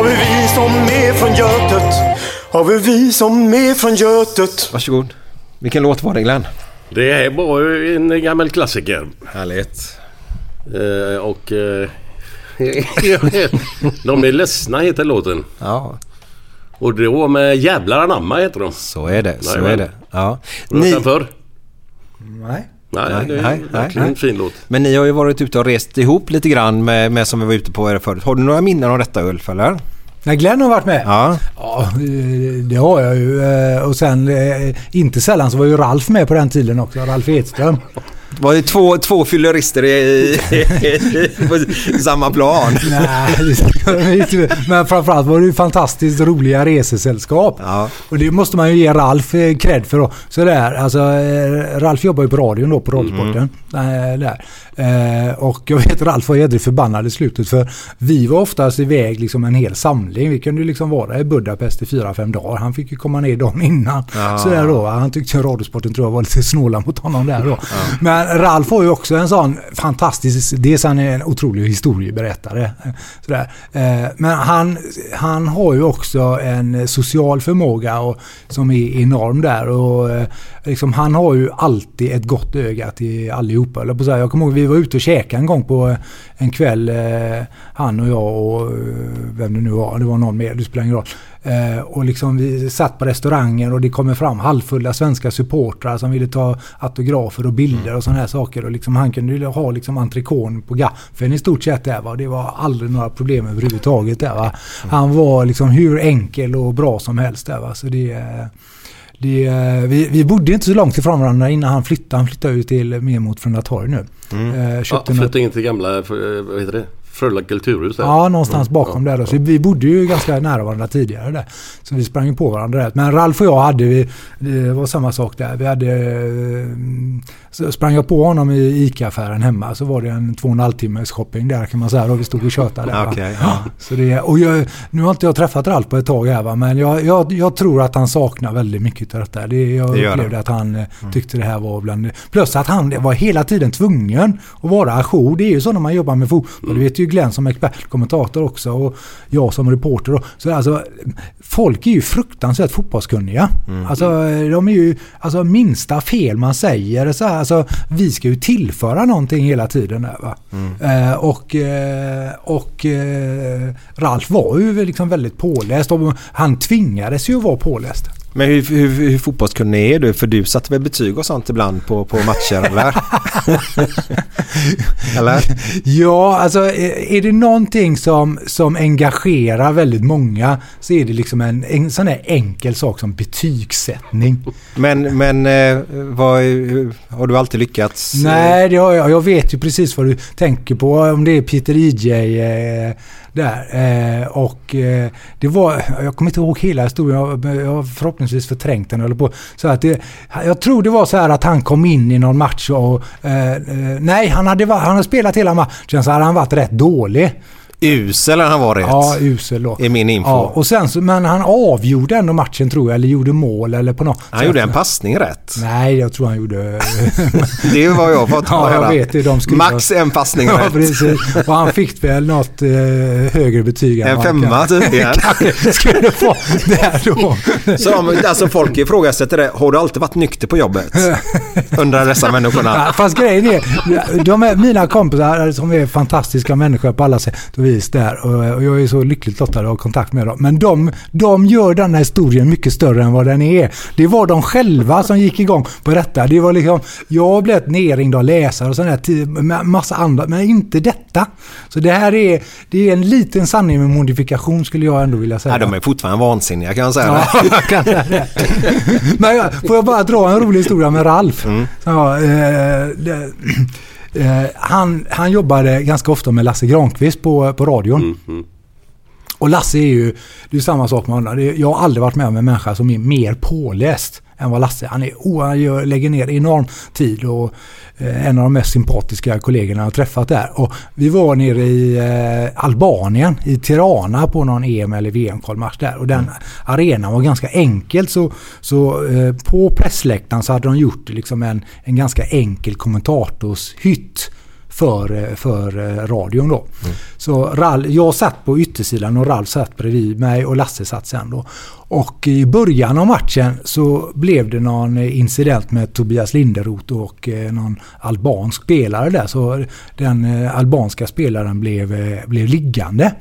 av 0.00 0.06
hur 0.06 0.16
vi 0.16 0.48
som 0.48 0.72
är 0.72 1.12
från 1.12 1.34
Götet 1.34 1.94
har 2.50 2.64
vi 2.64 2.78
vi 2.78 3.12
som 3.12 3.54
är 3.54 3.74
från 3.74 3.94
Götet. 3.94 4.72
Varsågod. 4.72 5.14
Vilken 5.58 5.82
låt 5.82 6.02
var 6.02 6.14
det 6.14 6.22
Glenn? 6.22 6.46
Det 6.90 7.12
är 7.12 7.30
bara 7.30 7.94
en 7.94 8.22
gammal 8.22 8.50
klassiker. 8.50 9.08
Härligt. 9.26 9.98
Eh, 10.74 11.16
och... 11.16 11.52
Eh, 11.52 11.88
de 14.04 14.24
är 14.24 14.32
ledsna 14.32 14.80
heter 14.80 15.04
låten. 15.04 15.44
Ja. 15.58 15.98
Och 16.72 16.94
då 16.94 17.28
med 17.28 17.56
Jävlar 17.56 17.98
anamma 17.98 18.38
heter 18.38 18.60
de. 18.60 18.72
Så 18.72 19.06
är 19.06 19.22
det. 19.22 19.36
Så 19.40 19.50
Jajamän. 19.50 19.72
är 19.72 19.76
det. 19.76 19.90
Ja. 20.10 20.38
Har 20.70 20.92
den 20.92 21.02
förr? 21.02 21.26
Nej. 22.18 22.68
Nej, 22.90 23.26
det 23.28 23.38
är 23.38 23.72
verkligen 23.72 24.08
en 24.08 24.16
fin 24.16 24.36
låt. 24.36 24.52
Men 24.68 24.82
ni 24.82 24.96
har 24.96 25.04
ju 25.04 25.12
varit 25.12 25.40
ute 25.40 25.58
och 25.58 25.64
rest 25.64 25.98
ihop 25.98 26.30
lite 26.30 26.48
grann 26.48 26.84
med, 26.84 27.12
med 27.12 27.26
som 27.26 27.40
vi 27.40 27.46
var 27.46 27.54
ute 27.54 27.72
på 27.72 27.90
er 27.90 27.98
förut. 27.98 28.24
Har 28.24 28.34
du 28.34 28.42
några 28.42 28.60
minnen 28.60 28.90
av 28.90 28.98
detta 28.98 29.22
Ulf 29.22 29.48
eller? 29.48 29.76
När 30.22 30.34
Glenn 30.34 30.60
har 30.60 30.68
varit 30.68 30.84
med? 30.86 31.02
Ja. 31.06 31.38
Ja, 31.56 31.82
eh, 31.82 32.64
det 32.64 32.76
har 32.76 33.00
jag 33.00 33.16
ju. 33.16 33.42
Eh, 33.42 33.82
Och 33.82 33.96
sen 33.96 34.28
eh, 34.28 34.76
inte 34.90 35.20
sällan 35.20 35.50
så 35.50 35.58
var 35.58 35.64
ju 35.64 35.76
Ralf 35.76 36.08
med 36.08 36.28
på 36.28 36.34
den 36.34 36.48
tiden 36.50 36.80
också. 36.80 37.00
Ralf 37.00 37.28
Edström. 37.28 37.76
Det 38.36 38.42
var 38.42 38.52
ju 38.52 38.62
två, 38.62 38.96
två 38.98 39.24
fyllerister 39.24 39.84
i, 39.84 40.38
på 41.48 41.58
samma 42.00 42.30
plan. 42.30 42.72
Nej, 43.86 44.26
men 44.68 44.86
framförallt 44.86 45.26
var 45.26 45.40
det 45.40 45.46
ju 45.46 45.52
fantastiskt 45.52 46.20
roliga 46.20 46.64
resesällskap. 46.64 47.60
Och 48.08 48.18
det 48.18 48.30
måste 48.30 48.56
man 48.56 48.70
ju 48.70 48.76
ge 48.76 48.92
Ralf 48.92 49.34
eh, 49.34 49.56
cred 49.56 49.86
för. 49.86 49.98
Då. 49.98 50.12
Så 50.28 50.44
där, 50.44 50.74
alltså, 50.74 50.98
eh, 50.98 51.80
Ralf 51.80 52.04
jobbar 52.04 52.22
ju 52.22 52.28
på 52.28 52.36
radion 52.36 52.70
då, 52.70 52.80
på 52.80 52.90
Radiosporten. 52.92 53.48
Eh, 53.74 54.18
där. 54.18 54.44
Eh, 54.80 55.34
och 55.34 55.62
jag 55.70 55.76
vet 55.78 56.02
Ralf 56.02 56.28
var 56.28 56.36
jädrigt 56.36 56.64
förbannad 56.64 57.06
i 57.06 57.10
slutet 57.10 57.48
för 57.48 57.70
vi 57.98 58.26
var 58.26 58.40
oftast 58.40 58.78
iväg 58.78 59.20
liksom 59.20 59.44
en 59.44 59.54
hel 59.54 59.74
samling. 59.74 60.30
Vi 60.30 60.38
kunde 60.38 60.60
ju 60.60 60.66
liksom 60.66 60.90
vara 60.90 61.18
i 61.18 61.24
Budapest 61.24 61.82
i 61.82 61.86
fyra, 61.86 62.14
fem 62.14 62.32
dagar. 62.32 62.56
Han 62.58 62.74
fick 62.74 62.90
ju 62.92 62.96
komma 62.96 63.20
ner 63.20 63.36
dagen 63.36 63.62
innan. 63.62 64.04
Ja. 64.14 64.38
Så 64.38 64.48
där 64.48 64.66
då. 64.66 64.86
Han 64.86 65.10
tyckte 65.10 65.42
Radiosporten 65.42 65.94
tror 65.94 66.06
jag 66.06 66.12
var 66.12 66.22
lite 66.22 66.42
snåla 66.42 66.80
mot 66.80 66.98
honom 66.98 67.26
där 67.26 67.44
då. 67.44 67.58
Men 68.00 68.38
Ralf 68.38 68.70
har 68.70 68.82
ju 68.82 68.88
också 68.88 69.14
en 69.16 69.28
sån 69.28 69.56
fantastisk, 69.74 70.54
dels 70.56 70.84
han 70.84 70.98
är 70.98 71.14
en 71.14 71.22
otrolig 71.22 71.68
historieberättare. 71.68 72.70
Sådär. 73.26 73.52
Eh, 73.72 74.08
Men 74.16 74.38
han, 74.38 74.78
han 75.12 75.48
har 75.48 75.74
ju 75.74 75.82
också 75.82 76.20
en 76.42 76.88
social 76.88 77.40
förmåga 77.40 78.00
och, 78.00 78.16
som 78.48 78.70
är 78.70 79.00
enorm 79.00 79.40
där. 79.40 79.68
Och, 79.68 80.10
eh, 80.10 80.26
liksom, 80.64 80.92
han 80.92 81.14
har 81.14 81.34
ju 81.34 81.50
alltid 81.56 82.12
ett 82.12 82.24
gott 82.24 82.56
öga 82.56 82.90
till 82.90 83.30
allihopa. 83.30 83.82
eller 83.82 83.94
på 83.94 84.04
så 84.04 84.10
här. 84.10 84.18
Jag 84.18 84.30
kommer 84.30 84.46
ihåg 84.46 84.54
vi 84.54 84.66
var 84.70 84.76
ute 84.76 84.96
och 84.96 85.00
käkade 85.00 85.40
en 85.40 85.46
gång 85.46 85.64
på 85.64 85.88
eh, 85.88 85.96
en 86.36 86.50
kväll. 86.50 86.88
Eh, 86.88 87.44
han 87.74 88.00
och 88.00 88.08
jag 88.08 88.36
och 88.36 88.66
eh, 88.66 88.76
vem 89.36 89.54
det 89.54 89.60
nu 89.60 89.70
var. 89.70 89.98
Det 89.98 90.04
var 90.04 90.18
någon 90.18 90.36
mer, 90.36 90.54
det 90.54 90.64
spelar 90.64 90.84
ingen 90.84 90.96
roll. 90.96 91.06
Och 91.84 92.04
liksom 92.04 92.36
vi 92.36 92.70
satt 92.70 92.98
på 92.98 93.04
restaurangen 93.04 93.72
och 93.72 93.80
det 93.80 93.88
kommer 93.88 94.14
fram 94.14 94.38
halvfulla 94.38 94.92
svenska 94.92 95.30
supportrar 95.30 95.98
som 95.98 96.10
ville 96.10 96.26
ta 96.26 96.58
autografer 96.78 97.46
och 97.46 97.52
bilder 97.52 97.96
och 97.96 98.04
sådana 98.04 98.20
här 98.20 98.26
saker. 98.26 98.64
Och 98.64 98.70
liksom 98.70 98.96
han 98.96 99.12
kunde 99.12 99.46
ha 99.46 99.70
liksom 99.70 99.98
entrecôten 99.98 100.62
på 100.62 100.74
gaffeln 100.74 101.32
i 101.32 101.38
stort 101.38 101.62
sett 101.62 101.84
där 101.84 102.00
va. 102.00 102.16
Det 102.16 102.26
var 102.26 102.54
aldrig 102.56 102.90
några 102.90 103.10
problem 103.10 103.46
överhuvudtaget 103.46 104.20
där 104.20 104.34
va. 104.34 104.52
Han 104.90 105.16
var 105.16 105.44
liksom 105.44 105.68
hur 105.68 105.98
enkel 105.98 106.56
och 106.56 106.74
bra 106.74 106.98
som 106.98 107.18
helst 107.18 107.46
där 107.46 107.60
va. 107.60 107.74
Så 107.74 107.86
det, 107.86 108.24
det, 109.22 109.46
eh, 109.46 109.80
vi, 109.88 110.08
vi 110.12 110.24
bodde 110.24 110.52
inte 110.52 110.66
så 110.66 110.74
långt 110.74 110.98
ifrån 110.98 111.20
varandra 111.20 111.50
innan 111.50 111.72
han 111.72 111.84
flyttade. 111.84 112.16
Han 112.20 112.26
flyttade 112.26 112.54
ju 112.54 112.62
till 112.62 113.00
mer 113.00 113.18
mot 113.20 113.40
Frölundatorg 113.40 113.88
nu. 113.88 114.04
Eh, 114.32 114.74
Ja, 114.76 114.84
köpte 114.84 115.12
något- 115.12 115.20
flytta 115.22 115.38
in 115.38 115.50
till 115.50 115.62
gamla, 115.62 115.98
eh, 115.98 116.04
vad 116.48 116.60
heter 116.60 116.72
det? 116.72 116.84
Frölunda 117.12 117.42
kulturhus 117.48 117.96
där. 117.96 118.04
Ja, 118.04 118.28
någonstans 118.28 118.68
Mm. 118.68 118.74
bakom 118.74 119.04
där 119.04 119.18
då. 119.18 119.26
Så 119.26 119.36
vi 119.38 119.58
bodde 119.58 119.86
ju 119.86 120.06
ganska 120.06 120.40
nära 120.40 120.64
varandra 120.64 120.88
tidigare 120.88 121.30
där. 121.30 121.44
Så 121.82 121.94
vi 121.94 122.04
sprang 122.04 122.26
ju 122.26 122.34
på 122.36 122.50
varandra 122.50 122.78
där. 122.82 122.90
Men 122.94 123.12
Ralf 123.12 123.40
och 123.40 123.46
jag 123.46 123.60
hade, 123.60 123.84
vi, 123.84 124.08
det 124.38 124.72
var 124.72 124.86
samma 124.86 125.12
sak 125.12 125.38
där. 125.38 125.56
Vi 125.56 125.66
hade, 125.66 125.86
eh, 125.86 126.66
så 127.52 127.72
sprang 127.72 127.94
jag 127.94 128.08
på 128.08 128.24
honom 128.24 128.50
i 128.50 128.84
ICA-affären 128.84 129.42
hemma 129.42 129.74
så 129.74 129.84
var 129.84 130.02
det 130.02 130.08
en 130.08 130.34
två 130.34 130.48
och 130.48 130.52
en 130.54 130.60
halv 130.60 130.72
timmes 130.72 131.10
shopping 131.10 131.48
där 131.48 131.66
kan 131.66 131.80
man 131.80 131.90
säga. 131.90 132.04
Och 132.12 132.20
vi 132.20 132.24
stod 132.24 132.44
och 132.44 132.50
tjötade 132.50 132.92
där. 132.92 133.06
Okej, 133.10 133.36
ja. 133.40 133.58
Så 133.78 133.94
det, 133.94 134.20
och 134.20 134.38
jag, 134.38 134.66
nu 134.90 135.02
har 135.02 135.10
inte 135.10 135.26
jag 135.26 135.36
träffat 135.36 135.66
Ralf 135.66 135.88
på 135.88 135.96
ett 135.96 136.06
tag 136.06 136.26
här 136.26 136.42
va. 136.42 136.56
Men 136.56 136.78
jag, 136.78 137.04
jag, 137.04 137.32
jag 137.32 137.56
tror 137.56 137.82
att 137.82 137.94
han 137.94 138.08
saknar 138.08 138.52
väldigt 138.52 138.82
mycket 138.82 139.14
av 139.14 139.20
detta. 139.20 139.46
Det, 139.46 139.74
jag 139.74 139.94
Det 139.94 140.08
upplevde 140.12 140.36
han. 140.36 140.40
att 140.40 140.48
han 140.48 140.76
eh, 140.76 140.84
tyckte 141.12 141.36
det 141.36 141.44
här 141.44 141.58
var 141.58 141.80
bland 141.80 142.10
Plus 142.30 142.56
att 142.56 142.66
han 142.66 142.94
var 143.02 143.12
hela 143.12 143.44
tiden 143.44 143.70
tvungen 143.70 144.38
att 144.62 144.70
vara 144.70 144.94
ajour. 144.94 145.36
Det 145.36 145.44
är 145.44 145.50
ju 145.50 145.60
så 145.60 145.72
när 145.72 145.80
man 145.80 145.94
jobbar 145.94 146.14
med 146.16 146.28
fotboll. 146.28 146.74
Det 146.74 146.80
vet 146.80 146.98
ju 146.98 147.06
Glenn 147.06 147.32
som 147.32 147.46
expertkommentator 147.46 148.42
också 148.44 148.70
och 148.72 148.96
jag 149.28 149.54
som 149.54 149.70
reporter. 149.70 150.12
då. 150.12 150.20
Så 150.38 150.54
alltså, 150.54 150.82
folk 151.42 151.86
är 151.86 151.90
ju 151.90 152.00
fruktansvärt 152.00 152.70
fotbollskunniga. 152.70 153.48
Alltså, 153.88 154.10
de 154.50 154.68
är 154.68 154.72
ju, 154.72 154.96
alltså 155.18 155.44
minsta 155.44 156.00
fel 156.00 156.36
man 156.36 156.54
säger, 156.54 157.12
så 157.12 157.24
här, 157.24 157.39
alltså, 157.40 157.66
vi 157.88 158.10
ska 158.10 158.28
ju 158.28 158.36
tillföra 158.36 159.04
någonting 159.04 159.44
hela 159.44 159.66
tiden. 159.66 160.02
Där, 160.02 160.16
va? 160.22 160.36
Eh, 160.80 161.12
och 161.12 161.54
eh, 161.54 162.32
och 162.44 162.86
eh, 162.86 163.74
Ralf 163.94 164.30
var 164.30 164.58
ju 164.58 164.84
liksom 164.84 165.08
väldigt 165.08 165.38
påläst 165.38 165.92
och 165.92 166.14
han 166.32 166.58
tvingades 166.58 167.28
ju 167.28 167.36
att 167.36 167.42
vara 167.42 167.56
påläst. 167.56 168.19
Men 168.32 168.48
hur, 168.48 168.62
hur, 168.62 168.88
hur 169.10 169.18
fotbollskunnig 169.18 169.92
är 169.92 169.98
du? 169.98 170.12
För 170.12 170.26
du 170.26 170.44
satte 170.44 170.72
väl 170.72 170.80
betyg 170.80 171.18
och 171.18 171.26
sånt 171.26 171.48
ibland 171.48 171.86
på, 171.86 172.04
på 172.04 172.16
matcher 172.16 172.66
eller? 172.66 172.94
eller? 175.18 175.42
Ja, 175.84 176.38
alltså 176.38 176.70
eh, 176.70 177.14
är 177.14 177.20
det 177.20 177.32
någonting 177.32 177.96
som, 177.96 178.38
som 178.46 178.76
engagerar 178.76 179.72
väldigt 179.72 180.04
många 180.04 180.58
så 180.80 180.92
är 180.92 181.04
det 181.04 181.12
liksom 181.12 181.40
en, 181.40 181.64
en 181.64 181.90
sån 181.90 182.06
här 182.06 182.22
enkel 182.24 182.74
sak 182.74 183.00
som 183.00 183.12
betygssättning. 183.12 184.44
Men, 184.74 185.18
men 185.18 185.46
eh, 185.46 185.78
vad, 185.90 186.42
har 187.08 187.26
du 187.26 187.38
alltid 187.38 187.60
lyckats? 187.60 188.14
Nej, 188.24 188.68
det 188.68 188.76
har 188.76 188.92
jag. 188.92 189.10
Jag 189.10 189.24
vet 189.24 189.54
ju 189.54 189.58
precis 189.58 189.96
vad 189.96 190.06
du 190.06 190.16
tänker 190.36 190.74
på. 190.74 191.00
Om 191.00 191.24
det 191.24 191.30
är 191.30 191.42
Peter 191.42 191.76
EJ 191.76 192.40
eh, 192.40 192.92
där. 193.32 194.20
Eh, 194.22 194.26
och 194.26 194.74
eh, 194.74 195.10
det 195.38 195.48
var, 195.48 195.82
jag 196.02 196.16
kommer 196.16 196.30
inte 196.30 196.40
ihåg 196.40 196.58
hela 196.58 196.82
historien. 196.82 197.18
Jag, 197.18 197.56
jag 197.56 197.74
har 197.74 197.82
förhoppningsvis 197.82 198.48
förträngt 198.48 198.90
den. 198.90 199.00
Eller 199.00 199.14
på. 199.14 199.30
Så 199.56 199.68
att 199.68 199.80
det, 199.80 200.00
jag 200.44 200.60
tror 200.60 200.82
det 200.82 200.90
var 200.90 201.04
så 201.06 201.16
här 201.16 201.28
att 201.28 201.44
han 201.44 201.62
kom 201.62 201.84
in 201.84 202.12
i 202.12 202.18
någon 202.18 202.38
match 202.38 202.70
och... 202.70 203.02
Eh, 203.22 203.52
eh 203.52 204.00
nej, 204.00 204.28
han 204.28 204.46
hade, 204.46 204.66
han 204.66 204.90
hade 204.90 205.04
spelat 205.04 205.36
hela 205.36 205.54
matchen 205.54 206.04
så 206.04 206.10
hade 206.10 206.24
han 206.24 206.34
varit 206.34 206.52
rätt 206.52 206.70
dålig. 206.70 207.34
Usel 207.82 208.40
har 208.40 208.46
han 208.46 208.60
varit. 208.60 208.86
Ja, 208.88 209.16
usel 209.20 209.62
då. 209.62 209.76
Är 209.80 209.88
min 209.88 210.10
info. 210.10 210.28
Ja, 210.30 210.52
och 210.54 210.66
sen 210.66 210.88
så, 210.88 211.00
men 211.00 211.24
han 211.24 211.42
avgjorde 211.42 212.16
ändå 212.16 212.32
matchen 212.32 212.70
tror 212.70 212.90
jag, 212.90 212.94
eller 212.94 213.08
gjorde 213.08 213.32
mål 213.32 213.74
eller 213.74 213.92
på 213.92 214.04
något 214.04 214.20
Han 214.30 214.46
gjorde 214.46 214.60
en 214.62 214.72
passning 214.72 215.18
rätt. 215.18 215.54
Nej, 215.60 215.98
jag 215.98 216.12
tror 216.12 216.26
han 216.26 216.36
gjorde... 216.36 216.56
Det 217.72 217.84
är 217.84 217.90
vad 217.96 218.12
jag 218.12 218.18
har 218.18 218.26
fått 218.26 218.44
Ja, 218.50 218.70
jag 218.72 218.80
höra. 218.80 218.90
vet. 218.90 219.24
De 219.24 219.40
skulle 219.40 219.56
Max 219.56 219.90
en 219.90 220.10
passning 220.10 220.46
Ja, 220.48 220.58
rätt. 220.66 220.72
precis. 220.72 221.46
Och 221.48 221.54
han 221.54 221.72
fick 221.72 222.04
väl 222.04 222.26
något 222.26 222.62
eh, 222.62 222.68
högre 223.32 223.62
betyg. 223.62 224.00
än 224.00 224.08
En 224.08 224.22
femma 224.22 224.66
tydligen. 224.66 225.14
skulle 225.72 226.10
få 226.10 226.36
där 226.66 227.02
då. 227.04 227.36
Så 227.78 227.90
de, 227.90 228.18
alltså 228.26 228.48
folk 228.48 228.78
ifrågasätter 228.78 229.36
det. 229.36 229.50
Har 229.54 229.72
du 229.72 229.78
alltid 229.78 230.00
varit 230.00 230.14
nykter 230.14 230.46
på 230.46 230.56
jobbet? 230.58 230.92
Undrar 231.78 232.06
dessa 232.06 232.32
människorna. 232.32 232.74
Ja, 232.86 232.92
fast 232.92 233.16
grejen 233.18 233.46
är, 233.46 234.24
de 234.24 234.42
är 234.42 234.56
mina 234.56 234.86
kompisar 234.86 235.52
som 235.52 235.72
är 235.72 235.86
fantastiska 235.86 236.56
människor 236.56 236.92
på 236.92 237.04
alla 237.04 237.18
sätt 237.18 237.36
och 237.70 237.76
vis 237.76 237.90
där. 237.90 238.26
Och, 238.26 238.64
jag 238.64 238.82
är 238.82 238.86
så 238.86 239.02
lyckligt 239.02 239.40
lottad 239.40 239.60
att 239.60 239.66
ha 239.66 239.76
kontakt 239.76 240.12
med 240.12 240.26
dem. 240.26 240.36
Men 240.40 240.58
de, 240.58 240.92
de 241.10 241.46
gör 241.46 241.74
den 241.74 241.94
här 241.94 241.98
historien 241.98 242.50
mycket 242.50 242.72
större 242.72 243.02
än 243.02 243.12
vad 243.12 243.26
den 243.26 243.42
är. 243.42 243.70
Det 243.96 244.06
var 244.06 244.26
de 244.26 244.42
själva 244.42 245.02
som 245.02 245.18
gick 245.18 245.40
igång 245.40 245.66
på 245.82 245.90
detta. 245.90 246.26
Det 246.26 246.40
var 246.40 246.52
liksom, 246.52 246.80
jag 247.08 247.42
blev 247.42 247.70
nerringd 247.70 248.14
av 248.14 248.24
läsare 248.24 248.68
och 248.68 248.76
sådär, 248.76 249.62
massa 249.64 249.94
andra, 249.94 250.26
men 250.26 250.40
inte 250.40 250.80
detta. 250.80 251.26
Så 251.68 251.80
det 251.80 251.92
här 251.92 252.14
är, 252.14 252.42
det 252.70 252.88
är 252.88 252.92
en 252.92 253.08
liten 253.08 253.46
sanning 253.46 253.80
med 253.80 253.90
modifikation 253.90 254.64
skulle 254.64 254.86
jag 254.86 255.02
ändå 255.02 255.16
vilja 255.16 255.38
säga. 255.38 255.52
Nej, 255.52 255.60
de 255.60 255.74
är 255.74 255.80
fortfarande 255.80 256.20
vansinniga 256.20 256.74
kan 256.74 256.84
jag 256.84 256.94
säga. 256.94 257.06
Ja, 257.32 257.42
jag 257.50 257.62
kan 257.62 257.84
säga 257.84 258.04
det. 258.08 258.28
Men 259.18 259.36
jag, 259.36 259.54
får 259.54 259.76
jag 259.76 259.84
bara 259.84 260.02
dra 260.02 260.30
en 260.30 260.40
rolig 260.40 260.60
historia 260.60 260.90
med 260.90 261.06
Ralf? 261.06 261.46
Ja, 261.84 262.16
eh, 262.16 262.86
det, 262.96 263.30
eh, 264.14 264.44
han, 264.54 265.06
han 265.10 265.32
jobbade 265.32 265.82
ganska 265.82 266.12
ofta 266.12 266.30
med 266.30 266.44
Lasse 266.44 266.66
Granqvist 266.66 267.22
på, 267.22 267.52
på 267.52 267.66
radion. 267.66 268.16
Och 269.38 269.48
Lasse 269.48 269.78
är 269.78 269.82
ju, 269.86 270.14
det 270.50 270.56
är 270.56 270.60
samma 270.60 270.88
sak 270.88 271.06
med 271.06 271.14
honom. 271.14 271.52
Jag 271.56 271.72
har 271.72 271.84
aldrig 271.84 272.02
varit 272.02 272.14
med 272.14 272.26
om 272.26 272.36
en 272.36 272.44
människa 272.44 272.74
som 272.74 272.90
är 272.90 272.98
mer 272.98 273.34
påläst 273.34 274.22
än 274.38 274.50
vad 274.50 274.60
Lasse. 274.60 274.86
Han, 274.86 275.02
är, 275.02 275.12
oh, 275.16 275.42
han 275.42 275.60
gör, 275.60 275.86
lägger 275.86 276.10
ner 276.10 276.30
enorm 276.30 276.66
tid 276.92 277.24
och 277.24 277.54
Eh, 278.00 278.26
en 278.26 278.38
av 278.38 278.44
de 278.44 278.52
mest 278.52 278.72
sympatiska 278.72 279.38
kollegorna 279.38 279.82
jag 279.82 279.94
träffat 279.94 280.28
där. 280.28 280.60
Och 280.60 280.72
vi 280.94 281.08
var 281.08 281.36
nere 281.36 281.62
i 281.62 281.96
eh, 281.98 282.64
Albanien, 282.64 283.36
i 283.44 283.56
Tirana 283.56 284.26
på 284.26 284.44
någon 284.44 284.64
EM 284.64 284.92
eller 284.92 285.10
VM-kvalmatch 285.10 285.78
där. 285.78 285.96
Och 285.96 286.06
den 286.06 286.30
arenan 286.64 287.12
var 287.12 287.20
ganska 287.20 287.48
enkel 287.48 288.08
så, 288.08 288.32
så 288.60 289.06
eh, 289.06 289.34
på 289.34 289.70
pressläktaren 289.70 290.42
så 290.42 290.52
hade 290.52 290.68
de 290.68 290.76
gjort 290.76 291.08
liksom 291.08 291.42
en, 291.42 291.64
en 291.84 291.96
ganska 291.96 292.22
enkel 292.22 292.74
kommentatorshytt 292.74 294.30
för, 294.70 295.36
för 295.36 295.78
eh, 295.78 296.06
radion 296.06 296.48
då. 296.48 296.66
Så 297.16 297.44
Ralf, 297.44 297.86
jag 297.88 298.14
satt 298.14 298.44
på 298.44 298.58
yttersidan 298.58 299.16
och 299.16 299.26
Ralf 299.26 299.48
satt 299.48 299.76
bredvid 299.76 300.20
mig 300.20 300.46
och 300.46 300.56
Lasse 300.56 300.84
satt 300.84 301.06
sen 301.06 301.30
då. 301.30 301.44
Och 301.88 302.28
i 302.28 302.46
början 302.46 302.98
av 302.98 303.06
matchen 303.06 303.52
så 303.64 304.10
blev 304.14 304.50
det 304.50 304.60
någon 304.60 304.96
eh, 304.96 305.18
incident 305.18 305.70
med 305.70 305.92
Tobias 305.92 306.34
Linderoth 306.34 306.92
och 306.92 307.28
eh, 307.28 307.52
någon 307.52 307.76
albansk 307.98 308.62
spelare 308.62 309.10
där. 309.10 309.26
Så 309.26 309.64
den 309.96 310.48
albanska 310.48 311.06
spelaren 311.06 311.60
blev, 311.60 311.88
blev 312.26 312.46
liggande. 312.46 313.12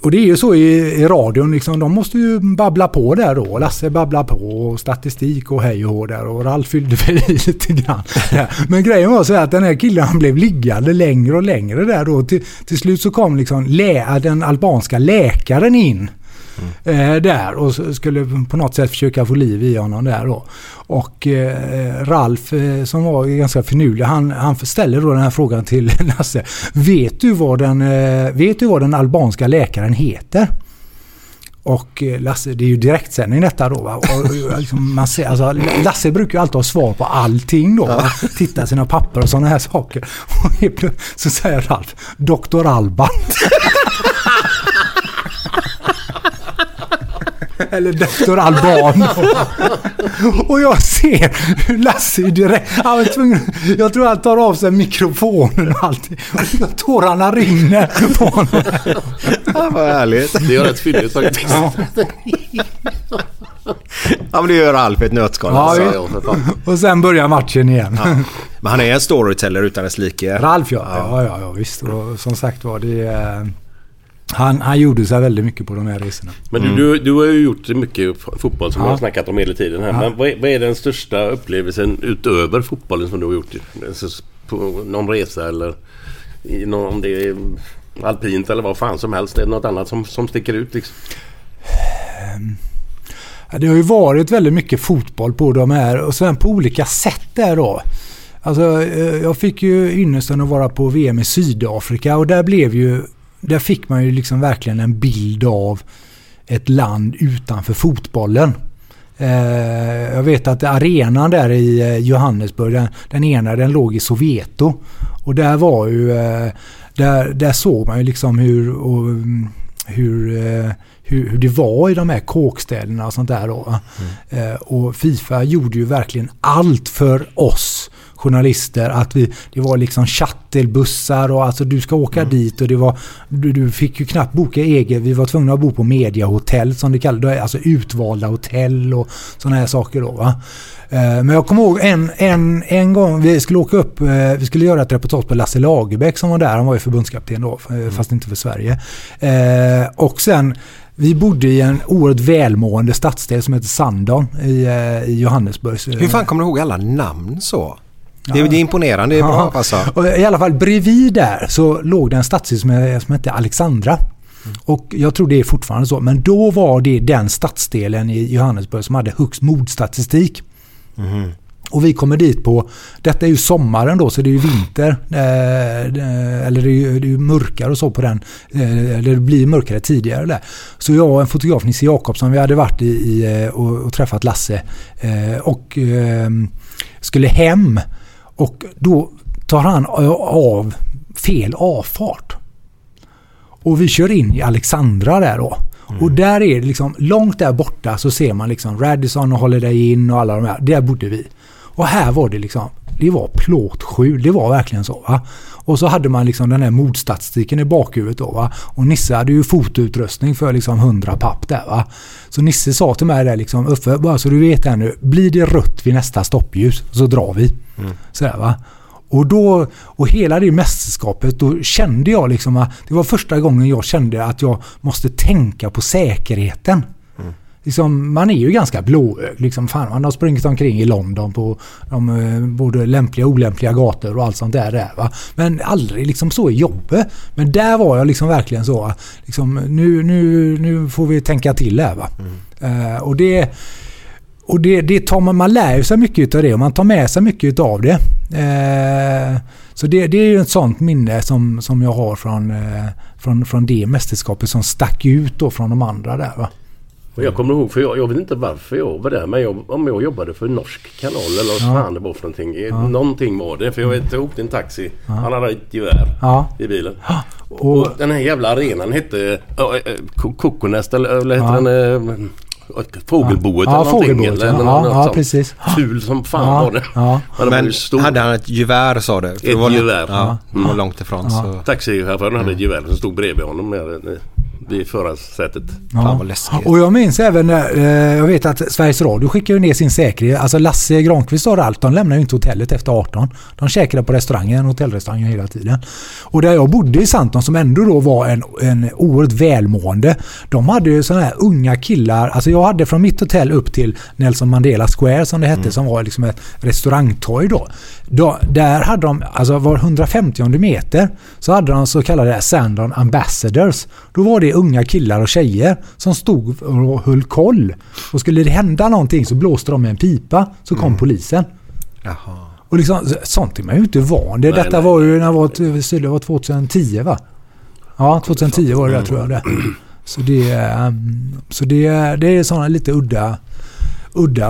Och 0.00 0.10
det 0.10 0.18
är 0.18 0.24
ju 0.24 0.36
så 0.36 0.54
i, 0.54 0.78
i 0.78 1.06
radion, 1.06 1.52
liksom, 1.52 1.78
de 1.78 1.92
måste 1.92 2.18
ju 2.18 2.40
babbla 2.40 2.88
på 2.88 3.14
där 3.14 3.34
då. 3.34 3.58
Lasse 3.58 3.90
babblar 3.90 4.24
på 4.24 4.36
och 4.36 4.80
statistik 4.80 5.52
och 5.52 5.62
hej 5.62 5.86
och 5.86 5.92
hå 5.92 6.06
där 6.06 6.26
och 6.26 6.44
Ralf 6.44 6.68
fyllde 6.68 6.96
väl 7.06 7.16
i 7.16 7.32
lite 7.32 7.72
grann. 7.72 8.02
Ja. 8.32 8.46
Men 8.68 8.82
grejen 8.82 9.10
var 9.10 9.24
så 9.24 9.34
att 9.34 9.50
den 9.50 9.62
här 9.62 9.74
killen 9.74 10.04
han 10.04 10.18
blev 10.18 10.36
liggande 10.36 10.92
längre 10.92 11.36
och 11.36 11.42
längre 11.42 11.84
där 11.84 12.04
då. 12.04 12.22
Till, 12.22 12.44
till 12.64 12.78
slut 12.78 13.00
så 13.00 13.10
kom 13.10 13.36
liksom 13.36 13.66
lä, 13.66 14.18
den 14.22 14.42
albanska 14.42 14.98
läkaren 14.98 15.74
in. 15.74 16.10
Eh, 16.84 17.14
där 17.14 17.54
och 17.54 17.74
skulle 17.96 18.26
på 18.50 18.56
något 18.56 18.74
sätt 18.74 18.90
försöka 18.90 19.26
få 19.26 19.34
liv 19.34 19.62
i 19.62 19.76
honom 19.76 20.04
där 20.04 20.26
då. 20.26 20.44
Och 20.86 21.26
eh, 21.26 22.04
Ralf 22.04 22.52
eh, 22.52 22.84
som 22.84 23.04
var 23.04 23.24
ganska 23.24 23.62
finurlig 23.62 24.04
han, 24.04 24.30
han 24.30 24.56
ställer 24.56 25.00
då 25.00 25.12
den 25.12 25.22
här 25.22 25.30
frågan 25.30 25.64
till 25.64 25.92
Lasse. 26.18 26.44
Vet 26.72 27.20
du 27.20 27.32
vad 27.32 27.58
den, 27.58 27.78
vet 28.36 28.58
du 28.58 28.66
vad 28.66 28.80
den 28.80 28.94
albanska 28.94 29.46
läkaren 29.46 29.92
heter? 29.92 30.48
Och 31.62 32.02
Lasse, 32.18 32.52
det 32.52 32.64
är 32.64 32.68
ju 32.68 32.76
direktsändning 32.76 33.40
detta 33.40 33.68
då. 33.68 33.82
Va? 33.82 33.96
Och, 33.96 34.58
liksom, 34.58 34.94
man 34.94 35.06
ser, 35.06 35.26
alltså, 35.26 35.52
Lasse 35.84 36.10
brukar 36.10 36.38
ju 36.38 36.42
alltid 36.42 36.54
ha 36.54 36.62
svar 36.62 36.92
på 36.92 37.04
allting 37.04 37.76
då. 37.76 37.86
Va? 37.86 38.10
Titta 38.36 38.66
sina 38.66 38.86
papper 38.86 39.20
och 39.20 39.28
sådana 39.28 39.48
här 39.48 39.58
saker. 39.58 40.04
Och 40.44 40.84
så 41.16 41.30
säger 41.30 41.60
Ralf, 41.60 41.94
Dr. 42.16 42.66
Alban. 42.66 43.08
Eller 47.70 47.92
Dr. 47.92 48.38
Alban. 48.38 49.04
Och 50.48 50.60
jag 50.60 50.82
ser 50.82 51.36
hur 51.68 51.78
Lasse 51.78 52.22
är 52.22 52.30
direkt... 52.30 52.70
Han 52.84 52.98
var 52.98 53.04
tvungen, 53.04 53.40
jag 53.78 53.92
tror 53.92 54.06
han 54.06 54.20
tar 54.20 54.36
av 54.48 54.54
sig 54.54 54.70
mikrofonen 54.70 55.72
och 55.72 55.84
allting. 55.84 56.18
Och 56.62 56.76
tårarna 56.76 57.32
rinner 57.32 57.90
på 58.18 58.24
honom. 58.24 58.62
Ja, 59.54 59.68
vad 59.72 59.88
härligt. 59.88 60.48
Det 60.48 60.56
är 60.56 60.64
rätt 60.64 60.80
fyndigt 60.80 61.12
faktiskt. 61.12 61.46
Ja. 61.50 61.72
Ja 64.32 64.40
men 64.40 64.46
det 64.48 64.54
gör 64.54 64.74
Alf 64.74 65.02
ett 65.02 65.12
nötskal. 65.12 65.52
Ja, 65.54 65.86
alltså. 65.98 66.36
Och 66.64 66.78
sen 66.78 67.00
börjar 67.00 67.28
matchen 67.28 67.68
igen. 67.68 68.00
Ja. 68.04 68.16
Men 68.60 68.70
han 68.70 68.80
är 68.80 68.92
en 68.94 69.00
storyteller 69.00 69.62
utan 69.62 69.84
dess 69.84 69.98
like. 69.98 70.38
Ralf 70.38 70.72
ja. 70.72 70.86
Ja, 70.88 71.22
ja, 71.24 71.38
ja 71.40 71.50
visst. 71.52 71.82
Och 71.82 72.20
som 72.20 72.36
sagt 72.36 72.64
var 72.64 72.78
det... 72.78 73.00
är- 73.06 73.50
Han, 74.32 74.60
han 74.60 74.80
gjorde 74.80 75.04
sig 75.06 75.20
väldigt 75.20 75.44
mycket 75.44 75.66
på 75.66 75.74
de 75.74 75.86
här 75.86 75.98
resorna. 75.98 76.32
Men 76.50 76.62
du, 76.62 76.76
du, 76.76 76.98
du 76.98 77.12
har 77.12 77.24
ju 77.24 77.42
gjort 77.44 77.68
mycket 77.68 78.16
fotboll 78.38 78.72
som 78.72 78.82
Ja. 78.82 78.86
vi 78.86 78.90
har 78.90 78.98
snackat 78.98 79.28
om 79.28 79.38
hela 79.38 79.54
tiden 79.54 79.82
här. 79.82 79.88
Ja. 79.88 80.00
Men 80.00 80.16
vad 80.16 80.28
är, 80.28 80.36
vad 80.40 80.50
är 80.50 80.58
den 80.58 80.74
största 80.74 81.28
upplevelsen 81.30 81.98
utöver 82.02 82.60
fotbollen 82.62 83.08
som 83.08 83.20
du 83.20 83.26
har 83.26 83.32
gjort? 83.32 83.54
Alltså, 83.86 84.06
På 84.46 84.56
någon 84.86 85.08
resa 85.08 85.48
eller 85.48 85.74
i 86.42 86.66
någon, 86.66 86.94
om 86.94 87.00
det 87.00 87.24
är 87.26 87.36
alpint 88.02 88.50
eller 88.50 88.62
vad 88.62 88.76
fan 88.76 88.98
som 88.98 89.12
helst. 89.12 89.38
Är 89.38 89.42
det 89.42 89.48
något 89.50 89.64
annat 89.64 89.88
som, 89.88 90.04
som 90.04 90.28
sticker 90.28 90.54
ut 90.54 90.74
liksom? 90.74 90.94
Ja, 93.52 93.58
Det 93.58 93.66
har 93.66 93.74
ju 93.74 93.82
varit 93.82 94.30
väldigt 94.30 94.52
mycket 94.52 94.80
fotboll 94.80 95.32
på 95.32 95.52
de 95.52 95.70
här 95.70 96.00
och 96.00 96.14
sen 96.14 96.36
på 96.36 96.48
olika 96.48 96.84
sätt 96.84 97.20
där 97.34 97.56
då. 97.56 97.82
Alltså, 98.42 98.82
eh, 98.82 99.16
jag 99.22 99.36
fick 99.36 99.62
ju 99.62 99.92
ynnesten 99.92 100.40
att 100.40 100.48
vara 100.48 100.68
på 100.68 100.88
VM 100.88 101.18
i 101.18 101.24
Sydafrika 101.24 102.16
och 102.16 102.26
där 102.26 102.42
blev 102.42 102.74
ju, 102.74 103.02
där 103.40 103.58
fick 103.58 103.88
man 103.88 104.04
ju 104.04 104.10
liksom 104.10 104.40
verkligen 104.40 104.80
en 104.80 104.98
bild 104.98 105.44
av 105.44 105.82
ett 106.46 106.68
land 106.68 107.16
utanför 107.18 107.74
fotbollen. 107.74 108.52
Eh, 109.18 110.14
jag 110.14 110.22
vet 110.22 110.46
att 110.46 110.62
arenan 110.62 111.30
där 111.30 111.50
i 111.50 111.80
eh, 111.80 111.96
Johannesburg, 111.96 112.72
den, 112.72 112.88
den 113.10 113.24
ena 113.24 113.56
den 113.56 113.70
låg 113.70 113.94
i 113.94 114.00
Soweto. 114.00 114.74
Och 115.24 115.34
där 115.34 115.56
var 115.56 115.86
ju, 115.86 116.12
eh, 116.12 116.52
där, 116.94 117.32
där 117.32 117.52
såg 117.52 117.86
man 117.88 117.98
ju 117.98 118.04
liksom 118.04 118.38
hur, 118.38 118.72
och, 118.72 118.98
mm, 118.98 119.48
hur, 119.86 120.28
hur, 121.02 121.30
hur 121.30 121.38
det 121.38 121.48
var 121.48 121.90
i 121.90 121.94
de 121.94 122.08
här 122.08 122.20
kåkstäderna 122.20 123.06
och 123.06 123.14
sånt 123.14 123.28
där 123.28 123.48
då. 123.48 123.80
Eh, 124.28 124.54
och 124.54 124.96
Fifa 124.96 125.42
gjorde 125.42 125.78
ju 125.78 125.84
verkligen 125.84 126.30
allt 126.40 126.88
för 126.88 127.28
oss 127.34 127.90
journalister 128.16 128.90
att 128.90 129.16
vi, 129.16 129.32
det 129.52 129.60
var 129.60 129.76
liksom 129.76 130.06
shuttelbussar 130.06 131.32
och 131.32 131.44
alltså 131.44 131.64
du 131.64 131.80
ska 131.80 131.96
åka 131.96 132.24
dit 132.24 132.60
och 132.60 132.68
det 132.68 132.76
var, 132.76 132.98
du, 133.28 133.52
du 133.52 133.70
fick 133.70 134.00
ju 134.00 134.06
knappt 134.06 134.32
boka 134.32 134.60
eget, 134.60 135.02
vi 135.02 135.12
var 135.12 135.26
tvungna 135.26 135.52
att 135.52 135.60
bo 135.60 135.70
på 135.70 135.82
mediahotell 135.82 136.74
som 136.74 136.92
det 136.92 136.98
kallades, 136.98 137.40
alltså 137.42 137.58
utvalda 137.58 138.26
hotell 138.26 138.94
och 138.94 139.08
sådana 139.38 139.56
här 139.56 139.66
saker 139.66 140.00
då 140.00 140.12
va. 140.12 140.40
Eh, 140.88 141.00
Men 141.00 141.28
jag 141.28 141.46
kommer 141.46 141.62
ihåg 141.62 141.78
en, 141.82 142.10
en, 142.16 142.62
en 142.66 142.92
gång 142.92 143.20
vi 143.20 143.40
skulle 143.40 143.58
åka 143.58 143.76
upp, 143.76 144.00
eh, 144.00 144.06
vi 144.38 144.46
skulle 144.46 144.64
göra 144.64 144.82
ett 144.82 144.92
reportage 144.92 145.28
på 145.28 145.34
Lasse 145.34 145.58
Lagerbäck 145.58 146.18
som 146.18 146.30
var 146.30 146.38
där, 146.38 146.56
han 146.56 146.66
var 146.66 146.74
ju 146.74 146.80
förbundskapten 146.80 147.40
då, 147.40 147.58
eh, 147.70 147.90
fast 147.90 148.12
inte 148.12 148.28
för 148.28 148.36
Sverige. 148.36 148.80
Och 149.96 150.20
sen 150.20 150.54
vi 150.94 151.14
bodde 151.14 151.48
i 151.48 151.60
en 151.60 151.80
oerhört 151.86 152.20
välmående 152.20 152.92
stadsdel 152.92 153.42
som 153.42 153.54
heter 153.54 153.66
Sandon 153.66 154.26
i, 154.42 154.66
i 155.06 155.20
Johannesburg. 155.20 156.00
Hur 156.00 156.08
fan 156.08 156.26
kommer 156.26 156.42
du 156.42 156.48
ihåg 156.48 156.60
alla 156.60 156.76
namn 156.76 157.40
så? 157.40 157.78
Det, 158.26 158.40
är- 158.40 158.48
det 158.48 158.56
är 158.56 158.60
imponerande, 158.60 159.14
det 159.14 159.18
är 159.18 159.22
bra 159.22 159.52
alltså. 159.54 159.76
Och 159.94 160.06
I 160.06 160.24
alla 160.24 160.38
fall 160.38 160.52
bredvid 160.54 161.12
där 161.12 161.46
så 161.48 161.82
låg 161.82 162.10
det 162.10 162.16
en 162.16 162.24
stadsdel 162.24 162.58
som, 162.58 163.00
som 163.04 163.12
hette 163.12 163.30
Alexandra. 163.32 163.98
Och 164.64 164.86
jag 164.90 165.14
tror 165.14 165.28
det 165.28 165.40
är 165.40 165.44
fortfarande 165.44 165.86
så. 165.86 166.00
Men 166.00 166.20
då 166.22 166.50
var 166.50 166.80
det 166.80 167.00
den 167.00 167.28
stadsdelen 167.28 168.10
i 168.10 168.34
Johannesburg 168.34 168.84
som 168.84 168.94
hade 168.94 169.12
högst 169.18 169.42
mordstatistik. 169.42 170.42
Och 171.70 171.84
vi 171.84 171.92
kommer 171.92 172.16
dit 172.16 172.44
på, 172.44 172.68
detta 173.02 173.26
är 173.26 173.30
ju 173.30 173.36
sommaren 173.36 173.98
då 173.98 174.10
så 174.10 174.22
det 174.22 174.30
är 174.30 174.32
ju 174.32 174.38
vinter. 174.38 174.96
Eh, 175.10 175.80
eh, 175.80 176.46
eller 176.46 176.62
det 176.62 176.68
är 176.68 176.72
ju, 176.72 177.00
det 177.00 177.06
är 177.06 177.10
ju 177.10 177.18
mörkare 177.18 177.70
och 177.70 177.78
så 177.78 177.90
på 177.90 178.00
den. 178.02 178.20
Eh, 178.54 178.98
eller 178.98 179.14
det 179.14 179.20
blir 179.20 179.46
mörkare 179.46 179.80
tidigare 179.80 180.26
där. 180.26 180.40
Så 180.78 180.92
jag 180.94 181.10
och 181.10 181.20
en 181.20 181.26
fotograf, 181.26 181.64
Nisse 181.64 181.84
Jakobsson, 181.84 182.32
vi 182.32 182.38
hade 182.38 182.54
varit 182.54 182.82
i, 182.82 182.86
i 182.86 183.42
eh, 183.44 183.48
och, 183.48 183.84
och 183.86 183.92
träffat 183.92 184.24
Lasse. 184.24 184.62
Eh, 185.00 185.38
och 185.42 185.78
eh, 185.78 186.30
skulle 187.00 187.28
hem. 187.28 187.80
Och 188.36 188.64
då 188.78 189.10
tar 189.46 189.60
han 189.60 189.86
av 189.86 190.74
fel 191.14 191.54
avfart. 191.54 192.36
Och 193.62 193.80
vi 193.80 193.88
kör 193.88 194.10
in 194.10 194.34
i 194.34 194.42
Alexandra 194.42 195.20
där 195.20 195.38
då. 195.38 195.56
Och 196.00 196.12
där 196.12 196.42
är 196.42 196.60
det 196.60 196.66
liksom, 196.66 196.94
långt 196.98 197.38
där 197.38 197.52
borta 197.52 197.98
så 197.98 198.10
ser 198.10 198.32
man 198.32 198.48
liksom 198.48 198.78
Radisson 198.78 199.32
och 199.32 199.38
Holiday 199.38 199.92
Inn 199.92 200.10
och 200.10 200.20
alla 200.20 200.36
de 200.36 200.44
här. 200.44 200.58
Där 200.60 200.80
bodde 200.80 201.08
vi. 201.08 201.26
Och 201.48 201.86
här 201.86 202.12
var 202.12 202.28
det 202.28 202.38
liksom, 202.38 202.68
det 202.98 203.10
var 203.10 203.30
plåtskjul. 203.34 204.22
Det 204.22 204.30
var 204.30 204.50
verkligen 204.50 204.84
så. 204.84 205.04
Va? 205.08 205.22
Och 205.66 205.78
så 205.78 205.86
hade 205.86 206.08
man 206.08 206.26
liksom 206.26 206.50
den 206.50 206.62
här 206.62 206.70
mordstatistiken 206.70 207.60
i 207.60 207.64
bakhuvudet 207.64 208.18
då. 208.18 208.30
Va? 208.30 208.52
Och 208.56 208.86
Nisse 208.86 209.14
hade 209.14 209.32
ju 209.32 209.44
fotoutrustning 209.44 210.34
för 210.34 210.52
liksom 210.52 210.78
100 210.78 211.16
papp 211.16 211.48
där. 211.48 211.64
Va? 211.66 211.84
Så 212.28 212.42
Nisse 212.42 212.74
sa 212.74 212.94
till 212.94 213.06
mig 213.06 213.24
där 213.24 213.36
liksom, 213.36 213.66
Uffe, 213.66 213.98
bara 213.98 214.18
så 214.18 214.28
du 214.28 214.40
vet 214.40 214.64
här 214.64 214.76
nu. 214.76 214.96
Blir 215.00 215.30
det 215.30 215.44
rött 215.44 215.86
vid 215.86 215.94
nästa 215.94 216.24
stoppljus 216.24 216.82
så 216.92 217.06
drar 217.06 217.34
vi. 217.34 217.52
Sådär 218.12 218.36
va. 218.36 218.54
Och 219.08 219.26
då, 219.26 219.66
och 219.74 220.08
hela 220.08 220.40
det 220.40 220.50
mästerskapet, 220.50 221.38
då 221.38 221.62
kände 221.62 222.10
jag 222.10 222.28
liksom 222.28 222.56
att 222.56 222.70
det 222.88 222.94
var 222.94 223.04
första 223.04 223.40
gången 223.40 223.68
jag 223.68 223.84
kände 223.84 224.24
att 224.24 224.42
jag 224.42 224.62
måste 224.80 225.08
tänka 225.08 225.70
på 225.70 225.80
säkerheten. 225.80 226.82
Liksom, 227.66 228.14
man 228.14 228.30
är 228.30 228.34
ju 228.34 228.50
ganska 228.50 228.82
blåögd. 228.82 229.40
Liksom, 229.40 229.68
fan, 229.68 229.88
man 229.88 230.04
har 230.04 230.10
sprungit 230.10 230.44
omkring 230.44 230.80
i 230.80 230.84
London 230.84 231.32
på 231.32 231.58
de, 231.90 232.08
eh, 232.08 232.40
både 232.40 232.86
lämpliga 232.86 233.26
och 233.26 233.32
olämpliga 233.32 233.72
gator 233.72 234.16
och 234.16 234.24
allt 234.24 234.36
sånt 234.36 234.52
där. 234.52 234.72
där 234.72 234.90
va? 234.96 235.12
Men 235.34 235.60
aldrig 235.64 236.06
liksom 236.06 236.30
så 236.30 236.50
i 236.50 236.54
jobbet. 236.54 237.06
Men 237.34 237.52
där 237.52 237.78
var 237.78 237.98
jag 237.98 238.06
liksom 238.06 238.28
verkligen 238.28 238.64
så. 238.64 238.92
Liksom, 239.24 239.54
nu, 239.54 240.02
nu, 240.02 240.58
nu 240.58 240.88
får 240.88 241.06
vi 241.06 241.20
tänka 241.20 241.54
till 241.54 241.80
här. 241.80 241.94
Va? 241.94 242.08
Eh, 242.60 243.02
och 243.02 243.16
det, 243.16 243.48
och 244.46 244.60
det, 244.60 244.80
det 244.80 245.06
tar 245.06 245.20
man, 245.20 245.36
man 245.36 245.52
lär 245.52 245.82
sig 245.82 245.96
mycket 245.96 246.34
av 246.34 246.42
det 246.42 246.52
och 246.52 246.58
man 246.58 246.72
tar 246.72 246.84
med 246.84 247.10
sig 247.10 247.22
mycket 247.22 247.58
av 247.58 247.82
det. 247.82 247.98
Eh, 248.32 249.40
så 249.74 249.86
det, 249.86 250.06
det 250.06 250.18
är 250.18 250.28
ju 250.28 250.40
ett 250.40 250.50
sånt 250.50 250.80
minne 250.80 251.22
som, 251.22 251.62
som 251.62 251.82
jag 251.82 251.92
har 251.92 252.16
från, 252.16 252.52
från, 253.18 253.44
från 253.44 253.66
det 253.66 253.86
mästerskapet 253.86 254.48
som 254.48 254.62
stack 254.62 255.04
ut 255.04 255.38
då 255.38 255.50
från 255.50 255.70
de 255.70 255.82
andra 255.82 256.16
där. 256.16 256.32
Va? 256.36 256.48
Och 257.16 257.22
jag 257.22 257.34
kommer 257.34 257.54
ihåg, 257.54 257.72
för 257.72 257.80
jag, 257.80 257.98
jag 257.98 258.08
vet 258.08 258.18
inte 258.18 258.34
varför 258.34 258.76
jag 258.76 258.98
var 259.02 259.10
där, 259.10 259.26
men 259.26 259.42
jag, 259.42 259.70
om 259.70 259.86
jag 259.86 260.02
jobbade 260.02 260.34
för 260.34 260.48
norsk 260.48 261.00
kanal 261.00 261.16
eller 261.40 261.52
vad 261.66 261.76
Ja. 261.76 261.82
fan 261.82 261.94
det 261.94 262.00
var 262.00 262.14
för 262.14 262.22
någonting. 262.22 262.54
Ja. 262.68 262.88
Någonting 262.88 263.38
var 263.38 263.56
det, 263.56 263.72
för 263.72 263.82
jag 263.82 263.88
vet, 263.88 264.12
jag 264.12 264.22
åkte 264.24 264.40
en 264.42 264.48
taxi. 264.48 264.90
Han 265.06 265.32
hade 265.32 265.50
ett 265.50 265.74
gevär 265.74 266.06
Ja. 266.22 266.48
i 266.58 266.66
bilen. 266.66 266.94
Och, 267.48 267.64
Och 267.78 267.88
den 267.98 268.10
här 268.10 268.18
jävla 268.18 268.48
arenan 268.48 268.92
hette 268.92 269.40
äh, 269.58 269.64
äh, 269.64 269.92
Ko- 270.16 270.32
Kokonest 270.32 270.94
eller, 270.94 271.08
eller 271.10 271.34
hette 271.34 271.46
Ja. 271.66 271.70
den? 271.70 272.24
Äh, 272.24 272.26
Fågelboet 273.06 273.66
Ja, 273.68 273.74
eller 273.80 273.84
någonting. 273.90 274.16
fågelboet, 274.16 274.42
eller 274.42 274.64
ja. 274.64 274.82
Ja, 274.88 275.04
ja, 275.06 275.12
precis. 275.14 275.54
Ful 275.76 276.02
som 276.02 276.24
fan 276.24 276.46
Ja, 276.54 276.64
var 276.64 276.70
det. 276.70 276.82
ja. 276.94 277.20
Men, 277.38 277.48
Men 277.48 277.72
stor. 277.72 277.98
hade 277.98 278.20
han 278.20 278.32
ett 278.32 278.48
gevär 278.48 279.00
sa 279.00 279.20
du? 279.20 279.28
Ett 279.28 279.54
var- 279.58 279.70
gevär. 279.70 280.04
Ja, 280.08 280.38
Mm. 280.54 280.76
långt 280.76 281.00
ifrån. 281.00 281.26
Ja. 281.30 281.42
Så. 281.54 281.60
Taxichauffören 281.64 282.36
hade 282.36 282.52
ett 282.52 282.60
gevär 282.60 282.82
som 282.86 282.96
stod 282.96 283.14
bredvid 283.14 283.44
honom 283.44 283.70
med, 283.70 283.80
eh, 283.80 284.12
vid 284.68 284.88
förarsätet. 284.88 285.62
Ja. 285.92 286.16
vad 286.18 286.26
läskigt. 286.26 286.66
Och 286.66 286.78
jag 286.78 286.92
minns 286.92 287.20
även, 287.20 287.50
eh, 287.50 287.86
jag 288.16 288.26
vet 288.26 288.46
att 288.46 288.72
Sveriges 288.72 289.02
Radio 289.02 289.28
skickar 289.28 289.54
ju 289.54 289.60
ner 289.60 289.74
sin 289.74 289.90
säkerhet. 289.90 290.40
Alltså 290.40 290.58
Lasse 290.58 291.02
Granqvist 291.02 291.46
och 291.46 291.58
allt, 291.58 291.80
de 291.80 291.92
lämnar 291.92 292.16
ju 292.16 292.22
inte 292.22 292.36
hotellet 292.36 292.72
efter 292.72 292.92
18. 292.92 293.28
De 293.56 293.68
käkade 293.68 294.02
på 294.02 294.12
restaurangen, 294.12 294.64
hotellrestaurangen 294.64 295.28
hela 295.28 295.46
tiden. 295.46 295.78
Och 296.22 296.42
där 296.42 296.52
jag 296.52 296.70
bodde 296.70 297.02
i 297.02 297.06
Santon 297.06 297.42
som 297.42 297.56
ändå 297.56 297.84
då 297.84 298.00
var 298.00 298.26
en, 298.26 298.42
en 298.62 298.90
oerhört 298.94 299.32
välmående. 299.32 300.16
De 300.48 300.68
hade 300.68 300.90
ju 300.90 301.02
sådana 301.02 301.24
här 301.24 301.34
unga 301.36 301.76
killar. 301.76 302.28
Alltså 302.28 302.50
jag 302.50 302.62
hade 302.62 302.86
från 302.86 303.02
mitt 303.02 303.20
hotell 303.20 303.52
upp 303.52 303.72
till 303.72 303.96
Nelson 304.16 304.48
Mandela 304.48 304.86
Square 304.88 305.26
som 305.26 305.40
det 305.40 305.46
hette, 305.46 305.72
som 305.72 305.86
var 305.86 306.02
liksom 306.02 306.24
ett 306.24 306.40
restaurangtorg 306.60 307.48
då. 307.48 307.68
då. 308.08 308.38
Där 308.50 308.80
hade 308.80 309.06
de, 309.06 309.24
alltså 309.32 309.58
var 309.58 309.76
150 309.76 310.58
meter, 310.58 311.08
så 311.38 311.52
hade 311.52 311.72
de 311.72 311.86
så 311.86 312.02
kallade 312.02 312.40
Sandon 312.40 312.92
Ambassadors. 312.92 313.86
Då 314.14 314.22
var 314.22 314.40
det 314.40 314.52
unga 314.56 314.84
killar 314.84 315.20
och 315.20 315.28
tjejer 315.28 315.76
som 315.96 316.14
stod 316.14 316.62
och 316.62 317.00
höll 317.02 317.22
koll. 317.22 317.74
Och 318.12 318.20
skulle 318.20 318.44
det 318.44 318.50
hända 318.50 318.88
någonting 318.88 319.26
så 319.26 319.34
blåste 319.34 319.70
de 319.70 319.82
med 319.82 319.90
en 319.90 319.96
pipa, 319.96 320.50
så 320.64 320.74
kom 320.74 320.96
polisen. 320.96 321.44
Jaha. 322.02 322.46
Och 322.68 322.78
liksom, 322.78 323.08
sånt 323.22 323.58
är 323.58 323.62
man 323.62 323.76
ju 323.76 323.82
inte 323.82 324.00
van 324.00 324.40
det. 324.40 324.50
Nej, 324.50 324.62
Detta 324.64 324.76
nej. 324.76 324.84
var 324.84 325.00
ju 325.00 325.18
när 325.18 325.32
var, 325.32 325.50
det 326.00 326.08
var 326.08 326.18
2010 326.18 327.02
va? 327.02 327.18
Ja, 327.96 328.22
2010 328.26 328.74
var 328.74 328.88
det 328.88 328.94
där 328.94 329.02
tror 329.02 329.18
jag 329.18 329.28
det. 329.28 329.42
Så 330.04 330.20
det, 330.20 330.50
ehm, 330.52 331.36
så 331.48 331.64
det, 331.64 331.88
det 332.16 332.26
är 332.26 332.42
sådana 332.42 332.68
lite 332.68 332.92
udda, 332.92 333.38
udda 334.16 334.46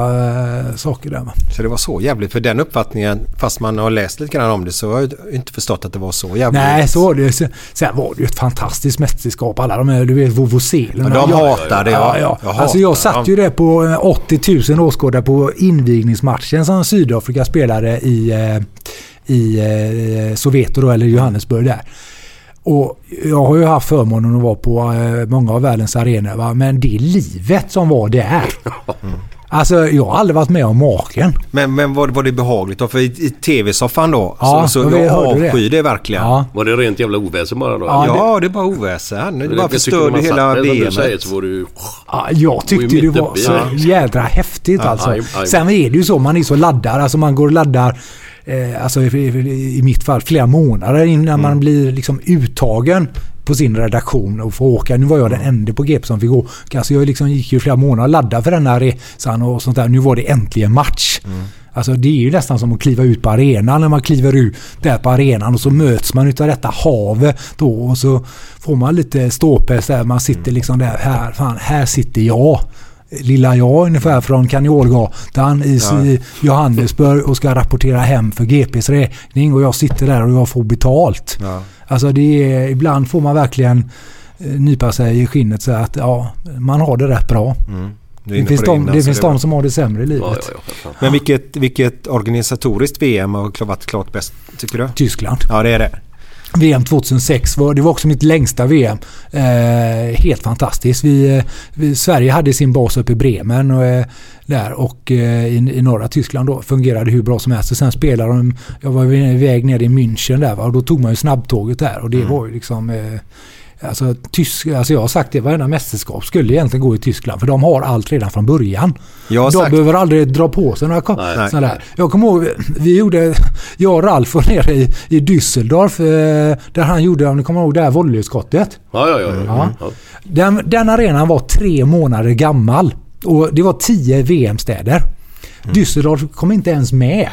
eh, 0.59 0.75
saker 0.77 1.11
där. 1.11 1.23
Så 1.57 1.63
det 1.63 1.69
var 1.69 1.77
så 1.77 2.01
jävligt. 2.01 2.33
För 2.33 2.41
den 2.41 2.61
uppfattningen, 2.61 3.21
fast 3.39 3.61
man 3.61 3.79
har 3.79 3.91
läst 3.91 4.21
lite 4.21 4.37
grann 4.37 4.51
om 4.51 4.65
det 4.65 4.73
så 4.73 4.93
har 4.93 5.01
jag 5.01 5.13
inte 5.33 5.53
förstått 5.53 5.85
att 5.85 5.93
det 5.93 5.99
var 5.99 6.13
så 6.13 6.37
jävligt. 6.37 6.63
Nej, 6.63 6.89
så 6.89 7.05
var 7.05 7.15
det. 7.15 7.33
Sen- 7.33 7.53
Sen 7.73 7.97
var 7.97 8.15
det 8.15 8.21
ju 8.21 8.27
ett 8.27 8.39
fantastiskt 8.39 8.99
mästerskap. 8.99 9.59
Alla 9.61 9.77
de 9.77 9.89
här, 9.89 10.05
du 10.05 10.15
vet, 10.15 10.33
Vuvuzelen. 10.33 11.13
Ja, 11.15 11.21
de 11.27 11.33
hatar 11.33 11.85
det, 11.85 11.91
ja. 11.91 12.19
Ja, 12.19 12.21
ja. 12.21 12.39
Jag 12.43 12.57
alltså 12.57 12.79
jag 12.79 12.97
satt 12.97 13.29
ju 13.29 13.37
där 13.37 13.51
på 13.51 13.85
eh, 13.85 14.07
80 14.07 14.73
000 14.73 14.81
åskådare 14.81 15.23
på 15.23 15.53
invigningsmatchen 15.57 16.67
som 16.67 16.85
Sydafrika 16.85 17.45
spelade 17.45 17.99
i, 18.01 18.31
eh, 18.31 18.63
i 19.37 19.59
eh, 20.31 20.35
Soweto 20.35 20.81
då, 20.81 20.91
eller 20.91 21.07
Johannesburg 21.07 21.65
där. 21.65 21.81
Och 22.63 23.01
jag 23.25 23.45
har 23.45 23.57
ju 23.57 23.65
haft 23.65 23.89
förmånen 23.89 24.37
att 24.37 24.43
vara 24.43 24.55
på 24.55 24.93
eh, 24.93 25.27
många 25.29 25.53
av 25.53 25.63
världens 25.63 25.97
arenor. 25.97 26.35
Va? 26.35 26.55
Men 26.55 26.81
det 26.81 26.99
livet 27.01 27.65
som 27.73 27.89
var 27.89 28.09
där. 28.09 28.45
Alltså 29.49 29.89
jag 29.89 30.05
har 30.05 30.19
aldrig 30.19 30.35
varit 30.35 30.49
med 30.49 30.67
om 30.67 30.79
maken. 30.79 31.33
Men, 31.51 31.75
men 31.75 31.95
var, 31.95 32.09
var 32.09 32.23
det 32.23 32.33
behagligt 32.33 32.79
då? 32.79 32.89
För 32.89 32.99
i, 32.99 33.05
i 33.05 33.31
tv-soffan 33.31 34.11
då 34.11 34.37
Ja, 34.41 34.69
så, 34.69 34.83
så 34.83 34.91
jag 34.91 35.05
jag 35.05 35.11
hörde 35.11 35.41
det. 35.41 35.47
avskyr 35.49 35.71
det 35.71 35.83
verkligen. 35.83 36.23
Ja. 36.23 36.45
Var 36.55 36.65
det 36.65 36.77
rent 36.77 37.01
jävla 37.01 37.19
oväsen 37.19 37.59
bara 37.59 37.79
då? 37.79 37.87
Ja, 37.87 38.05
Ja, 38.07 38.41
det 38.41 38.47
är 38.47 38.49
bara 38.49 38.65
oväsen. 38.65 39.39
Det 39.39 39.49
bara 39.49 39.57
jag 39.57 39.63
tycker 39.71 39.79
förstörde 39.79 40.21
hela 40.21 40.55
du 40.55 40.63
VMet. 40.63 40.95
säger, 40.95 41.19
så 41.19 41.35
var 41.35 41.43
det 41.43 41.49
ju... 41.49 41.67
Ja, 42.07 42.27
jag 42.31 42.67
tyckte 42.67 42.97
det 43.01 43.09
var 43.11 43.37
så 43.37 43.53
det. 43.53 43.77
jädra 43.77 44.21
häftigt 44.21 44.81
Ja, 44.85 44.91
alltså. 44.91 45.11
aj, 45.11 45.21
aj. 45.41 45.47
Sen 45.47 45.71
är 45.71 45.91
det 45.91 45.97
ju 45.97 46.05
så, 46.05 46.19
man 46.19 46.37
är 46.37 46.43
så 46.43 46.57
laddad. 46.57 47.01
Alltså 47.01 47.19
man 47.19 47.35
går 47.35 47.47
och 47.47 47.53
laddar, 47.53 47.99
eh, 48.45 48.83
alltså 48.85 49.01
i, 49.03 49.07
i, 49.07 49.79
i 49.79 49.83
mitt 49.83 50.05
fall 50.05 50.21
flera 50.21 50.47
månader 50.47 51.05
innan 51.05 51.29
Mm. 51.29 51.41
man 51.41 51.61
blir 51.61 51.93
liksom 51.93 52.21
uttagen 52.27 53.09
på 53.47 53.55
sin 53.55 53.77
redaktion 53.77 54.41
och 54.41 54.55
får 54.55 54.67
åka. 54.67 54.97
Nu 54.97 55.07
var 55.07 55.19
jag 55.19 55.31
den 55.31 55.41
enda 55.41 55.73
på 55.73 55.83
GP 55.83 56.07
som 56.07 56.21
fick 56.21 56.31
åka. 56.31 56.79
Alltså 56.79 56.95
jag 56.95 57.07
liksom 57.07 57.31
gick 57.31 57.53
ju 57.53 57.61
flera 57.61 57.77
månader 57.77 58.03
och 58.03 58.09
laddade 58.09 58.43
för 58.43 58.51
den 58.51 58.67
här 58.67 58.81
resan 58.81 59.43
och 59.43 59.63
sånt 59.63 59.77
där. 59.77 59.89
Nu 59.89 59.99
var 59.99 60.17
det 60.17 60.31
äntligen 60.31 60.73
match. 60.73 61.21
Mm. 61.25 61.45
Alltså 61.73 61.93
det 61.93 62.09
är 62.09 62.13
ju 62.13 62.31
nästan 62.31 62.59
som 62.59 62.73
att 62.73 62.81
kliva 62.81 63.03
ut 63.03 63.23
på 63.23 63.31
arenan 63.31 63.81
när 63.81 63.89
man 63.89 64.03
kliver 64.03 64.33
ut 64.33 64.57
där 64.83 64.99
på 64.99 65.11
arenan 65.11 65.55
och 65.55 65.61
så 65.61 65.71
möts 65.71 66.15
man 66.15 66.29
utav 66.29 66.47
detta 66.47 66.69
havet 66.85 67.39
då 67.57 67.89
och 67.89 67.99
så 67.99 68.25
får 68.61 68.77
man 68.77 68.95
lite 68.95 69.31
ståpäls 69.31 69.87
där. 69.87 70.05
Man 70.05 70.21
sitter 70.21 70.53
liksom 70.53 70.79
där, 70.79 70.97
här, 70.99 71.33
fan, 71.33 71.57
här 71.61 71.87
sitter 71.87 72.21
jag. 72.21 72.61
Lilla 73.11 73.57
jag 73.57 73.87
ungefär 73.87 74.21
från 74.21 74.49
Kanniolgatan 74.49 75.63
i, 75.63 75.81
Ja. 75.91 76.05
i 76.05 76.21
Johannesburg 76.43 77.25
och 77.29 77.37
ska 77.37 77.55
rapportera 77.55 78.01
hem 78.01 78.33
för 78.33 78.45
GPs 78.45 78.89
räkning 78.89 79.55
och 79.55 79.63
jag 79.63 79.75
sitter 79.75 80.07
där 80.07 80.23
och 80.23 80.33
jag 80.33 80.49
får 80.49 80.65
betalt. 80.65 81.39
Ja. 81.41 81.63
Alltså 81.87 82.13
det 82.13 82.53
är, 82.53 82.69
ibland 82.69 83.11
får 83.11 83.21
man 83.21 83.35
verkligen 83.35 83.91
eh, 84.39 84.47
nypa 84.47 84.93
sig 84.93 85.21
i 85.23 85.27
skinnet 85.27 85.63
så 85.63 85.73
att 85.73 85.97
ja, 85.97 86.33
man 86.59 86.81
har 86.81 86.97
det 86.97 87.09
rätt 87.09 87.29
bra. 87.29 87.57
Mm. 87.69 87.91
Det 88.25 88.47
finns, 88.47 88.61
det 88.61 88.67
de, 88.67 88.77
innan, 88.77 88.95
det 88.97 89.03
finns 89.03 89.21
bra. 89.21 89.31
de 89.31 89.39
som 89.39 89.53
har 89.53 89.63
det 89.63 89.71
sämre 89.71 90.03
i 90.03 90.07
livet. 90.07 90.23
Ja, 90.49 90.55
ja, 90.67 90.73
ja. 90.85 90.91
Men 91.01 91.13
vilket, 91.13 91.57
vilket 91.57 92.07
organisatoriskt 92.07 93.03
VM 93.03 93.35
har 93.35 93.65
varit 93.65 93.87
klart 93.87 94.13
bäst 94.13 94.33
tycker 94.59 94.79
du? 94.79 94.89
Tyskland. 94.95 95.39
Ja, 95.49 95.63
det 95.63 95.71
är 95.71 95.79
det. 95.79 95.91
VM 96.55 96.85
2006 96.85 97.57
var, 97.57 97.75
det 97.75 97.83
var 97.83 97.91
också 97.91 98.09
mitt 98.09 98.23
längsta 98.23 98.67
VM. 98.67 98.99
Eh, 99.31 100.21
helt 100.21 100.43
fantastiskt. 100.43 101.05
Vi, 101.05 101.37
eh, 101.37 101.45
vi, 101.75 101.95
Sverige 101.95 102.33
hade 102.33 102.53
sin 102.53 102.73
bas 102.73 102.97
uppe 102.97 103.13
i 103.13 103.15
Bremen 103.15 103.71
och, 103.71 103.85
eh, 103.85 104.07
där 104.47 104.73
och 104.73 105.13
eh, 105.13 105.47
i, 105.47 105.57
i 105.57 105.83
norra 105.83 106.09
Tyskland 106.09 106.49
då 106.49 106.63
fungerade 106.63 107.11
hur 107.11 107.23
bra 107.23 107.39
som 107.39 107.53
helst. 107.53 107.71
Och 107.71 107.77
sen 107.77 107.93
spelade 107.93 108.31
de, 108.31 108.55
jag 108.81 108.91
var 108.91 109.05
iväg 109.15 109.65
ner 109.65 109.83
i 109.83 109.89
München 109.89 110.41
där 110.41 110.55
va? 110.55 110.65
och 110.65 110.73
då 110.73 110.81
tog 110.81 111.01
man 111.01 111.13
ju 111.13 111.17
snabbtåget 111.17 111.79
där 111.79 112.01
och 112.03 112.11
det 112.11 112.25
var 112.25 112.47
ju 112.47 112.53
liksom 112.53 112.91
eh, 112.91 113.21
Alltså, 113.81 114.15
tysk, 114.31 114.67
alltså 114.67 114.93
jag 114.93 115.01
har 115.01 115.09
sagt 115.09 115.33
det, 115.33 115.41
varenda 115.41 115.69
mästerskap 115.69 116.25
skulle 116.25 116.53
egentligen 116.55 116.87
gå 116.87 116.95
i 116.95 116.99
Tyskland 116.99 117.41
för 117.41 117.47
de 117.47 117.63
har 117.63 117.83
allt 117.83 118.13
redan 118.13 118.31
från 118.31 118.47
början. 118.47 118.95
De 119.29 119.53
sagt- 119.59 119.71
behöver 119.71 119.95
aldrig 119.95 120.33
dra 120.33 120.49
på 120.49 120.75
sig 120.77 120.89
några 120.89 121.01
ko- 121.01 121.17
Nej. 121.17 121.51
sådana 121.51 121.67
där. 121.67 121.85
Jag 121.97 122.11
kommer 122.11 122.27
ihåg, 122.27 122.47
vi 122.81 122.99
gjorde, 122.99 123.35
jag 123.77 123.95
och 123.95 124.03
Ralf 124.03 124.35
var 124.35 124.43
nere 124.49 124.73
i, 124.75 124.89
i 125.09 125.21
Düsseldorf 125.21 126.01
eh, 126.01 126.57
där 126.73 126.83
han 126.83 127.03
gjorde, 127.03 127.27
om 127.27 127.37
ni 127.37 127.43
kommer 127.45 127.61
ihåg 127.61 127.75
det 127.75 127.83
här 127.83 127.91
volleyskottet. 127.91 128.79
Ja, 128.93 129.09
ja, 129.09 129.21
ja. 129.21 129.29
ja. 129.35 129.45
Ja. 129.47 129.69
ja. 129.81 129.91
Den, 130.25 130.61
den 130.65 130.89
arenan 130.89 131.29
var 131.29 131.39
tre 131.39 131.85
månader 131.85 132.31
gammal 132.31 132.95
och 133.25 133.49
det 133.53 133.63
var 133.63 133.73
tio 133.73 134.23
VM-städer. 134.23 135.03
Düsseldorf 135.65 136.29
kom 136.35 136.53
inte 136.53 136.71
ens 136.71 136.93
med. 136.93 137.29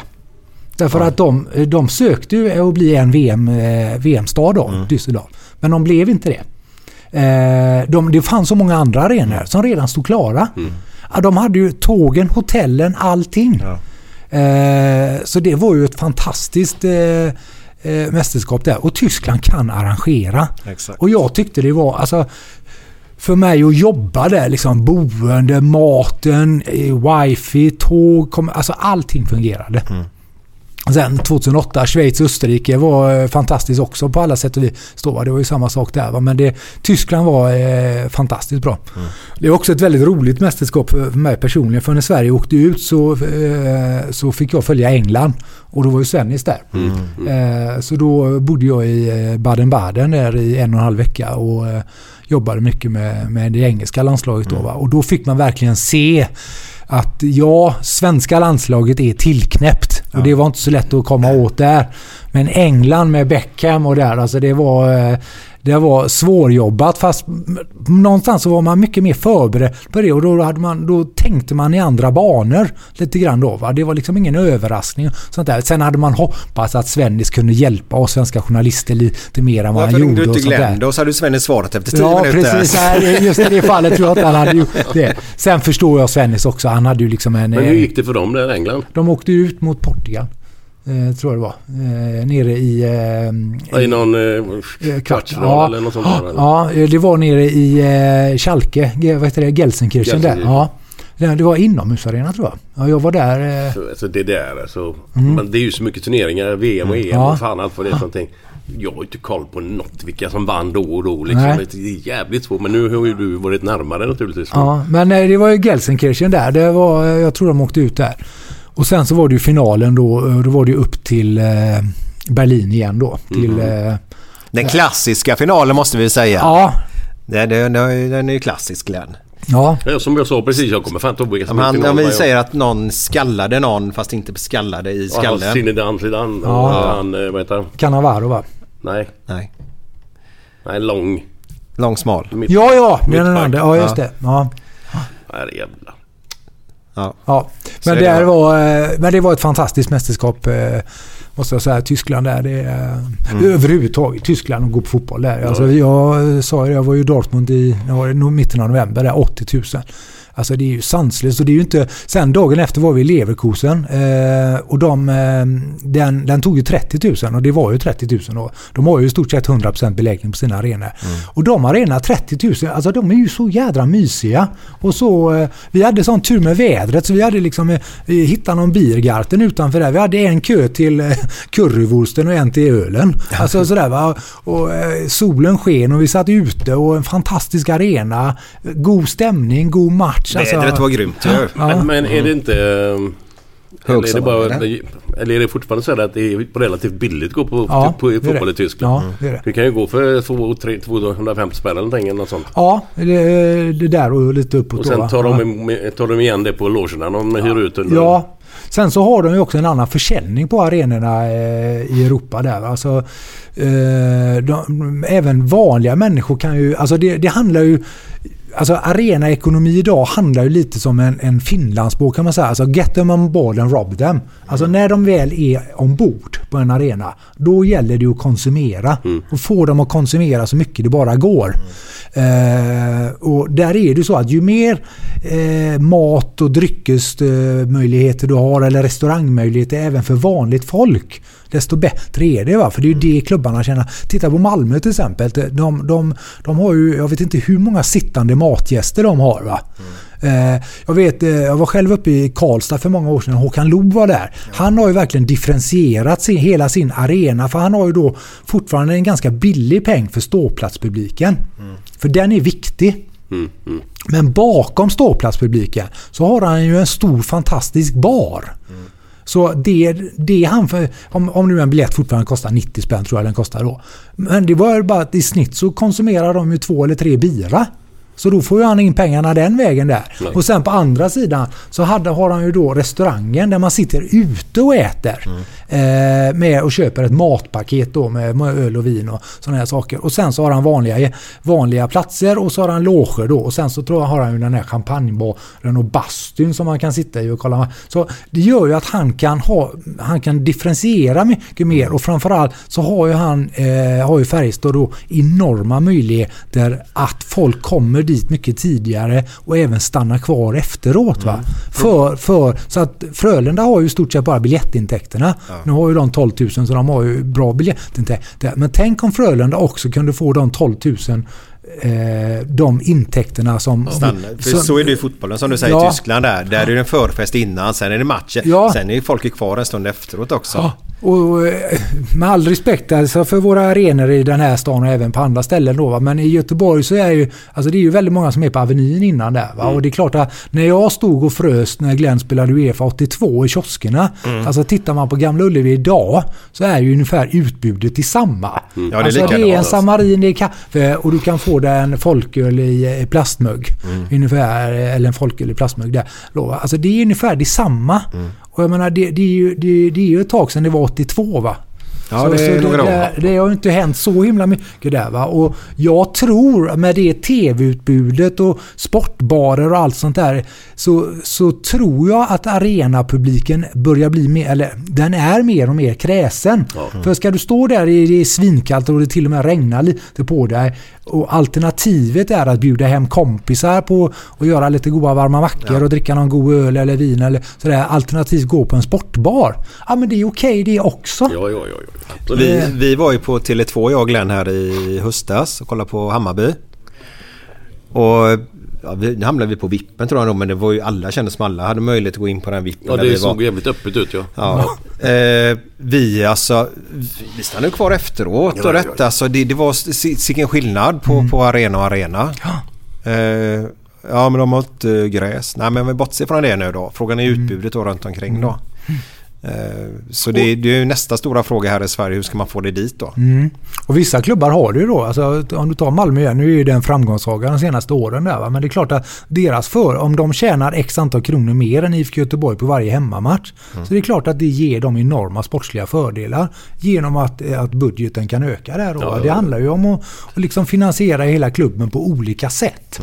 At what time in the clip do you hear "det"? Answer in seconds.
6.28-6.42, 8.12-8.22, 15.40-15.54, 21.62-21.72, 35.02-35.10, 36.36-36.56, 39.38-39.46, 53.52-53.58, 60.22-60.34, 64.40-64.52, 65.74-65.78, 70.02-70.12, 73.72-73.84, 83.50-83.62, 84.92-85.14, 87.96-88.04, 91.42-91.42, 96.88-96.98, 99.42-99.50, 101.16-101.42, 104.08-104.22, 105.50-105.58, 107.86-107.90, 111.72-111.78, 115.28-115.36, 116.52-116.72, 119.28-119.32, 120.64-120.70, 143.96-144.10, 147.96-148.00, 149.12-149.20, 152.42-152.50, 156.66-156.72, 158.08-158.14, 160.56-160.64, 161.46-161.52, 167.42-167.50, 192.22-192.32, 194.14-194.20, 195.40-195.48, 196.14-196.32, 198.10-198.20, 199.18-199.30, 199.32-199.40, 202.94-203.72, 203.72-203.88, 206.42-206.52, 216.96-217.16, 217.16-217.28, 227.98-228.06, 230.84-230.90, 233.94-234.04, 242.44-242.56, 242.82-242.88, 243.00-243.20, 269.52-269.92, 270.16-270.44, 274.46-274.54, 298.30-298.40, 324.84-324.92, 326.74-326.78, 327.98-328.04, 337.70-337.78, 339.82-339.88, 348.90-348.96, 349.26-349.34, 350.20-350.26, 356.76-356.88, 358.90-359.10, 359.10-359.22, 359.54-359.90, 359.90-360.00, 360.62-360.70, 362.28-362.46, 362.86-363.12, 363.16-363.36, 366.94-367.14, 378.06-378.20, 379.00-379.06, 390.08-390.20, 390.64-390.80, 400.48-400.54, 402.96-403.16, 409.28-409.44, 409.44-409.54, 416.42-416.56, 420.30-420.54, 420.54-420.76, 422.60-422.70, 424.72-424.80, 426.64-426.72, 428.62-428.66, 433.94-434.00, 434.38-434.46, 439.22-439.28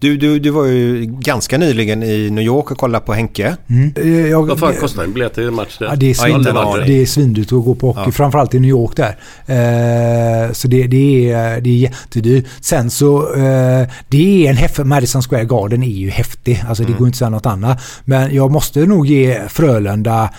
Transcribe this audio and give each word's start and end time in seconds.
Du, 0.00 0.16
du, 0.16 0.38
du 0.38 0.50
var 0.50 0.64
ju 0.66 1.04
ganska 1.06 1.58
nyligen 1.58 2.02
i 2.02 2.30
New 2.30 2.44
York 2.44 2.70
och 2.70 2.78
kollade 2.78 3.04
på 3.06 3.12
Henke. 3.12 3.56
Mm. 3.70 3.92
Eh, 3.96 4.26
jag- 4.26 4.46
Vad 4.46 4.58
fan 4.58 4.74
kostar 4.74 5.04
en 5.04 5.12
biljett 5.12 5.34
till 5.34 5.46
en 5.48 5.54
match 5.54 5.76
där? 5.78 5.86
Ja, 5.86 5.96
det 5.96 6.10
är, 6.10 6.14
svin, 6.14 6.46
aning. 6.56 6.86
det 6.86 7.02
är 7.02 7.06
svindyrt 7.06 7.46
att 7.52 7.64
gå 7.64 7.74
på 7.74 7.86
hockey, 7.86 8.02
Ja. 8.06 8.12
framförallt 8.12 8.54
i 8.54 8.60
New 8.60 8.70
York 8.70 8.96
där. 8.96 9.16
Eh, 9.46 10.52
så 10.52 10.68
det, 10.68 10.86
det, 10.86 11.32
är, 11.32 11.60
det 11.60 11.70
är 11.70 11.74
jättedyrt. 11.76 12.46
Sen 12.60 12.90
så, 12.90 13.34
eh, 13.34 13.88
det 14.08 14.46
är 14.46 14.50
en 14.50 14.56
häftig, 14.56 14.86
Madison 14.86 15.22
Square 15.22 15.44
Garden 15.44 15.82
är 15.82 15.86
ju 15.86 16.10
häftig, 16.10 16.62
alltså 16.68 16.82
det 16.82 16.88
Mm. 16.88 16.98
går 16.98 17.06
inte 17.08 17.14
att 17.14 17.18
säga 17.18 17.30
något 17.30 17.46
annat. 17.46 17.80
Men 18.04 18.34
jag 18.34 18.50
måste 18.50 18.86
nog 18.86 19.06
ge 19.06 19.40
Frölunda 19.48 20.30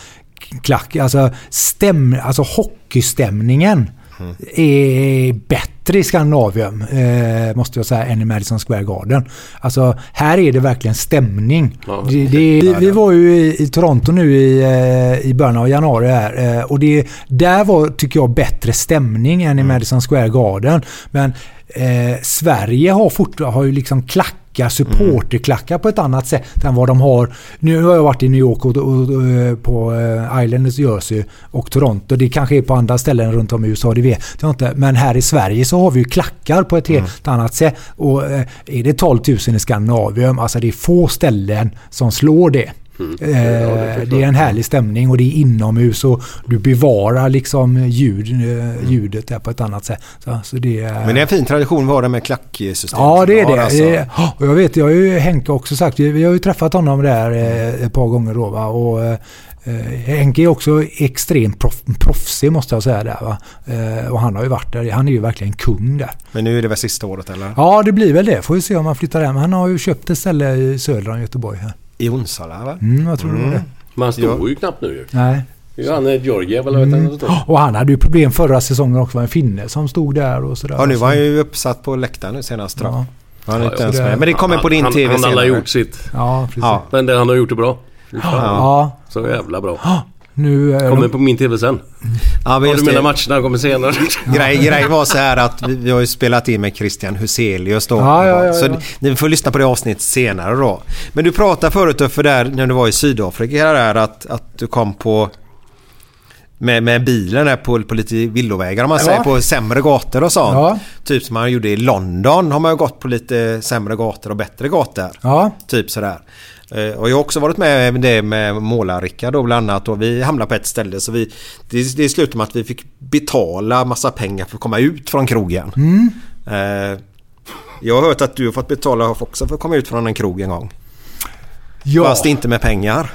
klack, 0.61 0.95
alltså, 0.95 1.29
stäm, 1.49 2.15
alltså 2.23 2.41
hockeystämningen 2.41 3.89
Mm. 4.19 4.35
är 4.55 5.33
bättre 5.33 5.99
i 5.99 6.03
Skandinavien, 6.03 6.81
eh, 6.81 7.55
måste 7.55 7.79
jag 7.79 7.85
säga, 7.85 8.05
än 8.05 8.21
i 8.21 8.25
Madison 8.25 8.59
Square 8.59 8.83
Garden. 8.83 9.25
Alltså, 9.59 9.97
här 10.13 10.37
är 10.37 10.51
det 10.53 10.59
verkligen 10.59 10.95
stämning. 10.95 11.77
Ja. 11.87 12.05
Det, 12.09 12.23
det, 12.23 12.37
vi, 12.37 12.75
vi 12.79 12.91
var 12.91 13.11
ju 13.11 13.35
i, 13.35 13.63
i 13.63 13.67
Toronto 13.67 14.11
nu 14.11 14.37
i, 14.37 14.61
eh, 14.61 15.29
i 15.29 15.33
början 15.33 15.57
av 15.57 15.69
januari 15.69 16.07
här, 16.07 16.57
eh, 16.57 16.63
och 16.63 16.79
det, 16.79 17.07
där 17.27 17.63
var, 17.63 17.87
tycker 17.87 18.19
jag, 18.19 18.29
bättre 18.29 18.73
stämning 18.73 19.43
än 19.43 19.59
i 19.59 19.63
Madison 19.63 20.01
Square 20.01 20.29
Garden. 20.29 20.81
Men 21.11 21.33
eh, 21.75 22.21
Sverige 22.21 22.91
har, 22.91 23.09
fort, 23.09 23.39
har 23.39 23.63
ju 23.63 23.71
liksom 23.71 24.03
klackar, 24.03 24.69
supporterklackar 24.69 25.77
på 25.77 25.89
ett 25.89 25.99
annat 25.99 26.27
sätt 26.27 26.63
än 26.63 26.75
vad 26.75 26.87
de 26.87 27.01
har. 27.01 27.33
Nu 27.59 27.83
har 27.83 27.95
jag 27.95 28.03
varit 28.03 28.23
i 28.23 28.29
New 28.29 28.39
York 28.39 28.65
och, 28.65 28.77
och, 28.77 29.09
och 29.09 29.27
eh, 29.27 29.55
på 29.55 29.93
eh, 29.93 30.43
Islanders 30.43 30.79
Jersey 30.79 31.23
och 31.51 31.71
Toronto. 31.71 32.15
Det 32.15 32.29
kanske 32.29 32.55
är 32.55 32.61
på 32.61 32.73
andra 32.73 32.97
ställen 32.97 33.31
runt 33.31 33.53
om 33.53 33.65
i 33.65 33.67
USA, 33.67 33.93
det 33.93 34.01
vet 34.01 34.23
jag 34.41 34.49
inte. 34.49 34.73
Men 34.75 34.95
här 34.95 35.17
i 35.17 35.21
Sverige 35.21 35.65
så 35.65 35.79
har 35.79 35.91
vi 35.91 35.99
ju 35.99 36.05
klackar 36.05 36.63
på 36.63 36.77
ett 36.77 36.87
helt 36.87 37.27
annat 37.27 37.53
sätt. 37.53 37.75
Och 37.95 38.31
eh, 38.31 38.45
är 38.65 38.83
det 38.83 38.93
12 38.93 39.19
000 39.27 39.37
i 39.37 39.59
Skandinavien, 39.59 40.39
alltså 40.39 40.59
det 40.59 40.67
är 40.67 40.71
få 40.71 41.07
ställen 41.07 41.69
som 41.89 42.11
slår 42.11 42.49
det. 42.49 42.71
Eh, 42.99 44.07
det 44.09 44.23
är 44.23 44.27
en 44.27 44.35
härlig 44.35 44.65
stämning 44.65 45.09
och 45.09 45.17
det 45.17 45.23
är 45.23 45.31
inomhus 45.33 46.03
och 46.03 46.21
du 46.45 46.59
bevarar 46.59 47.29
liksom 47.29 47.77
ljud, 47.87 48.31
eh, 48.31 48.89
ljudet 48.91 49.27
där 49.27 49.39
på 49.39 49.49
ett 49.49 49.61
annat 49.61 49.85
sätt. 49.85 49.99
Så, 50.23 50.39
så 50.43 50.55
det, 50.55 50.79
är- 50.79 51.05
Men 51.05 51.15
det 51.15 51.19
är 51.19 51.21
en 51.21 51.27
fin 51.27 51.45
tradition 51.45 51.87
vi 51.87 51.93
har 51.93 52.01
det 52.01 52.09
med 52.09 52.23
klacksystem. 52.23 52.99
Ja, 52.99 53.25
det 53.25 53.39
är 53.39 53.45
det. 53.45 53.63
alltså. 53.63 53.77
det 53.83 53.95
är, 53.95 54.09
och 54.37 54.47
jag 54.47 54.53
vet, 54.53 54.75
jag 54.75 54.85
har 54.85 54.91
ju 54.91 55.19
Henke 55.19 55.51
också 55.51 55.75
sagt, 55.75 55.99
vi, 55.99 56.23
har 56.23 56.33
ju 56.33 56.39
träffat 56.39 56.73
honom 56.73 57.01
där 57.03 57.31
eh, 57.31 57.85
ett 57.85 57.93
par 57.93 58.07
gånger 58.07 58.33
då. 58.33 58.49
Va? 58.49 58.65
Och, 58.65 59.03
eh, 59.05 59.17
Henke 60.05 60.41
är 60.41 60.47
också 60.47 60.83
extremt 60.97 61.59
proff, 61.59 61.81
proffsig 61.99 62.51
måste 62.51 62.75
jag 62.75 62.83
säga 62.83 63.03
där. 63.03 63.17
Va? 63.21 63.37
Eh, 63.65 64.11
och 64.11 64.19
han 64.19 64.35
har 64.35 64.43
ju 64.43 64.49
varit 64.49 64.73
där, 64.73 64.91
han 64.91 65.07
är 65.07 65.11
ju 65.11 65.19
verkligen 65.19 65.53
kung 65.53 65.97
där. 65.97 66.09
Men 66.31 66.43
nu 66.43 66.57
är 66.57 66.61
det 66.61 66.67
väl 66.67 66.77
sista 66.77 67.07
året 67.07 67.29
eller? 67.29 67.51
Ja, 67.57 67.83
det 67.85 67.91
blir 67.91 68.13
väl 68.13 68.25
det. 68.25 68.41
Får 68.41 68.55
vi 68.55 68.61
se 68.61 68.75
om 68.75 68.85
han 68.85 68.95
flyttar 68.95 69.21
hem. 69.23 69.35
Han 69.35 69.53
har 69.53 69.67
ju 69.67 69.77
köpt 69.77 70.09
ett 70.09 70.17
ställe 70.17 70.53
i 70.55 70.79
söder 70.79 71.09
om 71.11 71.21
Göteborg. 71.21 71.57
Här. 71.57 71.73
I 72.01 72.09
Onsala 72.09 72.65
va? 72.65 72.77
Mm, 72.81 73.07
jag 73.07 73.19
tror 73.19 73.33
det 73.33 73.43
var 73.43 73.51
det. 73.51 73.63
Men 73.95 74.03
han 74.03 74.13
står 74.13 74.49
ju 74.49 74.55
knappt 74.55 74.81
nu 74.81 74.87
ju. 74.87 75.05
Nej. 75.11 75.41
Det 75.75 75.85
är 75.87 75.93
han 75.93 76.07
eh, 76.07 76.23
Georgiev 76.23 76.67
eller 76.67 76.79
vad 76.79 76.87
Mm. 76.87 77.17
han? 77.27 77.37
Och 77.47 77.59
han 77.59 77.75
hade 77.75 77.91
ju 77.91 77.97
problem 77.97 78.31
förra 78.31 78.61
säsongen 78.61 78.97
också. 79.01 79.17
Var 79.17 79.21
en 79.23 79.27
finne 79.27 79.69
som 79.69 79.87
stod 79.87 80.15
där 80.15 80.43
och 80.43 80.57
sådär. 80.57 80.75
Ja, 80.79 80.85
nu 80.85 80.95
var 80.95 81.07
han 81.07 81.17
ju 81.17 81.39
uppsatt 81.39 81.83
på 81.83 81.95
läktaren 81.95 82.33
nu 82.35 82.43
senast. 82.43 82.79
Ja. 82.81 83.05
Han 83.45 83.55
är 83.61 83.65
Ja, 83.65 83.71
inte 83.71 83.83
ja. 83.83 83.87
ens 83.87 83.99
med. 83.99 84.19
Men 84.19 84.27
det 84.27 84.33
kommer 84.33 84.57
på 84.57 84.69
din 84.69 84.83
han, 84.83 84.93
TV 84.93 85.05
Han 85.05 85.11
har 85.23 85.29
senare. 85.29 85.31
alla 85.47 85.57
gjort 85.57 85.67
sitt. 85.67 86.09
Ja, 86.13 86.45
precis. 86.47 86.63
Ja. 86.63 86.83
Men 86.91 87.05
det, 87.05 87.17
han 87.17 87.29
har 87.29 87.35
gjort 87.35 87.49
det 87.49 87.55
bra. 87.55 87.77
Ja. 88.11 88.91
Så 89.09 89.27
jävla 89.27 89.61
bra. 89.61 89.77
Nu 90.39 90.75
är 90.75 90.89
Kommer 90.89 91.01
de, 91.01 91.09
på 91.09 91.17
min 91.17 91.37
TV 91.37 91.57
sen. 91.57 91.79
Ja, 92.45 92.59
men 92.59 92.69
Ja, 92.69 92.75
du 92.75 92.81
menar 92.83 92.93
det. 92.97 93.01
matcherna 93.01 93.41
kommer 93.41 93.57
senare? 93.57 93.93
Grej, 94.35 94.57
grej 94.57 94.87
var 94.87 95.05
så 95.05 95.17
här 95.17 95.37
att 95.37 95.61
vi, 95.67 95.75
vi 95.75 95.91
har 95.91 95.99
ju 95.99 96.07
spelat 96.07 96.47
in 96.47 96.61
med 96.61 96.75
Christian 96.75 97.15
Huselius 97.15 97.87
då. 97.87 97.97
Ja, 97.97 98.25
ja, 98.27 98.45
ja, 98.45 98.53
så 98.53 98.65
ja. 98.65 98.71
ni 98.99 99.15
får 99.15 99.29
lyssna 99.29 99.51
på 99.51 99.57
det 99.57 99.65
avsnittet 99.65 100.01
senare 100.03 100.55
då. 100.55 100.81
Men 101.13 101.23
du 101.23 101.31
pratade 101.31 101.71
förut 101.71 102.11
för 102.11 102.23
där 102.23 102.45
när 102.45 102.67
du 102.67 102.73
var 102.73 102.87
i 102.87 102.91
Sydafrika 102.91 103.73
där 103.73 103.95
att, 103.95 104.25
att 104.25 104.57
du 104.57 104.67
kom 104.67 104.93
på 104.93 105.29
med, 106.57 106.83
med 106.83 107.03
bilen 107.05 107.45
där 107.45 107.55
på, 107.55 107.83
på 107.83 107.95
lite 107.95 108.15
villovägar 108.15 108.83
om 108.83 108.89
man 108.89 108.97
Ja. 109.01 109.05
säger 109.05 109.23
på 109.23 109.41
sämre 109.41 109.81
gator 109.81 110.23
och 110.23 110.31
sånt. 110.31 110.53
Ja. 110.53 110.79
Typ 111.03 111.23
som 111.23 111.33
man 111.33 111.51
gjorde 111.51 111.69
i 111.69 111.77
London 111.77 112.51
har 112.51 112.59
man 112.59 112.71
ju 112.71 112.75
gått 112.77 112.99
på 112.99 113.07
lite 113.07 113.61
sämre 113.61 113.95
gator 113.95 114.29
och 114.29 114.35
bättre 114.35 114.67
gator. 114.69 115.09
ja. 115.21 115.51
Typ 115.67 115.89
sådär. 115.91 116.19
Eh, 116.71 116.99
Och 116.99 117.09
jag 117.09 117.15
har 117.15 117.21
också 117.21 117.39
varit 117.39 117.57
med 117.57 117.93
med 117.93 118.01
det 118.01 118.21
med 118.21 118.55
målar 118.55 119.31
då 119.31 119.43
bland 119.43 119.69
annat 119.71 119.87
och 119.87 120.01
vi 120.01 120.21
hamnade 120.23 120.49
på 120.49 120.55
ett 120.55 120.65
ställe 120.65 120.99
så 120.99 121.11
vi 121.11 121.31
det, 121.69 121.97
det 121.97 122.09
slutade 122.09 122.37
med 122.37 122.43
att 122.43 122.55
vi 122.55 122.63
fick 122.63 122.85
betala 122.99 123.85
massa 123.85 124.11
pengar 124.11 124.45
för 124.45 124.55
att 124.55 124.61
komma 124.61 124.79
ut 124.79 125.09
från 125.09 125.25
krogen. 125.27 125.71
Mm. 125.77 126.09
Eh, 126.47 126.99
Jag 127.81 127.95
har 127.95 128.07
hört 128.07 128.21
att 128.21 128.35
du 128.35 128.45
har 128.45 128.51
fått 128.51 128.67
betala 128.67 129.09
också 129.09 129.47
för 129.47 129.55
att 129.55 129.61
komma 129.61 129.75
ut 129.75 129.87
från 129.87 130.07
en 130.07 130.13
krog 130.13 130.41
en 130.41 130.49
gång. 130.49 130.73
ja. 131.83 132.03
Fast 132.03 132.25
inte 132.25 132.47
med 132.47 132.61
pengar. 132.61 133.11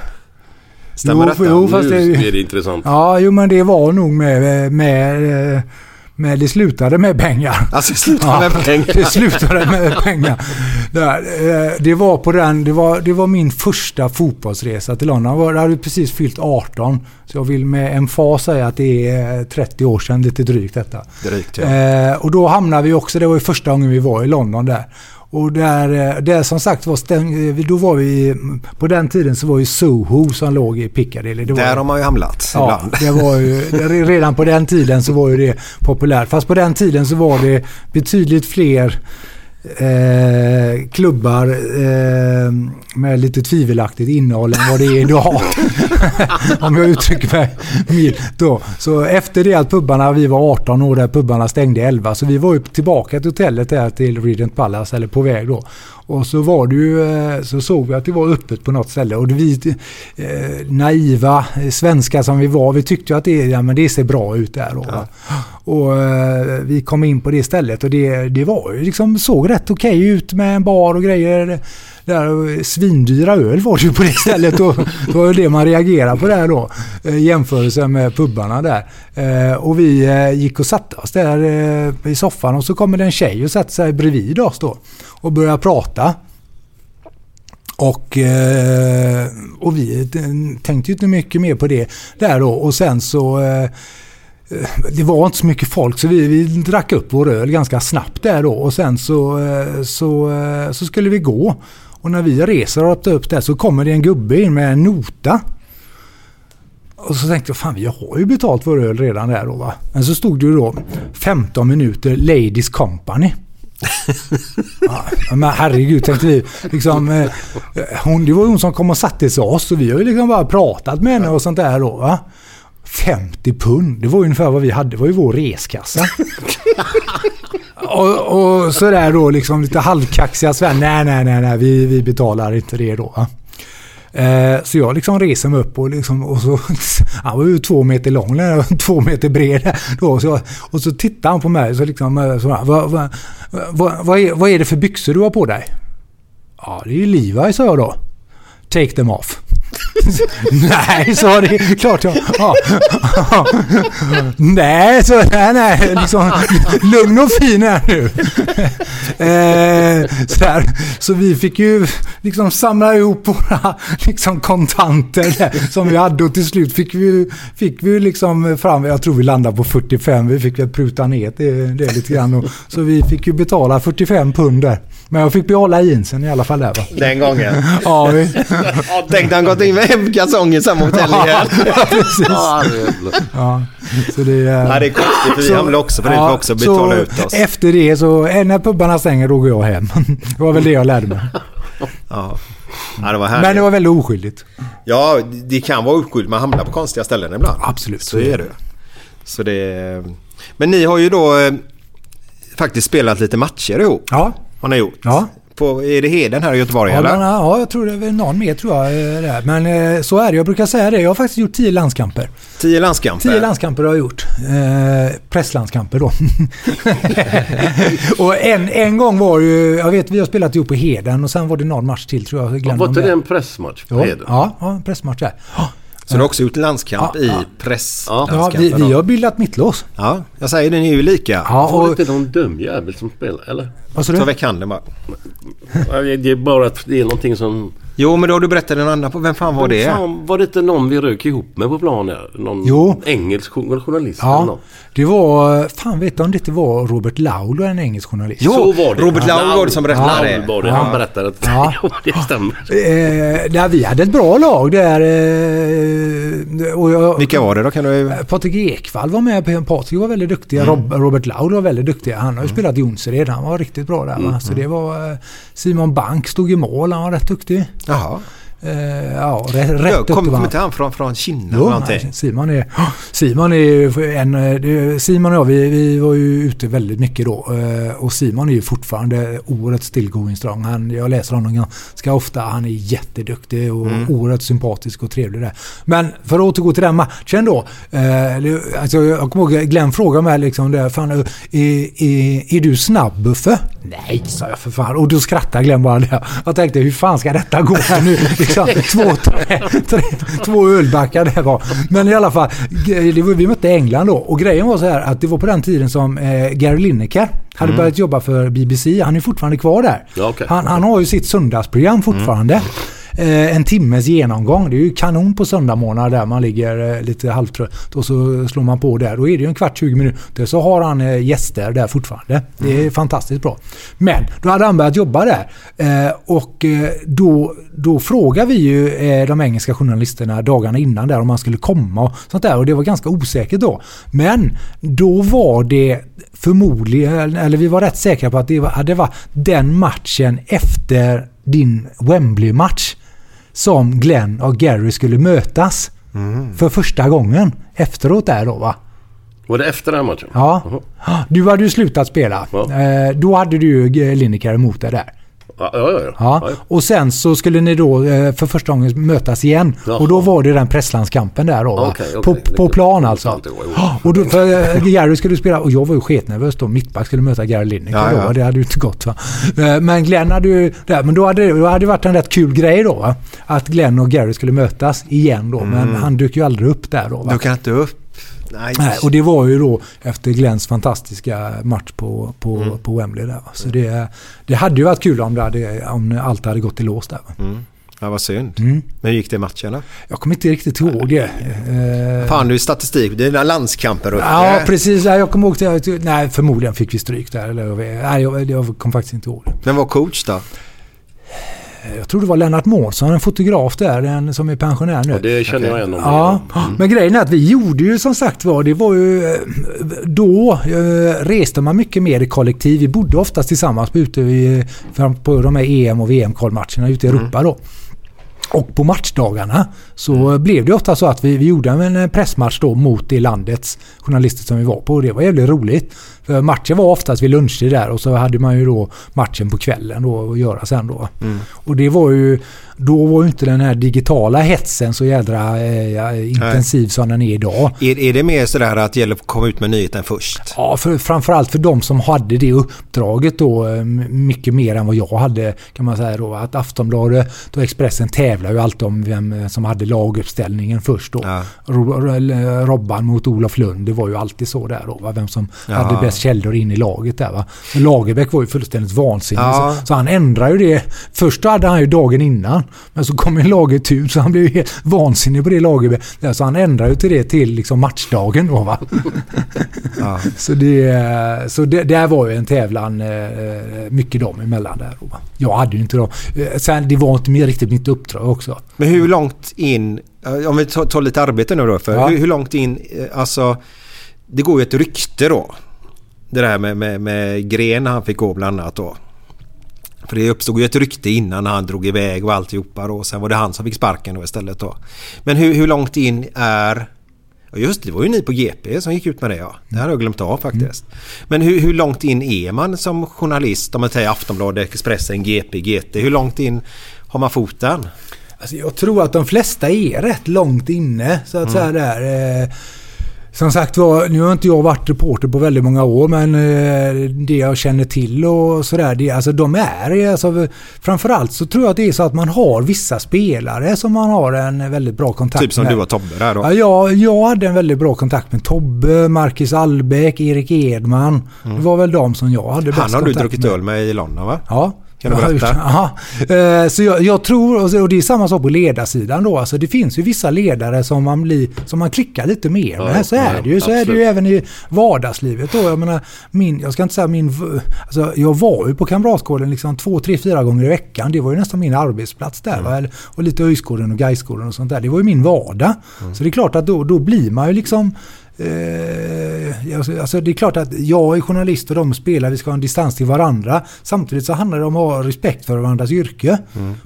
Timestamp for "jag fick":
175.21-175.47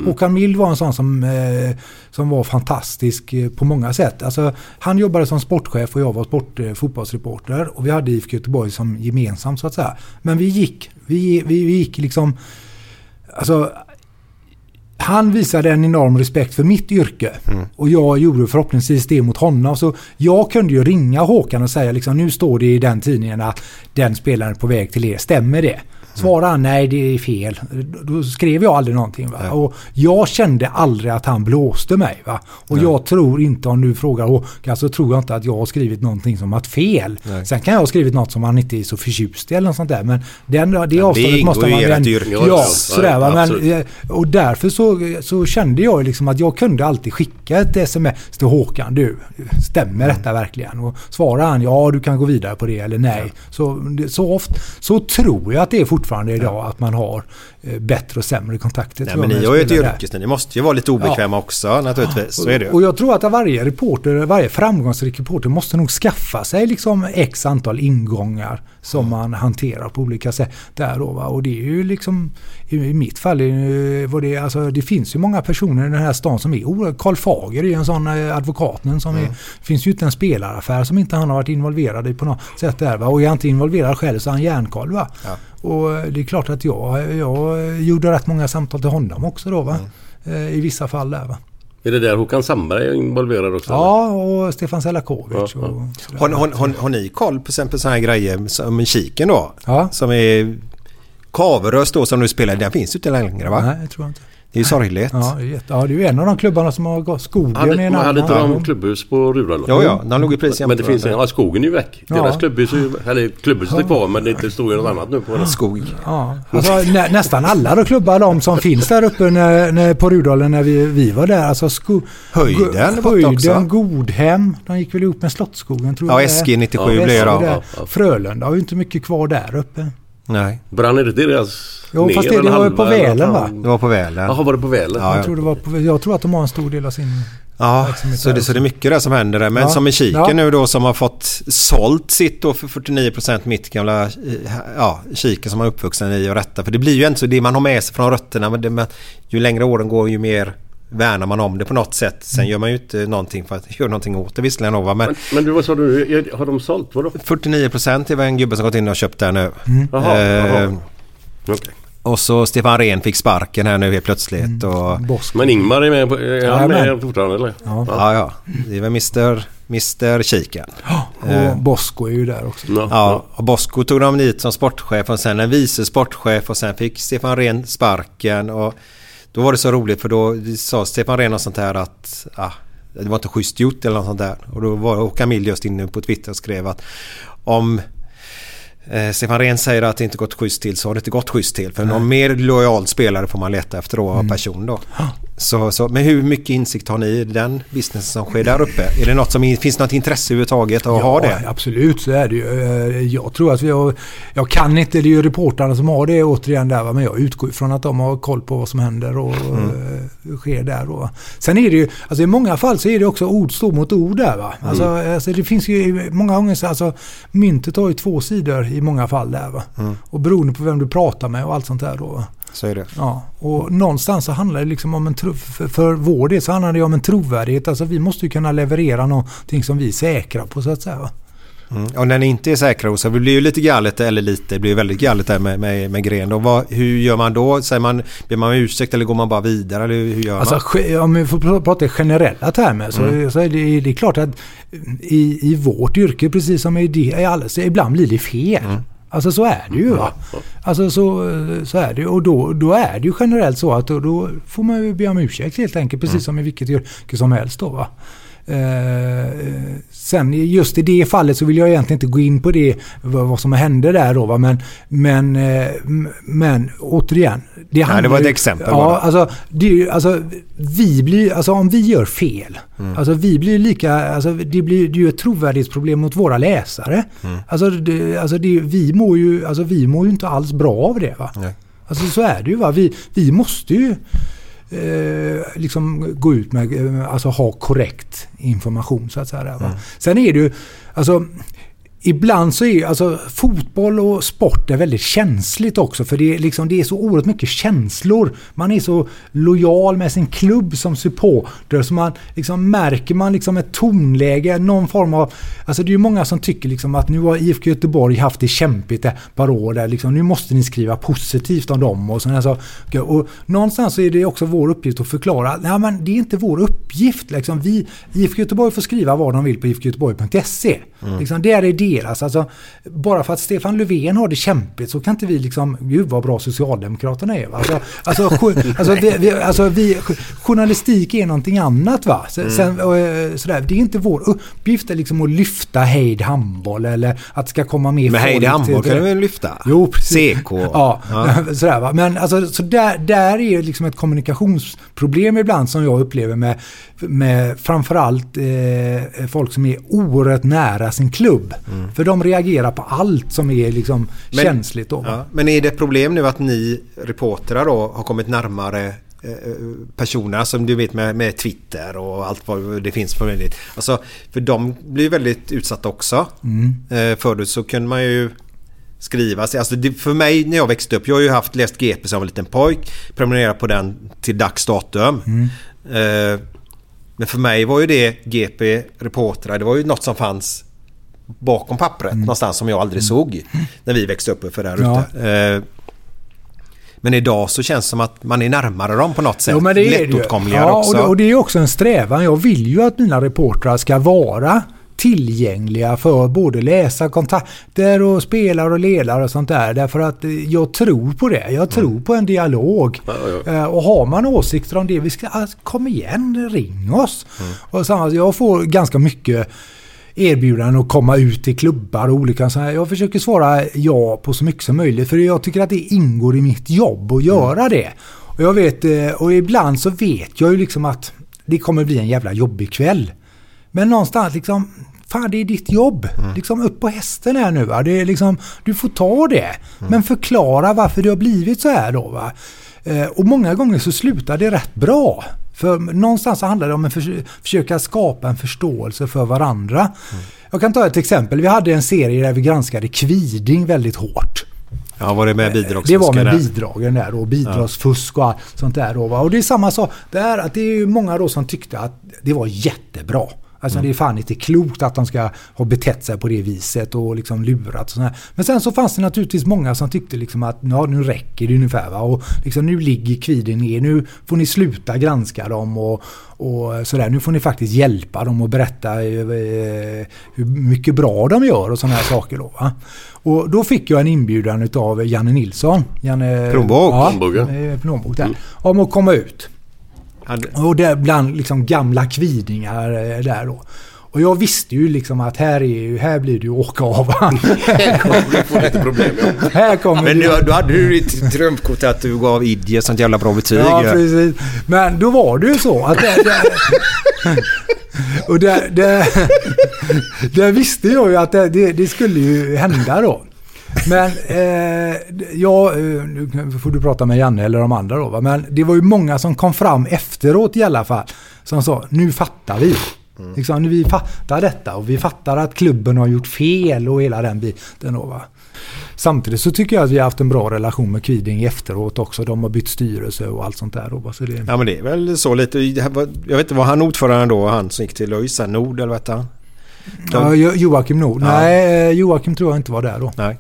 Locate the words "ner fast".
132.05-132.29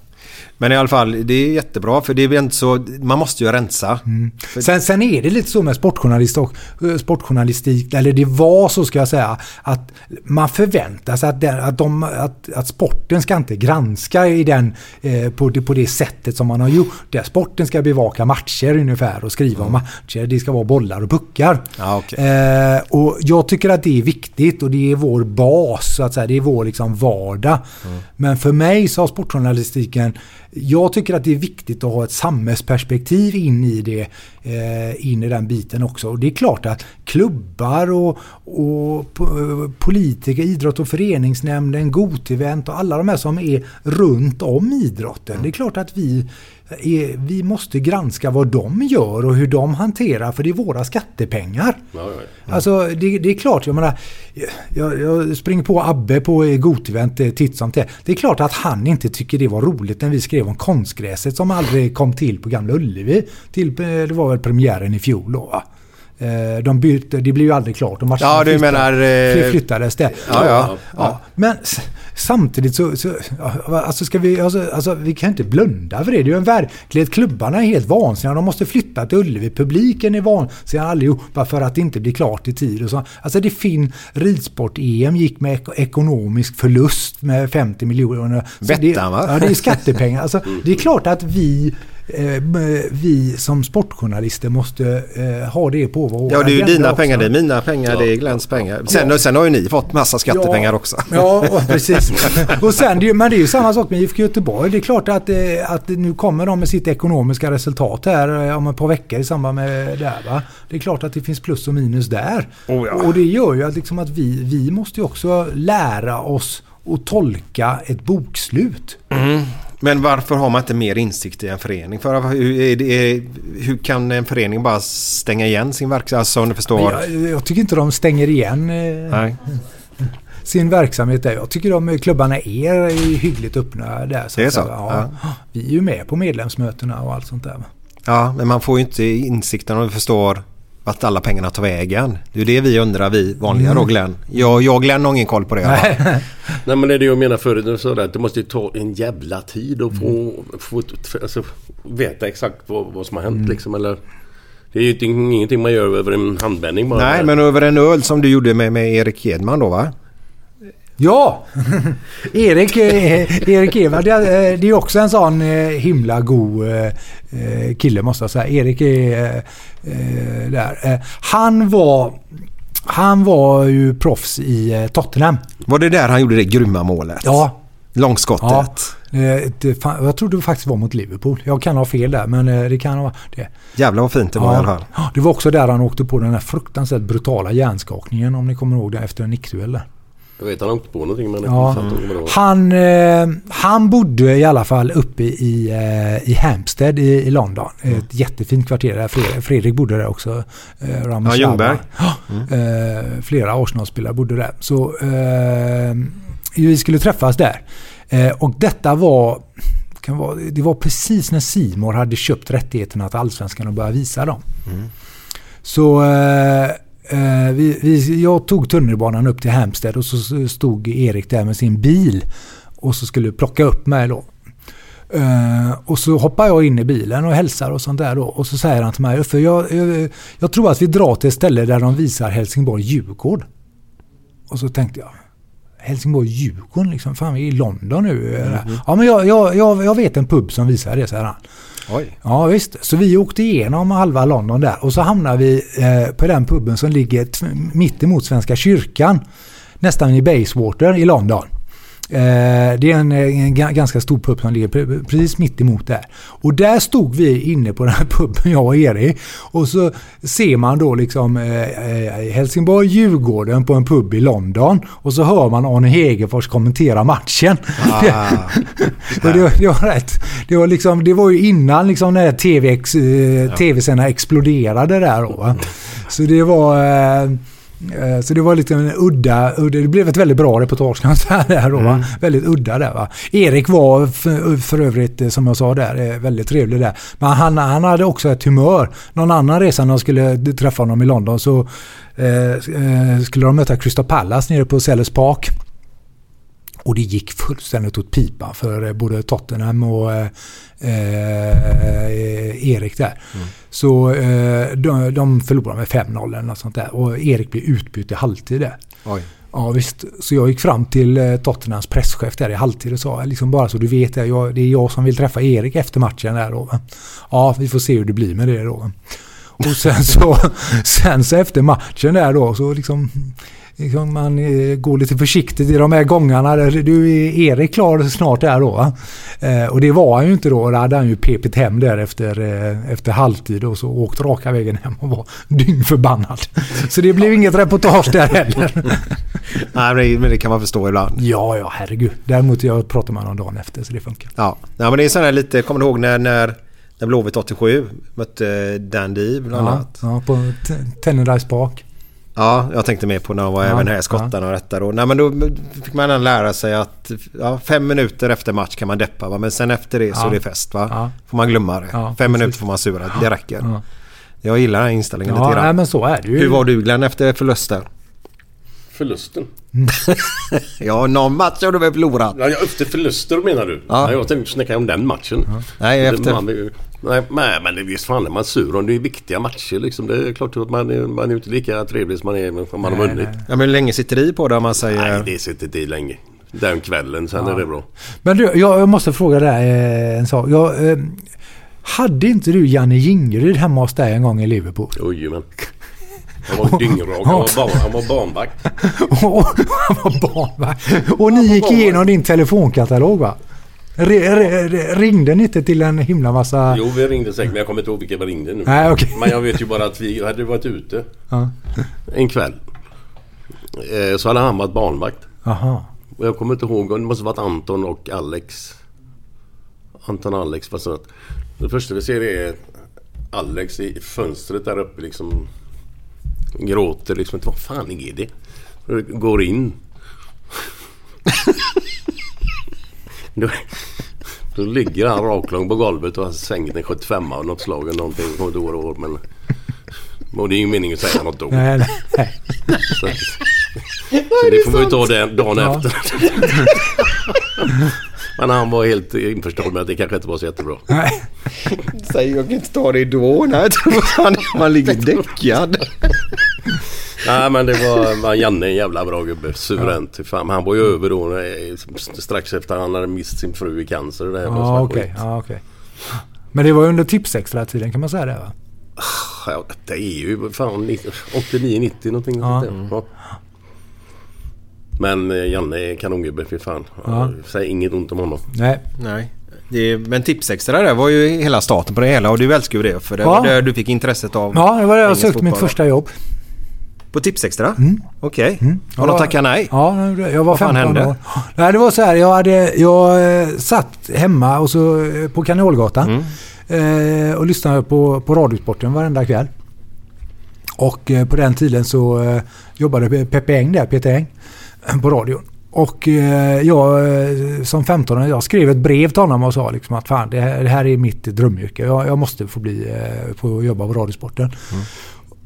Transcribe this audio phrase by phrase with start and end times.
[0.61, 2.85] Men i alla fall, det är jättebra för det är inte så...
[3.01, 3.99] Man måste ju rensa.
[4.47, 6.53] För- Sen, sen är det lite så med sportjournalist och,
[6.83, 9.91] eh, sportjournalistik, eller det var så ska jag säga, att
[10.23, 14.73] man förväntar sig att, den, att, de, att, att sporten ska inte granska i den,
[15.01, 16.93] eh, på, det, på det sättet som man har gjort.
[17.09, 20.27] Där sporten ska bevaka matcher ungefär och skriva om matcher.
[20.27, 21.63] Det ska vara bollar och puckar.
[21.77, 22.25] Ja, okej.
[22.27, 26.13] Eh, och jag tycker att det är viktigt och det är vår bas, så att
[26.13, 26.27] säga.
[26.27, 27.57] det är vår liksom vardag.
[28.15, 30.13] Men för mig så har sportjournalistiken,
[30.51, 34.01] jag tycker att det är viktigt att ha ett samhällsperspektiv in i det,
[34.43, 36.09] eh, in i den biten också.
[36.09, 39.05] Och det är klart att klubbar och, och
[39.79, 45.37] politiker, idrott och föreningsnämnden, Gotevent och alla de här som är runt om idrotten.
[45.43, 46.25] Det är klart att vi
[46.69, 50.83] är, vi måste granska vad de gör och hur de hanterar, för det är våra
[50.83, 51.77] skattepengar.
[51.91, 52.11] Ja, ja,
[52.45, 52.53] ja.
[52.53, 53.99] Alltså det, det är klart, jag menar,
[54.75, 57.89] jag, jag springer på Abbe på Gotivent eh, titt som tätt.
[58.03, 61.35] Det är klart att han inte tycker det var roligt när vi skrev om konstgräset
[61.35, 63.23] som aldrig kom till på Gamla Ullevi.
[63.51, 65.63] Till, eh, det var väl premiären i fjol då va?
[66.21, 67.99] Eh, De bytte, det blev ju aldrig klart.
[67.99, 68.93] De Ja, du flyttade- menar,
[69.45, 70.11] eh, Flyttades det.
[70.31, 70.77] Ja, ja.
[70.97, 71.21] ja.
[71.35, 71.55] Men
[72.15, 73.13] samtidigt så, så
[73.73, 76.17] alltså ska vi, alltså, alltså, vi kan inte blunda för det.
[76.17, 77.09] Det är ju en verklighet.
[77.11, 78.33] Klubbarna är helt vansinniga.
[78.35, 79.49] De måste flytta till Ullevi.
[79.49, 82.83] Publiken är vansinniga allihopa för att det inte blir klart i tid.
[82.83, 83.03] Och så.
[83.21, 88.43] Alltså det fin ridsport-EM gick med ek- ekonomisk förlust med 50 miljoner.
[88.59, 89.25] Bettan, va?
[89.27, 90.21] Ja, det är skattepengar.
[90.21, 91.75] Alltså, det är klart att vi
[92.91, 96.95] vi som sportjournalister måste eh, ha det på vår Ja, det är ju dina också.
[96.95, 98.81] pengar, det är mina pengar, det är Glens pengar.
[98.87, 100.75] Sen, sen har ju ni fått massa skattepengar Ja.
[100.75, 100.97] också.
[101.11, 102.11] Ja, och precis.
[102.61, 104.69] Och sen, det, är ju- men det är ju samma sak med IFK Göteborg.
[104.71, 105.35] Det är klart att, eh,
[105.67, 109.23] att nu kommer de med sitt ekonomiska resultat här eh, om ett par veckor i
[109.23, 110.23] samband med det här.
[110.29, 110.41] Va?
[110.69, 112.47] Det är klart att det finns plus och minus där.
[112.67, 112.93] Oh ja.
[112.93, 116.63] Och det gör ju att, liksom att vi, vi måste ju också lära oss
[116.93, 118.97] att tolka ett bokslut.
[119.09, 119.41] Mm.
[119.79, 121.99] Men varför har man inte mer insikt i en förening?
[121.99, 123.23] För hur, det,
[123.59, 126.19] hur kan en förening bara stänga igen sin verksamhet?
[126.19, 126.91] Alltså om du förstår.
[126.91, 129.35] Jag, jag tycker inte de stänger igen eh, Nej.
[130.43, 131.33] sin verksamhet där.
[131.33, 134.07] Jag tycker de klubbarna är, är hyggligt öppna där.
[134.07, 134.61] Det är så?
[134.61, 134.65] säga.
[134.67, 135.09] Ja.
[135.51, 137.63] Vi är ju med på medlemsmötena och allt sånt där.
[138.05, 140.43] Ja, men man får ju inte insikten om du förstår
[140.89, 142.17] vart alla pengarna tar vägen.
[142.33, 144.15] Det är det vi undrar, vi vanliga då Glenn.
[144.31, 145.61] Jag, jag och Glenn har ingen koll på det.
[145.61, 145.77] va?
[146.65, 147.65] Nej men det är det jag menar förut.
[147.65, 150.81] Du sa det att det måste ju ta en jävla tid att få, få
[151.21, 151.43] alltså,
[151.83, 153.75] veta exakt vad, vad som har hänt liksom.
[153.75, 153.97] Eller,
[154.73, 156.99] det är ju ingenting man gör över en handvändning bara.
[156.99, 159.93] Nej, men över en öl som du gjorde med, med Erik Hedman då va?
[161.01, 161.45] Ja!
[162.33, 166.85] Erik, eh, Erik Eva, det, är- det är också en sån eh, himla god eh,
[166.85, 168.47] eh, kille måste jag säga.
[168.47, 169.35] Erik är eh,
[169.93, 170.79] eh, där.
[170.83, 172.13] Eh, Han var,
[172.85, 175.37] han var ju proffs i eh, Tottenham.
[175.57, 177.19] Var det där han gjorde det grymma målet?
[177.23, 177.55] Ja.
[177.93, 178.49] Långskottet?
[179.11, 179.19] Ja.
[179.19, 181.41] Eh, det, jag tror det faktiskt var mot Liverpool.
[181.45, 183.47] Jag kan ha fel där men eh, det kan ha det.
[183.75, 184.85] Jävlar vad fint det var i alla fall.
[184.95, 188.55] Ja, det var också där han åkte på den här fruktansvärt brutala hjärnskakningen om ni
[188.55, 189.83] kommer ihåg det efter en nickduell där.
[190.39, 191.75] Jag vet han har inte på någonting men Ja.
[192.29, 197.69] Han, eh, han bodde i alla fall uppe i, eh, i Hampstead i, i London.
[197.81, 199.07] Ett jättefint kvarter där.
[199.07, 200.43] Fredrik, Fredrik bodde där också.
[200.79, 201.77] Eh, Ramesh Ja, Ljungberg.
[201.97, 202.15] Ja,
[202.57, 204.51] eh, flera Arsenal-spelare bodde där.
[204.59, 205.95] Så eh,
[206.55, 207.61] vi skulle träffas där.
[208.09, 209.41] Eh, och detta var,
[210.01, 214.25] kan vara, det var precis när Simor hade köpt rättigheterna till Allsvenskan och började visa
[214.25, 214.41] dem.
[215.61, 216.71] Så eh, eh,
[217.53, 221.81] vi, vi, jag tog tunnelbanan upp till Hampstead och så stod Erik där med sin
[221.81, 222.25] bil
[222.75, 224.23] och så skulle plocka upp mig då.
[225.13, 228.23] Eh, och så hoppar jag in i bilen och hälsar och sånt där då.
[228.23, 230.09] Och så säger han till mig, för jag, jag,
[230.39, 233.45] jag tror att vi drar till ett ställe där de visar Helsingborg-Djurgård.
[234.49, 235.09] Och så tänkte jag,
[235.77, 238.47] Helsingborg-Djurgården liksom, fan vi är i London nu.
[238.87, 241.35] Ja men jag, jag, jag, jag vet en pub som visar det, säger han.
[241.91, 242.17] Oj.
[242.23, 246.27] Ja visst, så vi åkte igenom halva London där och så hamnade vi eh, på
[246.27, 247.27] den puben som ligger
[247.77, 249.19] mitt emot Svenska kyrkan.
[249.79, 251.43] Nästan i Bayswater i London.
[252.11, 255.87] Eh, det är en, en ga- ganska stor pub som ligger pre- precis mitt emot
[255.87, 256.05] där.
[256.41, 259.17] Och där stod vi inne på den här puben, jag och Erik.
[259.51, 259.91] Och så
[260.23, 264.81] ser man då liksom eh, eh, Helsingborg, Djurgården på en pub i London.
[264.87, 267.57] Och så hör man Arne Hegerfors kommentera matchen.
[267.91, 268.01] Ah.
[269.23, 270.11] Och det, var- det var rätt.
[270.47, 275.21] Det var, liksom, det var ju innan liksom när TV ex, eh, tv-sändningarna exploderade där
[275.21, 275.31] då.
[275.37, 275.55] va.
[276.09, 276.77] Så det var...
[277.23, 277.29] Eh,
[278.23, 281.45] så det var lite en udda, det blev ett väldigt bra reportage kan jag säga
[281.47, 281.79] där då.
[281.79, 282.03] Va?
[282.21, 283.07] Väldigt udda där va.
[283.31, 286.97] Erik var för, för övrigt, eh, som jag sa där, eh, väldigt trevlig där.
[287.17, 288.89] Men han, han hade också ett humör.
[289.13, 291.67] Någon annan resa när jag skulle träffa honom i London så
[292.15, 295.49] eh, eh, skulle de möta Crystal Palace nere på Sellers Park.
[296.83, 300.27] Och det gick fullständigt åt pipa för eh, både Tottenham och eh,
[300.79, 303.21] eh, Erik där.
[303.69, 306.95] Så eh, de, de förlorade med 5-0 eller något sånt där.
[306.95, 308.77] Och Erik blev utbytt i halvtid där.
[309.05, 309.21] Oj.
[309.51, 313.23] Ja visst, så jag gick fram till eh, Tottenhams presschef där i halvtid och sa
[313.23, 315.99] liksom bara så du vet det, jag, det är jag som vill träffa Erik efter
[315.99, 316.69] matchen där då.
[317.31, 318.91] Ja, vi får se hur det blir med det då.
[319.51, 320.37] Och sen så,
[320.85, 323.11] sen så efter matchen där då så liksom,
[323.79, 326.55] liksom man eh, går lite försiktigt i de här gångarna.
[326.55, 328.93] Du är Erik klar snart där då?
[329.39, 330.71] Eh, och det var han ju inte då.
[330.71, 334.51] Då hade han ju pepit hem där efter, eh, efter halvtid och så åkt raka
[334.51, 336.39] vägen hem och var dyngförbannad.
[336.89, 338.71] Så det blev inget reportage där heller.
[339.73, 341.21] Nej, men det, kan man förstå ibland.
[341.21, 342.11] Ja, ja, herregud.
[342.25, 344.31] Däremot jag pratar med honom dagen efter så det funkar.
[344.35, 346.55] Ja, ja men det är sådär lite, kommer du ihåg när, när,
[346.99, 347.85] när Blåvitt 87
[348.15, 349.99] mötte Dundee bland Ja, annat?
[350.01, 350.73] ja, på T-
[351.03, 351.85] Tennedice Park.
[352.39, 354.79] Ja, jag tänkte mer på när de var Ja, även här i skottarna och detta
[354.79, 354.91] då.
[354.91, 355.31] Nej men då
[355.83, 359.37] fick man lära sig att ja, fem minuter efter match kan man deppa va?
[359.37, 360.27] Men sen efter det så Ja.
[360.27, 360.87] är det fest va?
[360.91, 361.11] Ja.
[361.27, 361.87] Får man glömma det.
[361.87, 362.31] Fem precis.
[362.31, 363.59] minuter får man sura, det räcker.
[363.63, 363.81] Ja.
[364.41, 365.75] Jag gillar den här inställningen Ja, lite nej, grann.
[365.75, 366.39] men så är det ju.
[366.39, 367.81] Hur var du Glenn efter förlusten?
[368.99, 369.43] Förlusten?
[370.79, 372.35] ja, någon match har du väl förlorat?
[372.39, 373.81] Ja, ja, efter förluster menar du?
[373.87, 374.11] Ja.
[374.11, 374.11] Ja.
[374.11, 375.45] jag tänkte snacka om den matchen.
[375.79, 376.45] Nej, Det- efter- Man,
[377.01, 380.07] nej, nej, men det visst fan är man sur om det är viktiga matcher liksom.
[380.07, 382.81] Det är klart att man är, man är inte lika trevlig som man är om
[382.81, 383.27] man har vunnit.
[383.47, 384.97] Ja, men hur länge sitter det i på det om man säger...
[385.01, 386.17] Nej, det sitter inte i länge.
[386.51, 387.53] Den kvällen, sen Ja.
[387.53, 387.83] är det bra.
[388.21, 390.49] Men du, jag, jag måste fråga dig eh, en sak.
[390.49, 390.97] Jag, eh,
[391.81, 394.89] hade inte du Janne Jingeryd hemma hos dig en gång i Liverpool?
[394.99, 395.43] Jajamän.
[396.49, 397.25] Han var dyngrak.
[397.25, 398.65] Han var, barn, han var barnvakt.
[399.23, 400.91] Och- Han var barnvakt.
[401.19, 403.35] Och ni gick igenom din telefonkatalog va?
[403.95, 406.75] Re, re, re, ringde ni inte till en himla massa...
[406.77, 408.63] Jo, vi ringde säkert men jag kommer inte ihåg vilka vi ringde nu.
[408.65, 409.15] Nej, okej.
[409.19, 411.49] Men jag vet ju bara att vi hade varit ute Ja.
[412.15, 412.53] en kväll.
[413.73, 415.17] Eh, Så hade han varit barnvakt.
[415.43, 415.85] Aha.
[416.17, 418.73] Och jag kommer inte ihåg, det måste varit Anton och Alex.
[420.05, 420.79] Anton och Alex var
[421.57, 422.53] Det första vi ser är
[423.31, 425.47] Alex i fönstret där uppe liksom
[426.53, 427.39] Gråter liksom.
[427.43, 428.29] Vad fan är det?
[429.19, 429.73] Går in.
[433.33, 433.49] då,
[434.55, 437.97] då ligger han raklång på golvet och har svängt en 75 av något slag eller
[437.97, 438.25] någonting.
[438.27, 439.17] Jag kommer inte ihåg var, men
[440.39, 441.47] Och det är ju meningen att säga något då.
[441.51, 441.77] Nej,
[442.17, 442.41] nej.
[443.01, 445.77] Så, så det får vi ta den dagen Ja.
[445.77, 445.93] efter.
[448.39, 450.75] Men han var helt införstådd med att det kanske inte var så jättebra.
[450.87, 451.23] Nej.
[452.11, 453.45] Säg jag kan inte ta det då.
[453.49, 453.69] Nej,
[454.57, 455.77] man ligger däckad.
[457.27, 459.53] Nej men det var men Janne en jävla bra gubbe.
[459.53, 460.19] Suveränt.
[460.23, 461.75] Fan, men han var ju över då eh,
[462.13, 464.25] strax efter han hade mist sin fru i cancer.
[464.25, 465.13] Det här var Ja, okej.
[465.17, 465.61] Ja, okej.
[466.51, 468.51] Men det var under Tipsextra-tiden kan man säga det va?
[469.47, 472.39] Ja, det är ju fan 89-90 någonting.
[472.39, 472.63] Ja.
[472.65, 472.97] sånt där.
[472.97, 473.05] Ja.
[475.01, 476.83] Men eh, Janne är kanongubbe, fy fan.
[477.05, 477.31] Ja.
[477.45, 478.39] Säg inget ont om honom.
[478.55, 478.79] Nej.
[479.03, 479.33] Nej.
[479.69, 482.83] Det, men Tipsextra där var ju hela starten på det hela och du älskar ju
[482.83, 483.29] det för det Ja.
[483.29, 485.69] var där du fick intresset av Ja, det var det jag sökte mitt fotboll.
[485.69, 486.09] första jobb.
[487.11, 487.75] På Tipsextra?
[487.77, 488.01] Mm.
[488.19, 488.57] Okej.
[488.61, 488.67] Jag
[489.01, 489.67] Har de var- tackat nej?
[489.71, 491.09] Ja, jag var Vad fan 15 hände?
[491.09, 491.15] år.
[491.55, 492.15] Nej, det var så här.
[492.15, 496.23] Jag, hade, jag eh, satt hemma och så, eh, på Kanalgatan
[496.69, 497.37] Mm.
[497.37, 499.47] och lyssnade på, på Radiosporten varenda kväll.
[500.77, 502.23] Och på den tiden så
[502.77, 504.27] jobbade Peppe Eng där, Peter Eng,
[505.01, 505.41] på radion.
[505.71, 509.95] Och eh, jag eh, som 15 jag skrev ett brev till honom och sa liksom
[509.95, 511.85] att fan det här, det här är mitt drömyrke.
[511.85, 514.51] Jag, jag måste få bli, eh, få jobba på Radiosporten.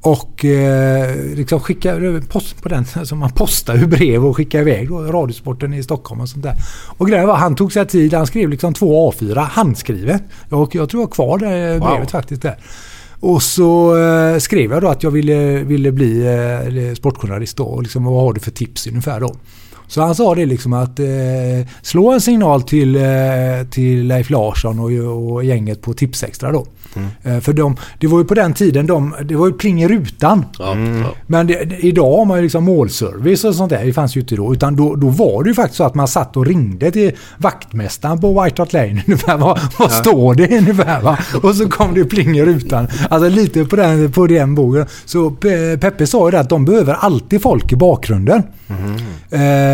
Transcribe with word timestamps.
Och 0.01 0.45
eh, 0.45 1.15
liksom 1.35 1.59
skicka 1.59 1.95
post 2.29 2.63
på 2.63 2.69
den, 2.69 2.85
alltså 2.95 3.15
man 3.15 3.31
postar 3.31 3.75
ju 3.75 3.87
brev 3.87 4.25
och 4.25 4.37
skickar 4.37 4.59
iväg 4.59 4.89
då, 4.89 4.99
Radiosporten 4.99 5.73
i 5.73 5.83
Stockholm 5.83 6.21
och 6.21 6.29
sånt 6.29 6.43
där. 6.43 6.55
Och 6.97 7.07
grejen 7.07 7.27
var, 7.27 7.35
han 7.35 7.55
tog 7.55 7.73
sig 7.73 7.87
tid, 7.87 8.13
han 8.13 8.27
skrev 8.27 8.49
liksom 8.49 8.73
två 8.73 9.11
A4 9.11 9.39
handskrivet. 9.39 10.23
Och 10.49 10.75
jag 10.75 10.89
tror 10.89 11.01
jag 11.01 11.07
har 11.07 11.11
kvar 11.11 11.37
det 11.37 11.73
eh, 11.73 11.79
Wow. 11.79 11.89
brevet 11.89 12.11
faktiskt 12.11 12.41
där. 12.41 12.55
Och 13.23 13.43
så 13.43 13.97
eh, 13.97 14.37
skrev 14.37 14.71
jag 14.71 14.81
då 14.81 14.87
att 14.87 15.03
jag 15.03 15.11
ville, 15.11 15.63
ville 15.63 15.91
bli 15.91 16.25
eh, 16.27 16.93
sportjournalist 16.93 17.57
då 17.57 17.63
och 17.63 17.83
liksom, 17.83 18.03
vad 18.03 18.23
har 18.23 18.33
du 18.33 18.39
för 18.39 18.51
tips 18.51 18.87
ungefär 18.87 19.19
då. 19.19 19.35
Så 19.93 20.01
han 20.01 20.15
sa 20.15 20.35
det 20.35 20.45
liksom 20.45 20.73
att 20.73 20.99
eh, 20.99 21.05
slå 21.81 22.11
en 22.11 22.21
signal 22.21 22.61
till, 22.63 22.95
eh, 22.95 23.01
till 23.71 24.07
Leif 24.07 24.29
Larsson 24.29 24.79
och, 24.79 25.31
och 25.33 25.43
gänget 25.43 25.81
på 25.81 25.93
Tipsextra 25.93 26.51
då. 26.51 26.65
Eh, 27.23 27.39
för 27.39 27.53
de, 27.53 27.75
det 27.99 28.07
var 28.07 28.19
ju 28.19 28.25
på 28.25 28.33
den 28.33 28.53
tiden, 28.53 28.87
de, 28.87 29.15
det 29.23 29.35
var 29.35 29.47
ju 29.47 29.53
pling 29.53 29.83
i 29.83 29.87
rutan. 29.87 30.45
Mm. 30.59 31.03
Men 31.27 31.47
det, 31.47 31.63
det, 31.63 31.75
idag 31.77 32.17
har 32.17 32.25
man 32.25 32.37
ju 32.37 32.43
liksom 32.43 32.63
målservice 32.63 33.43
och 33.43 33.55
sånt 33.55 33.69
där. 33.69 33.85
Det 33.85 33.93
fanns 33.93 34.15
ju 34.17 34.21
inte 34.21 34.35
då. 34.35 34.53
Utan 34.53 34.75
då, 34.75 34.95
då 34.95 35.07
var 35.09 35.43
det 35.43 35.49
ju 35.49 35.53
faktiskt 35.53 35.77
så 35.77 35.83
att 35.83 35.95
man 35.95 36.07
satt 36.07 36.37
och 36.37 36.45
ringde 36.45 36.91
till 36.91 37.11
vaktmästaren 37.37 38.21
på 38.21 38.43
White 38.43 38.61
Hart 38.61 38.73
Lane. 38.73 39.03
Ungefär, 39.07 39.37
vad 39.37 39.59
vad 39.79 39.91
Ja. 39.91 39.95
står 39.95 40.35
det 40.35 40.57
ungefär? 40.57 41.01
Va? 41.01 41.17
Och 41.43 41.55
så 41.55 41.69
kom 41.69 41.93
det 41.93 42.05
pling 42.05 42.37
i 42.37 42.45
rutan. 42.45 42.87
Alltså 43.09 43.29
lite 43.29 43.65
på 43.65 43.75
den, 43.75 44.11
på 44.11 44.27
den 44.27 44.55
bogen. 44.55 44.85
Så 45.05 45.29
Pe- 45.29 45.77
Peppe 45.77 46.07
sa 46.07 46.27
ju 46.27 46.31
det 46.31 46.39
att 46.39 46.49
de 46.49 46.65
behöver 46.65 46.93
alltid 46.93 47.41
folk 47.41 47.71
i 47.71 47.75
bakgrunden. 47.75 48.43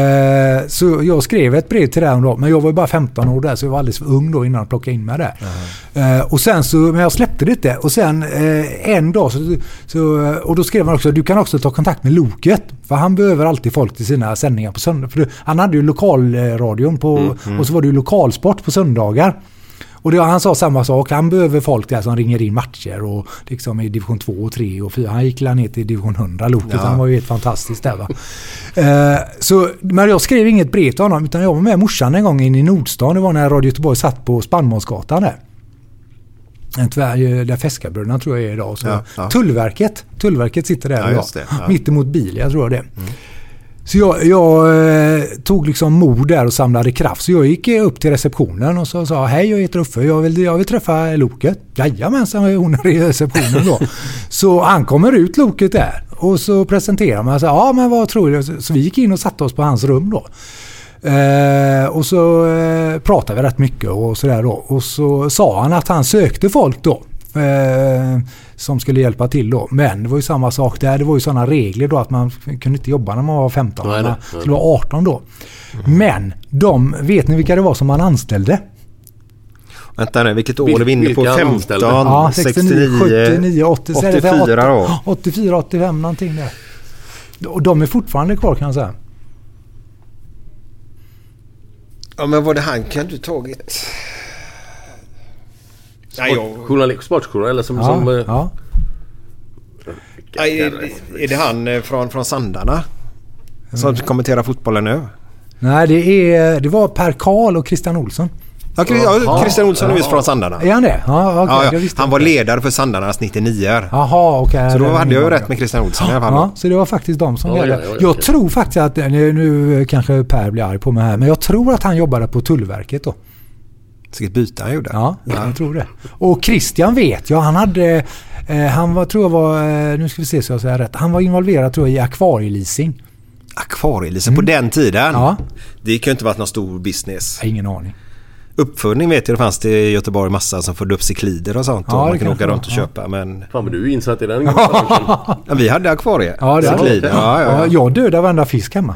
Eh, 0.09 0.67
så 0.67 1.03
jag 1.03 1.23
skrev 1.23 1.55
ett 1.55 1.69
brev 1.69 1.87
till 1.87 2.01
dem 2.01 2.21
då. 2.21 2.37
Men 2.37 2.49
jag 2.49 2.61
var 2.61 2.69
ju 2.69 2.73
bara 2.73 2.87
15 2.87 3.27
år 3.27 3.41
där 3.41 3.55
så 3.55 3.65
jag 3.65 3.71
var 3.71 3.79
alldeles 3.79 3.97
för 3.97 4.05
ung 4.05 4.31
då 4.31 4.45
innan 4.45 4.61
de 4.61 4.67
plockade 4.67 4.95
in 4.95 5.05
mig 5.05 5.17
där. 5.17 5.35
Eh, 5.93 6.21
och 6.33 6.39
sen 6.41 6.63
så, 6.63 6.77
men 6.77 7.01
jag 7.01 7.11
släppte 7.11 7.45
det 7.45 7.51
inte. 7.51 7.75
Och 7.77 7.91
sen 7.91 8.23
eh, 8.23 8.89
en 8.89 9.11
dag 9.11 9.31
så, 9.31 9.55
så, 9.85 9.99
och 10.43 10.55
då 10.55 10.63
skrev 10.63 10.85
han 10.85 10.95
också 10.95 11.11
du 11.11 11.23
kan 11.23 11.37
också 11.37 11.59
ta 11.59 11.71
kontakt 11.71 12.03
med 12.03 12.13
Loket. 12.13 12.63
För 12.87 12.95
han 12.95 13.15
behöver 13.15 13.45
alltid 13.45 13.73
folk 13.73 13.95
till 13.95 14.05
sina 14.05 14.35
sändningar 14.35 14.71
på 14.71 14.79
söndag. 14.79 15.09
För 15.09 15.27
han 15.35 15.59
hade 15.59 15.77
ju 15.77 15.83
lokalradion 15.83 16.97
på, 16.97 17.17
Mm, 17.17 17.37
mm. 17.45 17.59
och 17.59 17.67
så 17.67 17.73
var 17.73 17.81
det 17.81 17.87
ju 17.87 17.93
lokalsport 17.93 18.63
på 18.63 18.71
söndagar. 18.71 19.39
Och 20.01 20.11
det, 20.11 20.21
han 20.21 20.39
sa 20.39 20.55
samma 20.55 20.83
sak. 20.83 21.11
Han 21.11 21.29
behöver 21.29 21.59
folk 21.61 21.89
där 21.89 22.01
som 22.01 22.15
ringer 22.15 22.41
in 22.41 22.53
matcher 22.53 23.03
och 23.03 23.27
liksom 23.47 23.79
i 23.79 23.89
division 23.89 24.19
2 24.19 24.31
och 24.33 24.51
3 24.51 24.81
och 24.81 24.93
4. 24.93 25.09
Han 25.11 25.25
gick 25.25 25.41
ner 25.41 25.67
till 25.67 25.87
division 25.87 26.15
100 26.15 26.47
Loket. 26.47 26.69
Ja. 26.73 26.79
Han 26.79 26.97
var 26.99 27.07
ju 27.07 27.13
helt 27.13 27.25
fantastisk 27.27 27.83
där 27.83 27.95
va. 27.95 28.07
Eh, 28.75 29.19
så, 29.39 29.69
men 29.81 30.09
jag 30.09 30.21
skrev 30.21 30.47
inget 30.47 30.71
brev 30.71 30.91
till 30.91 31.01
honom 31.03 31.25
utan 31.25 31.41
jag 31.41 31.53
var 31.53 31.61
med 31.61 31.79
morsan 31.79 32.15
en 32.15 32.23
gång 32.23 32.41
in 32.41 32.55
i 32.55 32.63
Nordstan. 32.63 33.15
Det 33.15 33.21
var 33.21 33.33
när 33.33 33.49
Radio 33.49 33.69
Göteborg 33.69 33.97
satt 33.97 34.25
på 34.25 34.41
Spannmålsgatan 34.41 35.21
där. 35.23 35.35
En 36.77 36.89
tvär, 36.89 37.45
där 37.45 37.55
Feskabröderna 37.57 38.19
tror 38.19 38.37
jag 38.37 38.49
är 38.49 38.53
idag. 38.53 38.77
Så 38.79 38.87
Ja, 38.87 39.03
ja. 39.17 39.29
Tullverket. 39.29 40.05
Tullverket 40.19 40.67
sitter 40.67 40.89
där 40.89 40.97
Ja, 41.01 41.11
idag. 41.11 41.25
ja. 41.35 41.67
Mittemot 41.67 42.07
Bilia 42.07 42.49
tror 42.49 42.63
jag 42.63 42.71
det. 42.71 43.01
Så 43.89 43.97
jag, 43.97 44.25
jag 44.25 44.67
eh, 45.17 45.23
tog 45.43 45.67
liksom 45.67 45.93
mod 45.93 46.27
där 46.27 46.45
och 46.45 46.53
samlade 46.53 46.91
kraft. 46.91 47.21
Så 47.21 47.31
jag 47.31 47.45
gick 47.45 47.67
eh, 47.67 47.85
upp 47.85 47.99
till 47.99 48.09
receptionen 48.09 48.77
och 48.77 48.87
så 48.87 49.05
sa 49.05 49.25
hej 49.25 49.49
jag 49.49 49.59
heter 49.59 49.79
Uffe, 49.79 50.01
jag 50.01 50.21
vill, 50.21 50.37
jag 50.37 50.57
vill 50.57 50.65
träffa 50.65 51.15
Loket. 51.15 51.59
Jajamensan, 51.75 52.55
hon 52.55 52.73
är 52.73 52.87
i 52.87 52.99
receptionen 52.99 53.65
då. 53.65 53.79
så 54.29 54.63
han 54.63 54.85
kommer 54.85 55.11
ut 55.11 55.37
Loket 55.37 55.71
där 55.71 56.03
och 56.09 56.39
så 56.39 56.65
presenterar 56.65 57.23
man 57.23 57.39
sig. 57.39 57.47
Ja 57.47 57.73
men 57.75 57.89
vad 57.89 58.09
tror 58.09 58.31
du? 58.31 58.43
Så, 58.43 58.61
så 58.61 58.73
vi 58.73 58.79
gick 58.79 58.97
in 58.97 59.11
och 59.11 59.19
satte 59.19 59.43
oss 59.43 59.53
på 59.53 59.63
hans 59.63 59.83
rum 59.83 60.09
då. 60.09 60.27
Eh, 61.09 61.85
och 61.85 62.05
så 62.05 62.47
eh, 62.47 62.99
pratade 62.99 63.41
vi 63.41 63.47
rätt 63.47 63.57
mycket 63.57 63.89
och 63.89 64.17
sådär 64.17 64.43
då. 64.43 64.51
Och 64.51 64.83
så 64.83 65.29
sa 65.29 65.61
han 65.61 65.73
att 65.73 65.87
han 65.87 66.03
sökte 66.03 66.49
folk 66.49 66.83
då. 66.83 67.03
Eh, 67.35 68.19
som 68.59 68.79
skulle 68.79 69.01
hjälpa 69.01 69.27
till 69.27 69.49
då. 69.49 69.67
Men 69.71 70.03
det 70.03 70.09
var 70.09 70.17
ju 70.17 70.21
samma 70.21 70.51
sak 70.51 70.81
där. 70.81 70.97
Det 70.97 71.03
var 71.03 71.15
ju 71.15 71.19
sådana 71.19 71.47
regler 71.47 71.87
då 71.87 71.97
att 71.97 72.09
man 72.09 72.29
kunde 72.29 72.77
inte 72.77 72.89
jobba 72.89 73.15
när 73.15 73.21
man 73.21 73.35
var 73.35 73.49
15. 73.49 73.87
Nej, 73.87 74.03
man 74.03 74.15
skulle 74.27 74.51
vara 74.51 74.61
18 74.61 75.03
då. 75.03 75.21
Men 75.85 76.33
de, 76.49 76.95
vet 77.01 77.27
ni 77.27 77.35
vilka 77.35 77.55
det 77.55 77.61
var 77.61 77.73
som 77.73 77.87
man 77.87 78.01
anställde? 78.01 78.61
Vänta 79.95 80.23
nu, 80.23 80.33
vilket 80.33 80.59
år 80.59 80.81
är 80.81 80.85
vi 80.85 80.91
inne 80.91 81.13
på? 81.13 81.21
Vilka 81.21 81.35
15, 81.35 81.55
anställda? 81.55 81.87
Ja, 81.87 82.31
69, 82.35 82.99
79, 82.99 83.63
80, 83.63 83.93
84 83.93 84.67
då. 84.67 84.99
84, 85.05 85.57
85 85.57 86.01
någonting 86.01 86.35
där. 86.35 86.51
Och 87.47 87.61
de 87.61 87.81
är 87.81 87.85
fortfarande 87.85 88.37
kvar 88.37 88.55
kan 88.55 88.65
jag 88.65 88.75
säga. 88.75 88.93
Ja 92.17 92.25
men 92.25 92.43
var 92.43 92.53
det 92.53 92.61
han 92.61 92.83
kan 92.83 93.07
du 93.07 93.17
tagit? 93.17 93.85
Nej, 96.19 96.33
jag... 96.33 96.67
Journalist, 96.67 97.03
sportjournalist 97.03 97.51
eller 97.51 97.63
som... 97.63 97.77
Ja, 97.77 97.83
som 97.83 98.07
eh, 98.07 98.23
ja. 98.27 98.49
Nej, 100.37 100.61
är, 100.61 100.73
är 101.19 101.27
det 101.27 101.35
han 101.35 101.67
eh, 101.67 101.81
från, 101.81 102.09
från 102.09 102.25
Sandarna? 102.25 102.83
Som 103.73 103.95
kommenterar 103.95 104.43
fotbollen 104.43 104.83
nu? 104.83 105.01
Nej, 105.59 105.87
det, 105.87 106.35
är, 106.35 106.59
det 106.59 106.69
var 106.69 106.87
Per 106.87 107.11
Karl 107.11 107.57
och 107.57 107.67
Christian 107.67 107.97
Olsson. 107.97 108.29
Ja, 108.75 108.85
ja, 109.25 109.39
Christian 109.41 109.67
Olsson 109.67 109.91
är 109.91 109.95
visst 109.95 110.09
från 110.09 110.23
Sandarna. 110.23 110.61
Är 110.61 110.71
han 110.71 110.83
det? 110.83 111.03
Ja, 111.07 111.43
okej. 111.43 111.79
Ja, 111.79 111.79
ja. 111.79 111.89
Han 111.95 112.09
var 112.09 112.19
ledare 112.19 112.61
för 112.61 112.69
Sandarnas 112.69 113.19
99 113.19 113.69
Jaha, 113.91 114.39
okej. 114.39 114.71
Så 114.71 114.77
då 114.77 114.85
hade 114.85 115.13
jag 115.13 115.23
ju 115.23 115.29
rätt 115.29 115.47
med 115.47 115.57
Christian 115.57 115.83
Olsson 115.83 116.07
i 116.09 116.11
alla 116.11 116.21
fall. 116.21 116.33
Ja, 116.33 116.51
så 116.55 116.67
det 116.67 116.75
var 116.75 116.85
faktiskt 116.85 117.19
de 117.19 117.37
som 117.37 117.55
Ja, 117.55 117.65
ja, 117.65 117.75
ja, 117.75 117.95
jag 117.99 118.21
tror 118.21 118.49
faktiskt 118.49 118.77
att, 118.77 118.95
nu, 118.95 119.33
nu 119.33 119.85
kanske 119.85 120.23
Per 120.23 120.51
blir 120.51 120.63
arg 120.63 120.79
på 120.79 120.91
mig 120.91 121.03
här, 121.03 121.17
men 121.17 121.27
jag 121.27 121.39
tror 121.39 121.73
att 121.73 121.83
han 121.83 121.97
jobbade 121.97 122.27
på 122.27 122.41
Tullverket 122.41 123.03
då. 123.03 123.13
Vilket 124.17 124.33
byte 124.33 124.63
han 124.63 124.73
gjorde. 124.73 124.89
Ja, 124.93 125.15
jag 125.23 125.55
tror 125.55 125.73
det. 125.73 125.87
Och 126.09 126.45
Christian 126.45 126.95
vet 126.95 127.29
jag, 127.29 127.41
han 127.41 127.55
hade, 127.55 128.03
eh, 128.47 128.65
han 128.65 128.93
var, 128.93 129.05
tror 129.05 129.23
jag 129.23 129.29
var, 129.29 129.63
eh, 129.91 129.99
nu 129.99 130.09
ska 130.09 130.21
vi 130.21 130.25
se 130.25 130.41
så 130.41 130.53
jag 130.53 130.61
säger 130.61 130.77
rätt, 130.77 130.95
han 130.95 131.11
var 131.11 131.21
involverad 131.21 131.73
tror 131.73 131.87
jag 131.87 131.95
i 131.95 131.99
akvarieleasing. 131.99 133.03
Akvarieleasing 133.55 134.35
på 134.35 134.41
den 134.41 134.69
tiden? 134.69 135.13
Ja. 135.13 135.37
Det 135.81 135.99
kan 135.99 136.11
ju 136.11 136.13
inte 136.13 136.25
varit 136.25 136.37
någon 136.37 136.47
stor 136.47 136.79
business. 136.79 137.39
Jag 137.41 137.47
har 137.47 137.49
ingen 137.49 137.67
aning. 137.67 137.95
Uppfödning 138.55 139.09
vet 139.09 139.27
jag 139.27 139.37
det 139.37 139.43
fanns 139.43 139.59
det 139.59 139.69
i 139.69 139.91
Göteborg 139.91 140.31
massa 140.31 140.61
som 140.61 140.75
födde 140.75 140.95
upp 140.95 141.03
ciklider 141.03 141.57
och 141.57 141.65
sånt. 141.65 141.85
Ja, 141.89 142.01
och 142.01 142.09
man 142.09 142.19
kan 142.19 142.27
åka 142.27 142.47
runt 142.47 142.65
och 142.65 142.71
ja. 142.71 142.75
köpa 142.75 143.07
men... 143.07 143.45
Fan 143.51 143.63
men 143.63 143.73
du 143.73 143.83
är 143.83 143.93
insatt 143.93 144.21
i 144.21 144.27
den. 144.27 144.45
Ja, 144.55 145.37
vi 145.55 145.69
hade 145.69 145.91
akvarie. 145.91 146.35
Ja, 146.39 146.61
det 146.61 146.67
jag. 146.67 147.03
Ja, 147.03 147.41
ja, 147.41 147.41
ja. 147.41 147.67
Jag 147.67 147.93
dödade 147.93 148.21
varenda 148.21 148.45
fisk 148.45 148.75
hemma. 148.75 148.95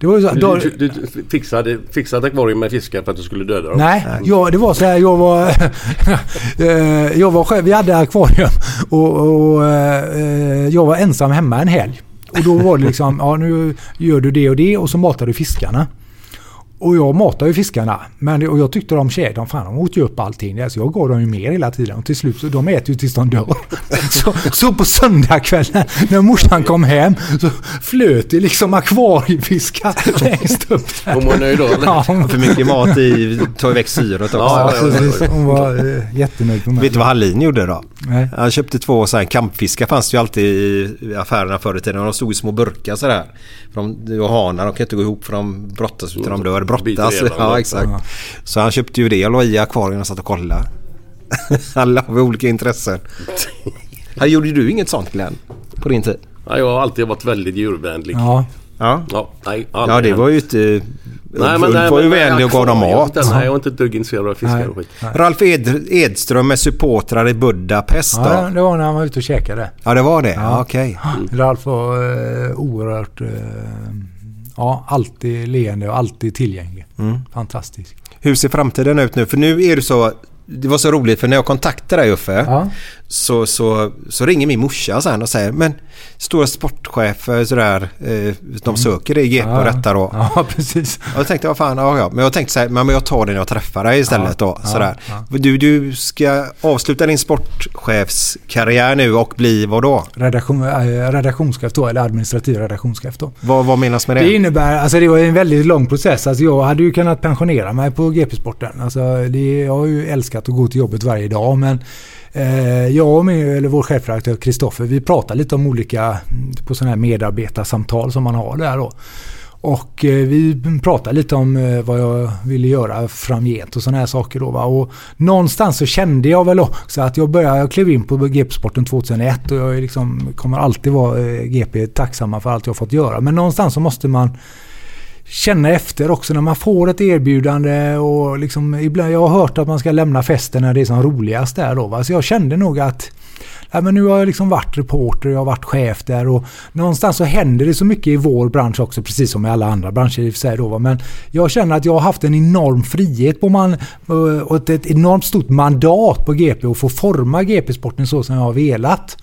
Det 0.00 0.06
var 0.06 0.18
ju 0.18 0.22
så, 0.22 0.34
då, 0.34 0.54
Du, 0.54 0.70
du, 0.70 0.88
du 0.88 1.24
fixade, 1.30 1.78
fixade 1.90 2.26
akvarium 2.26 2.58
med 2.58 2.70
fiskar 2.70 3.02
för 3.02 3.10
att 3.10 3.16
du 3.16 3.22
skulle 3.22 3.44
döda 3.44 3.68
dem? 3.68 3.78
Nej, 3.78 4.06
jag, 4.24 4.52
det 4.52 4.58
var 4.58 4.74
så 4.74 4.84
här. 4.84 4.98
Jag 4.98 5.16
var, 5.16 5.48
eh, 6.58 7.18
jag 7.20 7.30
var 7.30 7.44
själv, 7.44 7.64
vi 7.64 7.72
hade 7.72 7.96
akvarium 7.96 8.50
och, 8.88 9.16
och 9.16 9.66
eh, 9.66 10.68
jag 10.68 10.86
var 10.86 10.96
ensam 10.96 11.30
hemma 11.30 11.62
en 11.62 11.68
helg. 11.68 12.00
Och 12.30 12.42
då 12.44 12.54
var 12.54 12.78
det 12.78 12.84
liksom, 12.84 13.16
ja 13.20 13.36
nu 13.36 13.74
gör 13.98 14.20
du 14.20 14.30
det 14.30 14.50
och 14.50 14.56
det 14.56 14.76
och 14.76 14.90
så 14.90 14.98
matar 14.98 15.26
du 15.26 15.32
fiskarna. 15.32 15.86
Och 16.80 16.96
jag 16.96 17.14
matar 17.14 17.46
ju 17.46 17.54
fiskarna. 17.54 18.00
Men, 18.18 18.48
och 18.48 18.58
jag 18.58 18.72
tyckte 18.72 18.94
de 18.94 19.08
de, 19.34 19.46
fan, 19.46 19.64
de 19.64 19.78
åt 19.78 19.96
ju 19.96 20.02
upp 20.02 20.20
allting. 20.20 20.60
Alltså 20.60 20.80
jag 20.80 20.92
gav 20.92 21.08
dem 21.08 21.20
ju 21.20 21.26
mer 21.26 21.52
hela 21.52 21.70
tiden. 21.70 21.96
Och 21.96 22.04
till 22.04 22.16
slut 22.16 22.38
så 22.38 22.46
de 22.46 22.68
äter 22.68 22.88
ju 22.90 22.94
tills 22.94 23.14
de 23.14 23.30
dör. 23.30 23.54
så, 24.10 24.34
så 24.52 24.72
på 24.72 24.84
söndagskvällen 24.84 25.84
när 26.10 26.20
morsan 26.20 26.64
kom 26.64 26.84
hem 26.84 27.14
så 27.40 27.50
flöt 27.82 28.30
det 28.30 28.40
liksom 28.40 28.74
akvariefiskar 28.74 30.24
längst 30.24 30.70
upp 30.70 31.04
där. 31.04 31.14
Hon 31.14 31.26
var 31.26 31.36
nöjd 31.36 31.58
då? 31.58 31.68
Ja, 31.84 32.04
hon, 32.06 32.28
För 32.28 32.38
mycket 32.38 32.66
mat 32.66 32.98
i, 32.98 33.40
tar 33.56 33.70
iväg 33.70 33.88
syret 33.88 34.22
också. 34.22 34.38
ja, 34.38 34.72
precis. 34.80 35.28
Hon 35.28 35.44
var 35.44 35.96
eh, 35.96 36.18
jättenöjd. 36.18 36.62
Vet 36.66 36.92
du 36.92 36.98
vad 36.98 37.08
Hallin 37.08 37.40
gjorde 37.40 37.66
då? 37.66 37.82
Nej. 38.08 38.28
Han 38.36 38.50
köpte 38.50 38.78
två 38.78 39.06
så 39.06 39.16
här 39.16 39.24
kampfiskar 39.24 39.86
fanns 39.86 40.10
det 40.10 40.16
ju 40.16 40.20
alltid 40.20 40.44
i 40.44 41.14
affärerna 41.16 41.58
förr 41.58 41.76
i 41.76 41.80
tiden. 41.80 42.04
De 42.04 42.12
stod 42.12 42.32
i 42.32 42.34
små 42.34 42.52
burkar 42.52 42.96
sådär. 42.96 43.24
För 43.74 43.80
de, 43.80 44.20
och 44.20 44.28
hanar 44.28 44.66
de 44.66 44.74
kan 44.74 44.84
inte 44.84 44.96
gå 44.96 45.02
ihop 45.02 45.24
för 45.24 45.32
de 45.32 45.68
brottas 45.68 46.16
utan 46.16 46.32
de 46.32 46.42
dör. 46.42 46.67
Brottas. 46.68 47.14
Ja 47.38 47.58
exakt. 47.60 47.90
Så 48.44 48.60
han 48.60 48.70
köpte 48.70 49.00
ju 49.00 49.08
det 49.08 49.26
och 49.26 49.32
la 49.32 49.42
i 49.44 49.58
akvarien 49.58 50.00
och 50.00 50.06
satt 50.06 50.18
och 50.18 50.24
kollade. 50.24 50.62
Alla 51.74 52.04
har 52.06 52.20
olika 52.20 52.48
intressen. 52.48 52.98
Här 54.16 54.26
gjorde 54.26 54.52
du 54.52 54.70
inget 54.70 54.88
sånt 54.88 55.12
Glenn? 55.12 55.34
På 55.76 55.88
din 55.88 56.02
tid? 56.02 56.16
Ja, 56.46 56.58
jag 56.58 56.66
har 56.66 56.80
alltid 56.80 57.08
varit 57.08 57.24
väldigt 57.24 57.56
djurvänlig. 57.56 58.16
Ja, 58.16 58.44
Ja. 58.78 59.02
Ja, 59.10 59.30
nej, 59.46 59.66
Ja 59.72 60.00
det 60.00 60.12
var 60.12 60.28
ju 60.28 60.34
inte... 60.36 60.80
Nej, 61.30 61.58
men, 61.58 61.64
Ulf 61.64 61.74
nej, 61.74 61.90
var 61.90 62.00
ju 62.02 62.08
vänlig 62.08 62.46
och 62.46 62.52
gav 62.52 62.66
dem 62.66 62.82
jag- 62.82 62.96
mat. 62.98 63.14
Nej, 63.14 63.24
jag 63.32 63.42
är 63.44 63.54
inte 63.54 63.68
ett 63.68 63.78
dugg 63.78 63.94
intresserad 63.94 64.26
av 64.28 64.34
fiskar 64.34 64.66
och 64.68 64.76
skit. 64.76 64.88
Ralf 65.14 65.42
Ed, 65.42 65.86
Edström 65.90 66.50
är 66.50 66.56
supportrar 66.56 67.28
i 67.28 67.34
Budapest 67.34 68.16
då? 68.16 68.22
ja, 68.30 68.50
det 68.54 68.62
var 68.62 68.76
när 68.76 68.84
han 68.84 68.94
var 68.94 69.04
ute 69.04 69.18
och 69.18 69.22
käkade. 69.22 69.70
Ja 69.82 69.94
det 69.94 70.02
var 70.02 70.22
det? 70.22 70.32
Ja. 70.34 70.60
Okej. 70.60 70.98
Ralf 71.32 71.66
var 71.66 71.94
eh, 71.96 72.52
oerhört... 72.54 73.20
Eh, 73.20 73.26
ja, 74.58 74.84
alltid 74.88 75.48
leende 75.48 75.88
och 75.88 75.96
alltid 75.96 76.34
tillgänglig. 76.34 76.86
Mm. 76.98 77.18
Fantastisk. 77.32 77.96
Hur 78.20 78.34
ser 78.34 78.48
framtiden 78.48 78.98
ut 78.98 79.14
nu? 79.14 79.26
För 79.26 79.36
nu 79.36 79.64
är 79.64 79.76
det 79.76 79.82
så... 79.82 80.12
Det 80.50 80.68
var 80.68 80.78
så 80.78 80.90
roligt 80.90 81.20
för 81.20 81.28
när 81.28 81.36
jag 81.36 81.44
kontaktade 81.44 82.02
dig 82.02 82.10
Uffe 82.12 82.44
Ja. 82.46 82.70
Så, 83.10 83.46
så, 83.46 83.92
så 84.08 84.26
ringer 84.26 84.46
min 84.46 84.60
morsa 84.60 85.00
sen 85.00 85.22
och 85.22 85.28
säger 85.28 85.52
men 85.52 85.72
stora 86.16 86.46
sportchefer 86.46 87.44
sådär 87.44 87.88
eh, 88.00 88.34
de 88.64 88.76
söker 88.76 89.14
dig 89.14 89.24
i 89.24 89.28
GP 89.28 89.48
och 89.50 89.58
Mm. 89.58 89.76
Detta 89.76 89.92
då. 89.92 90.10
Ja, 90.12 90.46
precis. 90.56 90.96
Och 91.14 91.18
jag 91.20 91.26
tänkte 91.26 91.48
vad 91.48 91.56
fan, 91.56 91.78
ja, 91.78 91.98
ja. 91.98 92.10
Men 92.12 92.24
jag 92.24 92.32
tänkte 92.32 92.52
så 92.52 92.60
här, 92.60 92.68
men 92.68 92.88
jag 92.88 93.04
tar 93.06 93.26
det 93.26 93.32
när 93.32 93.38
jag 93.38 93.48
träffar 93.48 93.84
dig 93.84 94.00
istället 94.00 94.38
då. 94.38 94.58
ja, 94.62 94.68
Sådär. 94.68 94.96
ja. 95.08 95.24
Du, 95.38 95.58
du 95.58 95.92
ska 95.96 96.46
avsluta 96.60 97.06
din 97.06 97.18
sportchefskarriär 97.18 98.96
nu 98.96 99.14
och 99.14 99.34
bli 99.36 99.66
vad 99.66 99.82
då? 99.82 100.04
Redaktion, 100.14 100.62
äh, 100.62 101.10
redaktionschef 101.12 101.72
då, 101.72 101.86
eller 101.86 102.00
administrativ 102.00 102.58
redaktionschef 102.58 103.18
då. 103.18 103.32
Vad, 103.40 103.64
vad 103.66 103.78
menas 103.78 104.08
med 104.08 104.16
det? 104.16 104.20
Det 104.20 104.34
innebär, 104.34 104.76
alltså 104.78 105.00
det 105.00 105.08
var 105.08 105.18
en 105.18 105.34
väldigt 105.34 105.66
lång 105.66 105.86
process. 105.86 106.26
Alltså 106.26 106.44
jag 106.44 106.62
hade 106.62 106.82
ju 106.82 106.90
kunnat 106.92 107.20
pensionera 107.20 107.72
mig 107.72 107.90
på 107.90 108.10
GP-sporten. 108.10 108.80
Alltså 108.80 109.00
det, 109.28 109.60
jag 109.60 109.76
har 109.78 109.86
ju 109.86 110.08
älskat 110.08 110.48
att 110.48 110.54
gå 110.54 110.68
till 110.68 110.78
jobbet 110.78 111.02
varje 111.04 111.28
dag 111.28 111.58
men 111.58 111.72
eh, 111.72 111.78
Eh, 112.32 112.86
jag 112.86 113.08
och 113.08 113.26
min, 113.26 113.48
eller 113.48 113.68
vår 113.68 113.82
chefredaktör 113.82 114.36
Kristoffer, 114.36 114.84
vi 114.84 115.00
pratar 115.00 115.34
lite 115.34 115.54
om 115.54 115.66
olika, 115.66 116.02
mm, 116.02 116.52
på 116.66 116.74
sådana 116.74 116.90
här 116.90 116.96
medarbetarsamtal 116.96 118.12
som 118.12 118.22
man 118.22 118.34
har 118.34 118.56
där 118.56 118.76
då. 118.76 118.92
Och 119.60 120.04
eh, 120.04 120.26
vi 120.26 120.62
pratade 120.82 121.16
lite 121.16 121.34
om 121.34 121.56
eh, 121.56 121.82
vad 121.82 122.00
jag 122.00 122.30
ville 122.44 122.68
göra 122.68 123.08
framgent 123.08 123.76
och 123.76 123.82
sådana 123.82 123.98
här 123.98 124.06
saker 124.06 124.40
då. 124.40 124.50
Va? 124.50 124.64
Och 124.64 124.92
någonstans 125.16 125.76
så 125.76 125.86
kände 125.86 126.28
jag 126.28 126.44
väl 126.44 126.60
också 126.60 127.00
att 127.00 127.16
jag 127.16 127.30
började, 127.30 127.58
jag 127.58 127.70
klev 127.70 127.90
in 127.90 128.04
på 128.04 128.16
GP-sporten 128.16 128.84
2001 128.84 129.50
och 129.50 129.56
jag 129.56 129.80
liksom, 129.80 130.32
kommer 130.36 130.58
alltid 130.58 130.92
vara 130.92 131.18
eh, 131.18 131.42
GP 131.42 131.86
tacksamma 131.86 132.40
för 132.40 132.50
allt 132.50 132.66
jag 132.66 132.76
fått 132.76 132.92
göra. 132.92 133.20
Men 133.20 133.34
någonstans 133.34 133.74
så 133.74 133.80
måste 133.80 134.08
man 134.08 134.38
känna 135.28 135.70
efter 135.70 136.10
också 136.10 136.34
när 136.34 136.40
man 136.40 136.56
får 136.56 136.90
ett 136.90 137.00
erbjudande 137.00 137.96
och 137.96 138.38
liksom 138.38 138.74
ibland, 138.74 139.12
jag 139.12 139.26
har 139.26 139.40
hört 139.40 139.58
att 139.58 139.68
man 139.68 139.78
ska 139.78 139.92
lämna 139.92 140.22
festen 140.22 140.62
när 140.62 140.74
det 140.74 140.80
är 140.80 140.84
som 140.84 141.02
roligast 141.02 141.56
där 141.56 141.74
då. 141.74 141.86
Va? 141.86 142.04
Så 142.04 142.12
jag 142.12 142.24
kände 142.24 142.56
nog 142.56 142.80
att 142.80 143.10
Ja, 143.70 143.80
men 143.80 143.94
nu 143.94 144.02
har 144.02 144.18
jag 144.18 144.26
liksom 144.26 144.48
varit 144.48 144.78
reporter, 144.78 145.28
jag 145.28 145.38
har 145.38 145.44
varit 145.44 145.64
chef 145.64 146.04
där 146.04 146.28
och 146.28 146.44
någonstans 146.72 147.16
så 147.16 147.24
händer 147.24 147.66
det 147.66 147.74
så 147.74 147.84
mycket 147.84 148.06
i 148.06 148.16
vår 148.16 148.48
bransch 148.48 148.80
också, 148.80 149.02
precis 149.02 149.30
som 149.30 149.46
i 149.46 149.48
alla 149.48 149.66
andra 149.66 149.92
branscher 149.92 150.20
i 150.20 150.30
och 150.30 150.32
för 150.32 150.38
sig 150.38 150.56
då. 150.56 150.68
va. 150.68 150.78
Men 150.78 150.98
jag 151.30 151.50
känner 151.50 151.76
att 151.76 151.84
jag 151.84 151.92
har 151.92 152.00
haft 152.00 152.24
en 152.24 152.34
enorm 152.34 152.82
frihet 152.82 153.40
på 153.40 153.48
man, 153.48 153.76
och 154.46 154.56
ett, 154.56 154.70
ett 154.70 154.86
enormt 154.86 155.24
stort 155.24 155.48
mandat 155.48 156.26
på 156.26 156.32
GP 156.32 156.66
och 156.66 156.76
få 156.76 156.88
forma 156.88 157.42
GP-sporten 157.42 158.06
så 158.06 158.22
som 158.22 158.34
jag 158.34 158.42
har 158.42 158.52
velat. 158.52 159.16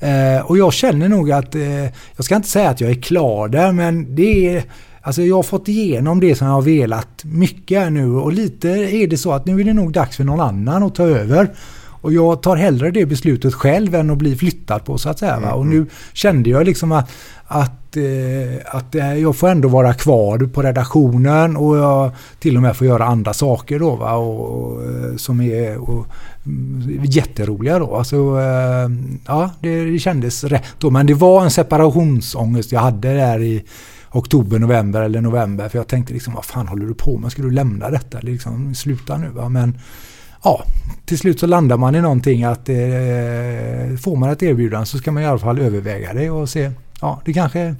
Eh, 0.00 0.46
och 0.46 0.58
jag 0.58 0.72
känner 0.72 1.08
nog 1.08 1.32
att, 1.32 1.54
eh, 1.54 1.84
jag 2.16 2.24
ska 2.24 2.36
inte 2.36 2.48
säga 2.48 2.70
att 2.70 2.80
jag 2.80 2.90
är 2.90 3.02
klar 3.02 3.48
där, 3.48 3.72
men 3.72 4.14
det 4.14 4.56
är 4.56 4.64
Alltså 5.06 5.22
jag 5.22 5.36
har 5.36 5.42
fått 5.42 5.68
igenom 5.68 6.20
det 6.20 6.34
som 6.34 6.46
jag 6.46 6.54
har 6.54 6.62
velat 6.62 7.24
mycket 7.24 7.92
nu 7.92 8.14
och 8.14 8.32
lite 8.32 8.68
är 8.68 9.06
det 9.06 9.16
så 9.16 9.32
att 9.32 9.46
nu 9.46 9.60
är 9.60 9.64
det 9.64 9.72
nog 9.72 9.92
dags 9.92 10.16
för 10.16 10.24
någon 10.24 10.40
annan 10.40 10.82
att 10.82 10.94
ta 10.94 11.02
över. 11.02 11.50
Och 12.00 12.12
jag 12.12 12.42
tar 12.42 12.56
hellre 12.56 12.90
det 12.90 13.06
beslutet 13.06 13.54
själv 13.54 13.94
än 13.94 14.10
att 14.10 14.18
bli 14.18 14.36
flyttad 14.36 14.84
på 14.84 14.98
så 14.98 15.08
att 15.08 15.18
säga. 15.18 15.40
Va? 15.40 15.52
Och 15.52 15.66
nu 15.66 15.86
kände 16.12 16.50
jag 16.50 16.66
liksom 16.66 16.92
att, 16.92 17.10
att, 17.46 17.96
eh, 17.96 18.76
att 18.76 18.94
eh, 18.94 19.14
jag 19.14 19.36
får 19.36 19.48
ändå 19.48 19.68
vara 19.68 19.94
kvar 19.94 20.38
på 20.38 20.62
redaktionen 20.62 21.56
och 21.56 21.76
jag 21.76 22.10
till 22.38 22.56
och 22.56 22.62
med 22.62 22.76
får 22.76 22.86
göra 22.86 23.04
andra 23.04 23.32
saker 23.32 23.78
då 23.78 23.96
va? 23.96 24.12
Och, 24.12 24.82
eh, 24.82 25.16
som 25.16 25.40
är 25.40 25.76
och, 25.76 26.06
mm, 26.46 27.04
jätteroliga 27.04 27.78
då. 27.78 27.96
Alltså, 27.96 28.16
ja, 29.26 29.50
det, 29.60 29.84
det 29.84 29.98
kändes 29.98 30.44
rätt 30.44 30.74
då. 30.78 30.90
Men 30.90 31.06
det 31.06 31.14
var 31.14 31.44
en 31.44 31.50
separationsångest 31.50 32.72
jag 32.72 32.80
hade 32.80 33.14
där 33.14 33.42
i 33.42 33.64
oktober, 34.12 34.58
november 34.58 35.02
eller 35.02 35.20
november. 35.20 35.68
För 35.68 35.78
jag 35.78 35.86
tänkte 35.88 36.12
liksom, 36.12 36.34
vad 36.34 36.44
fan 36.44 36.68
håller 36.68 36.86
du 36.86 36.94
på 36.94 37.18
med? 37.18 37.32
Ska 37.32 37.42
du 37.42 37.50
lämna 37.50 37.90
detta? 37.90 38.18
Liksom, 38.20 38.74
sluta 38.74 39.16
nu 39.18 39.28
va. 39.28 39.48
Men 39.48 39.78
ja, 40.44 40.64
till 41.06 41.18
slut 41.18 41.40
så 41.40 41.46
landar 41.46 41.76
man 41.76 41.94
i 41.94 42.00
någonting 42.00 42.44
att 42.44 42.68
eh, 42.68 42.74
får 44.02 44.16
man 44.16 44.30
ett 44.30 44.42
erbjudande 44.42 44.86
så 44.86 44.98
ska 44.98 45.12
man 45.12 45.22
i 45.22 45.26
alla 45.26 45.38
fall 45.38 45.58
överväga 45.58 46.12
det 46.14 46.30
och 46.30 46.48
se. 46.48 46.70
Ja, 47.00 47.20
det 47.24 47.32
kanske... 47.32 47.74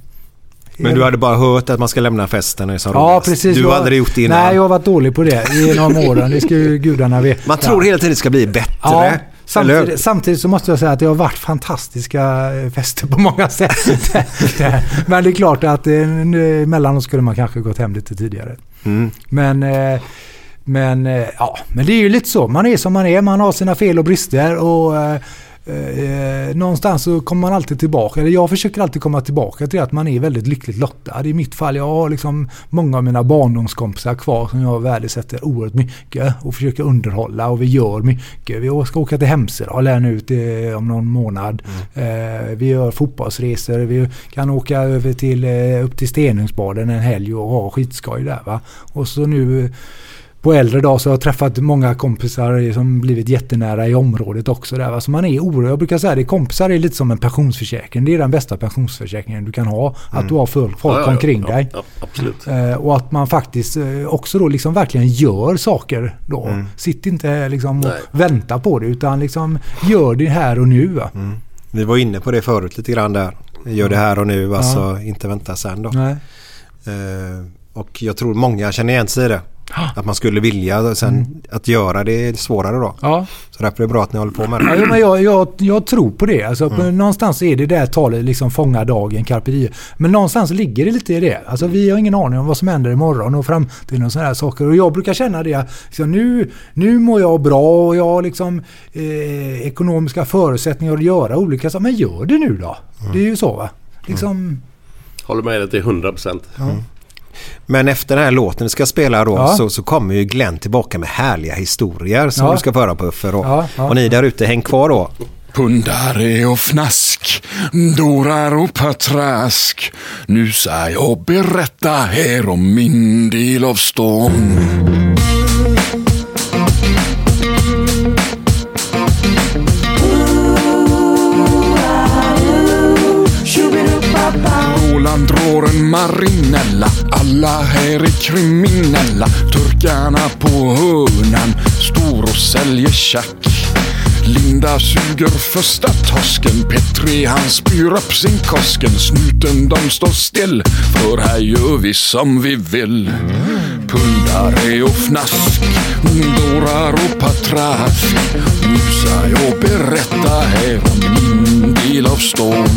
Men 0.79 0.95
du 0.95 1.03
hade 1.03 1.17
bara 1.17 1.35
hört 1.37 1.69
att 1.69 1.79
man 1.79 1.87
ska 1.89 2.01
lämna 2.01 2.27
festen 2.27 2.69
är 2.69 2.77
som 2.77 2.91
Ja, 2.93 2.99
roligast. 2.99 3.25
precis. 3.25 3.57
Du 3.57 3.65
har 3.65 3.73
aldrig 3.73 3.97
gjort 3.97 4.15
det 4.15 4.23
innan. 4.23 4.37
Nej, 4.45 4.55
jag 4.55 4.61
har 4.61 4.69
varit 4.69 4.85
dålig 4.85 5.15
på 5.15 5.23
det 5.23 5.53
genom 5.53 5.97
åren. 5.97 6.31
Det 6.31 6.41
ska 6.41 6.53
ju 6.53 6.77
gudarna 6.77 7.21
veta. 7.21 7.41
Man 7.47 7.57
tror 7.57 7.81
hela 7.81 7.97
tiden 7.97 8.09
det 8.09 8.15
ska 8.15 8.29
bli 8.29 8.47
bättre. 8.47 8.69
Ja? 8.83 9.11
Samtidigt, 9.47 9.99
samtidigt 9.99 10.39
så 10.39 10.47
måste 10.47 10.71
jag 10.71 10.79
säga 10.79 10.91
att 10.91 10.99
det 10.99 11.05
har 11.05 11.15
varit 11.15 11.37
fantastiska 11.37 12.53
eh, 12.53 12.71
fester 12.71 13.07
på 13.07 13.19
många 13.19 13.49
sätt. 13.59 13.77
Men 15.05 15.23
det 15.23 15.29
är 15.29 15.33
klart 15.33 15.63
att 15.63 15.87
eh, 15.87 15.93
emellanåt 15.93 17.03
skulle 17.03 17.21
man 17.21 17.35
kanske 17.35 17.59
gått 17.59 17.77
hem 17.77 17.93
lite 17.93 18.15
tidigare. 18.15 18.55
Mm. 18.83 19.11
Men, 19.29 19.63
eh, 19.63 20.01
men, 20.63 21.05
ja, 21.39 21.57
men 21.67 21.85
det 21.85 21.93
är 21.93 21.99
ju 21.99 22.09
lite 22.09 22.29
så. 22.29 22.47
Man 22.47 22.65
är 22.65 22.77
som 22.77 22.93
man 22.93 23.05
är. 23.05 23.21
Man 23.21 23.39
har 23.39 23.51
sina 23.51 23.75
fel 23.75 23.99
och 23.99 24.05
brister. 24.05 24.55
Och, 24.55 24.93
eh, 25.67 26.49
eh, 26.49 26.55
någonstans 26.55 27.03
så 27.03 27.21
kommer 27.21 27.41
man 27.41 27.53
alltid 27.53 27.79
tillbaka. 27.79 28.21
Eller 28.21 28.31
jag 28.31 28.49
försöker 28.49 28.81
alltid 28.81 29.01
komma 29.01 29.21
tillbaka 29.21 29.67
till 29.67 29.79
att 29.79 29.91
man 29.91 30.07
är 30.07 30.19
väldigt 30.19 30.47
lyckligt 30.47 30.77
lottad. 30.77 31.25
I 31.25 31.33
mitt 31.33 31.55
fall, 31.55 31.75
jag 31.75 31.87
har 31.87 32.09
liksom 32.09 32.49
många 32.69 32.97
av 32.97 33.03
mina 33.03 33.23
barndomskompisar 33.23 34.15
kvar 34.15 34.47
som 34.47 34.61
jag 34.61 34.79
värdesätter 34.79 35.45
oerhört 35.45 35.73
mycket 35.73 36.33
och 36.41 36.55
försöker 36.55 36.83
underhålla 36.83 37.47
och 37.47 37.61
vi 37.61 37.65
gör 37.65 37.99
mycket. 37.99 38.61
Vi 38.61 38.85
ska 38.85 38.99
åka 38.99 39.17
till 39.17 39.27
Hemsedal 39.27 39.87
här 39.87 39.99
nu 39.99 40.19
till, 40.19 40.73
om 40.75 40.87
någon 40.87 41.05
månad. 41.05 41.61
Eh, 41.93 42.55
vi 42.55 42.67
gör 42.67 42.91
fotbollsresor. 42.91 43.79
Vi 43.79 44.09
kan 44.31 44.49
åka 44.49 44.79
över 44.79 45.13
till, 45.13 45.43
eh, 45.43 45.85
upp 45.85 45.97
till 45.97 46.07
Stenungsbaden 46.07 46.89
en 46.89 46.99
helg 46.99 47.35
och 47.35 47.49
ha 47.49 47.69
skitskoj 47.69 48.23
där. 48.23 48.39
Va? 48.45 48.59
Och 48.93 49.07
så 49.07 49.25
nu 49.25 49.73
på 50.41 50.53
äldre 50.53 50.81
dag 50.81 51.01
så 51.01 51.09
har 51.09 51.13
jag 51.13 51.21
träffat 51.21 51.57
många 51.57 51.95
kompisar 51.95 52.73
som 52.73 53.01
blivit 53.01 53.29
jättenära 53.29 53.87
i 53.87 53.95
området 53.95 54.47
också. 54.47 54.75
Där. 54.75 54.99
Så 54.99 55.11
man 55.11 55.25
är 55.25 55.39
orolig. 55.39 55.69
Jag 55.69 55.77
brukar 55.77 55.97
säga 55.97 56.15
det, 56.15 56.23
kompisar 56.23 56.69
är 56.69 56.77
lite 56.79 56.95
som 56.95 57.11
en 57.11 57.17
pensionsförsäkring. 57.17 58.05
Det 58.05 58.13
är 58.13 58.17
den 58.17 58.31
bästa 58.31 58.57
pensionsförsäkringen 58.57 59.45
du 59.45 59.51
kan 59.51 59.67
ha. 59.67 59.89
Att 60.09 60.13
Mm. 60.13 60.27
du 60.27 60.33
har 60.33 60.45
folk, 60.45 60.79
folk 60.79 60.97
Ja, 60.97 61.01
ja, 61.05 61.11
omkring 61.11 61.45
Ja, 61.47 61.55
dig. 61.55 61.69
absolut. 62.01 62.47
Eh, 62.47 62.73
och 62.73 62.95
att 62.95 63.11
man 63.11 63.27
faktiskt 63.27 63.77
eh, 63.77 64.05
också 64.07 64.39
då 64.39 64.47
liksom 64.47 64.73
verkligen 64.73 65.07
gör 65.07 65.55
saker 65.57 66.15
då. 66.25 66.45
Mm. 66.45 66.65
Sitt 66.75 67.05
inte 67.05 67.49
liksom 67.49 67.79
och 67.79 67.85
Nej. 67.85 68.01
vänta 68.11 68.59
på 68.59 68.79
det 68.79 68.85
utan 68.85 69.19
liksom 69.19 69.59
gör 69.89 70.15
det 70.15 70.29
här 70.29 70.59
och 70.59 70.67
nu. 70.67 70.99
Mm. 71.15 71.33
Vi 71.71 71.83
var 71.83 71.97
inne 71.97 72.19
på 72.19 72.31
det 72.31 72.41
förut 72.41 72.77
lite 72.77 72.91
grann 72.91 73.13
där. 73.13 73.37
Gör 73.65 73.89
det 73.89 73.97
här 73.97 74.19
och 74.19 74.27
nu, 74.27 74.55
alltså 74.55 74.99
inte 75.01 75.27
vänta 75.27 75.55
sen 75.55 75.81
då. 75.81 75.89
Eh, 76.91 77.45
och 77.73 78.03
jag 78.03 78.17
tror 78.17 78.33
många 78.33 78.71
känner 78.71 78.93
igen 78.93 79.07
sig 79.07 79.25
i 79.25 79.27
det. 79.27 79.41
Att 79.95 80.05
man 80.05 80.15
skulle 80.15 80.39
vilja 80.39 80.95
sen 80.95 81.41
att 81.51 81.67
göra 81.67 82.03
det 82.03 82.27
är 82.27 82.33
svårare 82.33 82.77
då. 82.77 82.95
Ja. 83.01 83.25
Så 83.49 83.63
därför 83.63 83.83
är 83.83 83.87
det 83.87 83.91
bra 83.93 84.03
att 84.03 84.13
ni 84.13 84.19
håller 84.19 84.31
på 84.31 84.47
med 84.47 84.61
Ja, 84.61 84.75
det. 84.75 84.85
men 84.85 84.99
jag, 84.99 85.23
jag, 85.23 85.47
jag 85.57 85.85
tror 85.87 86.11
på 86.11 86.25
det. 86.25 86.43
Alltså, 86.43 86.67
Mm. 86.77 86.97
Någonstans 86.97 87.41
är 87.41 87.55
det 87.55 87.65
där 87.65 87.85
talet 87.85 88.23
liksom 88.25 88.51
fånga 88.51 88.85
dagen, 88.85 89.23
carpe 89.23 89.51
diem. 89.51 89.73
Men 89.97 90.11
någonstans 90.11 90.51
ligger 90.51 90.85
det 90.85 90.91
lite 90.91 91.13
i 91.13 91.19
det. 91.19 91.41
Alltså, 91.47 91.67
vi 91.67 91.89
har 91.89 91.97
ingen 91.97 92.15
aning 92.15 92.39
om 92.39 92.47
vad 92.47 92.57
som 92.57 92.67
händer 92.67 92.91
imorgon 92.91 93.35
och 93.35 93.45
framtiden 93.45 94.03
och 94.05 94.11
sådana 94.11 94.27
här 94.27 94.33
saker. 94.33 94.65
Och 94.67 94.75
jag 94.75 94.93
brukar 94.93 95.13
känna 95.13 95.43
det. 95.43 95.65
Liksom, 95.87 96.11
nu, 96.11 96.51
nu 96.73 96.99
mår 96.99 97.21
jag 97.21 97.41
bra 97.41 97.87
och 97.87 97.95
jag 97.95 98.03
har 98.05 98.21
liksom, 98.21 98.61
eh, 98.93 99.61
ekonomiska 99.67 100.25
förutsättningar 100.25 100.93
att 100.93 101.03
göra 101.03 101.37
olika 101.37 101.69
saker. 101.69 101.83
Men 101.83 101.95
gör 101.95 102.25
det 102.25 102.37
nu 102.37 102.57
då. 102.57 102.77
Det 103.13 103.19
är 103.19 103.23
ju 103.23 103.35
så 103.35 103.53
va. 103.55 103.69
Liksom, 104.05 104.61
Håller 105.23 105.43
med 105.43 105.61
dig 105.61 105.69
till 105.69 105.79
100 105.79 106.11
procent. 106.11 106.43
ja. 106.57 106.69
Men 107.65 107.87
efter 107.87 108.15
den 108.15 108.25
här 108.25 108.31
låten 108.31 108.65
vi 108.65 108.69
ska 108.69 108.85
spela 108.85 109.25
då 109.25 109.35
Ja. 109.35 109.47
så, 109.47 109.69
så 109.69 109.83
kommer 109.83 110.15
ju 110.15 110.23
Glenn 110.23 110.57
tillbaka 110.57 110.99
med 110.99 111.09
härliga 111.09 111.55
historier 111.55 112.29
som 112.29 112.45
Ja. 112.45 112.51
du 112.51 112.57
ska 112.57 112.73
få 112.73 112.79
höra 112.79 112.95
på 112.95 113.05
Uffe. 113.05 113.27
Ja, 113.33 113.67
ja. 113.75 113.83
Och 113.83 113.95
ni 113.95 114.09
där 114.09 114.23
ute, 114.23 114.45
häng 114.45 114.61
kvar 114.61 114.89
då. 114.89 115.11
Pundare 115.53 116.45
och 116.45 116.59
fnask, 116.59 117.43
dårar 117.97 118.55
och 118.55 118.73
patrask. 118.73 119.91
Nu 120.25 120.51
ska 120.51 120.89
jag 120.89 121.23
berätta 121.25 121.91
här 121.91 122.49
om 122.49 122.73
min 122.75 123.29
del 123.29 123.63
av 123.63 123.75
stan. 123.75 124.31
Mellan 135.07 135.25
drar 135.27 135.69
en 135.69 135.89
marinella, 135.89 136.87
alla 137.11 137.61
här 137.61 137.99
är 137.99 138.21
kriminella. 138.21 139.27
Turkarna 139.27 140.29
på 140.39 140.47
hörnan 140.49 141.53
står 141.81 142.23
och 142.23 142.37
säljer 142.37 142.91
tjack. 142.91 143.47
Linda 144.25 144.79
suger 144.79 145.27
första 145.27 145.87
tosken, 145.87 146.69
Petri 146.69 147.25
han 147.25 147.49
spyr 147.49 147.93
upp 147.93 148.13
sin 148.13 148.39
kosken. 148.39 148.89
Snuten 148.89 149.69
de 149.69 149.89
står 149.89 150.11
still, 150.11 150.63
för 150.93 151.17
här 151.17 151.39
gör 151.39 151.77
vi 151.77 151.93
som 151.93 152.41
vi 152.41 152.55
vill. 152.55 153.11
Pundare 153.87 154.83
och 154.83 154.95
fnask, 154.95 155.61
dårar 156.37 156.93
och 156.93 157.19
patrask. 157.19 158.15
Nu 158.61 158.77
ska 158.77 159.29
jag 159.29 159.59
berätta 159.59 160.39
här 160.41 160.77
om 160.77 160.99
min 160.99 161.66
mil 161.97 162.07
av 162.07 162.17
stål. 162.17 162.67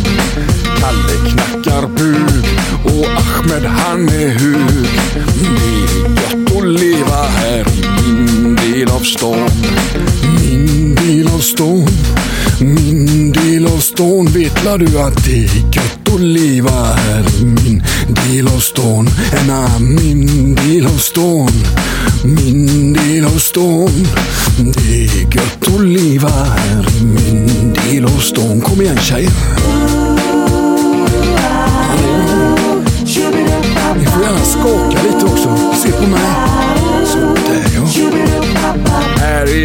Kalle 0.80 1.30
knackar 1.30 1.86
bud 1.88 2.44
och 2.84 3.06
Ahmed 3.06 3.64
han 3.64 4.08
är 4.08 4.28
hög. 4.28 4.88
Det 5.40 5.56
är 5.66 6.36
gött 6.36 6.56
att 6.56 6.80
leva 6.80 7.22
här 7.22 7.66
i 8.06 8.12
min 8.12 8.56
del 8.56 8.90
av 8.90 9.00
stan. 9.00 9.50
Min 10.40 10.94
del 10.94 11.28
av 11.28 11.38
stan, 11.38 11.88
min 12.60 13.32
del 13.32 13.66
av 13.66 13.78
stan. 13.78 14.26
Vet 14.26 14.64
la 14.64 14.76
du 14.76 14.98
att 14.98 15.24
det 15.24 15.44
är 15.44 15.76
gött 15.76 16.14
att 16.14 16.20
leva 16.20 16.70
här 16.70 17.24
i 17.40 17.44
min 17.44 17.82
del 18.26 18.48
av 18.48 18.58
stan. 18.58 19.08
Ena 19.42 19.68
min 19.78 20.54
del 20.54 20.86
av 20.86 20.98
stan, 20.98 21.50
min 22.24 22.92
del 22.92 23.24
av 23.24 23.38
stan. 23.38 24.06
Det 24.58 25.04
är 25.04 25.36
gött 25.36 25.74
att 25.74 25.86
leva 25.86 26.28
här 26.28 26.86
i 27.00 27.04
min 27.04 27.72
del 27.72 28.04
av 28.04 28.18
stan. 28.18 28.60
Kom 28.60 28.82
igen 28.82 28.98
tjejer. 28.98 29.30
Ni 33.98 34.06
får 34.06 34.22
gärna 34.22 34.44
skaka 34.44 35.02
lite 35.02 35.26
också. 35.26 35.58
Se 35.82 35.92
på 35.92 36.06
mig 36.06 36.59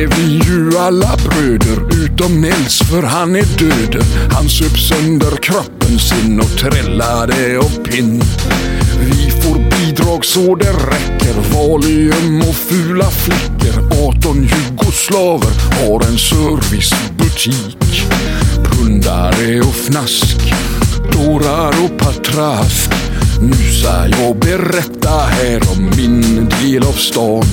är 0.01 0.07
vi 0.07 0.41
ju 0.45 0.77
alla 0.77 1.17
bröder 1.17 2.05
utom 2.05 2.41
Nils 2.41 2.79
för 2.79 3.03
han 3.03 3.35
är 3.35 3.45
död. 3.59 4.03
Han 4.31 4.49
söp 4.49 4.79
sönder 4.79 5.37
kroppen 5.41 5.99
sin 5.99 6.39
och 6.39 6.57
trällade 6.57 7.59
av 7.59 7.83
pinn. 7.83 8.21
Vi 8.99 9.31
får 9.31 9.55
bidrag 9.55 10.25
så 10.25 10.55
det 10.55 10.71
räcker. 10.71 11.35
Valium 11.53 12.41
och 12.41 12.55
fula 12.55 13.09
flickor. 13.09 14.07
18 14.07 14.43
jugoslaver 14.43 15.51
har 15.79 16.07
en 16.07 16.17
servicebutik. 16.17 18.07
Pundare 18.63 19.59
och 19.59 19.75
fnask. 19.75 20.53
Dårar 21.11 21.73
och 21.83 21.97
patrask. 21.97 23.04
Nu 23.41 23.53
ska 23.53 24.07
jag 24.21 24.39
berätta 24.39 25.09
här 25.09 25.61
om 25.71 25.91
min 25.97 26.49
del 26.61 26.83
av 26.83 26.93
stan. 26.93 27.43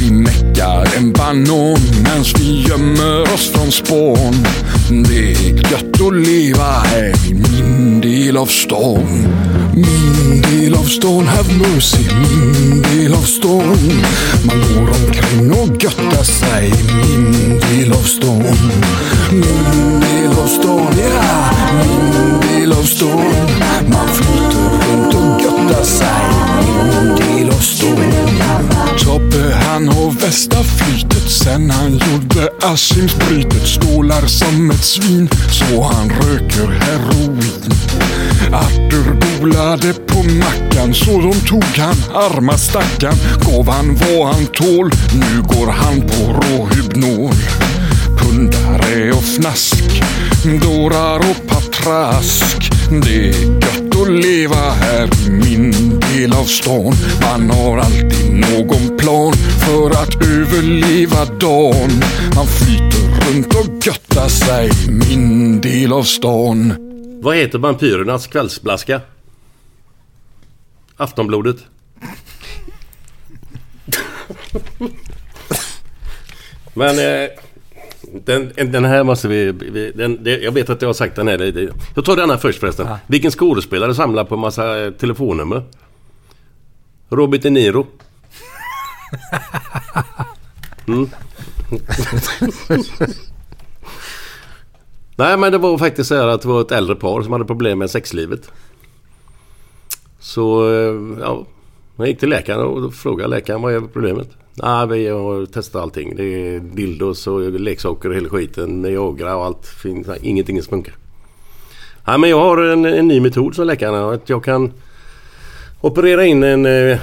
Vi 0.00 0.10
meckar 0.10 0.96
en 0.96 1.12
banan 1.12 1.78
mens 2.02 2.32
vi 2.38 2.62
gömmer 2.68 3.22
oss 3.34 3.50
från 3.52 3.72
spån. 3.72 4.46
Det 4.90 5.32
är 5.32 5.72
gött 5.72 6.00
att 6.00 6.26
leva 6.26 6.64
här 6.64 7.12
i 7.30 7.34
min 7.34 8.00
del 8.00 8.36
av 8.36 8.46
stan. 8.46 9.28
Min 9.74 10.42
del 10.42 10.74
av 10.74 10.84
stan, 10.84 11.26
have 11.26 11.54
mercy, 11.54 12.06
min 12.14 12.82
del 12.82 13.14
av 13.14 13.22
stan. 13.22 14.02
Man 14.44 14.58
går 14.58 14.88
omkring 14.88 15.52
och 15.52 15.84
göttar 15.84 16.22
sig 16.24 16.68
i 16.68 17.18
min 17.18 17.60
del 17.60 17.92
av 17.92 18.02
stan. 18.02 18.42
Min 19.30 20.00
del 20.00 20.38
av 20.42 20.46
stan, 20.46 20.94
ja, 20.98 21.50
min 21.84 22.40
del 22.40 22.72
av 22.72 22.82
stan. 22.82 23.24
Man 23.88 24.08
flyr 24.08 24.47
runt 24.58 25.14
och 25.14 25.40
göttar 25.42 25.84
sig 25.84 26.24
i 26.62 27.22
del 27.22 27.48
och 27.48 27.62
stan. 27.62 28.28
Tobbe 28.98 29.54
han 29.54 29.88
har 29.88 30.10
västa 30.10 30.62
flytet 30.62 31.30
sen 31.30 31.70
han 31.70 31.92
gjorde 31.92 32.50
Askimsbrytet. 32.62 33.68
Stålar 33.68 34.26
som 34.26 34.70
ett 34.70 34.84
svin 34.84 35.28
så 35.50 35.82
han 35.82 36.10
röker 36.10 36.66
heroin. 36.66 37.72
Arthur 38.52 39.14
bolade 39.14 39.92
på 39.92 40.22
mackan 40.22 40.94
så 40.94 41.10
de 41.10 41.32
tog 41.48 41.64
han 41.76 41.96
arma 42.14 42.58
stackarn. 42.58 43.16
Gav 43.40 43.68
han 43.68 43.96
vad 43.96 44.34
han 44.34 44.46
tål, 44.46 44.90
nu 45.14 45.42
går 45.42 45.66
han 45.66 46.00
på 46.00 46.32
råhybnol. 46.32 47.34
Och 48.98 49.24
fnask, 49.24 50.02
dårar 50.62 51.18
och 51.18 51.46
patrask. 51.48 52.70
Det 53.02 53.28
är 53.28 53.52
gött 53.52 53.96
att 54.00 54.10
leva 54.10 54.70
här 54.70 55.08
i 55.26 55.30
min 55.30 56.00
del 56.00 56.32
av 56.32 56.44
stan. 56.44 56.94
Man 57.22 57.50
har 57.50 57.78
alltid 57.78 58.32
någon 58.32 58.98
plan 58.98 59.32
för 59.34 59.90
att 59.90 60.22
överleva 60.22 61.24
dagen. 61.24 61.90
Man 62.34 62.46
flyter 62.46 63.30
runt 63.30 63.54
och 63.54 63.86
göttar 63.86 64.28
sig 64.28 64.70
i 64.86 64.90
min 64.90 65.60
del 65.60 65.92
av 65.92 66.02
stan. 66.02 66.74
Vad 67.22 67.36
heter 67.36 67.58
vampyrernas 67.58 68.26
kvällsblaska? 68.26 69.00
Aftonblodet. 70.96 71.56
Men 76.74 76.98
eh, 76.98 77.28
den, 78.24 78.52
den 78.72 78.84
här 78.84 79.04
måste 79.04 79.28
vi... 79.28 79.52
vi 79.52 79.92
den, 79.94 80.24
det, 80.24 80.38
jag 80.38 80.52
vet 80.52 80.70
att 80.70 80.82
jag 80.82 80.88
har 80.88 80.94
sagt 80.94 81.16
den 81.16 81.28
här. 81.28 81.38
Det, 81.38 81.50
det. 81.50 81.72
Jag 81.94 82.04
tar 82.04 82.16
denna 82.16 82.38
först 82.38 82.60
förresten. 82.60 82.86
Ja. 82.86 82.98
Vilken 83.06 83.30
skådespelare 83.30 83.94
samlar 83.94 84.24
på 84.24 84.36
massa 84.36 84.84
eh, 84.84 84.90
telefonnummer? 84.90 85.62
Robert 87.08 87.42
De 87.42 87.50
Niro. 87.50 87.86
Mm. 90.88 91.08
Nej 95.16 95.36
men 95.36 95.52
det 95.52 95.58
var 95.58 95.78
faktiskt 95.78 96.08
så 96.08 96.14
här 96.14 96.26
att 96.26 96.42
det 96.42 96.48
var 96.48 96.60
ett 96.60 96.72
äldre 96.72 96.96
par 96.96 97.22
som 97.22 97.32
hade 97.32 97.44
problem 97.44 97.78
med 97.78 97.90
sexlivet. 97.90 98.50
Så 100.20 100.70
eh, 100.72 101.20
ja, 101.20 101.46
jag 101.96 102.08
gick 102.08 102.20
till 102.20 102.28
läkaren 102.28 102.60
och 102.60 102.94
frågade 102.94 103.30
läkaren 103.30 103.62
vad 103.62 103.74
är 103.74 103.80
problemet? 103.80 104.28
Nej, 104.62 104.86
vi 104.86 105.08
har 105.08 105.46
testat 105.46 105.82
allting. 105.82 106.16
Det 106.16 106.24
är 106.24 106.60
dildos 106.60 107.26
och 107.26 107.60
leksaker 107.60 108.08
och 108.08 108.14
hela 108.14 108.28
skiten. 108.28 108.80
Med 108.80 108.98
och 108.98 109.20
allt. 109.20 109.66
Finns, 109.66 110.06
ingenting 110.22 110.62
som 110.62 110.70
funkar. 110.70 110.94
Nej, 112.06 112.18
men 112.18 112.30
jag 112.30 112.40
har 112.40 112.58
en, 112.58 112.84
en 112.84 113.08
ny 113.08 113.20
metod 113.20 113.54
som 113.54 113.66
läkarna. 113.66 114.10
Att 114.10 114.28
jag 114.28 114.44
kan 114.44 114.72
operera 115.80 116.24
in 116.24 116.42
en 116.42 116.66
eh, 116.66 116.98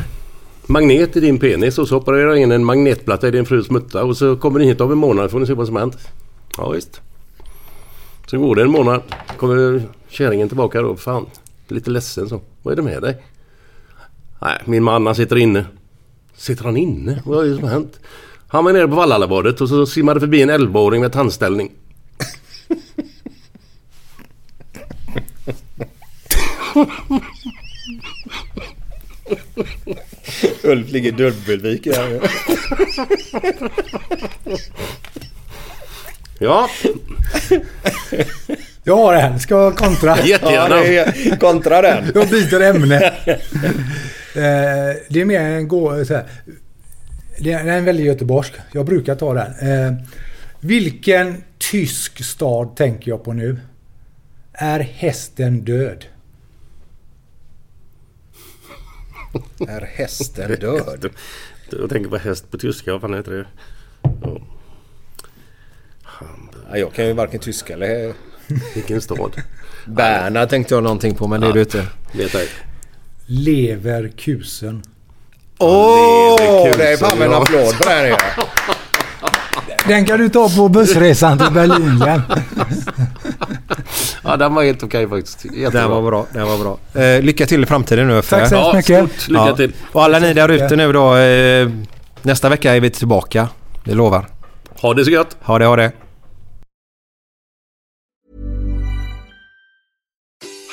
magnet 0.65 1.18
i 1.18 1.19
din 1.19 1.40
penis 1.40 1.77
och 1.77 1.88
så 1.88 1.98
opererar 1.98 2.30
jag 2.30 2.38
in 2.38 2.52
en 2.52 2.65
magnetplatta 2.65 3.27
i 3.27 3.32
din 3.32 3.45
frus 3.45 3.69
mutta 3.69 4.03
och 4.03 4.18
så 4.18 4.36
kommer 4.36 4.60
ni 4.60 4.65
hit 4.65 4.82
om 4.82 4.91
en 4.91 4.98
månad 4.98 5.32
får 5.32 5.40
ni 5.40 5.45
se 5.45 5.53
vad 5.53 5.68
som 5.68 5.76
hänt. 5.76 5.98
Ja 6.57 6.69
visst. 6.69 7.02
Så 8.27 8.40
går 8.40 8.56
det 8.56 8.61
en 8.61 8.72
månad. 8.72 9.02
Kommer 9.38 9.84
kärringen 10.07 10.48
tillbaka 10.48 10.82
då. 10.82 10.95
Fan, 10.95 11.26
lite 11.68 11.90
ledsen 11.90 12.30
så. 12.30 12.41
Vad 12.64 12.72
är 12.72 12.76
det 12.76 12.82
med 12.82 13.02
dig? 13.02 13.18
Nej, 14.41 14.61
min 14.65 14.84
man 14.84 15.06
han 15.06 15.15
sitter 15.15 15.36
inne. 15.36 15.65
Sitter 16.38 16.64
han 16.64 16.78
inne? 16.78 17.22
Vad 17.26 17.45
är 17.45 17.49
det 17.49 17.56
som 17.56 17.64
har 17.64 17.72
hänt? 17.72 17.99
Han 18.48 18.66
var 18.66 18.74
nere 18.74 18.88
på 18.88 18.95
Vallalabadet 18.95 19.62
och 19.62 19.70
så 19.70 19.86
simmade 19.86 20.20
förbi 20.20 20.41
en 20.41 20.52
11-åring 20.52 21.02
med 21.02 21.12
tandställning. 21.12 21.72
Ulf 30.64 30.91
ligger 30.91 31.12
dubbelvik 31.12 31.88
här. 31.88 32.32
Ja. 36.40 36.70
Jag 38.88 38.95
har 38.95 39.14
en. 39.14 39.40
Ska 39.40 39.56
jag 39.64 39.76
kontra? 39.76 40.18
Jättegärna. 40.24 40.76
Ja, 40.86 41.03
är- 41.06 41.36
kontra 41.40 41.82
den. 41.82 42.12
Jag 42.16 42.30
byter 42.30 42.62
ämne. 42.62 43.14
Eh, 44.36 44.95
det 45.09 45.22
är 45.22 45.26
mer 45.26 45.40
en 45.40 45.68
gå... 45.68 46.06
Så 46.06 46.14
här. 46.14 46.26
Det 47.40 47.51
är 47.51 47.68
en 47.68 47.85
väldigt 47.85 48.06
göteborgsk. 48.06 48.53
Jag 48.72 48.85
brukar 48.85 49.16
ta 49.16 49.34
den. 49.34 49.69
Eh, 49.69 49.93
vilken 50.59 51.43
tysk 51.58 52.24
stad 52.26 52.76
tänker 52.76 53.11
jag 53.11 53.24
på 53.24 53.34
nu? 53.34 53.59
Är 54.53 54.80
hästen 54.80 55.61
död? 55.66 56.06
Är 59.68 59.82
hästen 59.82 60.56
död? 60.59 61.09
Jag 61.72 61.90
tänker 61.90 62.09
på 62.09 62.18
häst 62.18 62.51
på 62.51 62.58
tyska, 62.58 62.92
vad 62.92 63.01
fan 63.01 63.14
heter 63.14 63.32
det? 63.32 63.45
Ja. 64.22 64.40
Ja, 66.72 66.77
jag 66.77 66.93
kan 66.93 67.06
ju 67.06 67.14
varken 67.14 67.40
tyska 67.40 67.74
eller... 67.74 68.14
Vilken 68.75 69.01
stad? 69.01 69.32
Berna 69.85 70.45
tänkte 70.45 70.74
jag 70.74 70.83
någonting 70.83 71.15
på 71.15 71.27
men 71.27 71.41
det 71.41 71.48
är 71.48 71.53
du 71.53 71.59
inte. 71.59 71.85
Vet 72.11 72.35
ej. 72.35 72.48
Leverkusen. 73.25 74.83
Åh! 75.57 76.35
Det 76.77 76.91
är 76.91 76.98
fan 76.98 77.22
en 77.22 77.32
ja. 77.32 77.41
applåd 77.41 77.77
på 77.77 77.90
den. 77.90 78.07
Ja. 78.07 78.17
Den 79.88 80.06
kan 80.06 80.19
du 80.19 80.30
ta 80.30 80.49
på 80.49 80.69
bussresan 80.69 81.38
till 81.38 81.51
Berlin 81.51 82.01
igen. 82.01 82.22
Ja, 84.24 84.38
den 84.38 84.53
var 84.53 84.64
helt 84.64 84.83
okej 84.83 85.09
faktiskt. 85.09 85.45
Jättebra. 85.45 85.82
Den 85.82 85.90
var 85.91 86.01
bra. 86.01 86.25
Den 86.33 86.48
var 86.48 86.57
bra. 86.57 87.01
Eh, 87.01 87.22
lycka 87.22 87.45
till 87.45 87.64
i 87.64 87.65
framtiden 87.65 88.07
nu. 88.07 88.22
Tack 88.22 88.49
så 88.49 88.56
Ja, 88.56 88.72
hemskt 88.72 88.90
mycket. 88.90 89.22
stort 89.22 89.32
lycka 89.32 89.56
till. 89.56 89.72
Och 89.91 90.03
alla 90.03 90.19
ni 90.19 90.33
där 90.33 90.49
ute 90.49 90.75
nu 90.75 90.93
då. 90.93 91.15
Eh, 91.15 91.69
nästa 92.22 92.49
vecka 92.49 92.75
är 92.75 92.80
vi 92.80 92.90
tillbaka. 92.90 93.48
Vi 93.83 93.93
lovar. 93.93 94.27
Ha 94.82 94.93
det 94.93 95.06
så 95.06 95.11
gött. 95.11 95.38
Ha 95.41 95.59
det, 95.59 95.65
ha 95.65 95.75
det. 95.75 95.91